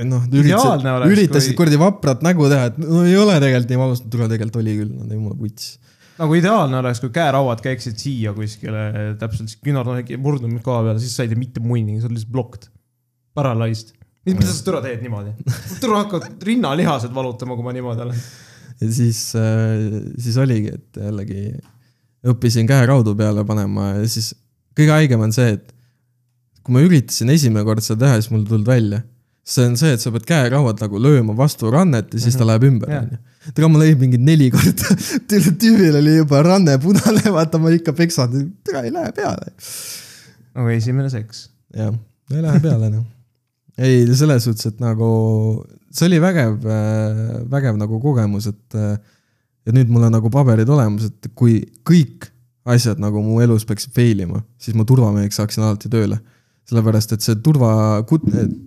noh, 0.07 0.27
üritasid 0.31 0.85
üritasid 1.11 1.51
kui- 1.55 1.63
kuradi 1.63 1.79
vaprat 1.81 2.21
nägu 2.25 2.47
teha, 2.51 2.69
et 2.71 2.77
no 2.79 3.01
ei 3.07 3.15
ole 3.19 3.35
tegelikult 3.41 3.73
nii 3.73 3.81
valus, 3.81 4.03
tule 4.11 4.27
tegelikult 4.31 4.59
oli 4.61 4.75
küll, 4.83 4.93
no 4.99 5.07
jumala 5.17 5.39
puts. 5.39 5.73
nagu 6.21 6.35
ideaalne 6.37 6.77
oleks, 6.79 7.01
kui 7.03 7.11
käerauad 7.15 7.63
käiksid 7.65 7.97
siia 7.99 8.35
kuskile 8.37 8.85
täpselt 9.19 9.49
siis 9.49 9.59
küünarnuki 9.63 10.19
murdunud 10.21 10.61
koha 10.63 10.83
peal, 10.85 10.99
siis 11.01 11.15
sa 11.17 11.25
ei 11.25 11.31
tee 11.31 11.39
mitte 11.39 11.63
munni, 11.63 11.97
sa 11.99 12.07
oled 12.07 12.19
lihtsalt 12.19 12.35
blocked, 12.35 12.69
paralyzed. 13.37 13.93
mida 14.25 14.45
sa 14.53 14.63
türa 14.67 14.81
teed 14.85 15.01
niimoodi? 15.05 15.31
türa 15.81 16.03
hakkavad 16.03 16.43
rinnalihased 16.47 17.13
valutama, 17.15 17.55
kui 17.57 17.65
ma 17.65 17.73
niimoodi 17.75 18.01
olen. 18.07 18.23
ja 18.81 18.91
siis, 18.93 19.21
siis 20.21 20.37
oligi, 20.41 20.73
et 20.77 21.01
jällegi 21.05 21.45
õppisin 22.31 22.67
käeraudu 22.69 23.15
peale 23.17 23.43
panema 23.47 23.93
ja 23.97 24.07
siis 24.09 24.33
kõige 24.77 24.93
haigem 24.93 25.23
on 25.25 25.31
see, 25.35 25.55
et 25.57 25.71
kui 26.61 26.75
ma 26.75 26.83
üritasin 26.85 27.31
esimene 27.33 27.65
kord 27.65 27.81
seda 27.81 28.05
teha, 28.05 28.19
siis 28.21 28.29
mul 28.33 28.43
ei 28.43 28.49
tulnud 28.51 28.67
välja. 28.69 28.99
see 29.51 29.65
on 29.65 29.73
see, 29.79 29.89
et 29.97 29.99
sa 30.03 30.11
pead 30.13 30.25
käerauad 30.29 30.79
nagu 30.83 30.99
lööma 31.01 31.33
vastu 31.35 31.71
rannet 31.73 32.13
ja 32.13 32.19
siis 32.21 32.35
ta 32.37 32.43
Mhm. 32.45 32.49
läheb 32.51 32.63
ümber, 32.69 32.91
onju. 32.99 33.17
ega 33.57 33.67
ma 33.73 33.79
lõin 33.81 33.97
mingi 33.97 34.19
neli 34.21 34.51
korda, 34.53 34.95
tüübil 35.63 35.97
oli 35.97 36.13
juba 36.19 36.43
ranne 36.45 36.77
punane, 36.83 37.23
vaata 37.33 37.57
ma 37.59 37.71
ikka 37.73 37.93
peksan, 37.97 38.37
ega 38.69 38.83
ei 38.85 38.91
lähe 38.93 39.11
peale. 39.17 39.49
nagu 40.55 40.69
esimene 40.69 41.09
seks. 41.09 41.47
jah, 41.75 41.89
ei 42.31 42.41
lähe 42.45 42.59
peale 42.61 42.91
noh. 42.93 43.03
ei, 43.77 44.03
selles 44.15 44.43
suhtes, 44.47 44.67
et 44.73 44.83
nagu 44.83 45.07
see 45.91 46.07
oli 46.09 46.19
vägev, 46.23 46.59
vägev 47.51 47.79
nagu 47.79 47.99
kogemus, 48.03 48.49
et 48.51 48.77
äh, 48.79 48.95
ja 49.65 49.75
nüüd 49.75 49.91
mul 49.93 50.07
on 50.07 50.15
nagu 50.15 50.31
paberid 50.33 50.69
olemas, 50.71 51.09
et 51.11 51.31
kui 51.37 51.59
kõik 51.87 52.29
asjad 52.71 53.01
nagu 53.01 53.23
mu 53.25 53.39
elus 53.43 53.65
peaksid 53.67 53.93
fail 53.95 54.21
ima, 54.25 54.41
siis 54.61 54.77
ma 54.77 54.85
turvameheks 54.87 55.41
saaksin 55.41 55.65
alati 55.65 55.91
tööle. 55.91 56.21
sellepärast, 56.71 57.11
et 57.11 57.25
see 57.25 57.35
turva, 57.43 57.71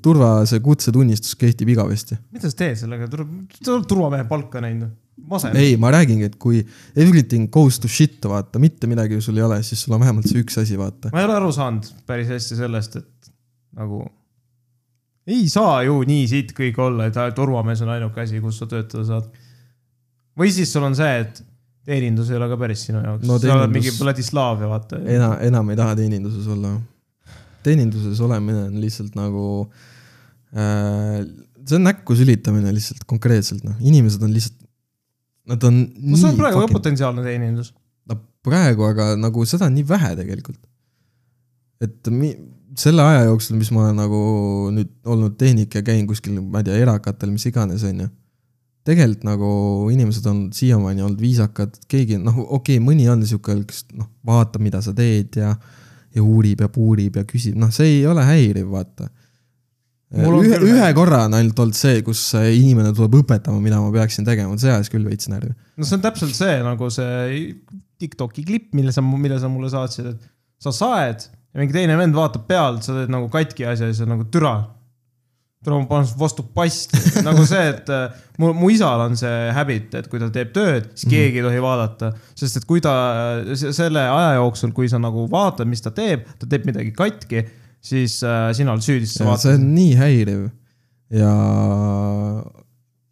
turva, 0.02 0.30
see 0.50 0.59
kutsetunnistus 0.61 1.36
kehtib 1.40 1.70
igavesti. 1.72 2.18
mida 2.34 2.50
sa 2.50 2.59
teed 2.59 2.76
sellega, 2.76 3.07
sa 3.09 3.72
oled 3.72 3.86
turvamehe 3.88 4.26
palka 4.28 4.61
näinud. 4.61 4.90
masend. 5.30 5.57
ei, 5.57 5.76
ma 5.80 5.92
räägingi, 5.94 6.26
et 6.28 6.36
kui 6.36 6.61
everything 6.96 7.48
goes 7.50 7.78
to 7.78 7.88
shit, 7.88 8.18
vaata, 8.28 8.59
mitte 8.59 8.90
midagi 8.90 9.20
sul 9.24 9.38
ei 9.38 9.46
ole, 9.46 9.62
siis 9.62 9.86
sul 9.86 9.94
on 9.94 10.02
vähemalt 10.02 10.28
see 10.28 10.42
üks 10.42 10.59
asi, 10.61 10.76
vaata. 10.78 11.14
ma 11.14 11.22
ei 11.22 11.30
ole 11.30 11.38
aru 11.38 11.55
saanud 11.55 11.88
päris 12.07 12.28
hästi 12.34 12.59
sellest, 12.61 12.98
et 13.00 13.32
nagu 13.78 14.05
ei 15.27 15.49
saa 15.49 15.83
ju 15.87 16.01
nii 16.09 16.25
siit 16.29 16.53
kõik 16.57 16.79
olla, 16.85 17.07
et 17.09 17.16
turvamees 17.37 17.81
on 17.85 17.93
ainuke 17.95 18.20
asi, 18.25 18.41
kus 18.45 18.59
sa 18.61 18.66
töötada 18.70 19.05
saad. 19.09 19.29
või 20.39 20.51
siis 20.53 20.72
sul 20.72 20.85
on 20.85 20.97
see, 20.99 21.20
et 21.25 21.43
teenindus 21.85 22.31
ei 22.33 22.37
ole 22.39 22.49
ka 22.51 22.57
päris 22.61 22.83
sinu 22.89 23.01
jaoks 23.05 23.27
No 23.29 23.39
sa 23.39 23.55
oled 23.59 23.72
mingi 23.72 23.93
Vladislavia, 23.99 24.68
vaata. 24.68 24.99
enam, 25.05 25.37
enam 25.49 25.70
ei 25.72 25.77
taha 25.81 25.97
teeninduses 26.01 26.47
olla. 26.53 26.75
teeninduses 27.64 28.20
olemine 28.25 28.66
on 28.68 28.77
lihtsalt 28.81 29.14
nagu 29.16 29.47
äh,, 30.55 31.25
see 31.64 31.79
on 31.79 31.87
näkku 31.89 32.16
sülitamine 32.18 32.72
lihtsalt 32.77 33.05
konkreetselt 33.09 33.64
noh, 33.64 33.77
inimesed 33.81 34.22
on 34.22 34.33
lihtsalt, 34.35 34.61
nad 35.49 35.64
on 35.64 35.81
no 35.89 36.16
see 36.20 36.29
on 36.33 36.37
praegu 36.41 36.61
fucking- 36.61 36.77
potentsiaalne 36.77 37.25
teenindus. 37.25 37.72
no 38.11 38.18
praegu, 38.45 38.85
aga 38.91 39.14
nagu 39.16 39.45
seda 39.49 39.70
on 39.70 39.77
nii 39.79 39.87
vähe 39.89 40.12
tegelikult. 40.20 40.61
et 41.85 42.12
mi, 42.12 42.35
selle 42.79 43.05
aja 43.05 43.25
jooksul, 43.29 43.57
mis 43.59 43.70
ma 43.75 43.87
olen 43.87 43.99
nagu 44.03 44.20
nüüd 44.75 44.93
olnud 45.11 45.39
tehnik 45.41 45.75
ja 45.75 45.83
käin 45.87 46.07
kuskil, 46.09 46.37
ma 46.41 46.62
ei 46.62 46.68
tea, 46.68 46.77
erakatel, 46.83 47.33
mis 47.35 47.47
iganes, 47.51 47.85
on 47.87 48.05
ju. 48.05 48.11
tegelikult 48.85 49.25
nagu 49.25 49.51
inimesed 49.95 50.27
on 50.29 50.41
siiamaani 50.53 51.05
olnud 51.07 51.20
viisakad, 51.20 51.77
keegi 51.89 52.18
noh, 52.20 52.43
okei 52.45 52.77
okay,, 52.77 52.85
mõni 52.85 53.09
on 53.09 53.22
sihuke, 53.25 53.57
kes 53.68 53.87
noh, 53.97 54.11
vaatab, 54.27 54.64
mida 54.64 54.83
sa 54.85 54.93
teed 54.97 55.39
ja, 55.41 55.55
ja 56.14 56.25
uurib 56.25 56.64
ja 56.64 56.68
puurib 56.72 57.16
ja 57.20 57.25
küsib, 57.29 57.57
noh, 57.61 57.72
see 57.75 58.01
ei 58.01 58.03
ole 58.11 58.25
häiriv, 58.27 58.68
vaata. 58.75 59.09
Mul 60.14 60.37
on 60.39 60.45
ühe, 60.47 60.59
ühe 60.68 60.91
korra 60.95 61.25
on 61.27 61.35
ainult 61.35 61.59
olnud 61.59 61.75
see, 61.75 62.03
kus 62.07 62.20
inimene 62.37 62.93
tuleb 62.95 63.16
õpetama, 63.22 63.59
mida 63.62 63.81
ma 63.83 63.89
peaksin 63.95 64.27
tegema, 64.27 64.55
see 64.61 64.70
ajas 64.70 64.93
küll 64.93 65.09
veits 65.09 65.27
närvi. 65.33 65.51
no 65.75 65.89
see 65.89 65.97
on 65.97 66.05
täpselt 66.05 66.37
see 66.37 66.61
nagu 66.62 66.91
see 66.93 67.55
Tiktoki 67.99 68.45
klipp, 68.47 68.72
mille 68.77 68.93
sa, 68.93 69.03
mille 69.03 69.39
sa 69.41 69.49
mulle 69.49 69.70
saatsid, 69.72 70.12
et 70.12 70.31
sa 70.62 70.75
saed 70.75 71.25
ja 71.55 71.61
mingi 71.62 71.74
teine 71.76 71.96
vend 71.98 72.16
vaatab 72.18 72.46
pealt, 72.50 72.82
sa 72.86 72.96
teed 72.96 73.12
nagu 73.14 73.28
katki 73.32 73.66
asja 73.70 73.86
ja 73.88 73.94
siis 73.94 74.02
on 74.07 74.11
nagu 74.16 74.24
türa. 74.34 74.55
türa, 75.64 75.78
ma 75.80 75.86
panen 75.88 76.09
vastu 76.20 76.42
pasti, 76.55 76.98
nagu 77.24 77.40
see, 77.48 77.62
et 77.72 77.88
äh, 77.94 78.11
mu, 78.42 78.50
mu 78.59 78.68
isal 78.74 79.00
on 79.07 79.14
see 79.16 79.52
habit, 79.57 79.94
et 79.96 80.09
kui 80.12 80.20
ta 80.20 80.28
teeb 80.34 80.50
tööd, 80.52 80.90
siis 80.92 81.09
keegi 81.09 81.40
ei 81.40 81.44
tohi 81.46 81.62
vaadata. 81.64 82.11
sest 82.36 82.59
et 82.61 82.66
kui 82.68 82.82
ta 82.84 82.92
se- 83.57 83.72
selle 83.72 84.02
aja 84.11 84.34
jooksul, 84.42 84.74
kui 84.76 84.90
sa 84.92 84.98
nagu 85.00 85.24
vaatad, 85.32 85.64
mis 85.70 85.80
ta 85.80 85.90
teeb, 85.94 86.26
ta 86.40 86.46
teeb 86.50 86.66
midagi 86.68 86.92
katki, 86.92 87.46
siis 87.84 88.18
äh, 88.28 88.50
sina 88.57 88.74
oled 88.74 88.84
süüdi, 88.84 89.07
sest 89.09 89.22
sa 89.22 89.24
see 89.24 89.30
vaatad. 89.30 89.57
on 89.62 89.72
nii 89.78 89.94
häiriv 90.02 90.44
ja 91.14 91.32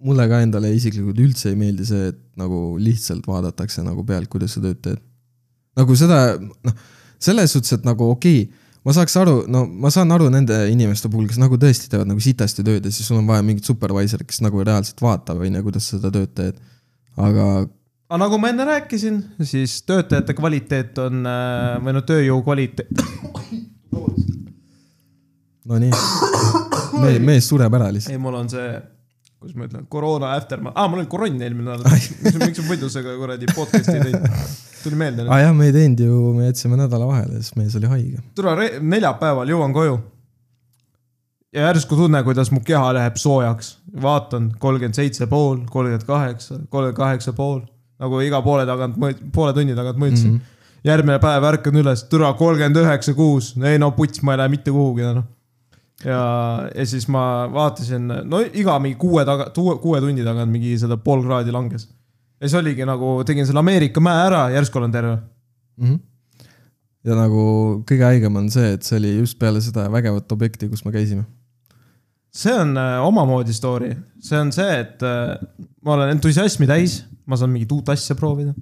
mulle 0.03 0.25
ka 0.31 0.41
endale 0.45 0.73
isiklikult 0.75 1.21
üldse 1.23 1.53
ei 1.53 1.59
meeldi 1.59 1.87
see, 1.89 2.09
et 2.13 2.21
nagu 2.41 2.75
lihtsalt 2.83 3.27
vaadatakse 3.29 3.85
nagu 3.87 4.05
pealt, 4.09 4.29
kuidas 4.33 4.57
sa 4.57 4.63
tööd 4.65 4.81
teed. 4.85 5.01
nagu 5.79 5.97
seda, 5.97 6.19
noh, 6.41 6.75
selles 7.23 7.55
suhtes, 7.55 7.79
et 7.79 7.87
nagu 7.87 8.11
okei 8.13 8.43
okay,, 8.45 8.63
ma 8.87 8.95
saaks 8.97 9.15
aru, 9.21 9.37
no 9.51 9.65
ma 9.67 9.91
saan 9.95 10.11
aru 10.15 10.29
nende 10.33 10.57
inimeste 10.73 11.11
puhul, 11.13 11.29
kes 11.31 11.39
nagu 11.43 11.59
tõesti 11.61 11.91
teevad 11.93 12.11
nagu 12.11 12.23
sitasti 12.23 12.65
tööd 12.67 12.87
ja 12.87 12.95
siis 12.95 13.07
sul 13.09 13.21
on 13.21 13.29
vaja 13.31 13.45
mingit 13.47 13.69
supervisor'it, 13.69 14.27
kes 14.29 14.43
nagu 14.45 14.63
reaalselt 14.67 15.03
vaatab, 15.03 15.43
on 15.43 15.59
ju, 15.59 15.65
kuidas 15.69 15.87
sa 15.87 15.99
seda 15.99 16.13
tööd 16.15 16.33
teed. 16.39 16.59
aga 17.17 17.47
aga 18.13 18.21
nagu 18.21 18.39
ma 18.43 18.51
enne 18.53 18.67
rääkisin, 18.69 19.21
siis 19.49 19.79
töötajate 19.89 20.35
kvaliteet 20.37 20.99
on 21.05 21.23
äh, 21.29 21.77
või 21.85 21.95
no 21.97 22.03
tööjõu 22.09 22.43
kvaliteet. 22.45 22.91
no 25.69 25.79
nii, 25.79 25.93
mees, 26.99 27.23
mees 27.23 27.49
sureb 27.49 27.79
ära 27.79 27.93
lihtsalt. 27.95 28.17
ei, 28.17 28.21
mul 28.21 28.41
on 28.43 28.51
see, 28.53 28.67
kuidas 29.39 29.57
ma 29.57 29.71
ütlen, 29.71 29.87
koroona 29.93 30.35
aftermath, 30.35 30.75
aa, 30.77 30.91
mul 30.91 31.05
oli 31.05 31.13
koronn 31.13 31.41
eelmine 31.47 31.71
nädal. 31.71 31.89
miks 32.43 32.61
ma 32.65 32.69
muidu 32.73 32.91
seda 32.93 33.15
kuradi 33.17 33.49
podcast'i 33.55 33.97
ei 34.01 34.11
teinud? 34.11 34.29
tuli 34.85 34.99
meelde 34.99 35.25
aa 35.25 35.29
nüüd. 35.29 35.45
jah, 35.45 35.55
me 35.57 35.69
ei 35.69 35.75
teinud 35.77 36.01
ju, 36.05 36.23
me 36.37 36.49
jätsime 36.49 36.79
nädala 36.81 37.09
vahele, 37.09 37.41
sest 37.43 37.59
mees 37.61 37.77
oli 37.79 37.91
haige. 37.91 38.23
tule 38.39 38.71
neljapäeval 38.81 39.53
jõuan 39.53 39.75
koju. 39.77 39.99
ja 41.53 41.69
järsku 41.69 41.97
tunne, 41.99 42.23
kuidas 42.27 42.53
mu 42.55 42.63
keha 42.65 42.93
läheb 42.99 43.19
soojaks 43.21 43.77
vaatan 44.03 44.53
kolmkümmend 44.59 44.97
seitse 44.97 45.27
pool, 45.27 45.61
kolmkümmend 45.71 46.07
kaheksa, 46.09 46.59
kolmkümmend 46.69 46.97
kaheksa 46.97 47.33
pool, 47.37 47.61
nagu 48.01 48.21
iga 48.25 48.43
poole 48.43 48.67
tagant, 48.67 48.99
poole 49.35 49.53
tunni 49.57 49.77
tagant 49.77 50.01
mõõtsin 50.01 50.33
mm. 50.33 50.39
-hmm. 50.39 50.89
järgmine 50.89 51.19
päev 51.23 51.47
ärkan 51.53 51.79
üles, 51.85 52.07
türa 52.11 52.33
kolmkümmend 52.39 52.83
üheksa 52.85 53.15
kuus, 53.15 53.55
ei 53.63 53.79
no 53.79 53.93
puts, 53.97 54.23
ma 54.23 54.35
ei 54.35 54.43
lähe 54.43 54.55
mitte 54.57 54.71
kuhugi 54.71 55.09
noh. 55.09 55.25
ja, 56.05 56.23
ja 56.75 56.87
siis 56.87 57.09
ma 57.09 57.49
vaatasin, 57.53 58.09
no 58.25 58.41
iga 58.41 58.79
mingi 58.79 58.99
kuue 58.99 59.25
taga, 59.25 59.51
kuue 59.55 60.01
tunni 60.01 60.25
tagant 60.25 60.53
mingi 60.53 60.79
seda 60.79 60.97
pool 60.97 61.23
kraadi 61.27 61.53
langes. 61.53 61.89
Ja 62.43 62.49
siis 62.49 62.59
oligi 62.59 62.87
nagu, 62.89 63.21
tegin 63.27 63.47
selle 63.47 63.63
Ameerika 63.63 64.03
mäe 64.03 64.25
ära, 64.27 64.47
järsku 64.57 64.81
olen 64.81 64.95
terve. 64.95 65.19
Mhm. 65.81 66.01
ja 67.07 67.17
nagu 67.19 67.45
kõige 67.89 68.05
haigem 68.07 68.37
on 68.39 68.51
see, 68.53 68.75
et 68.77 68.85
see 68.87 68.99
oli 69.01 69.13
just 69.17 69.39
peale 69.41 69.63
seda 69.65 69.89
vägevat 69.91 70.31
objekti, 70.35 70.69
kus 70.71 70.85
me 70.85 70.93
käisime. 70.95 71.25
see 72.33 72.53
on 72.55 72.77
äh, 72.79 72.99
omamoodi 73.07 73.55
story, 73.55 73.95
see 74.21 74.39
on 74.39 74.53
see, 74.55 74.81
et 74.83 75.03
äh, 75.07 75.39
ma 75.85 75.97
olen 75.97 76.15
entusiasmi 76.17 76.69
täis, 76.71 77.03
ma 77.27 77.39
saan 77.39 77.51
mingit 77.55 77.73
uut 77.73 77.89
asja 77.95 78.17
proovida, 78.19 78.55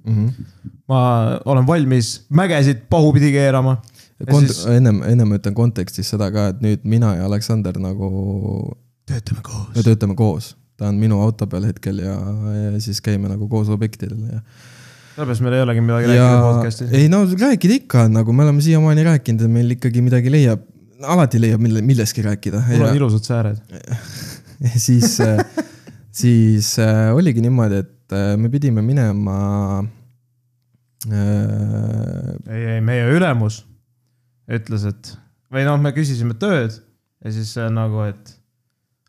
ma 0.89 1.01
olen 1.45 1.67
valmis 1.67 2.13
mägesid 2.29 2.85
pahupidi 2.89 3.31
keerama. 3.33 3.77
Kont- 4.21 4.51
siis-, 4.51 4.65
ennem, 4.69 5.01
ennem 5.07 5.31
ütlen 5.37 5.55
kontekstis 5.57 6.09
seda 6.13 6.29
ka, 6.33 6.51
et 6.53 6.61
nüüd 6.61 6.83
mina 6.85 7.15
ja 7.17 7.25
Aleksander 7.25 7.77
nagu, 7.81 8.75
töötame 9.09 9.41
me 9.41 9.47
koos. 9.49 9.83
töötame 9.83 10.15
koos. 10.15 10.51
Ta 10.81 10.89
on 10.89 10.97
minu 10.97 11.19
auto 11.21 11.45
peal 11.49 11.67
hetkel 11.69 12.01
ja, 12.01 12.15
ja 12.57 12.81
siis 12.81 13.01
käime 13.05 13.29
nagu 13.29 13.45
koos 13.51 13.69
objektidel 13.69 14.17
ja. 14.25 14.39
sellepärast 15.13 15.45
meil 15.45 15.57
ei 15.59 15.65
olegi 15.67 15.83
midagi 15.85 16.09
ja 16.09 16.25
rääkida 16.25 16.41
podcast'is. 16.47 16.95
ei 16.97 17.09
no 17.13 17.21
rääkida 17.29 17.77
ikka 17.83 18.07
nagu 18.09 18.33
me 18.33 18.47
oleme 18.47 18.65
siiamaani 18.65 19.05
rääkinud, 19.11 19.45
et 19.45 19.55
meil 19.59 19.75
ikkagi 19.77 20.01
midagi 20.01 20.33
leiab, 20.33 20.65
alati 21.05 21.41
leiab 21.43 21.61
mille, 21.61 21.85
millestki 21.85 22.25
rääkida. 22.25 22.63
mul 22.71 22.87
on 22.89 22.97
ilusad 22.97 23.29
sääred. 23.29 23.61
siis, 24.87 25.17
siis 26.23 26.73
äh, 26.81 27.13
oligi 27.13 27.45
niimoodi, 27.45 27.83
et 27.85 28.17
äh, 28.17 28.33
me 28.41 28.49
pidime 28.49 28.81
minema 28.85 29.37
äh,. 31.05 31.15
ei, 32.49 32.65
ei 32.77 32.81
meie 32.81 33.05
ülemus 33.13 33.61
ütles, 34.49 34.89
et 34.89 35.13
või 35.53 35.69
noh, 35.69 35.77
me 35.81 35.93
küsisime 35.93 36.33
tööd 36.41 36.73
ja 37.21 37.37
siis 37.37 37.53
äh, 37.61 37.69
nagu, 37.69 38.01
et 38.09 38.40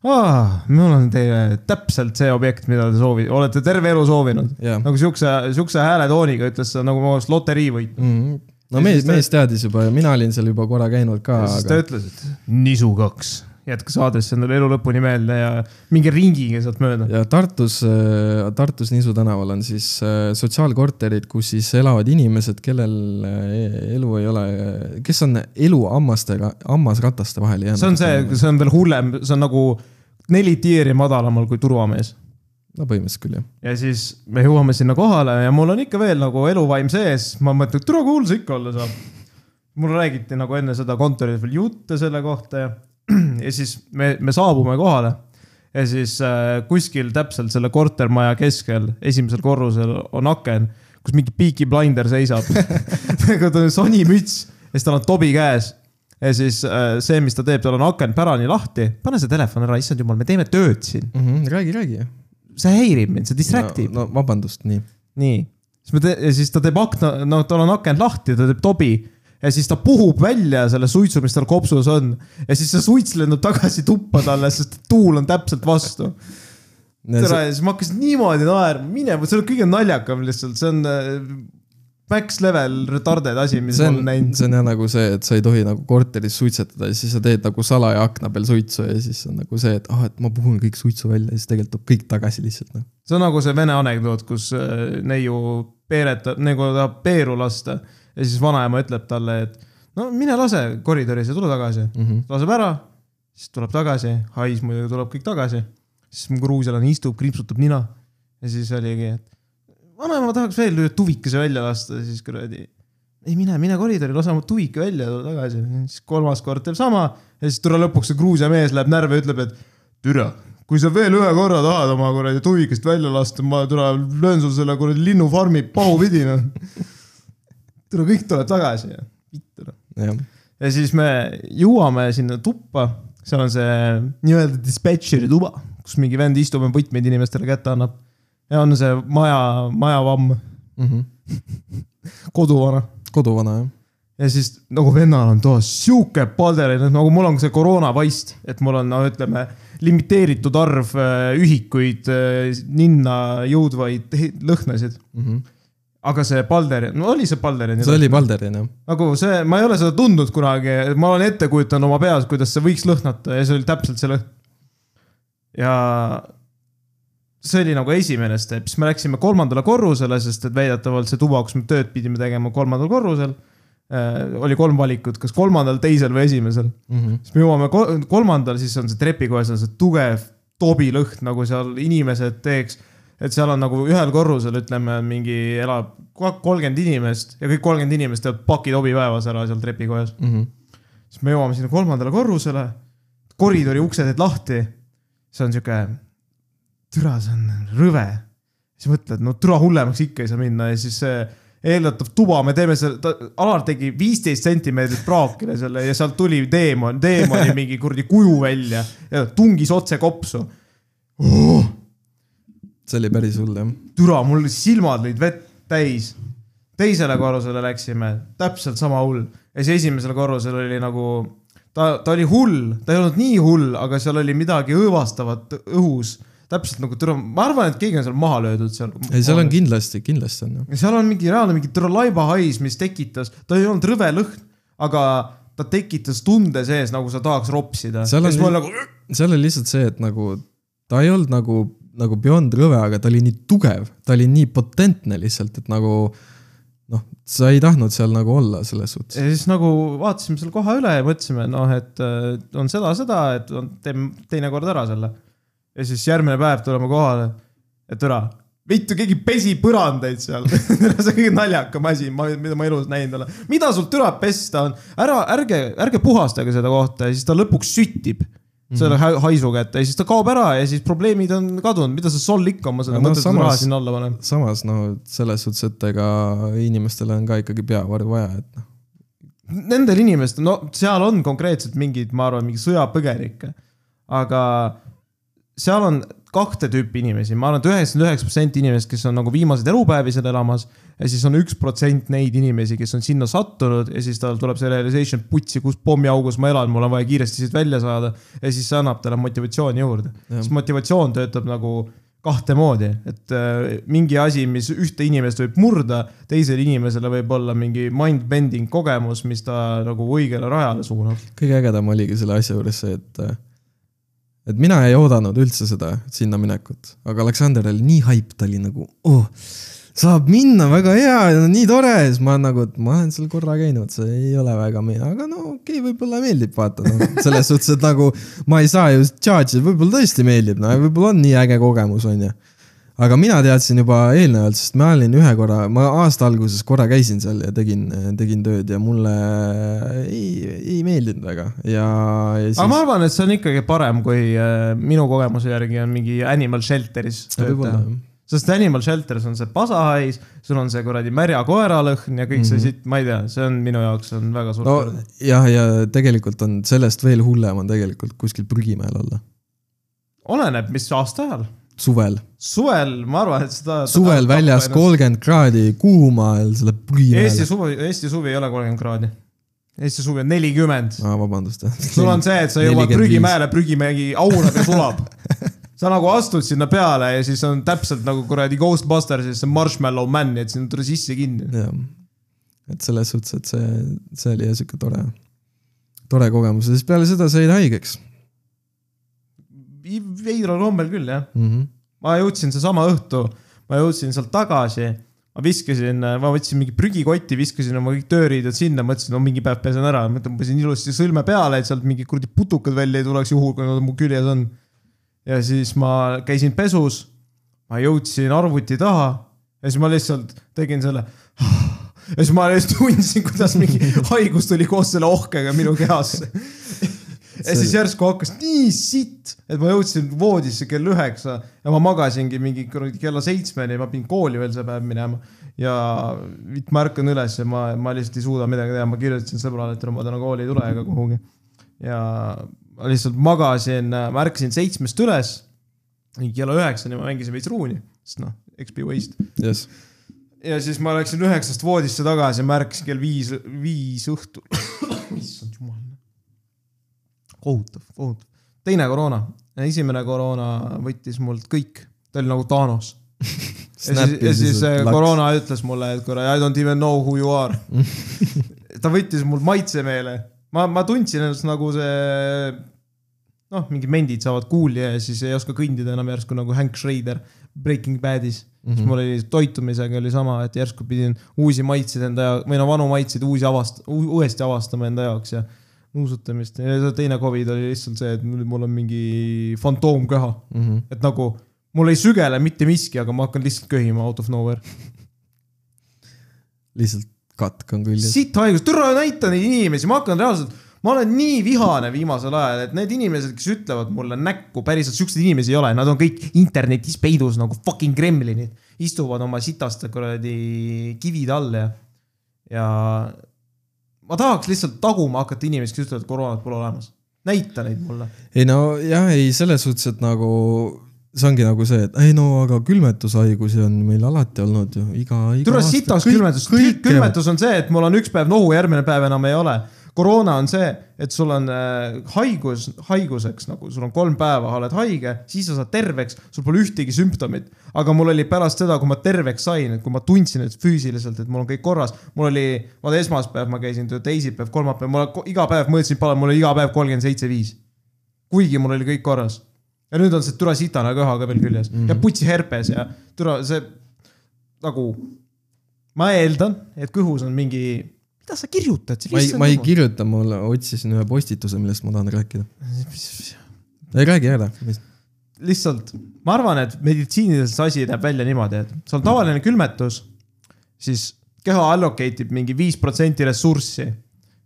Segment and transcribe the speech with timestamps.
[0.03, 4.57] aa, mul on teile täpselt see objekt, mida te soovi-, olete terve elu soovinud.
[4.63, 7.95] jah nagu siukse, siukse hääletooniga ütles ta nagu ma oleks loterii võit.
[7.95, 8.19] mm.
[8.19, 8.41] -hmm.
[8.75, 11.69] no mees ta- mees teadis juba ja mina olin seal juba korra käinud ka siis
[11.69, 13.33] ta aga ütles, et nisu kaks,
[13.69, 15.51] jätkas aadressi endale elu lõpuni meelde ja
[15.95, 17.07] minge ringiga sealt mööda.
[17.07, 17.79] ja Tartus,
[18.59, 22.99] Tartus Niisu tänaval on siis äh, sotsiaalkorterid, kus siis elavad inimesed, kellel
[23.29, 24.45] äh, elu ei ole,
[25.07, 27.79] kes on elu hammastega, hammasrataste vahele jäänud.
[27.85, 29.67] see on see, see on veel hullem, see on nagu
[30.31, 32.15] neli tiiri madalamal kui turvamees.
[32.79, 33.49] no põhimõtteliselt küll jah.
[33.63, 37.57] ja siis me jõuame sinna kohale ja mul on ikka veel nagu eluvaim sees, ma
[37.57, 38.95] mõtlen, et tule kuul see ikka olla saab.
[39.75, 42.73] mulle räägiti nagu enne seda kontoris veel jutte selle kohta ja,
[43.47, 45.15] ja siis me, me saabume kohale
[45.75, 50.69] ja siis äh, kuskil täpselt selle kortermaja keskel, esimesel korrusel on aken,
[51.03, 52.47] kus mingi Peaky Blinder seisab.
[53.29, 55.73] nagu tal on sonimüts ja siis tal on tobi käes.
[56.23, 59.67] Ja siis äh, see, mis ta teeb, tal on aken pärani lahti, pane see telefon
[59.67, 61.09] ära, issand jumal, me teeme tööd siin.
[61.11, 61.25] mm.
[61.25, 61.49] -hmm.
[61.51, 62.05] räägi, räägi.
[62.63, 64.07] see häirib mind, see distract ib no,.
[64.07, 64.83] no vabandust, nii.
[65.23, 65.41] nii,
[65.83, 68.63] siis me te-, ja siis ta teeb akna, no tal on aken lahti, ta teeb
[68.63, 68.93] tobi
[69.43, 72.13] ja siis ta puhub välja selle suitsu, mis tal kopsus on
[72.47, 76.13] ja siis see suits lendab tagasi tuppa talle, sest tuul on täpselt vastu.
[77.03, 81.11] tere, siis ma hakkasin niimoodi naerma, mine, see on kõige naljakam lihtsalt, see on äh,
[82.11, 84.37] max level retarded asi, mis see ma on olen, näinud.
[84.37, 87.23] see on jah nagu see, et sa ei tohi nagu korteris suitsetada ja siis sa
[87.25, 90.33] teed nagu salaja akna peal suitsu ja siis on nagu see, et ah, et ma
[90.35, 92.85] puhun kõik suitsu välja ja siis tegelikult tuleb kõik tagasi lihtsalt noh.
[93.09, 95.37] see on nagu see vene anekdoot, kus äh, neiu
[95.93, 99.57] peeretab, nagu tahab peeru lasta ja siis vanaema ütleb talle, et
[99.99, 102.25] no mine lase koridoris ja tule tagasi Mm -hmm.
[102.29, 102.71] laseb ära,
[103.35, 105.63] siis tuleb tagasi, hais muidugi tuleb kõik tagasi.
[106.13, 107.87] siis mu gruusialane istub, kriipsutab nina
[108.43, 109.32] ja siis oligi, et
[110.03, 112.65] vanaema tahaks veel ühe tuvikese välja lasta, siis kuradi.
[113.27, 117.05] ei mine, mine koridori, lase oma tuvike välja, tule tagasi, siis kolmas kord teeb sama
[117.13, 119.55] ja siis tule lõpuks see Gruusia mees läheb närvi ja ütleb, et
[120.03, 120.33] türa,
[120.67, 124.55] kui sa veel ühe korra tahad oma kuradi tuvikest välja lasta, ma türa löön sul
[124.57, 126.45] selle kuradi linnufarmi pahupidi noh.
[127.93, 130.23] türa kõik tuleb tagasi ja vittu noh
[130.63, 131.09] ja siis me
[131.59, 132.89] jõuame sinna tuppa,
[133.27, 133.75] seal on see
[134.27, 137.97] nii-öelda dispatcheri tuba, kus mingi vend istub ja võtmeid inimestele kätte annab.
[138.53, 139.39] Ja on see maja,
[139.73, 140.35] majavamm,
[140.77, 141.85] mm -hmm.
[142.33, 142.83] koduvana.
[143.13, 143.69] koduvana jah.
[144.19, 148.81] ja siis nagu vennal on toas sihuke palder, nagu mul on see koroonavaist, et mul
[148.83, 149.47] on no ütleme,
[149.81, 153.17] limiteeritud arv äh, ühikuid äh, ninna
[153.51, 154.99] jõudvaid lõhnasid.
[155.13, 155.41] Mm -hmm.
[156.03, 157.75] aga see palder, no oli see palder?
[157.85, 158.69] see oli Valderin jah.
[158.87, 162.55] nagu see, ma ei ole seda tundnud kunagi, ma olen ette kujutanud oma peas, kuidas
[162.55, 164.25] see võiks lõhnata ja see oli täpselt see lõhn.
[165.59, 165.75] ja
[167.43, 171.41] see oli nagu esimene step, siis me läksime kolmandale korrusele, sest et väidetavalt see tuba,
[171.43, 173.33] kus me tööd pidime tegema kolmandal korrusel
[173.93, 174.37] äh,.
[174.39, 176.71] oli kolm valikut, kas kolmandal, teisel või esimesel.
[176.89, 177.19] Mm -hmm.
[177.27, 180.23] siis me jõuame kol- kolmandal, siis on see trepikojas on see tugev
[180.63, 182.79] tobilõhn, nagu seal inimesed teeks.
[183.23, 188.25] et seal on nagu ühel korrusel, ütleme mingi elab kolmkümmend inimest ja kõik kolmkümmend inimest
[188.25, 190.15] teevad paki tobi päevas ära seal trepikojas.
[190.19, 190.47] Mm -hmm.
[191.11, 192.65] siis me jõuame sinna kolmandale korrusele,
[193.37, 194.63] koridori uksed jäid lahti.
[195.33, 195.87] see on sihuke,
[196.93, 198.07] türa, see on rõve.
[198.79, 201.23] siis mõtled, no türa hullemaks ikka ei saa minna ja siis see
[201.63, 206.99] eeldatav tuba, me teeme selle, Alar tegi viisteist sentimeetrit praakile selle ja sealt tuli teemon,
[207.03, 210.43] teemoni mingi kuradi kuju välja ja tungis otse kopsu
[211.23, 211.71] oh,.
[212.83, 213.71] see oli päris hull jah.
[213.97, 216.17] türa, mul silmad lõid vett täis.
[216.77, 221.07] teisele korrusele läksime, täpselt sama hull ja siis esimesel korrusel oli nagu
[221.75, 226.19] ta, ta oli hull, ta ei olnud nii hull, aga seal oli midagi õõvastavat õhus.
[226.53, 228.93] Täpselt nagu türa, ma arvan, et keegi on seal maha löödud seal.
[229.11, 233.33] ei, seal on kindlasti, kindlasti on seal on mingi reaalne mingi türa laibahais, mis tekitas,
[233.49, 234.43] ta ei olnud rõve lõhn,
[234.83, 235.05] aga
[235.59, 238.07] ta tekitas tunde sees, nagu sa tahaks ropsida.
[238.09, 238.73] Seal on nagu,
[239.13, 240.35] seal oli lihtsalt see, et nagu
[240.91, 241.63] ta ei olnud nagu,
[241.99, 245.95] nagu Beyond rõve, aga ta oli nii tugev, ta oli nii potentne lihtsalt, et nagu
[246.93, 249.17] noh, sa ei tahtnud seal nagu olla selles suhtes.
[249.17, 249.69] ja siis nagu
[250.01, 254.11] vaatasime selle koha üle ja mõtlesime, noh, et äh, on seda, seda, et on, teeme
[254.33, 255.13] teinekord ära selle.
[255.77, 257.31] Ja siis järgmine päev tuleme kohale,
[257.89, 258.21] et ära,
[258.69, 260.45] vittu, keegi pesi põrandaid seal.
[260.53, 263.33] see on kõige naljakam asi, mida ma elus näinud olen.
[263.49, 267.73] mida sul türa pesta on, ära, ärge, ärge puhastage seda kohta ja siis ta lõpuks
[267.79, 268.23] süttib
[268.73, 269.03] selle Mhm.
[269.05, 269.21] mm -hmm.
[269.21, 272.47] haisu kätte ja siis ta kaob ära ja siis probleemid on kadunud, mida sa sol
[272.49, 274.15] ikka oma seda No mõttetut samas- raha sinna alla paned.
[274.25, 276.07] samas no selles suhtes, et ega
[276.57, 278.65] inimestele on ka ikkagi peavaru vaja, et noh,
[279.69, 283.53] Nendel inimestel, no seal on konkreetselt mingid, ma arvan, mingi sõjapõgenikke,
[284.09, 284.41] aga
[285.59, 289.19] seal on kahte tüüpi inimesi, ma arvan et, et üheksakümmend üheksa protsenti inimest, kes on
[289.21, 290.65] nagu viimaseid elupäevi seal elamas
[290.97, 294.61] ja siis on üks protsent neid inimesi, kes on sinna sattunud ja siis tal tuleb
[294.61, 298.49] see realization, putsi, kus pommiaugus ma elan, mul on vaja kiiresti siit välja saada ja
[298.49, 300.15] siis see annab talle motivatsiooni juurde.
[300.31, 301.75] Sest motivatsioon töötab nagu
[302.23, 307.53] kahte moodi, et äh, mingi asi, mis ühte inimest võib murda, teisele inimesele võib olla
[307.59, 311.25] mingi mind-bending kogemus, mis ta nagu õigele rajale suunab.
[311.37, 313.27] kõige ägedam oligi selle asja juures see, et
[314.49, 318.59] et mina ei oodanud üldse seda sinna minekut, aga Aleksander oli nii hype, ta oli
[318.63, 319.27] nagu oh,,
[319.99, 321.19] saab minna, väga hea,
[321.53, 324.83] nii tore, siis ma nagu, et ma olen seal korra käinud, see ei ole väga
[324.85, 328.09] meie, aga no okei okay,, võib-olla meeldib vaata no,, selles suhtes, et nagu
[328.51, 332.09] ma ei saa ju charge ida, võib-olla tõesti meeldib, no võib-olla on nii äge kogemus,
[332.09, 332.33] onju
[333.03, 337.21] aga mina teadsin juba eelnevalt, sest ma olin ühe korra, ma aasta alguses korra käisin
[337.23, 337.89] seal ja tegin,
[338.19, 339.15] tegin tööd ja mulle
[340.05, 340.29] ei,
[340.61, 341.87] ei meeldinud väga ja,
[342.39, 345.83] ja siis aga ma arvan, et see on ikkagi parem, kui äh, minu kogemuse järgi
[345.83, 347.73] on mingi animal shelter'is teha.
[348.33, 352.45] sest animal shelter'is on see pasahais, sul on see kuradi märja koeralõhn ja kõik mm
[352.45, 352.51] -hmm.
[352.53, 352.67] see Mhm.
[352.69, 354.79] siit, ma ei tea, see on minu jaoks on väga suur no
[355.21, 359.19] jah, ja tegelikult on sellest veel hullem on tegelikult kuskil prügimäel olla,
[360.29, 361.45] oleneb, mis aastaajal.
[361.83, 363.83] suvel, suvel, ma arvan, et seda.
[363.91, 364.69] suvel väljas.
[364.73, 367.47] kolmkümmend kraadi kuuma ajal selle Eesti prügimäele.
[367.49, 369.11] suvi, Eesti suvi ei ole kolmkümmend kraadi.
[369.83, 371.01] Eesti suvi on nelikümmend.
[371.03, 371.65] aa, vabandust.
[371.95, 373.01] sul on see, et sa jõuad 45.
[373.01, 375.03] prügimäele, prügimägi aunab ja sulab.
[375.83, 380.37] sa nagu astud sinna peale ja siis on täpselt nagu kuradi Ghostbustersis see Marshmallow Man,
[380.39, 381.49] et sinna tule sisse kinni.
[381.51, 381.75] jah,
[382.71, 383.75] et selles suhtes, et see,
[384.15, 385.03] see oli jah sihuke tore,
[386.13, 387.99] tore kogemus ja siis peale seda said haigeks
[390.01, 391.27] veidral kombel küll jah.
[391.35, 391.49] mm.
[391.49, 391.65] -hmm.
[392.03, 393.25] ma jõudsin seesama õhtu,
[393.69, 394.89] ma jõudsin sealt tagasi,
[395.33, 399.63] ma viskasin, ma võtsin mingi prügikotti, viskasin oma kõik tööriided sinna, mõtlesin, no mingi päev
[399.65, 403.55] pesen ära, tõmbasin ilusti sõlme peale, et sealt mingid kuradi putukad välja ei tuleks, juhul
[403.57, 404.47] kui nad mu küljes on.
[405.25, 407.07] ja siis ma käisin pesus,
[407.71, 409.13] ma jõudsin arvuti taha
[409.63, 411.05] ja siis ma lihtsalt tegin selle.
[412.17, 416.29] ja siis ma lihtsalt tundsin, kuidas mingi haigus tuli koos selle ohkega minu kehasse.
[417.47, 422.41] Ja siis järsku hakkas nii sitt, et ma jõudsin voodisse kell üheksa ja ma magasingi
[422.43, 425.21] mingi kuradi kella seitsmeni, ma pidin kooli veel see päev minema.
[425.61, 425.75] ja
[426.73, 429.87] ma ärkan üles ja ma, ma lihtsalt ei suuda midagi teha, ma kirjutasin sõbrale, et
[429.93, 431.21] ma täna kooli ei tule ega kuhugi.
[431.85, 432.01] ja
[432.79, 435.39] ma lihtsalt magasin, ma ärkasin seitsmest üles.
[436.19, 439.31] mingi kella üheksani ma mängisin veits ruuni, sest noh, XP Waste.
[439.41, 439.69] jess,
[440.45, 443.33] ja siis ma läksin üheksast voodisse tagasi, ma ärkasin kell viis,
[443.63, 444.45] viis õhtul.
[447.43, 448.27] kohutav, kohutav.
[448.65, 449.23] teine koroona,
[449.67, 450.49] esimene koroona
[450.83, 452.95] võttis mult kõik, ta oli nagu Thanos.
[453.23, 457.31] ja siis, ja siis koroona ütles mulle, et kuule, I don't even know who you
[457.35, 457.59] are.
[458.83, 460.19] ta võttis mul maitsemeele,
[460.55, 462.53] ma, ma tundsin ennast nagu see
[463.53, 467.21] noh, mingid mendid saavad kuuli ja siis ei oska kõndida enam järsku nagu Hank Schrader
[467.53, 468.71] Breaking Badis mm.
[468.73, 468.77] -hmm.
[468.77, 472.69] siis mul oli toitumisega oli sama, et järsku pidin uusi maitseid enda jaoks või no
[472.69, 475.43] vanu maitseid uusi avast-, uuesti avastama enda jaoks ja
[475.93, 480.63] nuusutamist ja teine Covid oli lihtsalt see, et mul on mingi fantoomköha, mm.
[480.63, 480.83] -hmm.
[480.91, 481.33] et nagu
[481.77, 484.61] mul ei sügele mitte miski, aga ma hakkan lihtsalt köhima out of nowhere.
[486.81, 487.09] lihtsalt
[487.39, 488.13] katk on küljes.
[488.13, 490.53] sitt haigus, türa näita neid inimesi, ma hakkan reaalselt,
[490.83, 495.25] ma olen nii vihane viimasel ajal, et need inimesed, kes ütlevad mulle näkku, päriselt siukseid
[495.25, 498.53] inimesi ei ole, nad on kõik internetis peidus nagu fucking kremlinid.
[498.83, 501.67] istuvad oma sitaste kuradi kivide all ja,
[502.51, 502.67] ja
[504.13, 506.93] ma tahaks lihtsalt taguma hakata inimesi, kes ütlevad, koroonat pole olemas.
[507.25, 508.09] näita neid mulle.
[508.35, 510.33] ei no jah, ei selles suhtes, et nagu
[511.13, 515.21] see ongi nagu see, et ei no aga külmetushaigusi on meil alati olnud ju iga,
[515.37, 516.49] iga türa sitas külmetus,
[516.85, 519.57] külmetus on see, et mul on üks päev nohu, järgmine päev enam ei ole.
[519.95, 520.69] Koroona on see,
[521.03, 525.57] et sul on äh, haigus, haiguseks nagu sul on kolm päeva, oled haige, siis sa
[525.59, 527.51] saad terveks, sul pole ühtegi sümptomit.
[527.75, 531.21] aga mul oli pärast seda, kui ma terveks sain, et kui ma tundsin, et füüsiliselt,
[531.21, 532.47] et mul on kõik korras, mul oli,
[532.85, 536.73] vaata esmaspäev ma käisin tööl, teisipäev, kolmapäev, ma iga päev mõõtsin, mul oli iga päev
[536.73, 537.57] kolmkümmend seitse, viis.
[538.33, 539.43] kuigi mul oli kõik korras.
[539.93, 541.89] ja nüüd on see türa sitane köha ka veel küljes mm -hmm.
[541.89, 542.87] ja putsi herpes ja
[543.17, 543.61] türa see
[544.63, 544.95] nagu,
[545.99, 547.83] ma eeldan, et kõhus on mingi,
[548.23, 549.09] mida sa kirjutad?
[549.11, 552.47] ma ei, ma ei kirjuta, ma otsisin ühe postituse, millest ma tahan rääkida.
[553.99, 554.49] ei räägi ära.
[555.43, 555.93] lihtsalt,
[556.27, 560.05] ma arvan, et meditsiiniliselt see asi näeb välja niimoodi, et sul on tavaline külmetus,
[560.79, 561.11] siis
[561.43, 563.89] keha allocate ib mingi viis protsenti ressurssi,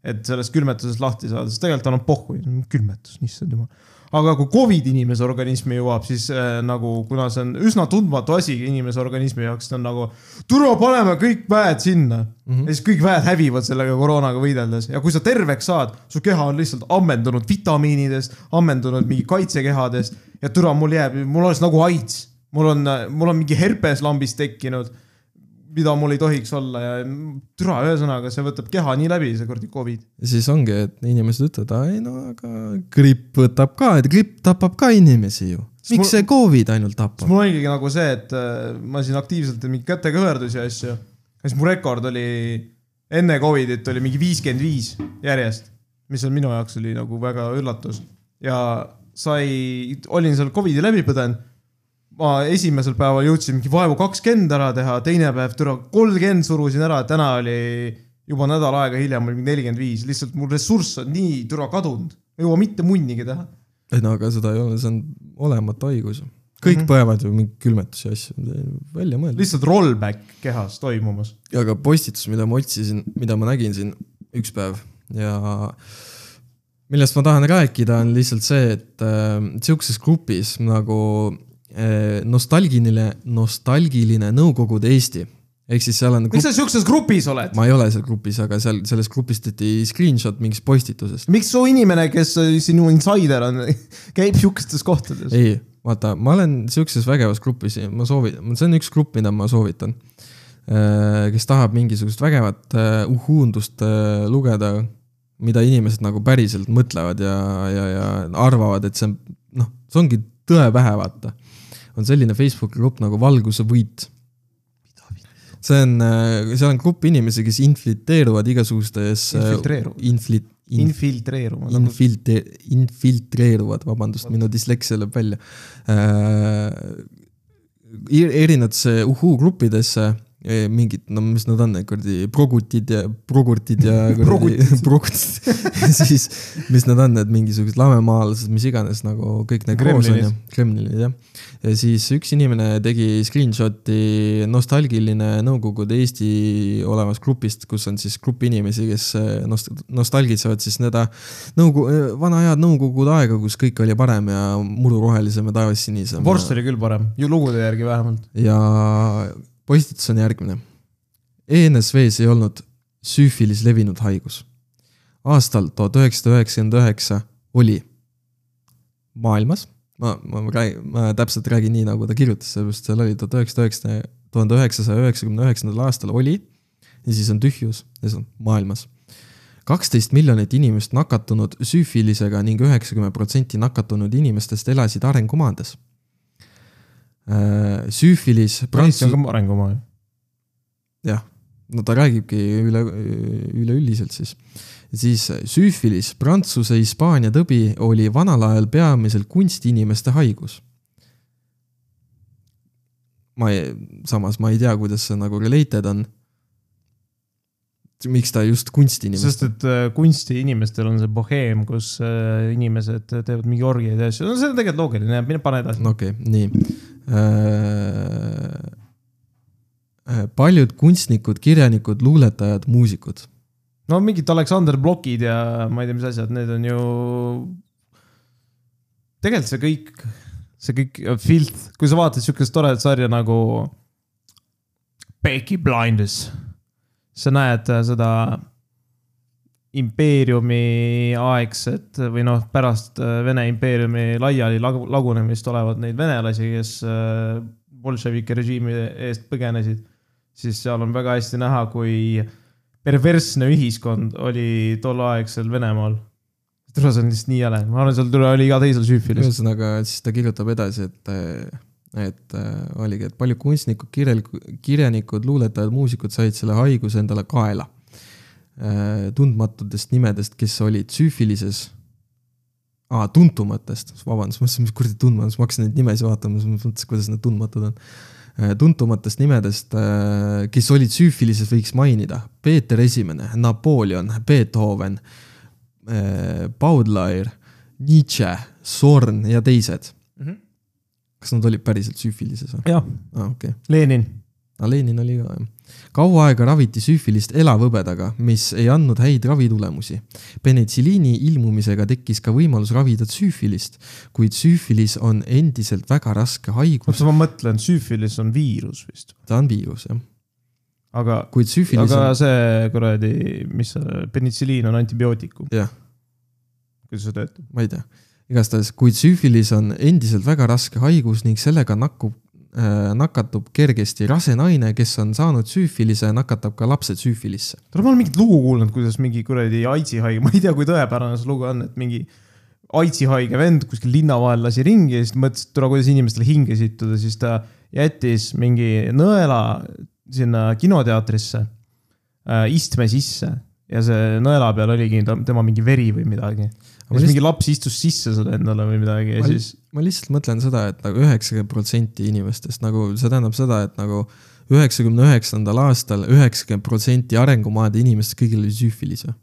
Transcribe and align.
et 0.06 0.22
sellest 0.24 0.54
külmetusest 0.54 1.02
lahti 1.02 1.28
saada, 1.28 1.50
sest 1.50 1.60
tegelikult 1.64 1.84
tal 1.88 1.98
on 1.98 2.06
pohhu, 2.06 2.38
külmetus, 2.72 3.18
issand 3.26 3.52
jumal. 3.52 3.68
Aga 4.14 4.34
kui 4.38 4.46
Covid 4.52 4.86
inimese 4.90 5.24
organismi 5.26 5.78
jõuab, 5.78 6.04
siis 6.06 6.28
äh, 6.30 6.60
nagu, 6.66 6.92
kuna 7.08 7.26
see 7.32 7.42
on 7.42 7.54
üsna 7.68 7.86
tundmatu 7.90 8.36
asi 8.36 8.54
inimese 8.68 9.00
organismi 9.02 9.46
jaoks, 9.46 9.70
see 9.70 9.78
on 9.78 9.86
nagu, 9.86 10.06
tule 10.50 10.70
paneme 10.80 11.16
kõik 11.20 11.46
väed 11.50 11.82
sinna 11.82 12.20
mm. 12.22 12.52
-hmm. 12.52 12.68
ja 12.68 12.76
siis 12.76 12.86
kõik 12.86 13.02
väed 13.06 13.26
hävivad 13.26 13.66
sellega 13.66 13.96
koroonaga 13.98 14.42
võideldes 14.42 14.90
ja 14.92 15.00
kui 15.00 15.14
sa 15.14 15.20
terveks 15.20 15.66
saad, 15.72 15.96
su 16.08 16.20
keha 16.20 16.50
on 16.52 16.56
lihtsalt 16.60 16.86
ammendunud 16.88 17.48
vitamiinidest, 17.48 18.36
ammendunud 18.52 19.06
mingi 19.06 19.26
kaitsekehadest 19.26 20.14
ja 20.42 20.48
türa, 20.50 20.74
mul 20.74 20.92
jääb, 20.92 21.18
mul 21.24 21.48
oleks 21.48 21.64
nagu 21.64 21.82
AIDS, 21.82 22.28
mul 22.54 22.74
on, 22.74 22.86
mul 23.10 23.32
on 23.32 23.42
mingi 23.42 23.58
herpes 23.58 24.02
lambis 24.02 24.34
tekkinud, 24.38 24.92
mida 25.76 25.92
mul 25.98 26.14
ei 26.14 26.20
tohiks 26.20 26.52
olla 26.56 26.80
ja 26.82 26.92
türa, 27.58 27.78
ühesõnaga 27.86 28.30
see 28.32 28.44
võtab 28.46 28.70
keha 28.72 28.94
nii 29.00 29.10
läbi, 29.12 29.32
see 29.36 29.48
kuradi 29.48 29.70
Covid. 29.72 30.04
ja 30.22 30.30
siis 30.32 30.48
ongi, 30.52 30.76
et 30.86 30.96
inimesed 31.04 31.50
ütlevad, 31.50 31.74
ei 31.92 32.00
no 32.04 32.14
aga 32.32 32.52
gripp 32.96 33.40
võtab 33.42 33.76
ka, 33.78 33.96
et 34.00 34.08
gripp 34.12 34.40
tapab 34.46 34.78
ka 34.80 34.90
inimesi 34.96 35.52
ju. 35.52 35.64
Miks 35.86 36.02
mul- 36.02 36.10
see 36.10 36.26
Covid 36.26 36.72
ainult 36.74 36.96
tapab? 36.98 37.28
mul 37.30 37.44
oligi 37.44 37.68
nagu 37.68 37.92
see, 37.92 38.08
et 38.16 38.32
äh, 38.34 38.72
ma 38.80 39.04
siin 39.06 39.20
aktiivselt 39.20 39.62
mingi 39.70 39.86
kätekõverdusi 39.88 40.58
ja 40.58 40.66
asju. 40.66 40.96
ja 40.96 41.46
siis 41.46 41.58
mu 41.58 41.68
rekord 41.68 42.08
oli 42.10 42.26
enne 43.06 43.38
Covidit 43.42 43.86
oli 43.92 44.02
mingi 44.02 44.18
viiskümmend 44.18 44.64
viis 44.64 44.94
järjest, 45.22 45.70
mis 46.10 46.24
on 46.26 46.34
minu 46.34 46.50
jaoks 46.50 46.80
oli 46.80 46.96
nagu 46.96 47.20
väga 47.22 47.52
üllatus 47.58 48.02
ja 48.42 48.56
sai, 49.16 49.96
olin 50.08 50.36
seal 50.36 50.52
Covidi 50.54 50.82
läbi 50.84 51.04
põdenud. 51.06 51.38
Ma 52.20 52.32
esimesel 52.48 52.96
päeval 52.96 53.26
jõudsin 53.26 53.58
mingi 53.58 53.72
vaevu 53.72 53.96
kakskümmend 53.98 54.52
ära 54.56 54.70
teha, 54.76 55.00
teine 55.04 55.32
päev 55.36 55.56
türa 55.58 55.76
kolmkümmend 55.92 56.46
surusin 56.48 56.84
ära, 56.86 57.02
täna 57.08 57.34
oli 57.40 57.58
juba 58.26 58.48
nädal 58.50 58.74
aega 58.80 59.00
hiljem 59.00 59.28
oli 59.30 59.44
nelikümmend 59.44 59.80
viis, 59.80 60.06
lihtsalt 60.08 60.34
mul 60.38 60.50
ressurss 60.50 61.02
on 61.02 61.12
nii 61.12 61.44
türa 61.50 61.68
kadunud, 61.72 62.16
ei 62.38 62.46
jõua 62.46 62.58
mitte 62.60 62.86
munnigi 62.86 63.26
teha. 63.28 63.46
ei 63.92 64.02
no 64.02 64.16
aga 64.16 64.32
seda 64.34 64.54
ei 64.54 64.62
ole, 64.62 64.80
see 64.80 64.90
on 64.90 65.02
olematu 65.48 65.92
haigus 65.92 66.24
kõik 66.64 66.80
mm 66.80 66.82
-hmm. 66.82 66.88
põevad 66.88 67.22
ju 67.22 67.30
mingi 67.32 67.52
külmetusi 67.60 68.08
ja 68.08 68.12
asju, 68.16 68.34
välja 68.94 69.18
mõelda. 69.20 69.38
lihtsalt 69.38 69.64
rollback 69.68 70.36
kehas 70.42 70.80
toimumas. 70.80 71.34
aga 71.54 71.76
postitus, 71.76 72.28
mida 72.32 72.46
ma 72.46 72.56
otsisin, 72.56 73.04
mida 73.14 73.36
ma 73.36 73.52
nägin 73.52 73.74
siin 73.74 73.94
üks 74.34 74.52
päev 74.56 74.80
ja 75.14 75.72
millest 76.88 77.16
ma 77.16 77.22
tahan 77.22 77.44
rääkida, 77.50 78.00
on 78.00 78.14
lihtsalt 78.14 78.42
see, 78.42 78.72
et 78.72 79.02
äh, 79.02 79.42
sihukeses 79.60 79.98
grupis 79.98 80.56
nagu 80.60 81.36
nostalgiline, 82.24 83.10
nostalgiline 83.28 84.30
Nõukogude 84.32 84.88
Eesti. 84.94 85.26
ehk 85.66 85.82
siis 85.82 85.98
seal 85.98 86.14
on 86.14 86.28
miks, 86.30 86.44
sa 86.46 86.52
siukses 86.54 86.84
grupis 86.86 87.26
oled? 87.28 87.52
ma 87.58 87.66
ei 87.66 87.74
ole 87.74 87.88
seal 87.92 88.04
grupis, 88.06 88.38
aga 88.40 88.58
seal 88.62 88.78
selles 88.88 89.10
grupis 89.12 89.42
tehti 89.44 89.70
screenshot 89.88 90.38
mingist 90.40 90.64
postitusest. 90.64 91.28
miks 91.32 91.50
su 91.52 91.64
inimene, 91.68 92.08
kes 92.12 92.36
äh, 92.40 92.52
sinu 92.64 92.88
insider 92.92 93.48
on, 93.48 93.64
käib 94.18 94.38
siukestes 94.40 94.86
kohtades? 94.86 95.34
ei, 95.36 95.56
vaata, 95.86 96.14
ma 96.16 96.36
olen 96.36 96.58
sihukeses 96.72 97.06
vägevas 97.08 97.42
grupis 97.44 97.80
ja 97.80 97.90
ma 97.90 98.06
soovitan, 98.08 98.56
see 98.56 98.68
on 98.68 98.78
üks 98.78 98.90
grupp, 98.94 99.14
mida 99.18 99.32
ma 99.34 99.48
soovitan. 99.50 99.94
kes 101.30 101.44
tahab 101.46 101.76
mingisugust 101.76 102.18
vägevat 102.18 102.74
äh, 102.74 103.04
uhuundust 103.06 103.82
äh, 103.86 104.24
lugeda, 104.26 104.72
mida 105.38 105.62
inimesed 105.62 106.02
nagu 106.02 106.22
päriselt 106.26 106.70
mõtlevad 106.72 107.20
ja, 107.22 107.36
ja, 107.70 107.84
ja 107.92 108.06
arvavad, 108.46 108.86
et 108.88 108.98
see 108.98 109.06
on, 109.10 109.14
noh, 109.60 109.68
see 109.92 110.00
ongi 110.02 110.18
tõe 110.48 110.66
pähe, 110.74 110.94
vaata. 110.98 111.32
On 111.96 112.06
selline 112.08 112.36
Facebooki 112.36 112.80
grupp 112.80 113.00
nagu 113.04 113.18
Valguse 113.20 113.64
võit. 113.68 114.08
see 115.66 115.80
on, 115.82 115.96
seal 116.52 116.70
on 116.70 116.78
grupp 116.78 117.04
inimesi, 117.08 117.42
kes 117.46 117.58
infiltreeruvad 117.64 118.46
igasugustes. 118.52 119.32
Infiltreeruvad. 119.34 120.04
Infli-, 120.06 120.42
inf-, 120.70 120.84
infiltreeruma. 120.84 121.70
Infilte-, 121.80 122.42
infiltreeruvad, 122.76 123.86
vabandust, 123.88 124.30
minu 124.30 124.50
disleksia 124.52 125.00
lööb 125.00 125.16
välja 125.16 125.40
äh,. 125.90 126.70
erinevatesse 128.06 129.00
uhuu-gruppidesse 129.08 130.06
eh, 130.10 130.22
mingid, 130.44 131.00
no 131.10 131.22
mis 131.24 131.46
nad 131.48 131.60
on, 131.64 131.72
kuradi 131.88 132.26
progutid 132.30 132.90
ja 132.92 133.00
progurtid 133.26 133.82
ja 133.82 133.94
progutid 134.28 135.16
siis 136.06 136.26
mis 136.70 136.84
nad 136.86 137.00
on, 137.02 137.16
need 137.16 137.32
mingisugused 137.32 137.78
lamemaalased, 137.80 138.50
mis 138.52 138.66
iganes 138.68 139.02
nagu 139.06 139.40
kõik 139.48 139.64
need 139.66 139.80
koos 139.80 140.10
on 140.12 140.20
ju, 140.20 140.28
Kremlinid 140.52 141.00
jah. 141.06 141.14
ja 141.64 141.72
siis 141.80 142.06
üks 142.14 142.34
inimene 142.36 142.76
tegi 142.84 143.24
screenshot'i 143.26 144.44
nostalgiline 144.52 145.40
Nõukogude 145.46 145.96
Eesti 145.96 146.28
olevast 146.86 147.24
grupist, 147.24 147.66
kus 147.70 147.88
on 147.90 147.98
siis 148.00 148.18
grupp 148.22 148.44
inimesi, 148.46 148.86
kes 148.92 149.08
eh, 149.18 149.32
nost-, 149.48 149.72
nostalgitsevad 149.88 150.62
siis 150.62 150.78
seda 150.78 151.06
nõukogu, 151.58 152.14
vana 152.20 152.44
head 152.44 152.62
nõukogude 152.62 153.16
aega, 153.16 153.40
kus 153.42 153.58
kõik 153.60 153.82
oli 153.82 153.96
parem 153.98 154.30
ja 154.30 154.46
muru 154.60 155.00
rohelisem 155.02 155.48
ja 155.50 155.58
taevas 155.62 155.88
sinisem. 155.88 156.24
vorst 156.26 156.52
oli 156.54 156.64
küll 156.66 156.80
parem, 156.80 157.10
ju 157.18 157.30
lugude 157.32 157.64
järgi 157.64 157.88
vähemalt. 157.88 158.30
ja 158.36 158.60
postitus 159.66 160.10
on 160.10 160.22
järgmine. 160.22 160.58
ENSV-s 161.48 162.20
ei 162.20 162.30
olnud 162.30 162.62
süüfilis 163.06 163.64
levinud 163.66 163.98
haigus. 164.02 164.44
aastal 165.24 165.68
tuhat 165.74 165.96
üheksasada 165.96 166.36
üheksakümmend 166.36 166.74
üheksa 166.78 167.20
oli 167.54 167.80
maailmas, 169.14 169.66
ma, 169.98 170.14
ma 170.22 170.42
räägin, 170.54 170.84
ma 170.90 171.14
täpselt 171.18 171.48
räägin 171.50 171.72
nii, 171.74 171.86
nagu 171.88 172.06
ta 172.06 172.14
kirjutas, 172.14 172.52
sellepärast 172.54 172.86
seal 172.86 173.02
oli 173.02 173.16
tuhat 173.18 173.34
üheksasada 173.34 173.66
üheksakümmend, 173.66 174.12
tuhande 174.30 174.58
üheksasaja 174.58 175.02
üheksakümne 175.02 175.46
üheksandal 175.46 175.86
aastal 175.86 176.12
oli 176.14 176.36
ja 177.06 177.12
siis 177.14 177.30
on 177.32 177.40
tühjus 177.40 177.84
ja 178.02 178.10
see 178.10 178.20
on 178.20 178.26
maailmas. 178.38 178.86
kaksteist 179.66 180.12
miljonit 180.12 180.54
inimest 180.54 180.92
nakatunud 180.94 181.56
süüfilisega 181.62 182.42
ning 182.46 182.60
üheksakümmend 182.62 183.14
protsenti 183.14 183.58
nakatunud 183.58 184.14
inimestest 184.14 184.68
elasid 184.68 185.04
arengumaades 185.04 185.74
süüfilis, 187.90 188.60
Eesti 188.70 189.08
on, 189.08 189.24
ka 189.24 189.30
arengumaa 189.32 189.70
ju. 189.72 189.78
jah, 191.10 191.24
no 191.74 191.82
ta 191.82 191.96
räägibki 191.98 192.38
üle, 192.62 192.84
üleüldiselt 193.54 194.14
siis. 194.14 194.36
siis 194.92 195.26
süüfilis, 195.50 196.12
prantsuse, 196.14 196.78
Hispaania 196.78 197.32
tõbi 197.34 197.74
oli 197.82 198.06
vanal 198.14 198.46
ajal 198.46 198.68
peamiselt 198.70 199.26
kunstiinimeste 199.28 200.14
haigus. 200.14 200.60
ma 203.36 203.50
ei, 203.50 203.74
samas 204.06 204.38
ma 204.40 204.50
ei 204.50 204.58
tea, 204.62 204.76
kuidas 204.78 205.02
see 205.08 205.18
nagu 205.18 205.42
related 205.42 205.84
on. 205.84 206.06
Miks 208.10 208.32
ta 208.34 208.42
just 208.46 208.70
kunstiinimeste 208.74 209.28
sest 209.30 209.44
et 209.46 209.66
äh, 209.68 209.86
kunstiinimestel 209.96 210.88
on 210.90 210.98
see 211.02 211.10
boheem, 211.12 211.64
kus 211.68 211.96
äh, 212.04 212.52
inimesed 212.54 213.06
teevad 213.12 213.46
mingi 213.48 213.64
orgiaid 213.66 214.00
ja 214.02 214.10
asju, 214.12 214.26
no 214.28 214.34
see 214.38 214.50
on 214.50 214.58
tegelikult 214.58 214.82
loogiline, 214.82 215.22
mine 215.28 215.40
pane 215.44 215.62
edasi. 215.64 215.84
okei 215.86 216.10
okay,, 216.14 216.26
nii. 216.34 216.46
paljud 220.38 220.70
kunstnikud, 220.78 221.38
kirjanikud, 221.42 222.02
luuletajad, 222.02 222.66
muusikud 222.70 223.26
no 223.90 224.00
mingid 224.02 224.30
Aleksander 224.30 224.78
Blokid 224.80 225.24
ja 225.26 225.38
ma 225.70 225.82
ei 225.82 225.90
tea, 225.90 225.98
mis 225.98 226.08
asjad, 226.10 226.32
need 226.34 226.50
on 226.52 226.66
ju. 226.66 226.78
tegelikult 229.24 229.52
see 229.52 229.62
kõik, 229.62 229.92
see 230.62 230.78
kõik, 230.80 231.02
Filth, 231.22 231.68
kui 231.78 231.90
sa 231.90 231.98
vaatad 231.98 232.24
siukest 232.24 232.54
toredat 232.54 232.82
sarja 232.82 233.08
nagu 233.10 233.38
Peaky 235.24 235.58
Blinders, 235.58 236.26
sa 237.16 237.32
näed 237.32 237.70
äh, 237.72 237.82
seda 237.86 238.10
impeeriumi 239.76 241.12
aegset 241.20 242.00
või 242.12 242.24
noh, 242.26 242.46
pärast 242.52 243.00
äh, 243.02 243.20
Vene 243.26 243.46
impeeriumi 243.50 244.16
laiali 244.22 244.60
lagu- 244.62 244.86
lagunemist 244.92 245.48
olevat 245.52 245.80
neid 245.82 245.98
venelasi, 245.98 246.50
kes 246.56 246.72
äh, 246.86 247.38
bolševike 247.86 248.36
režiimi 248.36 248.74
eest 249.08 249.28
põgenesid, 249.30 249.82
siis 250.36 250.58
seal 250.64 250.82
on 250.82 250.94
väga 250.96 251.16
hästi 251.18 251.40
näha, 251.40 251.66
kui 251.72 252.24
perversne 252.86 253.50
ühiskond 253.52 254.16
oli 254.22 254.76
tolleaegsel 254.82 255.48
Venemaal. 255.52 255.96
see 256.76 256.84
on 256.84 257.08
lihtsalt 257.08 257.30
nii 257.32 257.40
jäle, 257.40 257.62
ma 257.70 257.82
arvan, 257.82 257.94
seal 257.96 258.10
tule 258.12 258.28
oli 258.28 258.48
iga 258.48 258.60
teisel 258.60 258.84
süüfilis. 258.84 259.24
ühesõnaga, 259.24 259.78
siis 259.88 260.04
ta 260.04 260.12
kirjutab 260.12 260.50
edasi, 260.52 260.90
et, 260.90 261.14
et 261.96 262.34
äh, 262.36 262.50
oligi, 262.82 263.08
et 263.08 263.16
paljud 263.16 263.38
kunstnikud, 263.40 263.88
kirjal-, 263.94 264.24
kirjanikud, 264.62 265.24
luuletajad, 265.24 265.72
muusikud 265.72 266.12
said 266.12 266.36
selle 266.36 266.58
haiguse 266.58 267.02
endale 267.02 267.24
kaela. 267.28 267.70
tundmatutest 269.14 269.90
nimedest, 269.92 270.32
kes 270.40 270.54
olid 270.64 270.88
süüfilises 270.88 271.58
aa, 272.88 273.08
tuntumatest, 273.12 273.92
vabandust, 274.06 274.40
ma 274.40 274.46
mõtlesin, 274.46 274.64
mis 274.64 274.74
kuradi 274.76 274.96
tundmatus, 275.02 275.38
ma 275.38 275.44
hakkasin 275.46 275.66
neid 275.66 275.80
nimesid 275.80 276.06
vaatama, 276.06 276.40
siis 276.40 276.62
mõtlesin, 276.62 276.88
kuidas 276.90 277.10
need 277.10 277.22
tundmatud 277.24 277.66
on. 277.70 277.74
tuntumatest 278.60 279.20
nimedest, 279.20 279.76
kes 280.52 280.70
olid 280.74 280.92
süüfilises, 280.92 281.50
võiks 281.52 281.72
mainida 281.76 282.20
Peeter 282.44 282.80
Esimene, 282.84 283.30
Napoleon, 283.40 284.10
Beethoven, 284.26 284.98
Baudelaire, 286.60 287.32
Nietzsche, 287.78 288.36
Sorn 288.62 289.24
ja 289.28 289.42
teised. 289.44 289.95
Kas 291.26 291.34
nad 291.34 291.50
olid 291.50 291.64
päriselt 291.66 291.98
süüfilises 291.98 292.54
või? 292.54 292.70
jah, 292.70 292.86
aa, 293.16 293.32
okei 293.32 293.50
okay.. 293.50 293.58
Lenin. 293.72 294.06
aga 294.60 294.70
Lenin 294.70 295.02
oli 295.02 295.18
ka 295.18 295.34
jah. 295.34 295.46
kaua 295.96 296.28
aega 296.30 296.46
raviti 296.52 296.80
süüfilist 296.82 297.34
elavhõbedaga, 297.36 298.12
mis 298.22 298.48
ei 298.54 298.68
andnud 298.72 299.00
häid 299.02 299.26
ravitulemusi. 299.26 299.98
penitsilliini 300.46 301.16
ilmumisega 301.30 301.88
tekkis 301.90 302.22
ka 302.22 302.34
võimalus 302.36 302.72
ravida 302.76 303.08
süüfilist, 303.10 303.80
kuid 304.16 304.36
süüfilis 304.36 304.96
on 305.02 305.24
endiselt 305.26 305.90
väga 305.90 306.14
raske 306.16 306.54
haigus, 306.54 306.92
oota, 306.94 307.08
ma 307.10 307.16
mõtlen, 307.24 307.58
süüfilis 307.62 308.20
on 308.22 308.32
viirus 308.34 308.86
vist, 308.90 309.16
ta 309.26 309.40
on 309.42 309.50
viirus 309.50 309.88
jah, 309.90 309.98
aga, 311.02 311.24
kuid 311.34 311.50
süüfilis 311.50 311.90
aga 311.90 312.12
on, 312.12 312.20
see 312.22 312.70
kuradi, 312.74 313.12
mis 313.52 313.74
see, 313.74 314.06
penitsilliin 314.14 314.70
on 314.70 314.78
antibiootikum, 314.78 315.50
jah, 315.54 315.72
kuidas 316.86 317.08
see 317.08 317.16
töötab? 317.16 317.46
ma 317.52 317.66
ei 317.66 317.72
tea. 317.74 317.82
igastahes, 318.32 318.72
kuid 318.74 318.96
süüfilis 318.98 319.52
on 319.54 319.72
endiselt 319.76 320.24
väga 320.26 320.48
raske 320.50 320.80
haigus 320.82 321.22
ning 321.26 321.38
sellega 321.38 321.76
nakub 321.78 322.14
äh,, 322.56 322.92
nakatub 322.98 323.48
kergesti 323.54 324.08
rase 324.10 324.34
naine, 324.38 324.72
kes 324.76 324.96
on 325.02 325.12
saanud 325.16 325.48
süüfilise, 325.50 326.10
nakatab 326.16 326.56
ka 326.58 326.68
lapsed 326.68 326.98
süüfilisse. 327.00 327.60
tule, 327.70 327.84
ma 327.84 327.92
olen 327.92 328.00
mingit 328.02 328.18
lugu 328.18 328.40
kuulnud, 328.42 328.72
kuidas 328.74 328.98
mingi 329.02 329.22
kuradi 329.26 329.64
aidsi 329.70 330.02
haige, 330.02 330.22
ma 330.26 330.34
ei 330.34 330.42
tea, 330.42 330.54
kui 330.56 330.68
tõepärane 330.68 331.18
see 331.20 331.30
lugu 331.30 331.46
on, 331.50 331.66
et 331.68 331.76
mingi 331.78 332.04
aidsi 332.76 333.06
haige 333.06 333.38
vend 333.38 333.66
kuskil 333.70 333.92
linna 333.94 334.16
vahel 334.18 334.42
lasi 334.48 334.64
ringi 334.66 334.98
ja 334.98 335.04
siis 335.04 335.14
mõtles, 335.14 335.46
et 335.46 335.54
tule, 335.54 335.70
kuidas 335.70 335.90
inimestele 335.92 336.26
hinge 336.26 336.56
sittuda, 336.58 336.98
siis 336.98 337.18
ta 337.20 337.38
jättis 337.76 338.32
mingi 338.38 338.88
nõela 338.94 339.40
sinna 340.12 340.48
kinoteatrisse 340.58 341.42
äh, 341.42 342.46
istme 342.54 342.86
sisse 342.90 343.30
ja 343.70 343.82
see 343.82 344.18
nõela 344.22 344.52
peal 344.56 344.72
oligi 344.74 345.02
tema 345.06 345.42
mingi 345.46 345.64
veri 345.66 345.88
või 345.94 346.06
midagi. 346.08 346.46
Ja 346.86 346.94
ma 346.94 347.02
siis 347.02 347.10
mingi 347.10 347.24
laps 347.24 347.48
istus 347.50 347.76
sisse 347.82 348.12
selle 348.14 348.36
endale 348.38 348.66
või 348.68 348.78
midagi 348.82 349.16
ja 349.16 349.24
Ma- 349.24 349.30
siis 349.30 349.50
ma 349.74 349.82
lihtsalt 349.84 350.12
mõtlen 350.14 350.42
seda, 350.42 350.68
et 350.70 350.82
nagu 350.86 351.02
üheksakümmend 351.02 351.50
protsenti 351.50 352.06
inimestest 352.12 352.62
nagu 352.64 352.88
see 352.94 353.10
tähendab 353.10 353.34
seda, 353.38 353.64
et 353.66 353.74
nagu 353.80 354.04
üheksakümne 354.52 355.08
üheksandal 355.08 355.58
aastal 355.64 356.06
üheksakümmend 356.06 356.64
protsenti 356.66 357.18
arengumaade 357.18 357.80
inimestest 357.82 358.20
kõigil 358.20 358.44
oli 358.44 358.54
süüfilis 358.54 359.06
ju. 359.08 359.16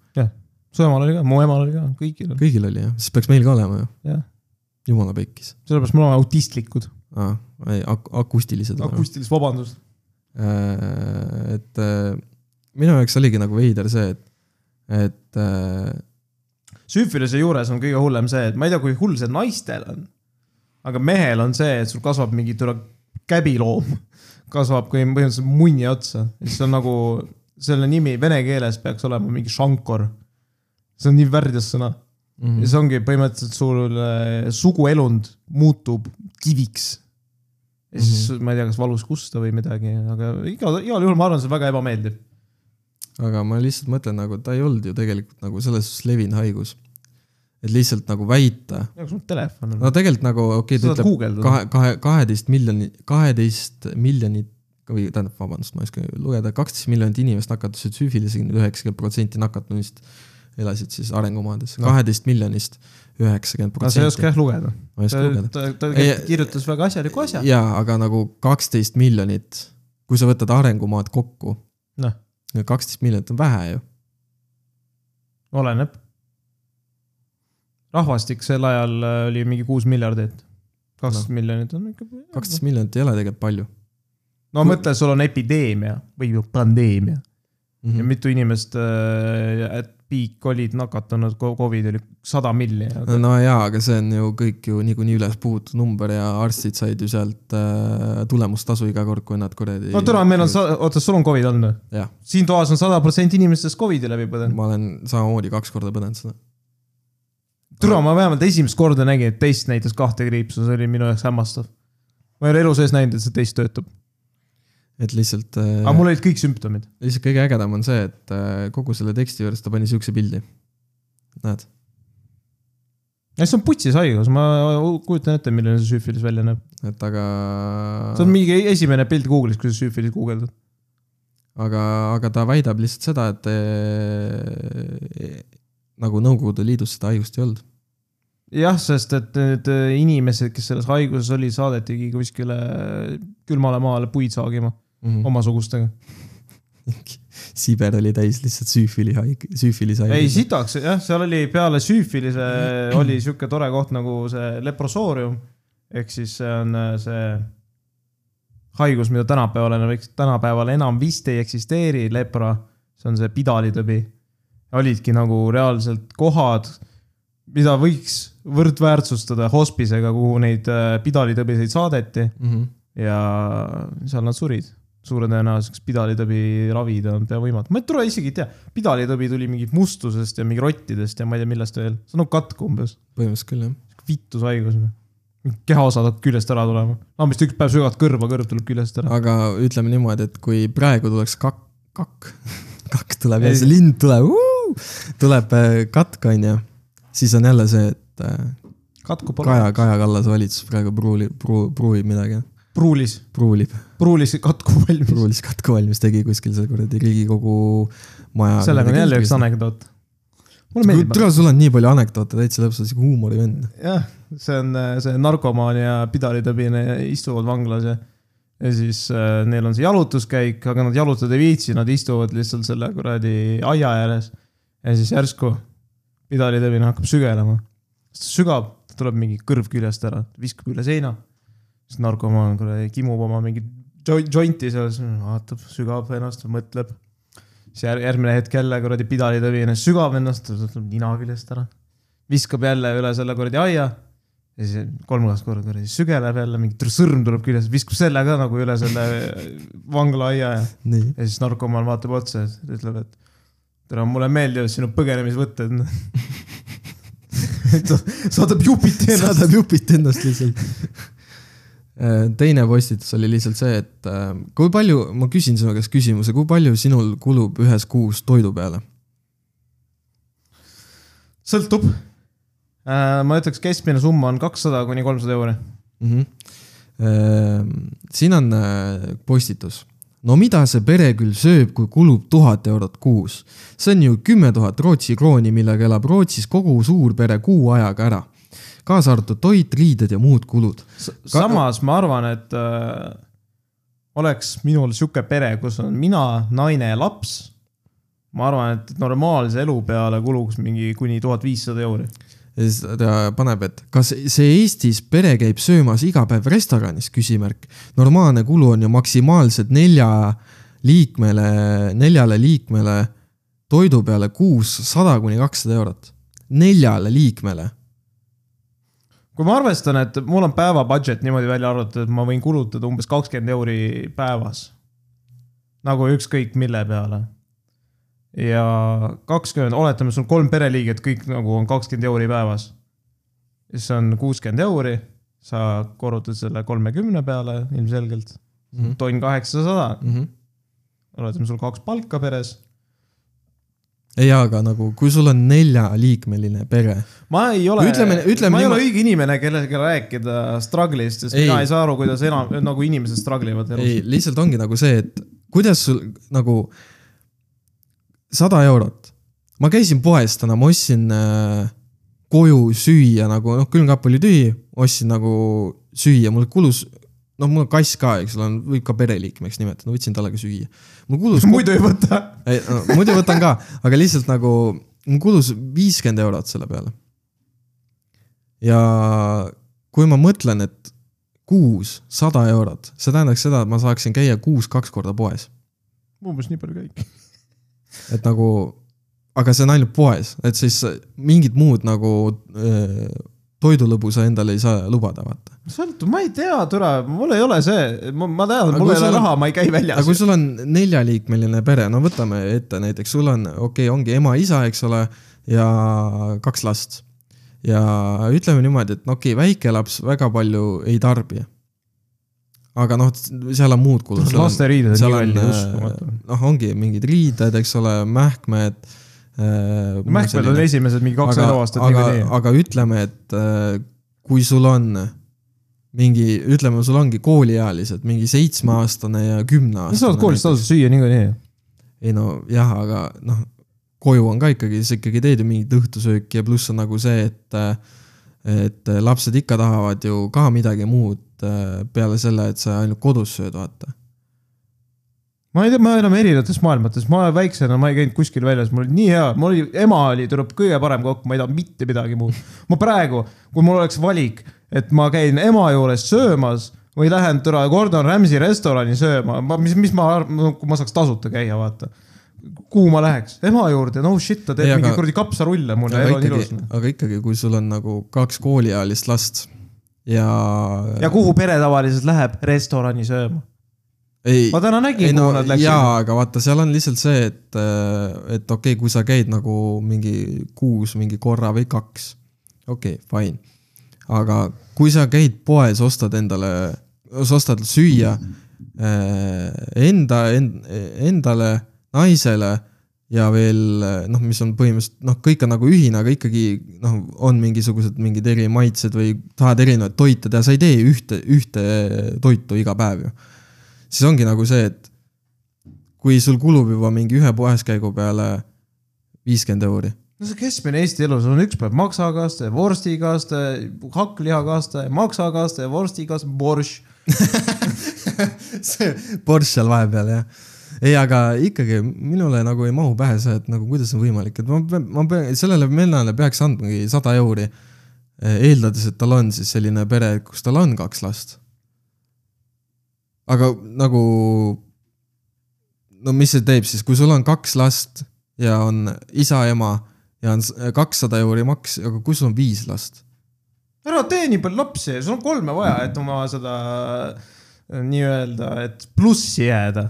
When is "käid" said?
479.07-479.31, 485.11-485.41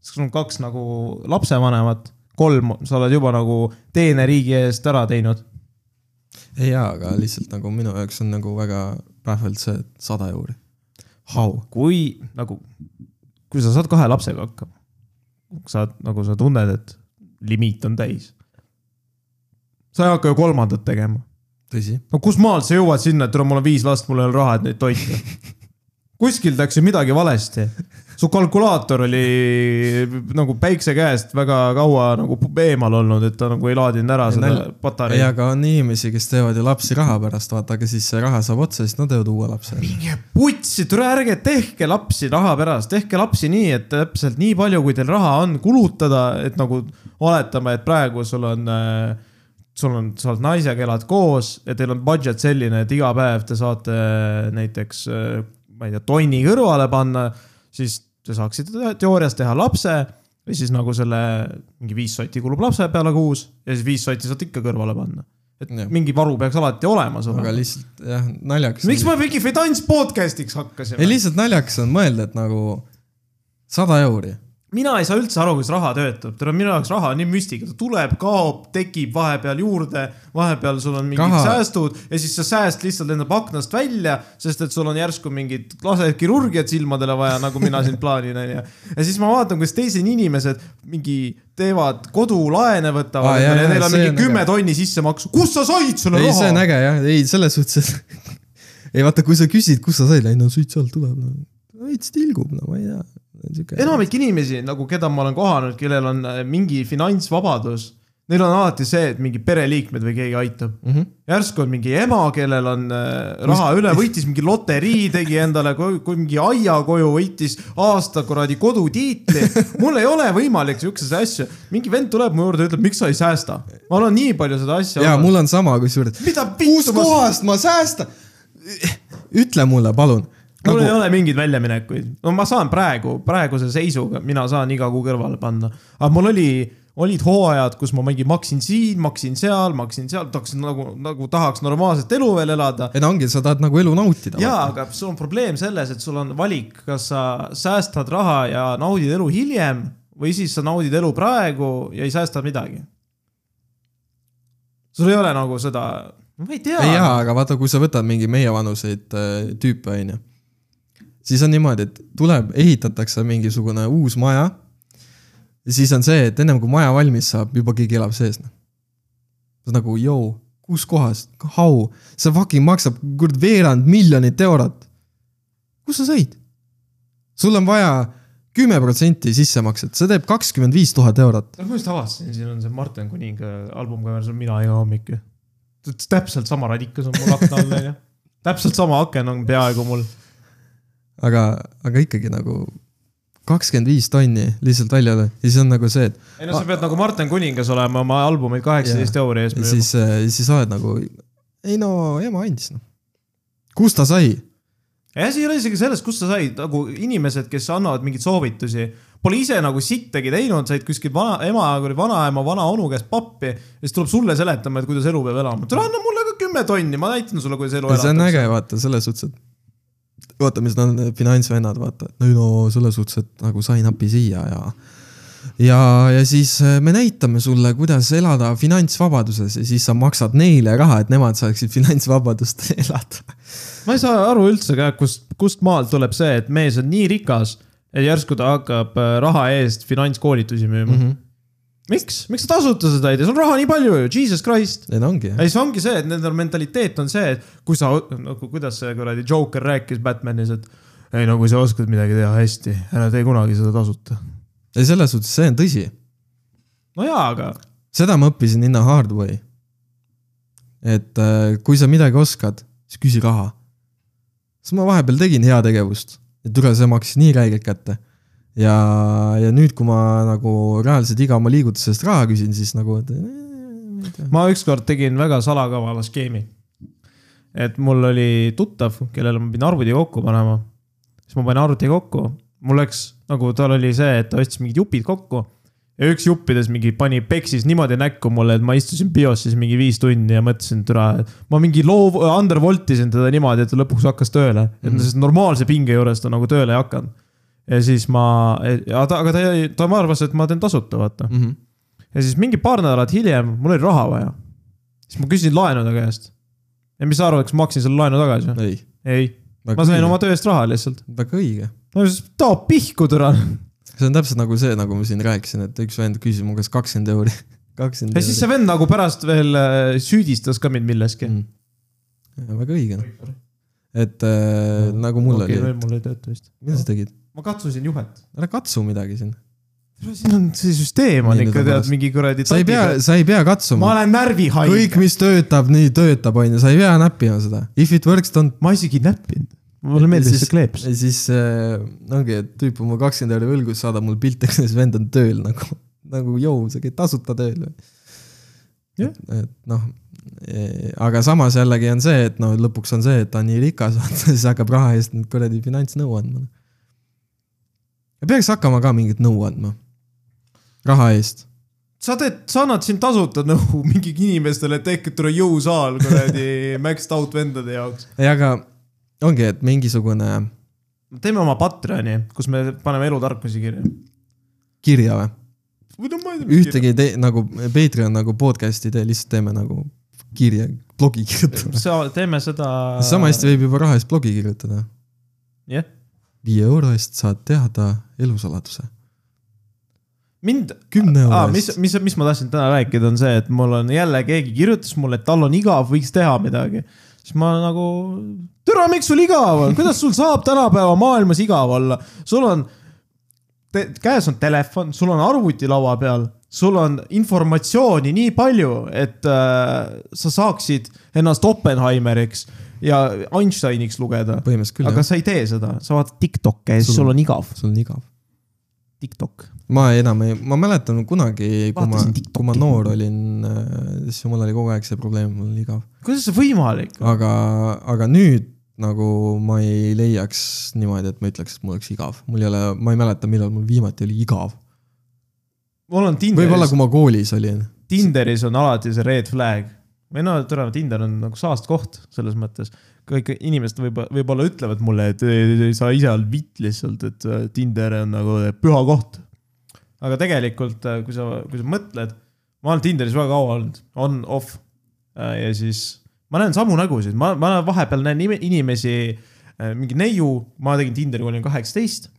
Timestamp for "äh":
48.66-49.14, 53.94-54.50, 106.26-106.42, 112.92-113.46, 159.14-159.54, 226.62-226.78, 238.98-239.16, 261.18-261.56, 319.58-319.98, 324.24-324.88, 341.30-341.78, 409.26-409.98, 447.28-447.46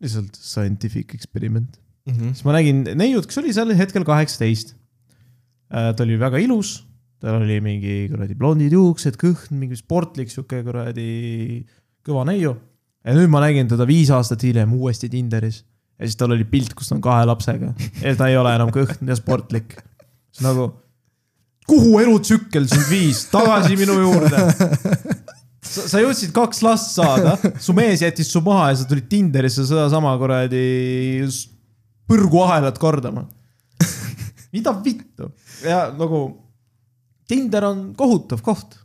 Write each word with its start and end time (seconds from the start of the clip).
lihtsalt 0.00 0.36
scientific 0.36 1.12
experiment 1.16 1.76
siis 2.06 2.44
ma 2.46 2.54
nägin 2.54 2.84
neiut, 2.98 3.26
kes 3.26 3.40
oli 3.42 3.54
sel 3.54 3.72
hetkel 3.76 4.06
kaheksateist. 4.06 4.74
ta 5.70 6.04
oli 6.04 6.18
väga 6.20 6.38
ilus, 6.44 6.84
tal 7.26 7.40
oli 7.42 7.58
mingi 7.64 8.06
kuradi 8.12 8.36
blondid 8.38 8.74
juuksed, 8.76 9.18
kõhn, 9.18 9.58
mingi 9.58 9.78
sportlik 9.78 10.30
sihuke 10.30 10.62
kuradi 10.66 11.64
kõva 12.06 12.22
neiu. 12.28 12.54
ja 13.02 13.14
nüüd 13.16 13.30
ma 13.32 13.42
nägin 13.42 13.70
teda 13.70 13.86
viis 13.88 14.12
aastat 14.14 14.44
hiljem 14.46 14.74
uuesti 14.76 15.10
Tinderis 15.10 15.64
ja 15.96 16.06
siis 16.06 16.18
tal 16.20 16.34
oli 16.36 16.46
pilt, 16.48 16.74
kus 16.76 16.90
ta 16.90 16.96
on 16.96 17.02
kahe 17.04 17.26
lapsega 17.26 17.72
ja 18.04 18.14
ta 18.18 18.30
ei 18.30 18.38
ole 18.38 18.54
enam 18.54 18.70
kõhn 18.74 19.10
ja 19.10 19.18
sportlik. 19.18 19.74
siis 20.30 20.44
nagu, 20.46 20.68
kuhu 21.66 21.98
elutsükkel 22.04 22.68
sind 22.70 22.86
viis, 22.90 23.24
tagasi 23.32 23.78
minu 23.80 23.98
juurde. 24.04 24.46
sa, 25.66 25.88
sa 25.88 26.02
jõudsid 26.04 26.34
kaks 26.36 26.62
last 26.62 26.94
saada, 26.94 27.34
su 27.58 27.74
mees 27.76 28.06
jättis 28.06 28.30
su 28.30 28.44
maha 28.44 28.70
ja 28.70 28.80
sa 28.80 28.88
tulid 28.88 29.10
Tinderisse 29.10 29.66
sedasama 29.66 30.14
kuradi 30.20 31.26
põrguahelat 32.06 32.78
kordama. 32.78 33.26
mida 34.54 34.72
vittu 34.84 35.32
ja 35.66 35.88
nagu 35.96 36.45
Tinder 37.28 37.64
on 37.64 37.92
kohutav 37.98 38.42
koht. 38.42 38.78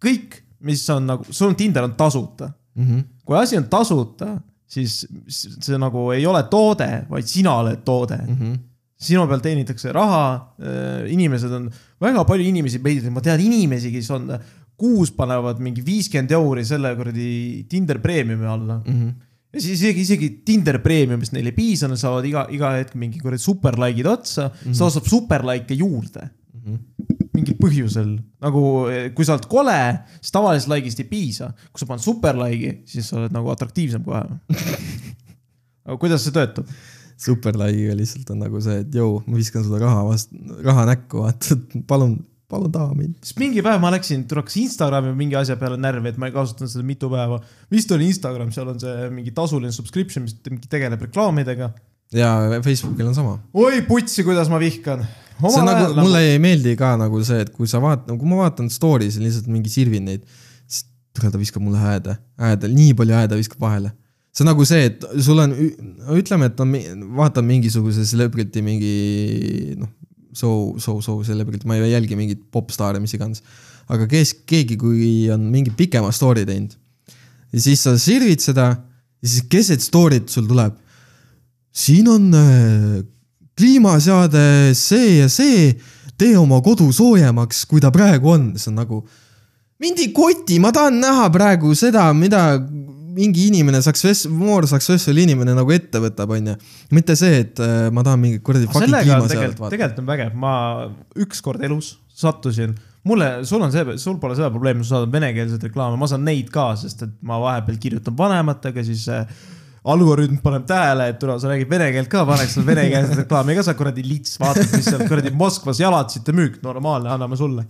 kõik, 0.00 0.38
mis 0.64 0.82
on 0.90 1.06
nagu, 1.06 1.24
sul 1.28 1.50
on 1.50 1.56
Tinder 1.56 1.84
on 1.84 1.92
tasuta. 1.98 2.52
Mhm. 2.76 3.00
kui 3.26 3.36
asi 3.36 3.56
on 3.58 3.64
tasuta, 3.68 4.40
siis 4.66 5.06
see 5.36 5.76
nagu 5.78 6.10
ei 6.14 6.24
ole 6.26 6.42
toode, 6.50 7.06
vaid 7.10 7.26
sina 7.26 7.56
oled 7.60 7.82
toode 7.84 8.16
Mhm. 8.26 8.54
sinu 9.00 9.26
peal 9.28 9.40
teenitakse 9.40 9.92
raha, 9.92 10.54
inimesed 11.08 11.52
on, 11.52 11.70
väga 12.00 12.24
palju 12.24 12.44
inimesi 12.44 12.78
ma 13.10 13.20
tean 13.20 13.40
inimesi, 13.40 13.90
kes 13.92 14.10
on, 14.10 14.38
kuus 14.78 15.10
panevad 15.12 15.58
mingi 15.60 15.82
viiskümmend 15.84 16.30
euri 16.32 16.64
selle 16.64 16.94
kuradi 16.96 17.66
Tinder 17.68 17.98
Premiumi 17.98 18.46
alla. 18.46 18.82
Mhm. 18.86 19.08
ja 19.52 19.60
siis 19.60 19.80
isegi, 19.80 20.00
isegi 20.00 20.28
Tinder 20.44 20.78
Premiumist 20.78 21.32
neil 21.32 21.46
ei 21.46 21.52
piisa, 21.52 21.88
nad 21.88 21.98
saavad 21.98 22.24
iga, 22.24 22.46
iga 22.50 22.70
hetk 22.78 22.94
mingi 22.94 23.18
kuradi 23.20 23.42
super 23.42 23.74
like'id 23.74 24.06
otsa 24.06 24.48
mm, 24.48 24.70
-hmm. 24.70 24.74
sa 24.74 24.90
saad 24.90 25.04
super 25.04 25.42
like'e 25.42 25.76
juurde. 25.76 26.30
Mingil 27.40 27.58
põhjusel, 27.58 28.14
nagu 28.44 28.62
eh, 28.92 29.10
kui 29.16 29.26
sa 29.26 29.34
oled 29.38 29.48
kole, 29.50 29.80
siis 30.20 30.36
tavalisest 30.36 30.70
like'ist 30.70 31.02
ei 31.02 31.10
piisa. 31.10 31.50
kui 31.72 31.82
sa 31.82 31.88
paned 31.88 32.04
super 32.04 32.38
like'i, 32.38 32.80
siis 32.88 33.10
sa 33.10 33.18
oled 33.22 33.34
nagu 33.34 33.50
atraktiivsem 33.52 34.04
kohe. 34.06 34.22
aga 35.88 36.00
kuidas 36.00 36.26
see 36.26 36.36
töötab? 36.36 36.68
superlike'iga 37.20 37.94
lihtsalt 37.98 38.32
on 38.32 38.42
nagu 38.44 38.60
see, 38.64 38.80
et 38.84 38.96
jõu, 38.96 39.20
ma 39.28 39.38
viskan 39.38 39.64
sulle 39.64 39.80
raha 39.82 40.02
vastu, 40.06 40.40
raha 40.64 40.86
näkku, 40.88 41.24
vaata, 41.26 41.56
palun, 41.88 42.16
palun 42.50 42.72
taha 42.72 42.94
mind. 42.96 43.18
siis 43.24 43.36
mingi 43.40 43.64
päev 43.64 43.82
ma 43.82 43.92
läksin, 43.94 44.24
tuleks 44.30 44.56
Instagrami 44.62 45.12
mingi 45.18 45.36
asja 45.38 45.58
peale 45.60 45.76
närvi, 45.80 46.14
et 46.14 46.20
ma 46.20 46.30
ei 46.30 46.34
kasutanud 46.36 46.72
seda 46.72 46.86
mitu 46.86 47.10
päeva. 47.12 47.40
vist 47.72 47.92
oli 47.96 48.08
Instagram, 48.10 48.52
seal 48.56 48.72
on 48.72 48.80
see 48.82 49.10
mingi 49.12 49.34
tasuline 49.36 49.72
subscription, 49.76 50.24
mis 50.24 50.36
mingi 50.48 50.70
tegeleb 50.72 51.04
reklaamidega. 51.08 51.72
ja 52.16 52.32
Facebookil 52.64 53.12
on 53.12 53.18
sama. 53.18 53.36
oi 53.52 53.82
putsi, 53.88 54.24
kuidas 54.24 54.48
ma 54.52 54.62
vihkan. 54.62 55.04
See 55.40 55.62
on 55.62 55.68
nagu, 55.68 55.94
mulle 55.98 56.22
ei 56.32 56.40
meeldi 56.42 56.74
ka 56.78 56.94
nagu 57.00 57.22
see, 57.26 57.44
et 57.44 57.52
kui 57.54 57.68
sa 57.70 57.80
vaatad, 57.82 58.12
kui 58.18 58.30
ma 58.30 58.42
vaatan 58.44 58.70
story'si 58.72 59.22
lihtsalt 59.22 59.48
mingi 59.52 59.72
sirvin 59.72 60.06
neid, 60.10 60.26
siis 60.68 60.86
tule 61.16 61.32
ta 61.32 61.40
viskab 61.40 61.64
mulle 61.64 61.80
hääde, 61.80 62.16
hääde, 62.40 62.70
nii 62.72 62.96
palju 62.98 63.16
hääde 63.16 63.38
viskab 63.40 63.64
vahele. 63.64 63.94
see 64.30 64.44
on 64.44 64.52
nagu 64.52 64.66
see, 64.68 64.90
et 64.90 65.06
sul 65.26 65.40
on, 65.42 65.54
ütleme, 66.14 66.50
et 66.50 66.60
on, 66.62 66.76
vaatan 67.18 67.48
mingisuguse 67.48 68.04
celebrity 68.06 68.62
mingi 68.62 68.94
noh, 69.80 69.90
show, 70.36 70.76
show, 70.78 71.00
show 71.02 71.24
celebrity, 71.26 71.66
ma 71.66 71.80
ei 71.80 71.90
jälgi 71.90 72.18
mingit 72.18 72.44
popstaare, 72.54 73.00
mis 73.02 73.16
iganes. 73.16 73.42
aga 73.90 74.06
kes, 74.10 74.36
keegi, 74.46 74.76
kui 74.78 75.26
on 75.34 75.48
mingi 75.50 75.72
pikema 75.74 76.12
story 76.14 76.44
teinud 76.46 76.76
ja 77.50 77.62
siis 77.62 77.82
sa 77.84 77.96
sirvid 77.98 78.42
seda 78.42 78.68
ja 78.70 79.28
siis 79.28 79.46
keset 79.50 79.82
story't 79.84 80.30
sul 80.32 80.46
tuleb. 80.48 80.76
siin 81.70 82.08
on 82.08 82.34
äh, 82.34 83.02
kliimaseade 83.60 84.74
see 84.76 85.18
ja 85.20 85.30
see, 85.32 85.72
tee 86.20 86.36
oma 86.40 86.60
kodu 86.64 86.88
soojemaks, 86.94 87.66
kui 87.68 87.82
ta 87.82 87.92
praegu 87.94 88.34
on, 88.34 88.52
see 88.60 88.72
on 88.72 88.80
nagu. 88.80 89.02
mind 89.80 90.00
ei 90.02 90.10
koti, 90.12 90.58
ma 90.60 90.72
tahan 90.76 90.98
näha 91.00 91.28
praegu 91.32 91.74
seda, 91.76 92.10
mida 92.16 92.58
mingi 93.10 93.46
inimene 93.48 93.80
success, 93.82 94.26
more 94.26 94.68
successful 94.68 95.18
inimene 95.18 95.54
nagu 95.56 95.72
ette 95.74 96.00
võtab, 96.02 96.34
onju. 96.36 96.56
mitte 96.96 97.16
see, 97.18 97.40
et 97.44 97.62
äh, 97.64 97.88
ma 97.92 98.04
tahan 98.06 98.20
mingit 98.22 98.44
kuradi 98.46 98.68
fucking 98.68 98.86
kliimaseadet 98.86 99.34
tegelikult, 99.34 99.62
vaadata. 99.64 99.74
tegelikult 99.76 100.02
on 100.02 100.10
vägev, 100.12 100.36
ma 100.44 100.54
ükskord 101.26 101.64
elus 101.66 101.94
sattusin, 102.20 102.74
mulle, 103.08 103.30
sul 103.48 103.64
on 103.64 103.72
see, 103.74 103.96
sul 104.00 104.18
pole 104.22 104.36
seda 104.38 104.50
probleemi, 104.52 104.84
sa 104.84 104.98
saad 104.98 105.12
venekeelseid 105.12 105.64
reklaame, 105.70 105.98
ma 106.00 106.08
saan 106.10 106.24
neid 106.28 106.52
ka, 106.52 106.70
sest 106.80 107.06
et 107.06 107.16
ma 107.26 107.40
vahepeal 107.42 107.80
kirjutan 107.80 108.16
vanematega, 108.18 108.84
siis 108.86 109.06
äh, 109.12 109.24
algoritm 109.88 110.40
paneb 110.44 110.66
tähele, 110.68 111.08
et 111.12 111.18
tule, 111.20 111.36
sa 111.40 111.48
räägid 111.50 111.70
vene 111.70 111.88
keelt 111.94 112.10
ka, 112.12 112.24
paneks 112.28 112.56
sulle 112.56 112.68
venekeelset 112.68 113.22
reklaami 113.22 113.56
ka, 113.56 113.64
sa 113.64 113.74
kuradi 113.78 114.04
lits, 114.04 114.36
vaatad, 114.40 114.68
mis 114.74 114.88
seal 114.90 115.06
kuradi 115.08 115.32
Moskvas 115.32 115.80
jalatsite 115.80 116.34
müük, 116.36 116.58
normaalne, 116.64 117.12
anname 117.14 117.38
sulle. 117.40 117.64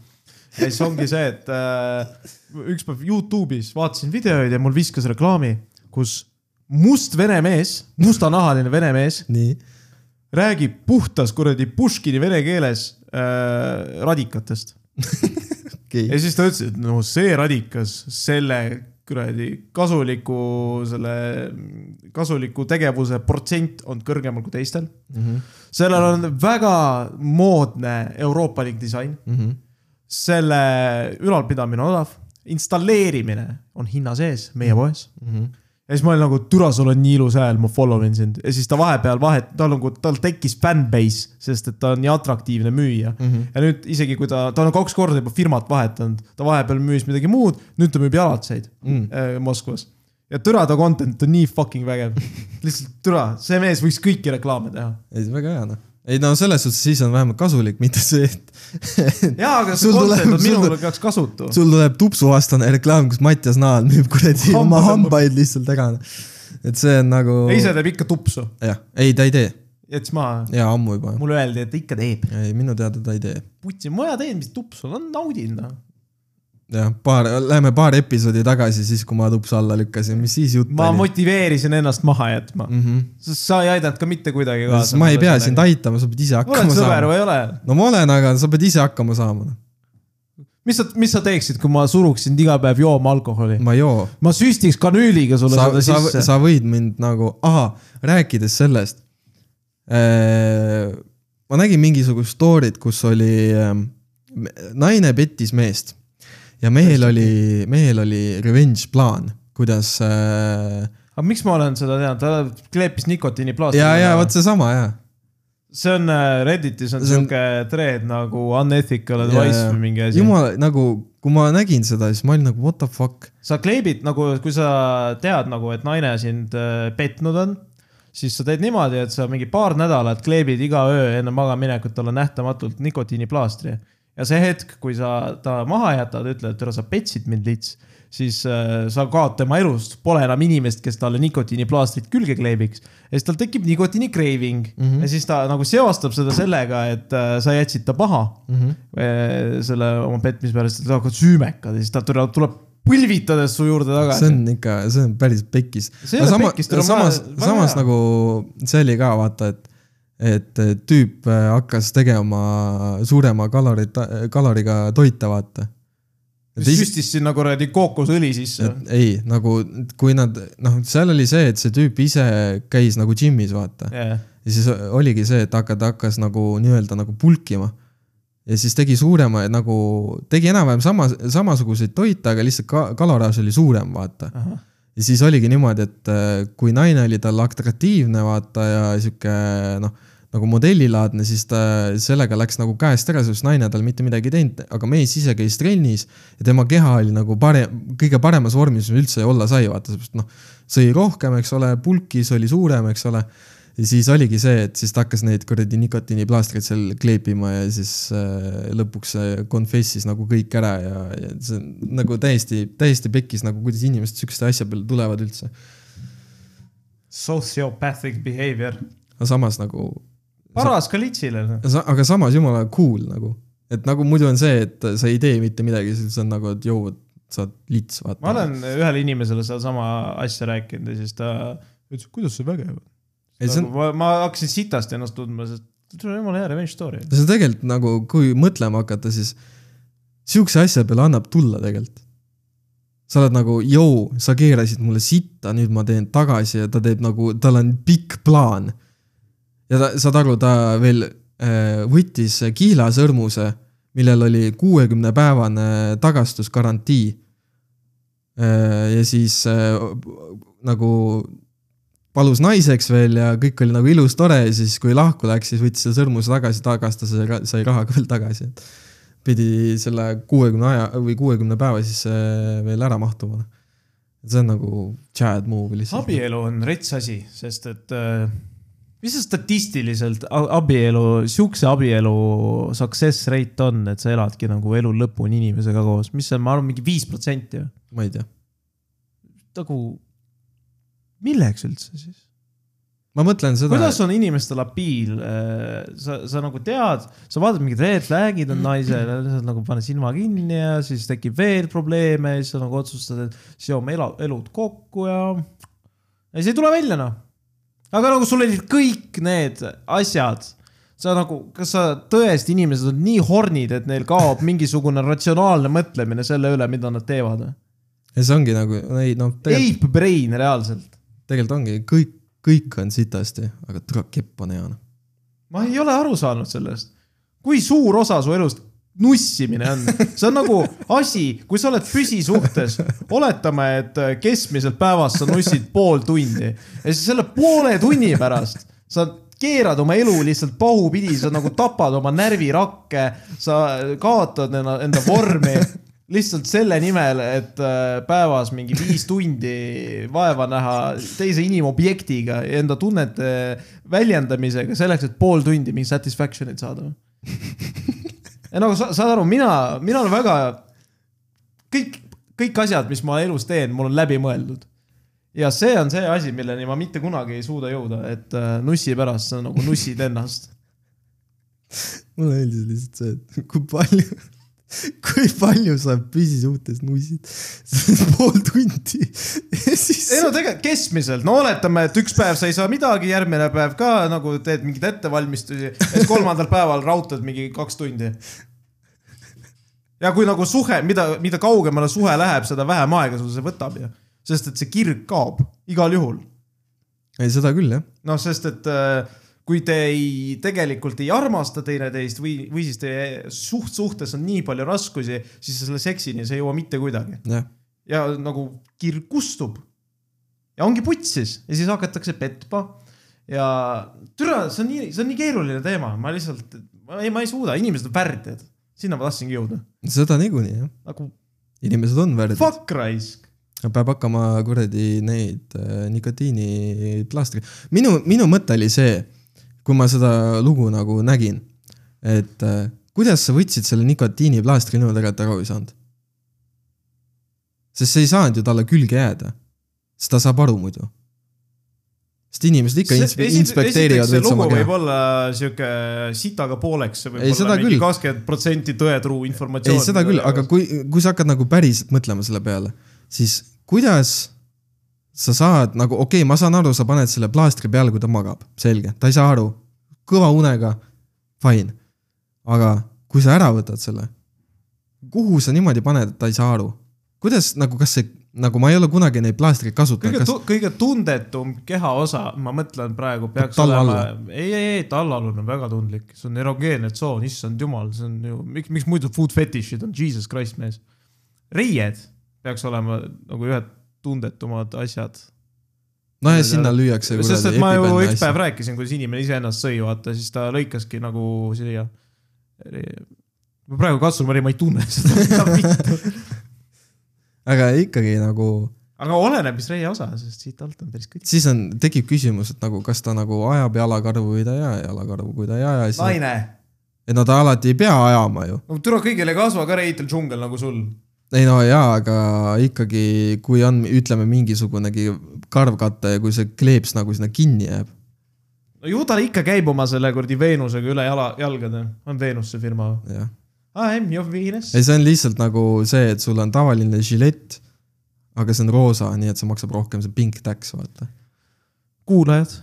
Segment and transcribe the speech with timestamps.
[0.59, 2.33] ja siis ongi see, et äh,
[2.75, 5.55] üks päev Youtube'is vaatasin videoid ja mul viskas reklaami,
[5.95, 6.25] kus
[6.71, 9.23] must vene mees, mustanahaline vene mees
[10.35, 14.77] räägib puhtas kuradi Puškini vene keeles äh, radikatest.
[15.85, 18.61] okei ja, siis ta ütles, et no see radikas selle
[19.11, 19.47] kuradi
[19.77, 20.39] kasuliku,
[20.87, 21.15] selle
[22.15, 24.87] kasuliku tegevuse protsent on kõrgemal kui teistel.
[25.15, 25.41] Mhm.
[25.75, 26.75] sellel on väga
[27.19, 29.51] moodne euroopalik disain, Mhm.
[30.07, 30.63] selle
[31.21, 32.09] ülalpidamine on odav,
[32.51, 35.09] installeerimine on hinna sees meie poes
[35.91, 38.39] ja siis ma olin nagu, türa, sul on nii ilus hääl, ma follow in sind
[38.45, 42.13] ja siis ta vahepeal vahet, tal nagu, tal tekkis fännbase, sest et ta on nii
[42.13, 43.31] atraktiivne müüja mm.
[43.31, 43.49] -hmm.
[43.55, 47.09] ja nüüd isegi kui ta, ta on kaks korda juba firmat vahetanud, ta vahepeal müüs
[47.11, 49.03] midagi muud, nüüd ta müüb jalatseid mm.
[49.11, 49.89] äh, Moskvas.
[50.31, 52.15] ja türa ta content on nii fucking vägev.
[52.65, 54.95] lihtsalt türa, see mees võiks kõiki reklaame teha.
[55.11, 55.87] ei, see on väga hea noh.
[56.09, 58.53] Ei no selles suhtes siis on vähemalt kasulik, mitte see, et
[59.43, 61.51] jaa, aga see Sul content on sul minule peaks kasutu.
[61.55, 65.93] sul tuleb tupsuvastane reklaam, kus Mattias Naal müüb kuradi oma hambaid lihtsalt ära.
[66.65, 67.41] et see on nagu.
[67.53, 69.51] ei, see teeb ikka tupsu, jah, ei ta ei tee
[69.91, 70.45] jättis maha.
[70.55, 71.15] ja ammu juba.
[71.19, 72.25] mulle öeldi, et ikka teeb.
[72.33, 73.37] ei, minu teada ta ei tee.
[73.63, 75.73] putsi, ma teen, mis tupsu, naudin noh.
[76.71, 80.71] jah, paar, lähme paar episoodi tagasi, siis kui ma tupsu alla lükkasin, mis siis jutt
[80.77, 81.01] ma oli?
[81.03, 83.01] motiveerisin ennast maha jätma mm, Mhm.
[83.19, 84.97] sest sa ei aidanud ka mitte kuidagi kaasa.
[85.01, 85.59] ma ei pea sind.
[85.59, 87.11] aitama, sa pead ise oled hakkama sõber saama.
[87.11, 87.41] või ei ole?
[87.67, 89.51] no ma olen, aga sa pead ise hakkama saama.
[90.65, 93.59] mis sa, mis sa teeksid, kui ma suruksin iga päev jooma alkoholi?
[93.59, 94.09] ma ei joo.
[94.21, 96.23] ma süstiks kanüüliga sulle sa, seda sisse.
[96.23, 97.73] sa võid mind nagu, ahah,
[98.03, 99.03] rääkides sellest.
[101.51, 103.89] ma nägin mingisugust story't, kus oli ähm,
[104.79, 105.97] naine pettis meest
[106.63, 107.29] ja mehel oli,
[107.71, 110.89] mehel oli revenge plaan, kuidas äh,.
[111.15, 113.81] aga miks ma olen seda teadnud, ta kleepis nikotiiniplaastri.
[113.83, 114.89] ja, ja vot seesama ja.
[115.73, 117.29] see on äh, Redditis on See on-
[117.71, 120.21] thread nagu unethical advice või mingi asi.
[120.23, 120.85] jumal, nagu
[121.21, 123.29] kui ma nägin seda, siis ma olin nagu what the fuck.
[123.45, 127.57] sa kleebid nagu, kui sa tead nagu, et naine sind äh, petnud on,
[128.13, 132.15] siis sa teed niimoodi, et sa mingi paar nädalat kleebid iga öö enne magamaminekut talle
[132.17, 133.77] nähtamatult nikotiiniplaastri.
[134.19, 137.77] Ja see hetk, kui sa ta maha jätad, ütled, et tere, sa petsid mind lits,
[138.11, 142.83] siis äh, sa kaod tema elust, pole enam inimest, kes talle nikotiiniplaastrit külge kleebiks.
[142.83, 145.05] ja siis tal tekib nikotiini craving mm -hmm.
[145.05, 149.63] ja siis ta nagu seostab seda sellega, et äh, sa jätsid ta maha mm -hmm.
[149.63, 152.59] selle oma petmise peale, siis ta hakkab süümekad ja siis ta tuleb, tuleb
[152.89, 154.25] põlvitades su juurde tagasi.
[154.25, 155.91] see on ikka, see on päris pekkis.
[156.05, 157.83] See ei ole pekkis, tal on samas vaja-, samas hea.
[157.83, 157.99] nagu
[158.65, 159.70] see oli ka vaata, et,
[160.21, 160.53] et
[160.87, 162.41] tüüp äh, hakkas tegema
[163.09, 163.87] suurema kalori,
[164.31, 165.65] kaloriga toite, vaata.
[166.61, 168.69] süstis sinna kuradi kookosõli sisse.
[168.93, 169.61] ei, nagu
[169.97, 172.25] kui nad, noh, seal oli see, et see tüüp ise
[172.73, 173.89] käis nagu džimmis, vaata.
[173.95, 174.19] Yeah.
[174.45, 177.71] ja siis oligi see, et hakka- ta hakkas nagu nii-öelda nagu pulkima.
[178.51, 183.53] ja siis tegi suurema nagu, tegi enam-vähem sama, samasuguseid toite, aga lihtsalt ka, kaloraaž oli
[183.53, 184.31] suurem, vaata.
[184.97, 189.35] ja siis oligi niimoodi, et äh, kui naine oli talle atraktiivne, vaata ja sihuke
[189.81, 189.97] noh,
[190.31, 191.61] nagu modellilaadne, siis ta
[191.99, 195.35] sellega läks nagu käest ära, sest naine tal mitte midagi ei teinud, aga mees ise
[195.39, 196.07] käis trennis
[196.39, 200.15] ja tema keha oli nagu parem, kõige paremas vormis, mis üldse olla sai, vaata, sest
[200.19, 200.29] noh,
[200.71, 203.25] sõi rohkem, eks ole, pulkis oli suurem, eks ole
[203.81, 207.93] ja siis oligi see, et siis ta hakkas neid kuradi nikotiiniplaastreid seal kleepima ja siis
[208.15, 209.17] äh, lõpuks
[209.53, 211.61] confess'is nagu kõik ära ja, ja see
[212.01, 215.51] nagu täiesti, täiesti pekkis nagu kuidas inimesed sihukeste asja peale tulevad üldse.
[217.11, 218.77] Sociopathic behavior.
[219.17, 219.91] aga samas nagu,
[220.57, 221.45] paras ka litsile.
[221.49, 221.79] noh.
[221.93, 223.35] aga samas jumala cool nagu,
[223.71, 226.67] et nagu muidu on see, et sa ei tee mitte midagi, siis on nagu, et
[226.67, 226.95] jõu,
[227.31, 228.21] sa oled lits, vaata.
[228.25, 229.91] ma olen ühele inimesele sedasama
[230.23, 231.33] asja rääkinud ja siis ta
[231.91, 232.83] ütles, kuidas see vägev on.
[233.47, 237.03] on, ma, ma hakkasin sitast ennast tundma, sest see on jumala hea revenge story.
[237.09, 239.35] see on tegelikult nagu, kui mõtlema hakata, siis
[240.31, 242.05] sihukese asja peale annab tulla tegelikult.
[243.11, 247.01] sa oled nagu, jõu, sa keerasid mulle sitta, nüüd ma teen tagasi ja ta teeb
[247.03, 248.69] nagu, tal on pikk plaan.
[249.71, 250.53] Ja ta, saad aru, ta
[250.83, 253.51] veel äh, võttis kiilasõrmuse,
[253.99, 257.07] millel oli kuuekümne päevane tagastusgarantii
[258.41, 258.97] äh,.
[258.97, 259.79] ja siis äh,
[260.67, 260.91] nagu
[262.17, 265.63] palus naiseks veel ja kõik oli nagu ilus, tore ja siis, kui lahku läks, siis
[265.63, 268.65] võttis selle sõrmuse tagasi, tagastas ja sai raha ka veel tagasi, et
[269.27, 273.45] pidi selle kuuekümne aja või kuuekümne päeva siis äh, veel ära mahtuma.
[274.27, 274.71] see on nagu
[275.17, 276.05] Chad move lihtsalt.
[276.05, 278.29] abielu on rets asi, sest et äh,
[279.01, 282.15] mis see statistiliselt abielu, sihukese abielu
[282.77, 286.57] success rate on, et sa eladki nagu elu lõpuni inimesega koos, mis see on, ma
[286.57, 287.63] arvan, mingi viis protsenti.
[287.97, 288.27] ma ei tea,
[289.61, 289.79] nagu,
[291.25, 292.27] milleks üldse siis?
[293.17, 295.17] ma mõtlen seda, kuidas on inimestel abiil,
[295.99, 300.13] sa, sa nagu tead, sa vaatad mingid red flag'id on naisel, sa nagu paned silma
[300.15, 304.53] kinni ja siis tekib veel probleeme ja siis sa nagu otsustad, et seome elu, elud
[304.55, 305.25] kokku ja.
[305.35, 307.17] ja siis ei tule välja noh.
[307.91, 310.45] Aga nagu sul olid kõik need asjad,
[311.01, 316.27] sa nagu, kas sa tõesti, inimesed on nii hornid, et neil kaob mingisugune ratsionaalne mõtlemine
[316.27, 317.49] selle üle, mida nad teevad?
[318.11, 320.97] ja see ongi nagu, ei noh, tegelikult, Ape brain reaalselt.
[321.31, 324.81] tegelikult ongi kõik, kõik on sitasti, aga tule kepp on hea noh.
[325.55, 326.95] ma ei ole aru saanud sellest.
[327.43, 328.65] kui suur osa su elust
[329.01, 330.59] nussimine on, see on nagu
[330.97, 332.79] asi, kui sa oled püsisuhtes,
[333.11, 339.07] oletame, et keskmiselt päevas sa nussid pool tundi ja siis selle poole tunni pärast sa
[339.41, 343.07] keerad oma elu lihtsalt pahupidi, sa nagu tapad oma närvirakke,
[343.41, 343.61] sa
[344.01, 345.55] kaotad enda, vormi
[346.11, 350.77] lihtsalt selle nimel, et äh, päevas mingi viis tundi vaeva näha
[351.17, 353.31] teise inimobjektiga enda tunnete
[353.91, 356.91] väljendamisega selleks, et pool tundi mingi satisfaction'it saada.
[358.51, 359.51] Ja nagu sa saad aru, mina,
[359.85, 360.35] mina olen väga,
[361.75, 362.01] kõik,
[362.41, 364.67] kõik asjad, mis ma elus teen, mul on läbimõeldud.
[365.39, 368.97] ja see on see asi, milleni ma mitte kunagi ei suuda jõuda, et äh, nussi
[368.99, 370.51] pärast sa nagu nussid ennast.
[372.17, 374.21] mulle meeldis lihtsalt see, et kui palju,
[375.07, 377.27] kui palju sa püsisuhtes nussid.
[378.15, 382.55] pool tundi ja siis ei no tegelikult keskmiselt, no oletame, et üks päev sa ei
[382.57, 387.81] saa midagi, järgmine päev ka nagu teed mingeid ettevalmistusi siis kolmandal päeval raudtad mingi kaks
[387.81, 388.13] tundi.
[390.01, 393.79] ja kui nagu suhe, mida, mida kaugemale suhe läheb, seda vähem aega sul see võtab
[393.81, 393.91] ju,
[394.27, 396.21] sest et see kirg kaob igal juhul.
[397.19, 397.83] ei, seda küll jah.
[398.07, 399.03] noh, sest et äh,
[399.51, 404.45] kui te ei, tegelikult ei armasta teineteist või, või siis teie suht suhtes on nii
[404.47, 407.49] palju raskusi, siis selle seksini see ei jõua mitte kuidagi jah,
[407.91, 408.47] ja nagu
[408.79, 409.59] kirg kustub.
[410.55, 412.63] ja ongi putsis ja siis hakatakse petma
[413.31, 413.47] ja
[414.19, 416.59] türa, see on nii, see on nii keeruline teema, ma lihtsalt,
[417.01, 418.45] ei, ma ei suuda, inimesed on värdjad,
[418.79, 419.61] sinna ma tahtsingi jõuda,
[419.99, 420.71] seda niikuinii jah.
[420.91, 421.11] nagu
[421.67, 422.41] inimesed on värdjad.
[422.41, 423.27] fuck raisk.
[423.67, 427.47] peab hakkama kuradi neid äh, nikotiiniplaastreid.
[427.77, 429.01] minu, minu mõte oli see,
[429.67, 431.41] kui ma seda lugu nagu nägin,
[432.01, 435.75] et äh, kuidas sa võtsid selle nikotiiniplaastri niimoodi ära, et aru ei saanud.
[437.81, 439.35] sest see ei saanud ju talle külge jääda,
[439.97, 440.89] sest ta saab aru muidu.
[442.31, 444.99] sest inimesed ikka inspe inspekteerivad see lugu võib olla
[445.37, 445.71] sihuke
[446.19, 449.79] sitaga pooleks, see võib Ei, olla mingi kakskümmend protsenti tõetruu informatsioon.
[449.79, 452.73] ei, seda küll, aga kui, kui sa hakkad nagu päriselt mõtlema selle peale,
[453.11, 454.31] siis kuidas
[455.13, 458.09] sa saad nagu, okei okay,, ma saan aru, sa paned selle plaastri peale, kui ta
[458.11, 459.51] magab, selge, ta ei saa aru,
[460.09, 460.75] kõva unega,
[461.43, 461.75] fine.
[462.47, 462.81] aga
[463.11, 464.07] kui sa ära võtad selle,
[465.11, 466.71] kuhu sa niimoodi paned, et ta ei saa aru?
[467.21, 468.07] kuidas nagu, kas see,
[468.41, 472.95] nagu ma ei ole kunagi neid plaastreid kasutanud, kõige kas kõige tundetum kehaosa, ma mõtlen
[472.97, 477.27] praegu peaks Talla olema, ei, ei, ei, tallaalune on väga tundlik, see on erogeenne tsoon,
[477.29, 480.81] issand jumal, see on ju, miks, miks muidu food fetish'id on, jesus christ mees.
[481.53, 482.01] reied
[482.41, 483.69] peaks olema nagu ühed
[484.03, 485.17] tundetumad asjad.
[486.25, 489.79] noh, ja sinna lüüakse sest et ma ju üks päev rääkisin, kuidas inimene iseennast sõi,
[489.85, 491.23] vaata, siis ta lõikaski nagu
[491.59, 491.87] siia.
[493.71, 495.97] ma praegu katsun, ma ei tunne seda
[497.51, 498.69] aga ikkagi nagu,
[499.01, 501.25] aga oleneb, mis reie osa, sest siit alt on päris kõik.
[501.29, 504.89] siis on, tekib küsimus, et nagu kas ta nagu ajab jalakarvu või ta ei aja
[504.89, 506.35] jalakarvu, kui ta ei aja, naine,
[507.09, 508.61] et no ta alati ei pea ajama ju.
[508.69, 510.83] no tule kõigile ei kasva ka reitel džungel nagu sul
[511.37, 512.17] ei no jaa, aga
[512.65, 515.09] ikkagi, kui on, ütleme mingisugunegi
[515.53, 517.91] karvkatte ja kui see kleeps nagu sinna kinni jääb.
[518.81, 522.63] no ju ta ikka käib oma selle kuradi Veenusega üle jala, jalgade, on Veenus see
[522.63, 523.29] firma või?
[523.75, 524.75] am your Venus.
[524.75, 527.61] ei, see on lihtsalt nagu see, et sul on tavaline žilett,
[528.39, 531.07] aga see on roosa, nii et see maksab rohkem, see pink tax, vaata.
[532.11, 532.57] kuulajad,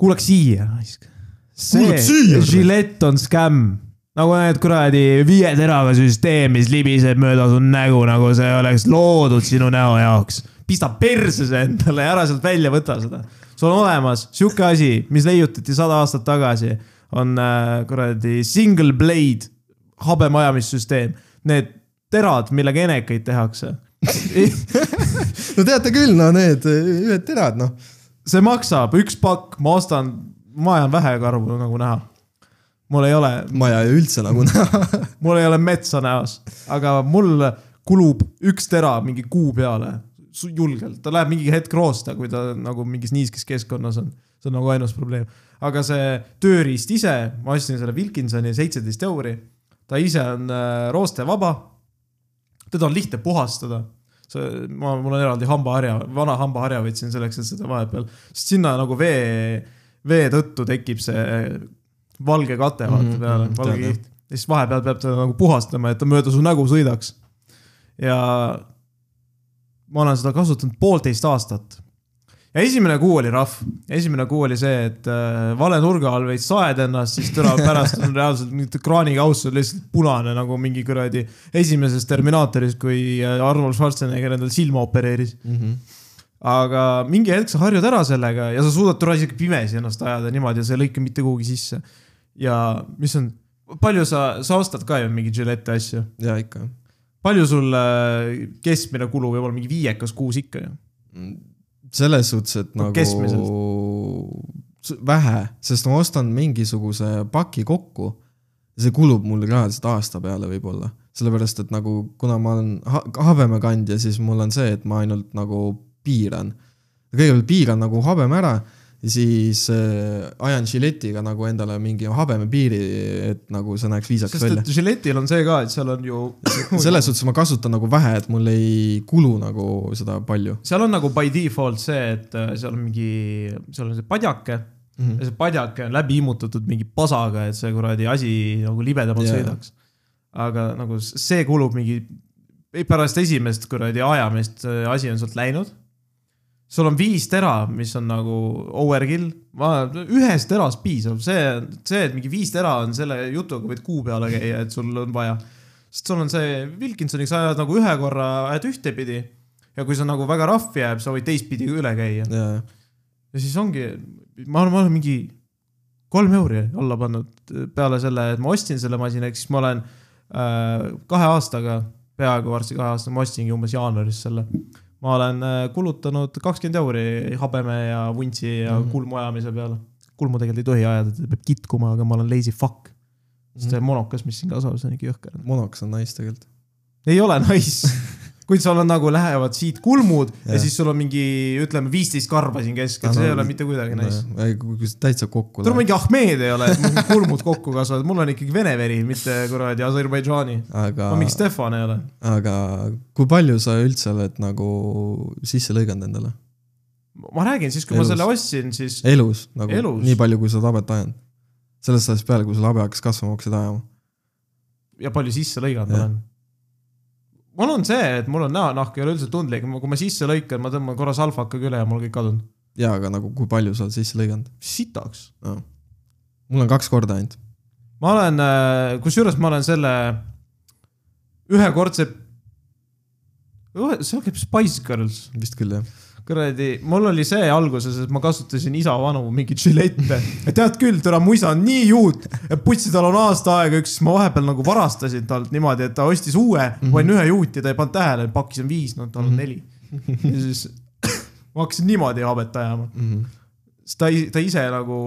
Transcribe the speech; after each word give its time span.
kuulake 0.00 0.24
siia, 0.24 0.70
raisk. 0.72 1.04
see 1.52 2.40
žilett 2.48 3.04
on 3.04 3.20
skämm. 3.20 3.76
Nagu 4.16 4.36
need 4.40 4.60
kuradi 4.62 5.04
viie 5.28 5.52
teraga 5.58 5.92
süsteem, 5.96 6.54
mis 6.56 6.70
libiseb 6.72 7.20
mööda 7.20 7.48
su 7.50 7.60
nägu, 7.62 8.02
nagu 8.08 8.32
see 8.36 8.52
oleks 8.58 8.86
loodud 8.90 9.44
sinu 9.44 9.70
näo 9.72 9.96
jaoks. 10.00 10.42
pista 10.66 10.88
perse 11.00 11.46
see 11.46 11.62
endale 11.62 12.02
ja 12.02 12.14
ära 12.16 12.26
sealt 12.26 12.44
välja 12.44 12.72
võta 12.74 12.98
seda. 13.00 13.22
sul 13.54 13.70
on 13.70 13.84
olemas 13.84 14.28
sihuke 14.32 14.64
asi, 14.64 15.06
mis 15.10 15.26
leiutati 15.28 15.74
sada 15.74 16.00
aastat 16.02 16.24
tagasi, 16.24 16.74
on 17.12 17.36
äh, 17.38 17.86
kuradi 17.88 18.42
single 18.44 18.92
blade 18.92 19.52
habemajamissüsteem. 20.02 21.14
Need 21.46 21.68
terad, 22.10 22.50
millega 22.50 22.82
enekaid 22.82 23.22
tehakse 23.24 23.76
no 25.56 25.64
teate 25.64 25.92
küll, 25.94 26.14
no 26.16 26.30
need 26.34 26.66
ühed 26.66 27.24
terad, 27.26 27.56
noh. 27.60 27.72
see 28.26 28.42
maksab 28.44 28.94
üks 28.98 29.16
pakk, 29.20 29.56
ma 29.62 29.76
ostan, 29.80 30.12
ma 30.56 30.76
ajan 30.80 30.92
vähe 30.92 31.16
karvu 31.22 31.58
nagu 31.60 31.80
näha. 31.80 32.00
Mul 32.92 33.06
ei 33.08 33.14
ole, 33.16 33.30
ma 33.56 33.70
ei 33.70 33.78
aja 33.80 33.94
üldse 33.94 34.24
nagu 34.26 34.44
näha. 34.48 34.82
mul 35.24 35.40
ei 35.40 35.48
ole 35.48 35.58
metsa 35.62 36.02
näos, 36.04 36.40
aga 36.72 37.00
mul 37.06 37.48
kulub 37.86 38.22
üks 38.46 38.68
tera 38.70 38.96
mingi 39.04 39.26
kuu 39.30 39.52
peale. 39.56 39.98
julgelt, 40.36 41.00
ta 41.02 41.10
läheb 41.10 41.30
mingi 41.32 41.50
hetk 41.50 41.72
roosta, 41.72 42.14
kui 42.14 42.28
ta 42.28 42.50
nagu 42.52 42.84
mingis 42.84 43.14
niiskes 43.14 43.46
keskkonnas 43.48 44.00
on. 44.02 44.10
see 44.36 44.50
on 44.50 44.58
nagu 44.58 44.68
ainus 44.74 44.94
probleem. 44.94 45.26
aga 45.60 45.82
see 45.86 46.18
tööriist 46.40 46.90
ise, 46.92 47.14
ma 47.42 47.56
ostsin 47.56 47.78
selle 47.80 47.94
Wilkinsoni 47.96 48.54
seitseteist 48.54 49.02
euri. 49.02 49.36
ta 49.86 49.96
ise 50.02 50.22
on 50.22 50.50
äh, 50.50 50.90
roostevaba. 50.92 51.54
teda 52.70 52.86
on 52.86 52.94
lihtne 52.94 53.18
puhastada 53.18 53.84
see, 54.28 54.66
ma, 54.68 54.96
mul 55.00 55.14
on 55.14 55.22
eraldi 55.22 55.48
hambaharja, 55.48 55.98
vana 56.14 56.36
hambaharja 56.40 56.82
võtsin 56.84 57.12
selleks, 57.14 57.38
et 57.40 57.48
seda 57.48 57.68
vahepeal, 57.70 58.06
sest 58.32 58.54
sinna 58.54 58.74
nagu 58.78 58.98
vee, 58.98 59.60
vee 60.06 60.30
tõttu 60.32 60.66
tekib 60.68 61.02
see 61.02 61.22
valge 62.24 62.56
kate 62.56 62.86
vaata 62.90 63.08
Mhm, 63.10 63.20
peale 63.20 63.44
mhm,, 63.48 63.56
valge 63.58 63.78
kiht. 63.92 64.04
ja 64.30 64.36
siis 64.36 64.48
vahepeal 64.48 64.82
peab 64.82 65.00
teda 65.02 65.16
nagu 65.16 65.34
puhastama, 65.38 65.90
et 65.90 65.98
ta 65.98 66.06
mööda 66.08 66.30
su 66.32 66.40
nägu 66.42 66.64
sõidaks. 66.70 67.12
ja 68.02 68.16
ma 69.92 70.02
olen 70.02 70.16
seda 70.18 70.32
kasutanud 70.34 70.74
poolteist 70.80 71.24
aastat. 71.24 71.78
ja 72.56 72.62
esimene 72.64 72.96
kuu 72.98 73.16
oli 73.20 73.30
rahv, 73.30 73.52
esimene 73.92 74.24
kuu 74.26 74.40
oli 74.48 74.56
see, 74.56 74.86
et 74.88 75.06
äh, 75.12 75.52
vale 75.58 75.76
nurga 75.84 76.10
all 76.16 76.24
veits 76.26 76.46
saed 76.48 76.78
ennast, 76.86 77.18
siis 77.20 77.30
tule 77.36 77.52
pärast 77.68 77.98
on 78.02 78.14
reaalselt 78.16 78.50
mingit 78.50 78.78
kraanikauss 78.82 79.46
on 79.46 79.54
lihtsalt 79.54 79.84
punane 79.92 80.32
nagu 80.34 80.56
mingi 80.58 80.82
kuradi 80.84 81.26
esimeses 81.54 82.06
Terminaatoris, 82.08 82.74
kui 82.80 83.20
äh, 83.22 83.38
Arnold 83.44 83.76
Schwarzenegger 83.76 84.32
endale 84.38 84.50
silma 84.50 84.80
opereeris. 84.88 85.36
aga 86.46 86.82
mingi 87.08 87.32
hetk 87.32 87.48
sa 87.50 87.58
harjud 87.62 87.84
ära 87.88 88.02
sellega 88.04 88.50
ja 88.54 88.62
sa 88.62 88.70
suudad 88.70 88.98
tule 89.00 89.14
isegi 89.16 89.34
pimesi 89.38 89.78
ennast 89.80 90.02
ajada 90.04 90.30
niimoodi 90.30 90.60
ja 90.60 90.66
sa 90.68 90.74
ei 90.76 90.82
lõika 90.84 91.00
mitte 91.02 91.22
kuhugi 91.24 91.44
sisse. 91.48 91.80
Ja 92.38 92.84
mis 92.98 93.14
on, 93.16 93.30
palju 93.80 94.04
sa, 94.08 94.42
sa 94.46 94.58
ostad 94.60 94.84
ka 94.88 94.98
ju 95.02 95.08
mingeid 95.12 95.34
žilette 95.40 95.72
asju, 95.76 96.02
ja 96.22 96.36
ikka. 96.40 96.66
palju 97.26 97.46
sul 97.50 97.74
äh, 97.74 98.48
keskmine 98.62 99.08
kulu 99.12 99.32
võib 99.34 99.44
olla 99.46 99.54
mingi 99.56 99.70
viiekas 99.72 100.12
kuus 100.16 100.36
ikka 100.42 100.58
ju? 100.64 100.70
selles 101.96 102.28
suhtes, 102.28 102.56
et 102.60 102.74
No 102.76 102.90
nagu 102.90 102.94
keskmiselt. 102.94 103.46
vähe, 105.06 105.46
sest 105.64 105.86
ma 105.88 105.96
ostan 106.00 106.26
mingisuguse 106.34 107.24
paki 107.32 107.64
kokku. 107.64 108.12
see 108.76 108.92
kulub 108.92 109.24
mul 109.24 109.40
reaalselt 109.48 109.86
aasta 109.88 110.20
peale 110.20 110.44
võib-olla, 110.50 110.90
sellepärast 111.16 111.62
et 111.62 111.70
nagu 111.72 112.12
kuna 112.20 112.34
ma 112.38 112.50
olen 112.58 112.74
ha 112.84 113.00
habemekandja, 113.30 113.96
siis 113.98 114.18
mul 114.20 114.42
on 114.44 114.50
see, 114.52 114.68
et 114.76 114.84
ma 114.84 114.98
ainult 115.00 115.30
nagu 115.34 115.70
piiran. 116.04 116.50
kõigepealt 117.16 117.46
piiran 117.48 117.80
nagu 117.80 118.02
habeme 118.04 118.36
ära 118.36 118.60
siis 119.10 119.66
äh, 119.70 120.26
ajan 120.48 120.66
žiletiga 120.68 121.22
nagu 121.24 121.46
endale 121.48 121.76
mingi 121.82 122.08
habemepiiri, 122.10 122.80
et 123.30 123.42
nagu 123.54 123.76
see 123.78 123.90
näeks 123.92 124.10
viisakas 124.10 124.36
sest 124.38 124.46
välja 124.46 124.62
et. 124.64 124.70
žiletil 124.76 125.20
on 125.20 125.28
see 125.30 125.44
ka, 125.46 125.60
et 125.66 125.74
seal 125.74 125.90
on 125.92 126.06
ju, 126.06 126.22
selles 126.86 127.08
suhtes 127.08 127.26
ma 127.28 127.34
kasutan 127.36 127.76
nagu 127.76 127.90
vähe, 127.92 128.14
et 128.20 128.28
mul 128.32 128.50
ei 128.52 129.02
kulu 129.08 129.36
nagu 129.42 129.68
seda 129.98 130.18
palju 130.26 130.58
seal 130.66 130.86
on 130.86 130.94
nagu 130.96 131.10
by 131.14 131.30
default 131.34 131.82
see, 131.82 132.02
et 132.16 132.34
äh, 132.38 132.54
seal 132.58 132.74
on 132.74 132.82
mingi, 132.88 133.10
seal 133.70 133.90
on 133.90 133.96
see 133.98 134.08
padjake 134.08 134.58
mm. 134.58 135.06
-hmm. 135.06 135.16
ja 135.20 135.30
see 135.30 135.38
padjake 135.38 135.86
on 135.86 135.96
läbi 136.00 136.20
immutatud 136.22 136.68
mingi 136.68 136.84
pasaga, 136.84 137.46
et 137.46 137.58
see 137.58 137.72
kuradi 137.72 138.10
asi 138.10 138.30
nagu 138.64 138.82
libedamalt 138.82 139.28
yeah. 139.28 139.40
sõidaks. 139.40 139.74
aga 140.32 140.68
nagu 140.76 141.00
see 141.00 141.44
kulub 141.48 141.74
mingi, 141.78 142.02
pärast 142.88 143.18
esimest 143.18 143.68
kuradi 143.70 144.02
ajamist 144.04 144.66
asi 144.90 145.10
on 145.10 145.18
sealt 145.18 145.36
läinud. 145.36 145.70
Sul 146.68 146.88
on 146.90 146.96
viis 146.98 147.28
tera, 147.30 147.66
mis 147.70 147.92
on 147.98 148.08
nagu 148.10 148.36
overkill, 148.82 149.28
ühest 150.18 150.48
terast 150.50 150.82
piisab, 150.82 151.20
see, 151.22 151.44
see, 151.86 152.02
et 152.08 152.16
mingi 152.16 152.30
viis 152.30 152.50
tera 152.54 152.76
on 152.82 152.94
selle 152.96 153.20
jutuga 153.34 153.70
võid 153.70 153.84
kuu 153.86 154.02
peale 154.06 154.30
käia, 154.34 154.64
et 154.64 154.74
sul 154.74 154.90
on 154.90 155.14
vaja. 155.14 155.36
sest 155.90 156.10
sul 156.10 156.20
on 156.24 156.30
see 156.32 156.64
Wilkinsoniks 156.80 157.32
ajad 157.32 157.62
nagu 157.62 157.78
ühe 157.78 157.96
korra 158.00 158.28
ajad 158.50 158.70
ühtepidi. 158.72 159.22
Ja 159.76 159.84
kui 159.84 159.96
see 159.96 160.08
nagu 160.08 160.24
väga 160.26 160.48
rahv 160.48 160.76
jääb, 160.76 161.02
sa 161.04 161.12
võid 161.12 161.26
teistpidi 161.26 161.68
üle 161.68 161.92
käia. 161.98 162.24
Ja, 162.32 162.46
siis 163.36 163.56
ongi, 163.60 163.84
ma 164.46 164.62
olen, 164.62 164.72
ma 164.72 164.80
olen 164.80 164.94
mingi 164.94 165.18
kolm 166.12 166.32
euri 166.38 166.62
alla 166.80 166.96
pannud 166.96 167.52
peale 167.76 168.00
selle, 168.00 168.30
et 168.32 168.42
ma 168.42 168.54
ostsin 168.54 168.80
selle 168.80 168.98
masina, 169.00 169.28
ehk 169.28 169.36
siis 169.36 169.50
ma 169.52 169.60
olen 169.60 169.82
äh, 169.84 170.88
kahe 171.10 171.28
aastaga, 171.34 171.82
peaaegu 172.16 172.54
varsti 172.54 172.78
kahe 172.78 172.94
aastaga, 172.94 173.14
ma 173.18 173.24
ostsingi 173.26 173.54
umbes 173.54 173.76
jaanuaris 173.76 174.22
selle. 174.26 174.46
Ma 175.04 175.14
olen 175.16 175.44
äh, 175.44 175.60
kulutanud 175.74 176.38
kakskümmend 176.42 176.80
euri 176.80 177.36
habeme 177.40 177.76
ja 177.90 178.00
vuntsi 178.16 178.48
ja 178.48 178.78
mm. 178.78 178.84
-hmm. 178.84 178.90
kulmu 178.92 179.16
ajamise 179.20 179.52
peale. 179.52 179.76
kulmu 180.16 180.38
tegelikult 180.38 180.58
ei 180.62 180.70
tohi 180.70 180.84
ajada, 180.84 181.10
ta 181.10 181.30
peab 181.32 181.42
kitkuma, 181.44 181.92
aga 181.92 182.04
ma 182.04 182.14
olen 182.16 182.30
lazy 182.30 182.52
fuck. 182.52 182.92
sest 183.56 183.70
see 183.70 183.80
monokas, 183.80 184.24
mis 184.24 184.38
siin 184.40 184.50
kasvab, 184.52 184.76
see 184.80 184.88
on 184.88 184.94
ikka 184.96 185.10
jõhker. 185.12 185.40
monokas 185.44 185.82
on 185.82 185.90
nice 185.90 186.16
tegelikult. 186.16 186.48
ei 187.06 187.20
ole 187.20 187.38
nice. 187.48 187.88
kuid 188.46 188.62
sul 188.62 188.78
on 188.78 188.86
nagu 188.86 189.10
lähevad 189.10 189.56
siit 189.58 189.80
kulmud 189.82 190.30
ja, 190.30 190.54
ja 190.54 190.60
siis 190.62 190.76
sul 190.78 190.86
on 190.90 190.96
mingi, 190.98 191.22
ütleme 191.64 191.90
viisteist 191.90 192.30
karva 192.30 192.62
siin 192.62 192.76
keskel, 192.78 193.10
see 193.14 193.26
ei 193.26 193.34
ole 193.34 193.44
mitte 193.48 193.66
kuidagi 193.66 193.98
nice. 193.98 194.22
kui 194.60 194.90
täitsa 195.02 195.26
kokku 195.30 195.64
tule 195.66 195.74
mingi 195.78 195.94
Ahmed 195.96 196.44
ei 196.46 196.52
ole, 196.54 196.70
et 196.70 197.00
kulmud 197.10 197.42
kokku 197.46 197.74
kasvavad, 197.74 198.06
mul 198.06 198.22
on 198.22 198.30
ikkagi 198.36 198.54
vene 198.54 198.76
veri, 198.78 199.00
mitte 199.06 199.34
kuradi 199.50 199.82
Aserbaidžaani. 199.86 200.60
aga 200.86 201.10
ma, 201.10 201.20
mingi 201.20 201.34
Stefan 201.34 201.74
ei 201.74 201.86
ole. 201.88 201.98
aga 202.36 202.56
kui 203.18 203.26
palju 203.30 203.58
sa 203.62 203.80
üldse 203.82 204.12
oled 204.14 204.38
nagu 204.42 204.68
sisse 205.42 205.74
lõiganud 205.74 206.06
endale? 206.06 206.30
ma 207.34 207.48
räägin 207.50 207.74
siis, 207.74 207.86
kui 207.88 207.96
Elus. 207.96 208.06
ma 208.06 208.14
selle 208.14 208.30
ostsin, 208.30 208.72
siis 208.76 209.00
elus 209.08 209.48
nagu, 209.58 209.74
Elus. 209.74 210.00
nii 210.06 210.16
palju, 210.22 210.38
kui 210.38 210.52
sa 210.52 210.60
oled 210.60 210.70
habet 210.70 210.94
ajanud. 211.00 211.18
sellest 211.82 212.14
ajast 212.14 212.30
peale, 212.30 212.46
kui 212.46 212.54
sul 212.54 212.70
habe 212.70 212.84
hakkas 212.84 213.02
kasvama, 213.02 213.34
hakkasid 213.34 213.58
ajama. 213.58 213.82
ja 215.02 215.10
palju 215.18 215.34
sisse 215.34 215.62
lõiganud 215.64 215.96
ma 215.96 216.02
olen. 216.04 216.18
Mul 217.56 217.72
on 217.72 217.86
see, 217.88 218.10
et 218.20 218.28
mul 218.30 218.46
on 218.46 218.54
näonahk 218.54 218.98
ei 218.98 219.04
ole 219.04 219.16
üldse 219.16 219.30
tundlik, 219.32 219.64
kui 219.64 219.90
ma 219.90 219.98
sisse 219.98 220.28
lõikan, 220.28 220.62
ma 220.62 220.72
tõmban 220.72 220.98
korra 220.98 221.14
salvakaga 221.16 221.70
üle 221.70 221.80
ja 221.80 221.88
mul 221.88 222.02
kõik 222.04 222.14
kadunud. 222.16 222.44
jaa, 222.76 222.94
aga 222.98 223.10
nagu 223.14 223.32
kui 223.36 223.48
palju 223.50 223.74
sa 223.74 223.86
oled 223.86 223.96
sisse 223.96 224.18
lõiganud 224.20 224.50
sitaks. 224.60 225.30
no.? 225.46 225.58
mul 226.52 226.66
on 226.66 226.70
kaks 226.70 226.90
korda 226.92 227.18
ainult. 227.18 227.38
ma 228.02 228.14
olen, 228.14 228.44
kusjuures 229.04 229.38
ma 229.40 229.50
olen 229.52 229.66
selle 229.66 229.92
ühekordse, 231.52 232.08
seal 234.02 234.24
käib 234.24 234.38
Spice 234.40 234.82
Girls 234.84 235.26
vist 235.36 235.56
küll 235.58 235.76
jah. 235.78 235.94
kuradi, 236.26 236.80
mul 236.82 237.04
oli 237.12 237.24
see 237.24 237.46
alguses, 237.50 238.00
et 238.02 238.10
ma 238.10 238.18
kasutasin 238.24 238.74
isa 238.74 238.96
vanu 238.98 239.20
mingeid 239.30 239.60
žilette. 239.62 240.18
tead 240.56 240.78
küll, 240.80 240.98
türa 241.04 241.20
muisa 241.22 241.52
on 241.54 241.62
nii 241.64 241.84
juut, 241.88 242.26
et 242.50 242.64
putsi 242.64 242.90
tal 242.94 243.06
on 243.12 243.16
aasta 243.20 243.60
aega 243.60 243.78
üks, 243.82 244.00
ma 244.02 244.16
vahepeal 244.18 244.48
nagu 244.48 244.64
varastasin 244.66 245.26
talt 245.30 245.52
niimoodi, 245.54 245.86
et 245.86 245.94
ta 245.94 246.04
ostis 246.10 246.34
uue 246.34 246.58
mm, 246.64 246.74
-hmm. 246.82 246.92
panin 246.92 247.14
ühe 247.14 247.26
juuti, 247.30 247.62
ta 247.62 247.68
ei 247.70 247.78
pannud 247.78 247.94
tähele, 247.94 248.28
pakkis 248.34 248.64
on 248.64 248.68
viis, 248.68 248.96
no 248.96 249.06
tal 249.06 249.24
on 249.24 249.30
Mhm. 249.30 249.36
neli. 249.36 249.62
ja 250.32 250.40
siis 250.42 250.68
ma 251.54 251.62
hakkasin 251.62 251.86
niimoodi 251.86 252.20
habet 252.26 252.56
ajama. 252.56 252.88
Mm 252.94 253.12
-hmm. 253.12 253.24
sest 253.84 253.98
ta, 253.98 254.06
ta 254.32 254.38
ise 254.42 254.64
nagu, 254.70 254.98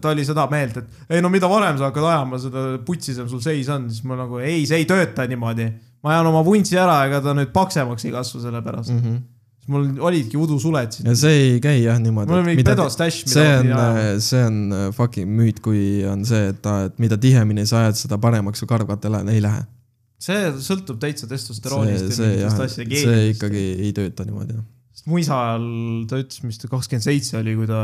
ta 0.00 0.08
oli 0.08 0.24
seda 0.24 0.46
meelt, 0.50 0.76
et 0.76 0.86
ei 1.10 1.20
no 1.22 1.28
mida 1.28 1.48
varem 1.48 1.76
sa 1.78 1.90
hakkad 1.90 2.04
ajama, 2.04 2.38
seda 2.38 2.78
putsisem 2.86 3.28
sul 3.28 3.40
seis 3.40 3.68
on, 3.68 3.90
siis 3.90 4.04
ma 4.04 4.16
nagu 4.16 4.38
ei, 4.38 4.64
see 4.66 4.76
ei 4.78 4.84
tööta 4.88 5.26
niimoodi. 5.28 5.68
ma 6.02 6.10
ajan 6.10 6.26
oma 6.26 6.40
vuntsi 6.44 6.78
ära, 6.78 7.04
ega 7.06 7.20
ta 7.20 7.34
nüüd 7.34 7.52
paksemaks 7.52 8.04
ei 8.04 8.10
kasva 8.10 8.40
selle 8.40 8.62
pärast 8.62 8.90
mm. 8.90 8.96
Mm 8.96 9.02
-hmm. 9.12 9.20
Siis 9.62 9.70
mul 9.70 9.86
olidki 10.02 10.38
udusuled 10.40 10.96
siin 10.96 11.06
ja. 11.06 11.14
see 11.18 11.38
ei 11.38 11.60
käi 11.62 11.84
jah 11.84 12.00
niimoodi. 12.02 12.32
mul 12.32 12.42
on 12.42 12.48
mingi 12.50 12.64
pedostash, 12.66 13.22
mida 13.28 13.36
see 13.36 13.52
on 13.60 14.22
see 14.26 14.42
on 14.48 14.58
äh, 14.74 14.88
fucking 14.96 15.30
müüt, 15.38 15.62
kui 15.62 16.02
on 16.08 16.26
see, 16.26 16.50
et 16.50 16.66
et 16.72 16.98
mida 17.02 17.18
tihemini 17.20 17.66
sa 17.68 17.84
ajad, 17.84 18.00
seda 18.00 18.18
paremaks 18.22 18.62
su 18.62 18.66
karvkate 18.66 19.12
ei 19.30 19.42
lähe. 19.44 19.62
see 20.22 20.50
sõltub 20.66 20.98
täitsa 21.02 21.30
testosteroonist 21.30 22.10
see, 22.10 22.18
see 22.18 22.42
jah, 22.42 22.58
see 22.66 23.24
ikkagi 23.30 23.64
ei 23.86 23.94
tööta 23.94 24.26
niimoodi. 24.26 24.58
sest 24.90 25.06
mu 25.06 25.22
isa 25.22 25.38
ajal 25.38 25.70
ta 26.10 26.18
ütles, 26.24 26.42
mis 26.42 26.58
ta 26.58 26.72
kakskümmend 26.72 27.06
seitse 27.06 27.38
oli, 27.38 27.54
kui 27.60 27.70
ta 27.70 27.82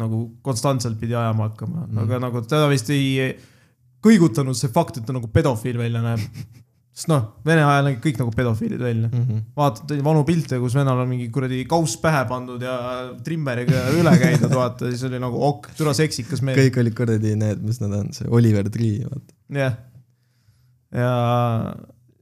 nagu 0.00 0.24
konstantselt 0.46 0.96
pidi 1.02 1.18
ajama 1.18 1.50
hakkama 1.50 1.84
mm., 1.84 2.04
aga 2.06 2.24
nagu 2.24 2.44
teda 2.48 2.72
vist 2.72 2.88
ei 2.96 3.36
kõigutanud 4.00 4.56
see 4.56 4.72
fakt, 4.72 4.96
et 4.96 5.04
ta 5.04 5.12
nagu 5.12 5.28
pedofiil 5.28 5.76
välja 5.80 6.00
näeb. 6.00 6.24
sest 7.00 7.08
noh, 7.08 7.22
Vene 7.46 7.62
ajal 7.64 7.86
nägid 7.86 8.00
kõik 8.04 8.18
nagu 8.20 8.32
pedofiilid 8.34 8.82
välja. 8.82 9.08
Mhm. 9.08 9.44
vaatad 9.56 9.92
vanu 10.04 10.24
pilte, 10.28 10.58
kus 10.60 10.74
venel 10.76 11.00
on 11.00 11.08
mingi 11.08 11.30
kuradi 11.32 11.62
kauss 11.68 11.96
pähe 12.00 12.26
pandud 12.28 12.60
ja 12.62 12.74
trimmeriga 13.24 13.86
üle 13.96 14.12
käidud, 14.20 14.52
vaata, 14.52 14.90
siis 14.92 15.06
oli 15.08 15.20
nagu 15.22 15.40
ok, 15.48 15.70
türa 15.78 15.94
seksikas 15.96 16.44
mees. 16.44 16.58
kõik 16.60 16.80
olid 16.82 16.96
kuradi 16.98 17.32
need, 17.40 17.62
mis 17.64 17.80
nad 17.80 17.94
on, 17.96 18.10
see 18.16 18.28
Oliver 18.28 18.68
Tree, 18.72 19.06
vaata. 19.06 19.36
jah. 19.56 19.78
ja, 20.92 21.14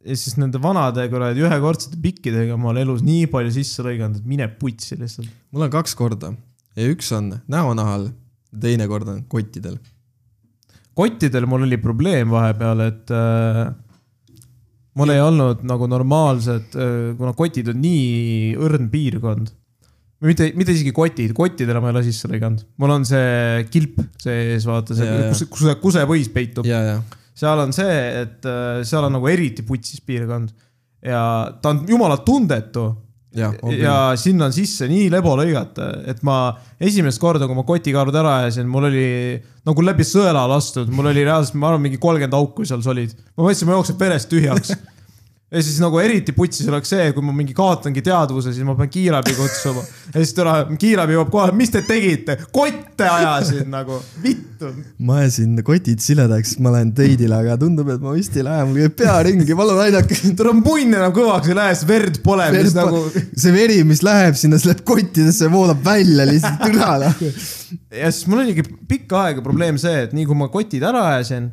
ja 0.06 0.20
siis 0.22 0.38
nende 0.38 0.62
vanade 0.62 1.08
kuradi 1.10 1.42
ühekordsete 1.42 1.98
pikkidega 2.04 2.60
ma 2.60 2.70
olen 2.70 2.86
elus 2.86 3.02
nii 3.06 3.26
palju 3.32 3.56
sisse 3.58 3.82
lõiganud, 3.86 4.22
et 4.22 4.30
mine 4.30 4.46
putsi 4.60 5.00
lihtsalt. 5.00 5.26
mul 5.50 5.66
on 5.66 5.74
kaks 5.74 5.98
korda 5.98 6.32
ja 6.78 6.86
üks 6.94 7.10
on 7.18 7.34
näonahal, 7.50 8.12
teine 8.54 8.86
kord 8.86 9.10
on 9.10 9.26
kottidel. 9.26 9.82
kottidel 10.94 11.50
mul 11.50 11.66
oli 11.66 11.82
probleem 11.82 12.30
vahepeal, 12.30 12.86
et 12.86 13.14
äh, 13.14 13.74
mul 14.98 15.14
ei 15.14 15.22
olnud 15.22 15.62
nagu 15.68 15.88
normaalsed 15.90 16.76
äh,, 16.76 17.14
kuna 17.18 17.32
kotid 17.38 17.70
on 17.72 17.80
nii 17.82 18.56
õrn 18.58 18.90
piirkond. 18.92 19.52
mitte, 20.26 20.50
mitte 20.58 20.74
isegi 20.74 20.92
kotid, 20.94 21.34
kottidele 21.36 21.80
ma 21.82 21.90
ei 21.90 21.96
ole 21.96 22.04
sisse 22.08 22.30
lõiganud, 22.30 22.64
mul 22.82 22.94
on 22.96 23.06
see 23.06 23.66
kilp 23.70 24.00
sees, 24.18 24.66
vaata 24.66 24.96
see 24.98 25.18
kus, 25.28 25.44
kus 25.52 25.66
see 25.68 25.80
kusepõis 25.82 26.30
peitub. 26.34 26.66
ja, 26.66 26.80
ja, 26.82 26.96
seal 27.38 27.62
on 27.62 27.74
see, 27.76 27.98
et 28.24 28.48
seal 28.88 29.06
on 29.06 29.14
nagu 29.18 29.30
eriti 29.30 29.66
putsis 29.66 30.02
piirkond. 30.02 30.50
Ja 31.06 31.20
ta 31.62 31.70
on 31.70 31.84
jumala 31.86 32.16
tundetu 32.26 32.88
ja, 33.36 33.52
ja 33.76 33.94
sinna 34.16 34.48
on 34.48 34.54
sisse 34.56 34.88
nii 34.88 35.08
lebo 35.12 35.34
lõigata, 35.38 35.90
et 36.08 36.22
ma 36.26 36.54
esimest 36.80 37.20
korda, 37.20 37.48
kui 37.48 37.58
ma 37.58 37.64
kotikarud 37.68 38.16
ära 38.16 38.38
ajasin, 38.42 38.68
mul 38.70 38.88
oli 38.88 39.08
nagu 39.68 39.84
läbi 39.84 40.06
sõela 40.06 40.46
lastud, 40.48 40.88
mul 40.94 41.10
oli 41.12 41.26
reaalselt, 41.26 41.58
ma 41.60 41.72
arvan, 41.72 41.84
mingi 41.84 42.00
kolmkümmend 42.00 42.38
auku 42.38 42.66
seal 42.68 42.84
olid. 42.94 43.12
ma 43.36 43.44
mõtlesin, 43.44 43.68
ma 43.68 43.76
jooksen 43.76 44.00
verest 44.00 44.32
tühjaks. 44.32 44.72
ja 45.48 45.62
siis 45.64 45.78
nagu 45.80 45.96
eriti 46.02 46.34
putsis 46.36 46.66
oleks 46.68 46.90
see, 46.92 47.06
kui 47.16 47.24
ma 47.24 47.32
mingi 47.32 47.54
kaotangi 47.56 48.02
teadvuse, 48.04 48.52
siis 48.52 48.66
ma 48.68 48.74
pean 48.76 48.90
kiirabi 48.92 49.32
kutsuma. 49.32 49.80
ja 50.12 50.20
siis 50.20 50.34
tule, 50.36 50.54
kiirabi 50.80 51.14
jõuab 51.16 51.30
kohale, 51.32 51.54
mis 51.56 51.72
te 51.72 51.80
tegite? 51.88 52.36
kotte 52.52 53.06
ajasin 53.08 53.70
nagu, 53.72 53.96
vittu. 54.20 54.74
ma 55.08 55.22
ajasin 55.22 55.62
kotid 55.64 56.04
siledaks, 56.04 56.58
ma 56.64 56.74
lähen 56.74 56.92
teidile, 56.96 57.38
aga 57.40 57.56
tundub, 57.62 57.88
et 57.94 58.04
ma 58.04 58.12
vist 58.16 58.36
ei 58.36 58.44
lähe, 58.44 58.66
mul 58.68 58.82
käib 58.82 58.98
pea 59.00 59.14
ringi, 59.24 59.56
palun 59.56 59.80
aidake. 59.86 60.18
munn 60.58 60.98
enam 60.98 61.16
kõvaks 61.16 61.48
ei 61.48 61.56
lähe, 61.56 61.78
sest 61.78 61.88
verd 61.88 62.20
pole, 62.26 62.50
mis 62.58 62.76
nagu 62.76 63.00
see 63.14 63.54
veri, 63.54 63.80
mis 63.88 64.04
läheb 64.04 64.36
sinna, 64.36 64.60
see 64.60 64.72
läheb 64.74 64.84
kottidesse, 64.88 65.48
voolab 65.52 65.80
välja 65.86 66.28
lihtsalt 66.28 66.60
türale. 66.66 67.14
ja 68.02 68.12
siis 68.12 68.28
mul 68.28 68.44
oligi 68.44 68.66
pikka 68.90 69.24
aega 69.24 69.46
probleem 69.48 69.80
see, 69.80 70.04
et 70.04 70.12
nii 70.12 70.28
kui 70.28 70.36
ma 70.36 70.52
kotid 70.52 70.84
ära 70.84 71.06
ajasin, 71.14 71.48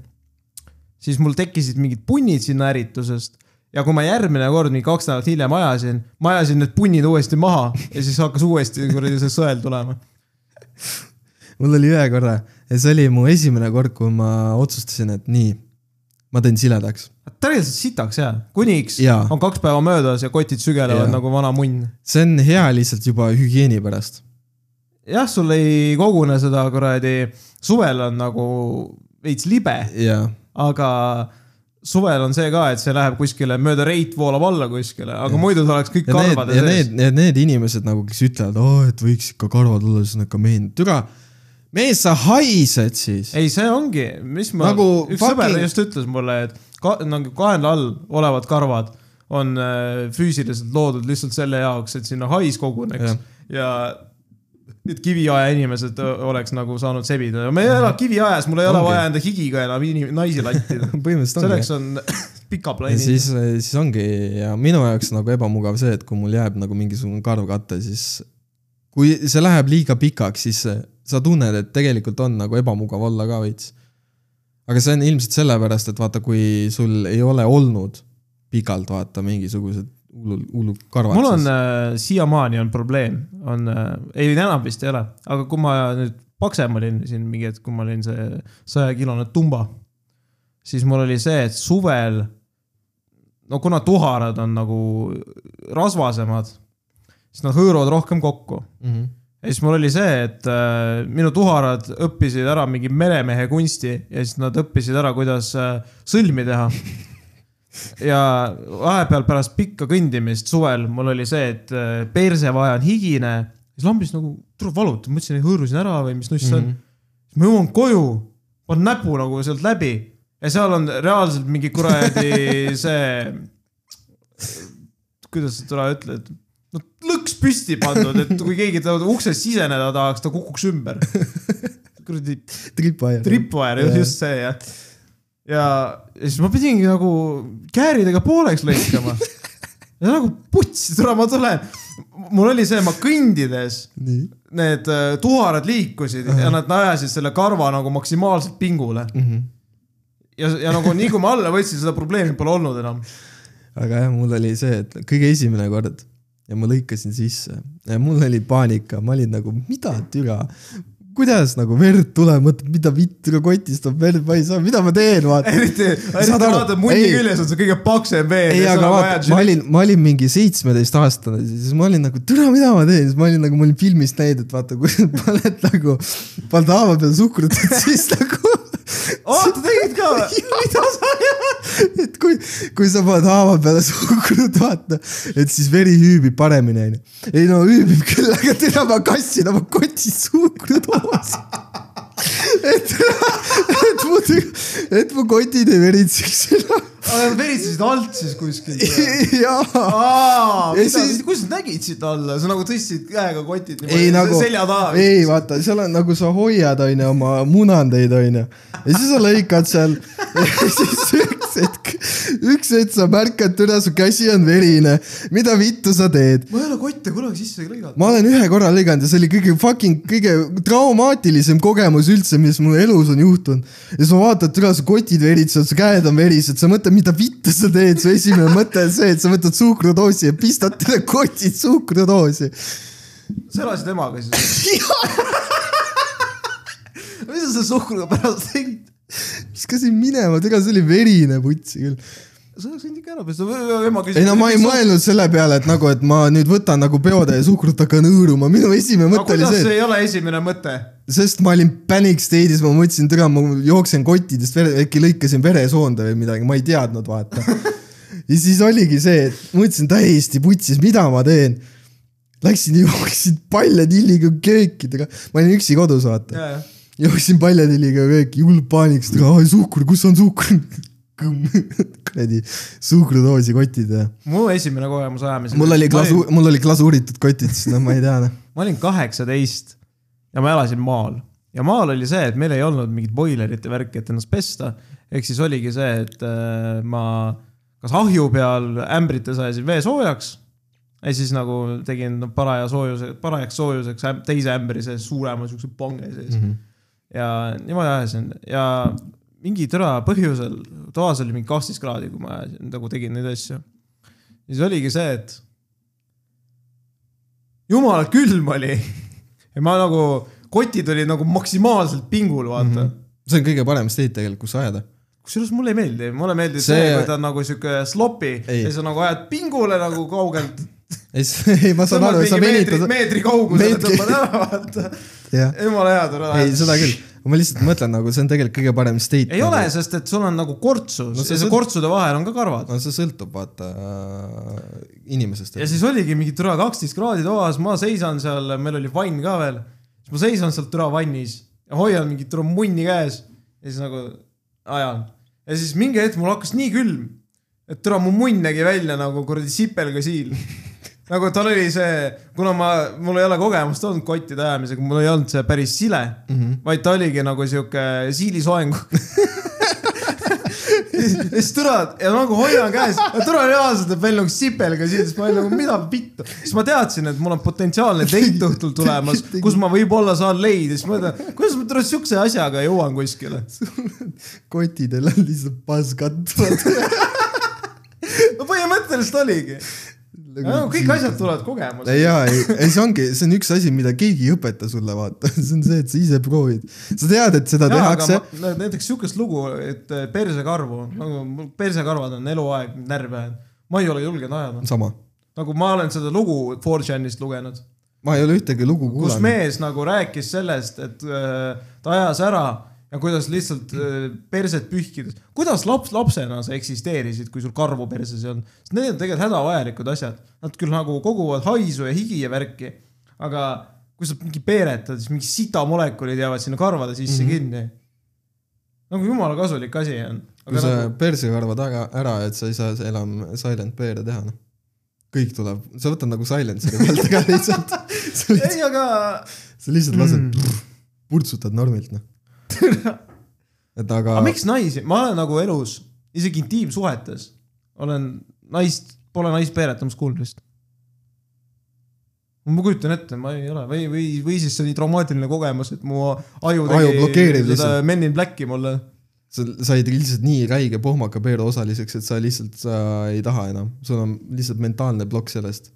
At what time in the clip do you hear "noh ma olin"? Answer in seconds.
278.25-278.75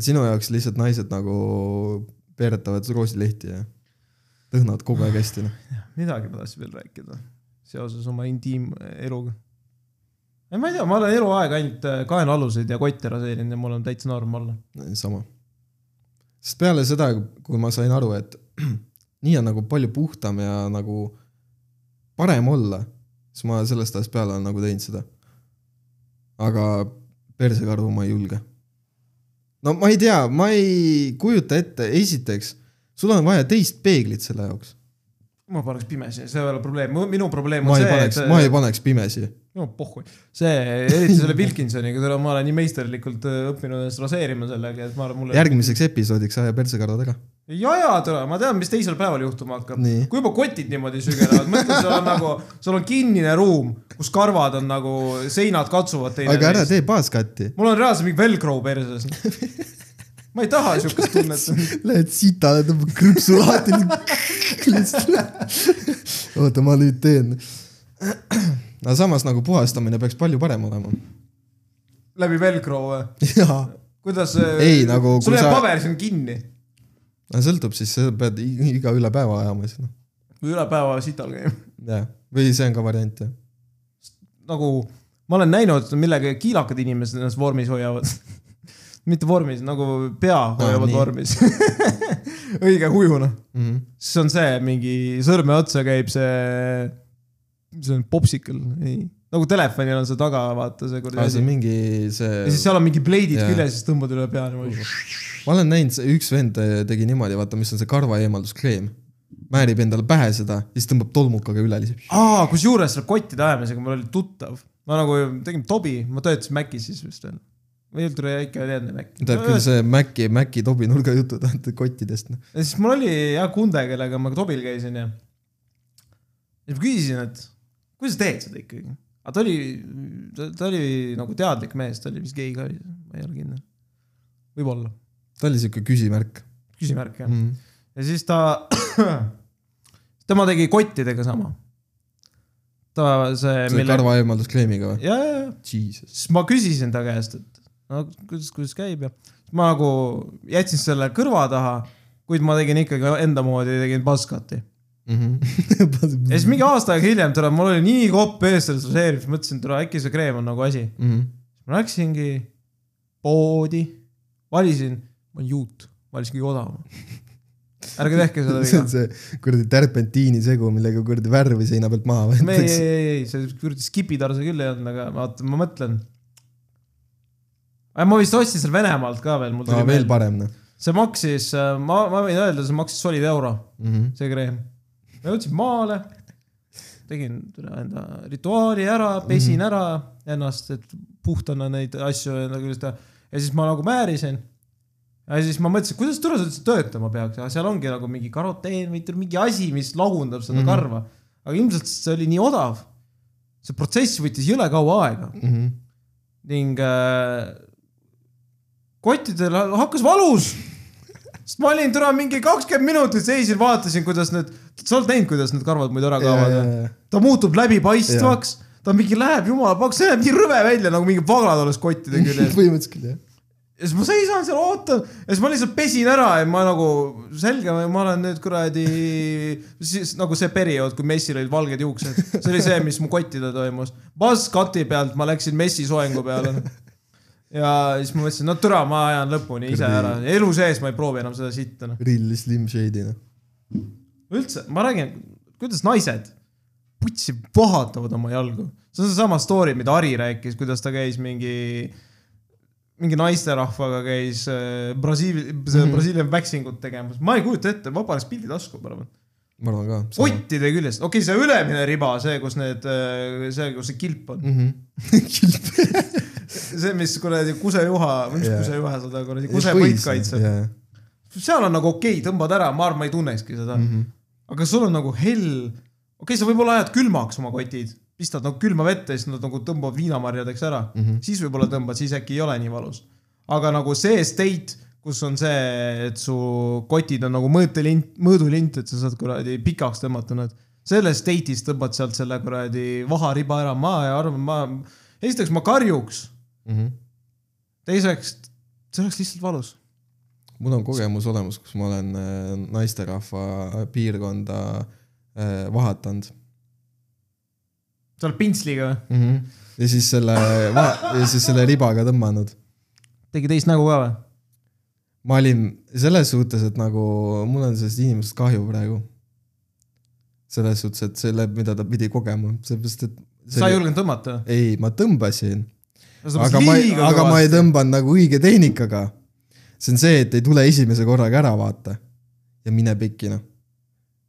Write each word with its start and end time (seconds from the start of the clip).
sinu 0.00 0.24
jaoks 0.24 0.48
lihtsalt 0.50 0.80
naised 0.80 1.12
nagu 1.12 1.36
peeretavad 2.40 2.88
roosilehti 2.88 3.52
ja 3.52 3.60
lõhnavad 4.52 4.84
kogu 4.88 5.04
aeg 5.04 5.20
hästi, 5.20 5.44
noh. 5.44 5.81
Midagi 5.96 6.28
ma 6.28 6.42
tahtsin 6.42 6.64
veel 6.64 6.74
rääkida 6.80 7.18
seoses 7.72 8.06
oma 8.10 8.26
intiimeluga. 8.28 9.32
ei, 10.50 10.58
ma 10.58 10.68
ei 10.68 10.76
tea, 10.76 10.86
ma 10.88 10.98
olen 10.98 11.16
eluaeg 11.16 11.56
ainult 11.58 11.86
äh, 11.88 12.02
kaenaaluseid 12.08 12.70
ja 12.70 12.78
kotte 12.80 13.12
raseerinud 13.12 13.56
ja 13.56 13.60
mul 13.60 13.76
on 13.78 13.86
täitsa 13.86 14.10
norm 14.10 14.34
olla. 14.40 14.54
sama. 14.98 15.22
sest 16.40 16.58
peale 16.60 16.84
seda, 16.88 17.12
kui 17.42 17.60
ma 17.60 17.70
sain 17.74 17.92
aru, 17.92 18.12
et 18.18 18.36
nii 19.24 19.38
on 19.40 19.48
nagu 19.50 19.64
palju 19.70 19.92
puhtam 19.94 20.42
ja 20.42 20.66
nagu 20.72 21.06
parem 22.18 22.48
olla, 22.52 22.82
siis 23.32 23.48
ma 23.48 23.62
sellest 23.66 23.96
ajast 23.96 24.12
peale 24.12 24.36
olen 24.36 24.48
nagu 24.50 24.64
teinud 24.64 24.84
seda. 24.84 25.04
aga 26.42 26.66
persekarvu 27.38 27.90
ma 27.90 28.04
ei 28.04 28.12
julge. 28.12 28.40
no 29.62 29.78
ma 29.78 29.88
ei 29.92 29.98
tea, 29.98 30.26
ma 30.28 30.50
ei 30.52 31.16
kujuta 31.18 31.56
ette, 31.56 31.88
esiteks, 32.02 32.56
sul 32.98 33.14
on 33.14 33.24
vaja 33.24 33.46
teist 33.48 33.80
peeglit 33.82 34.24
selle 34.24 34.50
jaoks. 34.50 34.76
Ma 35.50 35.62
paneks 35.66 35.86
pimesi, 35.90 36.28
see 36.30 36.38
ei 36.38 36.46
ole 36.46 36.60
probleem, 36.62 36.92
minu 37.10 37.26
probleem 37.30 37.64
ma 37.66 37.74
on 37.74 37.80
ei 37.80 37.82
see, 37.82 37.90
paneks, 37.90 38.18
et 38.22 38.28
ma 38.30 38.38
ei 38.38 38.50
paneks 38.52 38.82
pimesi. 38.84 39.24
no 39.58 39.66
pohhui, 39.74 40.04
see, 40.30 40.52
eriti 40.86 41.16
selle 41.18 41.34
Wilkinsoniga, 41.36 41.98
tule 41.98 42.18
ma 42.22 42.30
olen 42.36 42.46
nii 42.46 42.54
meisterlikult 42.60 43.26
äh, 43.26 43.40
õppinud 43.50 43.82
ennast 43.82 44.00
raseerima 44.04 44.46
sellega, 44.48 44.86
et 44.86 44.94
ma 44.96 45.08
arvan, 45.08 45.24
mul 45.24 45.34
järgmiseks 45.36 45.82
episoodiks 45.88 46.38
aja 46.44 46.54
persekarvad 46.54 47.02
ära. 47.08 47.16
ja, 47.50 47.74
ja 47.82 47.90
tule, 48.06 48.22
ma 48.30 48.38
tean, 48.38 48.54
mis 48.60 48.70
teisel 48.70 48.94
päeval 49.00 49.26
juhtuma 49.26 49.58
hakkab. 49.58 49.82
Kui 49.82 50.22
juba 50.22 50.32
kotid 50.38 50.70
niimoodi 50.70 51.02
sügelevad, 51.04 51.50
mõtle, 51.50 51.82
sul 51.82 51.98
on 51.98 52.06
nagu, 52.06 52.32
sul 52.62 52.78
on 52.78 52.86
kinnine 52.86 53.34
ruum, 53.42 53.74
kus 53.98 54.14
karvad 54.14 54.60
on 54.62 54.70
nagu, 54.70 54.96
seinad 55.26 55.74
katsuvad 55.74 56.22
aga 56.22 56.52
ära 56.54 56.66
tee 56.70 56.86
baaskatti. 56.86 57.50
mul 57.58 57.74
on 57.74 57.80
reaalselt 57.82 58.06
mingi 58.06 58.22
velcro 58.22 58.60
perses. 58.62 59.10
ma 60.34 60.44
ei 60.44 60.48
taha 60.52 60.76
siukest 60.80 61.12
tunnet. 61.12 61.82
Lähed 61.88 62.12
sitale, 62.12 62.62
tõmbad 62.68 62.92
krõpsu 62.96 63.38
lahti. 63.40 63.72
oota, 66.40 66.64
ma 66.64 66.76
nüüd 66.80 67.00
teen. 67.04 67.34
aga 68.82 68.94
samas 68.98 69.26
nagu 69.26 69.42
puhastamine 69.46 70.00
peaks 70.02 70.16
palju 70.18 70.40
parem 70.42 70.64
olema. 70.70 70.92
läbi 72.22 72.40
velcro 72.40 72.80
või? 72.88 73.02
jaa, 73.40 73.60
kuidas? 74.04 74.34
Ei, 74.60 74.82
nagu 74.88 75.18
sul 75.24 75.36
jääb 75.36 75.48
sa- 75.48 75.54
paber 75.58 75.80
siin 75.84 75.96
kinni. 76.00 76.38
sõltub 77.32 77.76
siis, 77.76 77.92
sa 77.96 78.08
pead 78.16 78.40
iga 78.42 78.92
üle 78.96 79.10
päeva 79.12 79.42
ajama 79.44 79.68
siis 79.68 79.80
noh. 79.84 79.92
või 80.42 80.56
üle 80.56 80.66
päeva 80.72 80.98
sital 81.04 81.30
käima. 81.32 81.54
jah, 81.92 82.08
või 82.34 82.50
see 82.52 82.66
on 82.68 82.76
ka 82.76 82.84
variant 82.84 83.24
jah. 83.24 83.30
nagu 84.48 84.74
ma 85.28 85.38
olen 85.38 85.52
näinud, 85.54 85.92
millega 85.96 86.34
kiilakad 86.40 86.78
inimesed 86.82 87.20
ennast 87.20 87.38
vormis 87.40 87.70
hoiavad. 87.72 88.08
Mitte 89.08 89.26
vormis, 89.26 89.62
nagu 89.66 89.86
pea 90.22 90.38
hoiavad 90.60 90.90
nii. 90.90 90.94
vormis. 90.96 91.34
õige 92.66 92.90
hujuna. 92.92 93.32
Mhm. 93.56 93.80
siis 93.98 94.20
on 94.22 94.30
see 94.32 94.52
mingi 94.64 94.94
sõrme 95.26 95.56
otsa 95.58 95.82
käib 95.86 96.10
see, 96.12 96.30
see 97.80 97.96
on 97.96 98.06
popsicle, 98.12 98.60
ei, 98.84 99.02
nagu 99.32 99.48
telefonil 99.50 99.98
on 99.98 100.08
see 100.08 100.18
taga, 100.20 100.44
vaata 100.56 100.88
see 100.90 101.02
kuradi 101.02 101.22
see 101.22 101.32
asi 101.32 101.42
on. 101.42 101.46
mingi 101.48 101.76
see 102.14 102.32
ja 102.32 102.48
siis 102.48 102.64
seal 102.64 102.78
on 102.78 102.84
mingi 102.86 103.02
pleidid 103.04 103.42
küljes, 103.42 103.76
siis 103.76 103.86
tõmbad 103.88 104.12
üle 104.14 104.26
pea 104.32 104.48
niimoodi. 104.52 104.88
ma 105.46 105.56
olen 105.56 105.72
näinud, 105.72 106.00
üks 106.14 106.32
vend 106.34 106.60
tegi 106.90 107.08
niimoodi, 107.08 107.38
vaata, 107.38 107.58
mis 107.60 107.72
on 107.74 107.82
see 107.82 107.90
karvaeemalduskreem. 107.90 108.90
määrib 109.52 109.80
endale 109.84 110.04
pähe 110.08 110.30
seda, 110.36 110.62
siis 110.76 110.86
tõmbab 110.90 111.10
tolmukaga 111.16 111.64
üle 111.64 111.80
lihtsalt. 111.82 112.04
aa, 112.14 112.44
kusjuures 112.52 112.94
selle 112.94 113.08
kottide 113.08 113.50
ajamisega 113.50 113.82
mul 113.82 113.96
oli 113.96 114.06
tuttav. 114.12 114.60
ma 114.86 115.00
nagu 115.00 115.16
tegin 115.46 115.64
Tobi, 115.66 116.02
ma 116.06 116.22
töötasin 116.22 116.54
Macis 116.54 116.86
siis 116.90 117.02
vist 117.02 117.26
veel. 117.26 117.40
Või 117.92 118.08
tuli 118.16 118.32
ikka 118.46 118.62
veel 118.62 118.74
enne 118.78 118.94
Maci. 118.96 119.26
tead 119.28 119.44
küll 119.44 119.60
see 119.62 119.84
Maci, 119.84 120.28
Maci 120.32 120.64
Tobi 120.66 120.88
nurga 120.90 121.14
jutud 121.16 121.42
vaata 121.44 121.74
kottidest 121.76 122.32
noh. 122.32 122.40
ja 122.54 122.64
siis 122.64 122.78
mul 122.80 122.96
oli 122.96 123.10
jah 123.36 123.50
kunde, 123.54 123.84
kellega 123.90 124.20
ma 124.20 124.32
Tobil 124.36 124.62
käisin 124.64 124.96
ja. 124.98 125.08
ja 126.68 126.76
ma 126.76 126.82
küsisin, 126.82 127.20
et 127.26 127.42
kuidas 128.00 128.16
sa 128.16 128.22
teed 128.24 128.46
seda 128.46 128.62
ikkagi. 128.62 128.96
aga 129.22 129.36
ta 129.36 129.44
oli, 129.44 129.56
ta 130.38 130.70
oli 130.70 130.86
nagu 131.20 131.36
teadlik 131.38 131.76
mees, 131.78 132.00
ta 132.02 132.10
oli 132.12 132.24
vist 132.24 132.38
gei 132.38 132.54
ka, 132.56 132.68
ma 132.70 133.20
ei 133.20 133.26
ole 133.26 133.36
kindel. 133.36 133.60
võib-olla, 134.58 134.92
ta 135.40 135.50
oli 135.50 135.60
siuke 135.60 135.84
küsimärk 135.86 136.42
küsimärk 136.82 137.22
jah. 137.22 137.30
mm.. 137.30 137.52
ja 137.98 138.06
siis 138.08 138.24
ta, 138.28 138.38
tema 140.28 140.48
tegi 140.48 140.68
kottidega 140.72 141.26
sama. 141.26 141.52
ta 142.96 143.06
see, 143.38 143.68
see 143.72 143.88
karvaeemalduskreemiga 143.88 144.94
või? 144.94 145.04
ja, 145.04 145.16
ja, 145.20 145.40
ja 145.42 145.50
Jesus. 145.60 146.08
siis 146.08 146.32
ma 146.34 146.46
küsisin 146.48 146.92
ta 146.94 147.04
käest, 147.06 147.36
et 147.36 147.51
no 147.92 148.06
kuidas, 148.26 148.50
kuidas 148.54 148.74
käib 148.76 149.06
ja 149.06 149.12
ma 149.52 149.72
nagu 149.72 149.88
jätsin 150.48 150.80
selle 150.80 151.10
kõrva 151.14 151.44
taha, 151.52 151.74
kuid 152.28 152.44
ma 152.44 152.56
tegin 152.58 152.80
ikkagi 152.82 153.16
enda 153.20 153.44
moodi, 153.44 153.76
tegin 153.82 154.04
buzzcut'i. 154.06 154.62
Mhm. 155.10 155.32
ja 156.30 156.36
siis 156.36 156.46
mingi 156.46 156.62
aasta 156.62 156.94
aega 156.94 157.08
hiljem, 157.08 157.32
tule, 157.34 157.50
mul 157.52 157.72
oli 157.72 157.82
nii 157.84 158.06
kopp 158.12 158.44
ees 158.46 158.68
selles 158.68 158.86
raseerimis, 158.86 159.26
mõtlesin, 159.30 159.62
tule 159.64 159.80
äkki 159.82 160.00
see 160.02 160.14
kreem 160.14 160.38
on 160.40 160.46
nagu 160.46 160.62
asi. 160.64 160.86
Mhm. 160.98 161.24
ma 161.66 161.80
läksingi 161.80 162.28
poodi, 163.22 163.82
valisin, 164.52 164.96
ma 165.32 165.42
olen 165.42 165.50
juut, 165.50 165.88
valisin 166.14 166.36
kõige 166.36 166.48
odavama. 166.52 167.10
ärge 168.02 168.18
tehke 168.22 168.44
seda 168.46 168.62
see 168.62 168.70
viga 168.70 168.80
on. 168.84 168.88
see 168.94 169.38
kuradi 169.42 169.68
tärpentiini 169.74 170.42
segu, 170.42 170.70
millega 170.74 171.02
kuradi 171.06 171.34
värvi 171.34 171.66
seina 171.68 171.90
pealt 171.92 172.06
maha 172.08 172.28
ei, 172.30 172.38
ei, 172.38 172.46
võetakse. 172.46 172.80
ei, 172.86 173.12
ei, 173.12 173.28
see 173.30 173.52
kuradi 173.60 173.84
skipitar 173.84 174.34
see 174.38 174.46
küll 174.48 174.62
ei 174.62 174.70
olnud, 174.70 174.90
aga 174.94 175.10
vaata, 175.18 175.50
ma 175.50 175.60
mõtlen. 175.64 175.98
Ma 177.94 178.18
vist 178.18 178.34
ostsin 178.34 178.60
selle 178.60 178.78
Venemaalt 178.78 179.20
ka 179.20 179.38
veel, 179.42 179.56
tuli 179.64 179.86
veel 179.86 180.06
parem 180.08 180.40
noh 180.40 180.58
see 180.82 180.94
maksis, 180.96 181.52
ma, 181.82 182.04
ma 182.10 182.22
võin 182.24 182.40
öelda, 182.42 182.64
see 182.66 182.76
maksis 182.76 183.02
solid 183.02 183.24
euro, 183.26 183.54
mm 183.78 183.92
-hmm.. 183.92 184.10
see 184.18 184.30
kreem. 184.32 184.58
ma 185.22 185.30
jõudsin 185.30 185.54
maale, 185.54 185.98
tegin 187.10 187.38
enda 187.62 188.06
rituaali 188.30 188.86
ära, 188.88 189.12
pesin 189.26 189.58
mm 189.58 189.60
-hmm. 189.60 189.66
ära 189.68 190.34
ennast, 190.34 190.70
et 190.74 190.96
puhtana 191.22 191.68
neid 191.70 191.94
asju 191.94 192.34
küljest 192.56 192.82
teha. 192.82 192.94
ja 193.32 193.38
siis 193.38 193.52
ma 193.54 193.68
nagu 193.70 193.82
määrisin. 193.86 194.38
ja 195.28 195.42
siis 195.42 195.60
ma 195.60 195.70
mõtlesin, 195.70 195.96
kuidas 195.96 196.18
see 196.18 196.34
üldse 196.34 196.64
töötama 196.66 197.10
peaks, 197.10 197.38
seal 197.54 197.66
ongi 197.66 197.88
nagu 197.88 198.08
mingi 198.08 198.30
karoteen 198.30 198.90
või 198.90 199.04
mingi 199.14 199.38
asi, 199.38 199.72
mis 199.72 199.94
lagundab 199.94 200.42
seda 200.42 200.58
mm. 200.58 200.66
-hmm. 200.66 200.74
karva. 200.74 201.04
aga 201.44 201.56
ilmselt 201.56 201.86
see 201.86 202.14
oli 202.14 202.26
nii 202.26 202.42
odav. 202.42 202.82
see 203.62 203.76
protsess 203.78 204.18
võttis 204.18 204.48
jõle 204.48 204.66
kaua 204.70 205.04
aega 205.06 205.30
Mm 205.34 205.50
-hmm. 205.50 205.70
ning 206.42 206.80
äh, 206.80 207.54
kottidel 209.02 209.56
hakkas 209.76 210.04
valus. 210.04 210.52
sest 211.42 211.58
ma 211.62 211.72
olin 211.72 211.92
täna 211.92 212.12
mingi 212.14 212.40
kakskümmend 212.40 212.86
minutit 212.86 213.24
seisin, 213.26 213.58
vaatasin, 213.58 214.04
kuidas 214.06 214.30
need, 214.34 214.52
sa 214.84 215.00
oled 215.00 215.10
näinud, 215.10 215.28
kuidas 215.32 215.52
need 215.54 215.64
karvad 215.66 215.90
muidu 215.94 216.08
ära 216.10 216.20
kaovad 216.22 216.92
ta 217.12 217.20
muutub 217.20 217.56
läbipaistvaks, 217.58 218.54
ta 218.86 218.94
mingi 218.96 219.18
läheb 219.18 219.50
jumala 219.52 219.74
paks, 219.80 220.00
see 220.00 220.08
näeb 220.10 220.24
nii 220.24 220.38
rõve 220.38 220.62
välja 220.68 220.94
nagu 220.94 221.06
mingi 221.08 221.24
vaglad 221.26 221.64
oleks 221.64 221.80
kottide 221.82 222.22
küljes. 222.22 222.54
põhimõtteliselt 222.58 222.94
küll 222.94 223.08
jah. 223.10 223.18
ja 223.82 223.88
siis 223.88 223.96
ma 223.98 224.06
seisan 224.06 224.46
seal, 224.46 224.60
ootan 224.62 225.02
ja 225.02 225.32
siis 225.32 225.42
ma 225.42 225.50
lihtsalt 225.52 225.74
pesin 225.76 226.10
ära 226.12 226.28
ja 226.40 226.46
ma 226.48 226.62
nagu 226.68 226.86
selge, 227.42 227.74
ma 227.74 228.04
olen 228.04 228.22
nüüd 228.28 228.38
kuradi, 228.44 228.86
siis 229.82 230.14
nagu 230.20 230.38
see 230.38 230.50
periood, 230.54 230.94
kui 230.98 231.10
messil 231.10 231.40
olid 231.40 231.50
valged 231.52 231.82
juuksed, 231.84 232.22
see 232.38 232.52
oli 232.54 232.62
see, 232.64 232.78
mis 232.86 233.00
mu 233.02 233.10
kottidel 233.12 233.50
toimus. 233.56 233.92
Buzzcut'i 234.18 234.86
pealt 234.88 235.18
ma 235.18 235.26
läksin 235.28 235.58
messi 235.58 235.88
soengu 235.90 236.24
peale. 236.26 236.54
Ja 237.52 237.70
siis 238.00 238.14
ma 238.16 238.22
mõtlesin, 238.24 238.46
no 238.48 238.54
türa, 238.60 238.82
ma 238.88 239.02
ajan 239.10 239.32
lõpuni 239.34 239.72
ise 239.74 239.84
ära, 239.88 240.14
elu 240.36 240.52
sees 240.56 240.80
ma 240.82 240.88
ei 240.92 240.96
proovi 240.98 241.20
enam 241.22 241.34
seda 241.36 241.50
sitta 241.54 241.90
noh. 241.90 241.98
Real 242.00 242.30
Slim 242.36 242.64
Shady 242.72 243.02
noh. 243.08 243.16
üldse, 244.32 244.64
ma 244.72 244.86
räägin, 244.86 245.10
kuidas 245.60 245.82
naised 245.84 246.30
putsi 247.02 247.34
vahatavad 247.56 248.12
oma 248.16 248.30
jalgu. 248.32 248.68
see 248.94 249.02
on 249.04 249.08
seesama 249.10 249.38
story, 249.42 249.74
mida 249.74 249.92
Ari 249.96 250.14
rääkis, 250.20 250.54
kuidas 250.56 250.80
ta 250.84 250.92
käis 250.94 251.16
mingi, 251.20 251.90
mingi 253.02 253.16
naisterahvaga 253.18 254.02
käis 254.06 254.44
äh, 254.48 254.92
Brasiili, 255.00 255.48
Mhm. 255.52 255.90
Brasiilian 255.92 256.30
waxing 256.32 256.66
ut 256.68 256.80
tegemas. 256.80 257.18
ma 257.20 257.36
ei 257.36 257.42
kujuta 257.42 257.68
ette, 257.72 257.90
ma 257.90 258.04
paneks 258.04 258.24
pildi 258.30 258.48
tasku, 258.48 258.78
ma 258.82 258.92
arvan. 258.92 259.08
ma 259.62 259.70
arvan 259.72 259.88
ka. 259.88 259.98
kottide 260.16 260.70
küljest, 260.74 261.02
okei 261.02 261.20
okay,, 261.20 261.26
see 261.26 261.36
ülemine 261.44 261.84
riba, 261.86 262.12
see, 262.22 262.38
kus 262.40 262.56
need, 262.56 262.82
see, 263.52 263.72
kus 263.76 263.86
see 263.92 263.96
kilp 264.00 264.30
on, 264.30 264.40
Mhm. 264.40 264.68
see, 266.52 266.92
mis 266.98 267.14
kuradi 267.22 267.54
kusejuha, 267.60 268.12
või 268.32 268.42
mis 268.42 268.50
Jaa. 268.50 268.60
kusejuha 268.60 268.92
seda 269.06 269.24
kuradi 269.28 269.50
kusepõit 269.52 270.04
kaitseb. 270.04 270.44
jah. 270.44 270.68
seal 271.36 271.64
on 271.64 271.72
nagu 271.72 271.92
okei 271.94 272.18
okay,, 272.18 272.26
tõmbad 272.26 272.52
ära, 272.58 272.70
ma 272.76 272.88
arvan, 272.88 273.02
ma 273.02 273.08
ei 273.08 273.14
tunnekski 273.14 273.56
seda 273.56 273.78
mm. 273.78 273.88
-hmm. 273.88 274.04
aga 274.54 274.68
sul 274.68 274.86
on 274.88 274.96
nagu 274.98 275.14
hell, 275.16 275.50
okei 276.20 276.24
okay,, 276.26 276.40
sa 276.40 276.48
võib-olla 276.48 276.78
ajad 276.78 276.92
külmaks 276.96 277.40
oma 277.42 277.52
kotid, 277.54 277.94
pistad 278.18 278.44
nagu 278.44 278.60
külma 278.62 278.86
vette 278.86 279.14
ja 279.14 279.20
siis 279.20 279.32
nad 279.32 279.42
nagu 279.42 279.62
tõmbavad 279.66 279.98
viinamarjadeks 279.98 280.62
ära 280.68 280.84
mm. 280.92 281.02
-hmm. 281.02 281.20
siis 281.24 281.42
võib-olla 281.44 281.70
tõmbad, 281.72 281.98
siis 281.98 282.14
äkki 282.16 282.38
ei 282.38 282.44
ole 282.44 282.58
nii 282.62 282.72
valus. 282.72 283.04
aga 283.48 283.72
nagu 283.74 283.94
see 283.98 284.24
state, 284.24 284.78
kus 285.02 285.22
on 285.26 285.36
see, 285.38 286.08
et 286.08 286.18
su 286.20 286.34
kotid 286.90 287.24
on 287.26 287.34
nagu 287.34 287.48
mõõtelint, 287.50 288.14
mõõdulint, 288.22 288.78
et 288.78 288.88
sa 288.88 289.00
saad 289.00 289.16
kuradi 289.18 289.58
pikaks 289.64 290.04
tõmmata 290.04 290.36
nad. 290.38 290.52
selles 290.86 291.20
state'is 291.22 291.62
tõmbad 291.66 291.94
sealt 291.94 292.14
selle 292.14 292.38
kuradi 292.42 293.04
vahariba 293.08 293.60
ära, 293.62 293.74
ma 293.74 293.94
arvan, 294.18 294.40
ma, 294.42 294.58
esiteks 295.22 295.50
ma 295.54 295.62
karjuks, 295.62 296.24
Mhm. 296.68 296.92
teiseks, 297.84 298.36
see 298.92 299.02
oleks 299.02 299.18
lihtsalt 299.18 299.42
valus. 299.42 299.76
mul 300.58 300.72
on 300.78 300.84
kogemus 300.84 301.26
olemas, 301.26 301.58
kus 301.58 301.74
ma 301.74 301.88
olen 301.88 302.14
äh, 302.16 302.54
naisterahva 302.70 303.86
piirkonda 303.92 304.60
äh, 304.78 305.72
vahatanud 305.72 306.30
sa 308.22 308.30
oled 308.30 308.38
pintsliga 308.38 308.88
või? 308.88 308.98
mm. 309.10 309.22
-hmm. 309.22 309.62
ja 309.82 309.88
siis 309.90 310.10
selle, 310.14 310.36
ja 311.18 311.26
siis 311.26 311.46
selle 311.48 311.66
ribaga 311.66 312.04
tõmmanud. 312.06 312.52
tegi 313.34 313.50
teist 313.50 313.70
nägu 313.70 313.88
ka 313.88 313.98
või? 314.04 314.12
ma 315.26 315.40
olin 315.42 315.64
selles 316.04 316.30
suhtes, 316.34 316.62
et 316.68 316.78
nagu 316.78 317.02
mul 317.50 317.66
on 317.70 317.76
sellest 317.78 318.02
inimesest 318.04 318.38
kahju 318.38 318.62
praegu. 318.68 319.00
selles 320.52 320.84
suhtes, 320.84 321.02
et 321.08 321.16
selle, 321.16 321.46
mida 321.50 321.74
ta 321.74 321.84
pidi 321.88 322.08
kogema, 322.12 322.54
sellepärast 322.62 323.06
et. 323.08 323.20
sa 323.58 323.68
ei 323.68 323.76
julgenud 323.76 323.98
tõmmata? 323.98 324.40
ei, 324.46 324.76
ma 324.78 324.92
tõmbasin, 324.94 325.66
aga 326.22 326.62
ma, 326.62 326.76
aga 327.08 327.26
ma 327.28 327.40
ei 327.42 327.50
tõmbanud 327.52 327.96
nagu 327.96 328.16
õige 328.16 328.40
tehnikaga. 328.42 329.10
see 329.78 329.94
on 329.94 329.98
see, 329.98 330.20
et 330.24 330.34
ei 330.38 330.44
tule 330.44 330.64
esimese 330.68 331.06
korraga 331.08 331.40
ära, 331.42 331.54
vaata. 331.58 331.96
ja 332.64 332.72
mine 332.74 332.94
pekki 332.98 333.32
noh. 333.32 333.42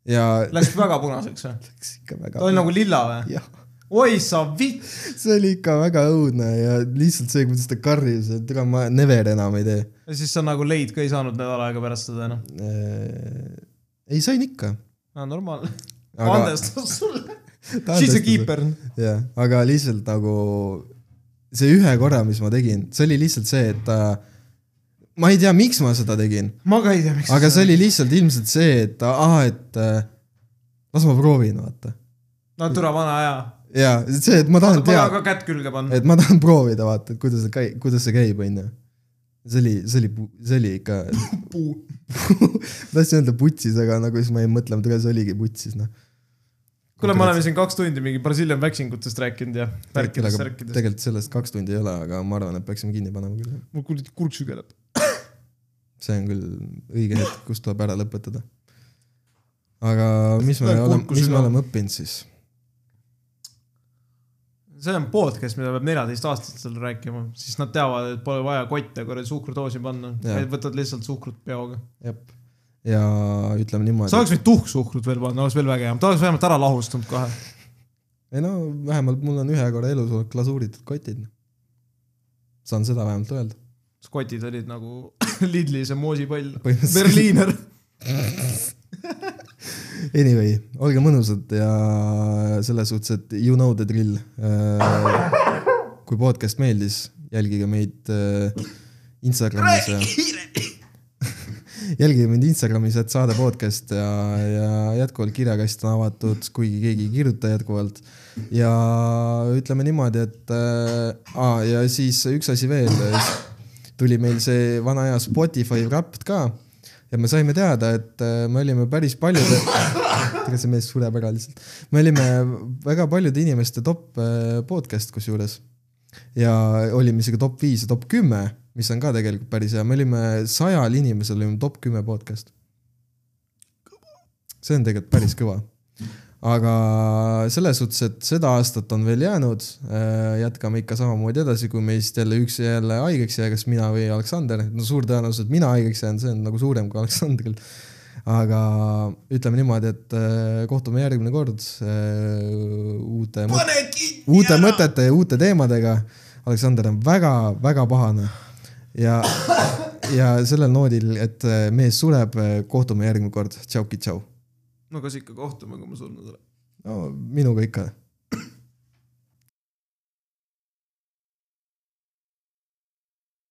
ja 0.10 0.48
Läks 0.52 0.74
väga 0.78 1.00
punaseks 1.04 1.46
või? 1.48 1.58
läks 1.70 1.98
ikka 2.02 2.16
ta 2.16 2.24
väga 2.28 2.48
oli 2.48 2.58
nagu 2.58 2.74
lilla 2.74 3.04
või? 3.10 3.42
oi 3.94 4.18
sa 4.24 4.44
vitt. 4.58 4.82
see 4.86 5.36
oli 5.38 5.56
ikka 5.60 5.78
väga 5.84 6.08
õudne 6.10 6.50
ja 6.58 6.80
lihtsalt 6.86 7.34
see, 7.34 7.46
kuidas 7.50 7.70
ta 7.70 7.78
karjus, 7.78 8.32
et 8.40 8.56
ega 8.56 8.66
ma 8.66 8.88
never 8.90 9.30
enam 9.36 9.60
ei 9.60 9.68
tee 9.68 9.84
ja 10.08 10.18
siis 10.18 10.34
sa 10.34 10.44
nagu 10.46 10.66
leid 10.68 10.94
ka 10.96 11.04
ei 11.04 11.12
saanud 11.12 11.38
nädal 11.38 11.62
aega 11.68 11.84
pärast 11.84 12.10
seda 12.10 12.28
enam. 12.30 12.42
äh,. 12.60 13.54
ei, 14.10 14.22
sain 14.22 14.42
ikka. 14.44 14.74
aa, 15.16 15.26
normaalne. 15.30 15.72
Aga- 16.18 16.34
andestas 16.44 16.98
sulle. 17.00 17.24
She's 17.98 18.16
a 18.18 18.22
keeper. 18.22 18.60
jah, 19.00 19.24
aga 19.40 19.64
lihtsalt 19.68 20.04
nagu 20.08 20.34
see 21.58 21.74
ühe 21.78 21.96
korra, 22.02 22.24
mis 22.28 22.42
ma 22.44 22.52
tegin, 22.54 22.88
see 22.94 23.08
oli 23.08 23.20
lihtsalt 23.24 23.50
see, 23.50 23.72
et 23.74 23.82
ta, 23.88 23.98
ma 25.22 25.32
ei 25.34 25.40
tea, 25.42 25.54
miks 25.56 25.82
ma 25.86 25.94
seda 25.98 26.18
tegin, 26.20 26.52
ma 26.70 26.82
ka 26.84 26.94
ei 26.96 27.04
tea, 27.06 27.16
miks. 27.18 27.32
aga 27.34 27.50
see 27.54 27.66
oli 27.68 27.78
lihtsalt 27.82 28.14
ilmselt 28.20 28.50
see, 28.50 28.78
et 28.88 29.06
aa, 29.08 29.44
et 29.50 29.82
äh, 29.82 30.06
las 30.94 31.08
ma 31.10 31.18
proovin, 31.18 31.60
vaata. 31.62 31.94
no 32.62 32.70
türa 32.74 32.94
vana 32.96 33.18
aja. 33.22 33.36
ja 33.84 33.94
see, 34.10 34.42
et 34.44 34.54
ma 34.54 34.62
tahan 34.64 34.82
ma 34.82 34.88
teada, 34.90 35.10
ka 35.18 35.26
kätt 35.30 35.46
külge 35.50 35.74
panna. 35.74 35.94
et 35.98 36.08
ma 36.08 36.18
tahan 36.20 36.42
proovida, 36.44 36.88
vaata, 36.90 37.16
et 37.16 37.22
kuidas 37.22 37.46
see 37.46 37.54
käib, 37.54 37.78
kuidas 37.84 38.08
see 38.08 38.16
käib, 38.16 38.42
onju. 38.48 38.66
see 39.46 39.62
oli, 39.62 39.76
see 39.86 40.02
oli, 40.02 40.14
see 40.50 40.62
oli 40.62 40.78
ikka, 40.82 41.04
puu. 41.54 41.78
tahtsin 42.94 43.22
öelda 43.22 43.34
putsis, 43.38 43.78
aga 43.80 44.00
nagu 44.02 44.22
siis 44.22 44.34
ma 44.34 44.44
jäin 44.44 44.54
mõtlema, 44.54 44.84
ega 44.86 45.00
see 45.02 45.14
oligi 45.14 45.38
putsis, 45.38 45.78
noh. 45.78 45.90
kuule, 47.04 47.16
me 47.20 47.26
oleme 47.28 47.44
siin 47.44 47.56
kaks 47.58 47.78
tundi 47.78 48.04
mingi 48.04 48.22
Brasiilian 48.24 48.62
vaccingutest 48.62 49.20
rääkinud 49.20 49.60
ja 49.60 49.68
värkidest, 49.96 50.30
aga 50.30 50.44
värkidest. 50.46 50.74
tegelikult 50.78 51.06
sellest 51.06 51.32
kaks 51.34 51.56
tundi 51.56 51.76
ei 51.76 51.80
ole, 51.82 51.94
aga 52.08 52.22
ma 52.28 52.40
arvan, 52.40 52.60
et 52.60 52.68
peaksime 52.68 52.96
kinni 52.96 53.12
panema 53.14 53.36
küll. 53.40 53.62
mul 53.76 53.86
kuradi 53.88 54.14
kurk 54.16 54.36
sügeleb. 54.38 54.76
see 56.04 56.20
on 56.20 56.28
küll 56.32 56.46
õige 56.94 57.20
hetk, 57.20 57.42
kus 57.48 57.64
tuleb 57.64 57.84
ära 57.86 57.98
lõpetada. 58.00 58.44
aga 59.84 60.06
mis 60.44 60.62
me 60.64 60.78
oleme, 60.80 61.04
mis 61.12 61.32
me 61.32 61.42
oleme 61.42 61.64
õppinud 61.66 61.94
siis? 61.94 62.22
see 64.84 64.96
on 65.00 65.10
podcast, 65.12 65.60
mida 65.60 65.72
peab 65.76 65.86
neljateistaastastel 65.88 66.76
rääkima, 66.84 67.28
siis 67.40 67.60
nad 67.60 67.72
teavad, 67.76 68.18
et 68.18 68.24
pole 68.26 68.44
vaja 68.44 68.66
kotte 68.72 69.06
kuradi 69.08 69.30
suhkrudoosi 69.30 69.80
panna, 69.84 70.16
võtad 70.52 70.76
lihtsalt 70.80 71.08
suhkrut 71.08 71.44
peoga. 71.48 71.80
jah. 72.04 72.18
Ja 72.88 73.02
ütleme 73.60 73.88
niimoodi 73.88 74.12
sa, 74.12 74.20
oleks 74.20 74.34
võinud 74.34 74.48
tuhksuhkrut 74.48 75.08
veel 75.08 75.22
panna, 75.24 75.46
oleks 75.46 75.58
veel 75.58 75.70
vägevam, 75.70 76.00
ta 76.02 76.10
oleks 76.12 76.24
vähemalt 76.24 76.48
ära 76.50 76.60
lahustunud 76.60 77.08
kohe. 77.08 77.28
ei 78.34 78.44
no 78.44 78.54
vähemalt 78.88 79.24
mul 79.24 79.40
on 79.44 79.54
ühe 79.56 79.68
korra 79.76 79.92
elus 79.94 80.12
olnud 80.12 80.32
glasuuritud 80.34 80.84
kotid. 80.88 81.24
saan 82.68 82.86
seda 82.88 83.08
vähemalt 83.08 83.32
öelda. 83.32 83.56
skotid 84.04 84.44
olid 84.52 84.68
nagu 84.68 85.14
Lidli 85.54 85.86
see 85.88 85.98
moosipall, 85.98 86.56
Berliiner. 86.64 87.54
Anyway, 90.12 90.58
olge 90.84 91.00
mõnusad 91.02 91.54
ja 91.56 91.70
selles 92.66 92.92
suhtes, 92.92 93.16
et 93.16 93.36
you 93.38 93.56
know 93.56 93.72
the 93.78 93.86
drill. 93.88 94.18
kui 96.04 96.20
podcast 96.20 96.60
meeldis, 96.60 97.08
jälgige 97.34 97.68
meid 97.70 98.12
äh, 98.12 98.52
Instagramis 99.24 99.88
ja 99.88 100.00
jälgige 102.00 102.28
mind 102.30 102.48
Instagramis, 102.48 102.98
et 103.00 103.14
saade 103.14 103.36
podcast 103.38 103.92
ja, 103.94 104.10
ja 104.40 104.70
jätkuvalt 105.04 105.34
kirjakast 105.36 105.84
on 105.86 105.96
avatud, 105.98 106.50
kuigi 106.56 106.82
keegi 106.84 107.08
ei 107.08 107.14
kirjuta 107.14 107.54
jätkuvalt. 107.54 108.02
ja 108.52 108.72
ütleme 109.54 109.86
niimoodi, 109.86 110.24
et 110.28 110.54
äh, 110.54 111.64
ja 111.70 111.84
siis 111.92 112.24
üks 112.32 112.50
asi 112.54 112.70
veel, 112.70 112.92
tuli 113.98 114.18
meil 114.22 114.40
see 114.44 114.80
vana 114.84 115.10
hea 115.12 115.20
Spotify 115.22 115.86
Wrapped 115.86 116.26
ka 116.28 116.48
ja 117.14 117.20
me 117.22 117.30
saime 117.30 117.54
teada, 117.54 117.94
et 118.00 118.24
äh, 118.26 118.48
me 118.50 118.64
olime 118.64 118.88
päris 118.90 119.16
paljude, 119.20 119.60
tegelikult 120.34 120.64
see 120.64 120.72
mees 120.72 120.90
sureb 120.90 121.22
ära 121.22 121.30
lihtsalt, 121.36 121.62
me 121.94 122.02
olime 122.02 122.26
väga 122.86 123.06
paljude 123.12 123.44
inimeste 123.44 123.86
top 123.86 124.18
äh, 124.18 124.64
podcast 124.70 125.14
kusjuures. 125.14 125.60
Ja 126.38 126.54
olime 126.94 127.24
isegi 127.24 127.40
top 127.42 127.56
viis 127.62 127.86
ja 127.86 127.88
top 127.90 128.04
kümme, 128.10 128.44
mis 128.78 128.90
on 128.94 129.02
ka 129.02 129.14
tegelikult 129.14 129.52
päris 129.52 129.76
hea, 129.78 129.84
me 129.86 129.98
olime 129.98 130.24
sajal 130.50 130.98
inimesel 130.98 131.38
olime 131.38 131.60
top 131.62 131.80
kümme 131.84 132.02
podcast. 132.06 132.50
see 134.64 134.78
on 134.80 134.86
tegelikult 134.88 135.12
päris 135.12 135.36
kõva. 135.38 135.60
aga 136.54 136.74
selles 137.54 137.80
suhtes, 137.80 138.02
et 138.08 138.18
seda 138.26 138.56
aastat 138.58 138.92
on 138.96 139.06
veel 139.08 139.22
jäänud, 139.24 139.64
jätkame 140.42 140.82
ikka 140.82 140.98
samamoodi 141.00 141.44
edasi, 141.44 141.70
kui 141.72 141.84
meist 141.86 142.18
jälle 142.20 142.40
üks 142.44 142.60
jälle 142.64 143.00
haigeks 143.06 143.40
jääb, 143.40 143.54
kas 143.56 143.66
mina 143.70 143.88
või 143.94 144.10
Aleksander, 144.12 144.66
no 144.72 144.84
suur 144.88 145.08
tõenäosus, 145.08 145.46
et 145.46 145.54
mina 145.54 145.70
haigeks 145.76 146.04
jään, 146.04 146.20
see 146.20 146.34
on 146.34 146.44
nagu 146.48 146.60
suurem 146.60 146.90
kui 146.92 147.04
Aleksandril. 147.04 147.56
aga 148.24 148.60
ütleme 149.36 149.58
niimoodi, 149.60 149.90
et 149.92 150.14
äh, 150.16 150.62
kohtume 150.72 151.02
järgmine 151.02 151.32
kord 151.32 151.60
äh, 151.84 152.44
uute 153.04 153.44
uute 154.32 154.60
mõtete 154.64 155.10
ja 155.10 155.14
uute 155.14 155.38
teemadega. 155.38 155.98
Aleksander 156.44 156.88
on 156.90 156.98
väga-väga 157.04 157.84
pahane 157.88 158.30
ja, 158.98 159.20
ja 160.14 160.30
sellel 160.46 160.72
noodil, 160.72 161.16
et 161.22 161.44
äh, 161.48 161.68
mees 161.76 162.00
sureb, 162.00 162.38
kohtume 162.70 163.08
järgmine 163.10 163.34
kord, 163.34 163.58
tšauki 163.66 164.00
tšau. 164.02 164.22
no 164.94 165.02
kas 165.02 165.18
ikka 165.20 165.36
kohtume, 165.38 165.80
kui 165.80 165.90
ma 165.90 166.00
surnud 166.00 166.32
olen? 166.34 166.42
no 166.84 167.00
minuga 167.12 167.66
ikka 167.66 167.90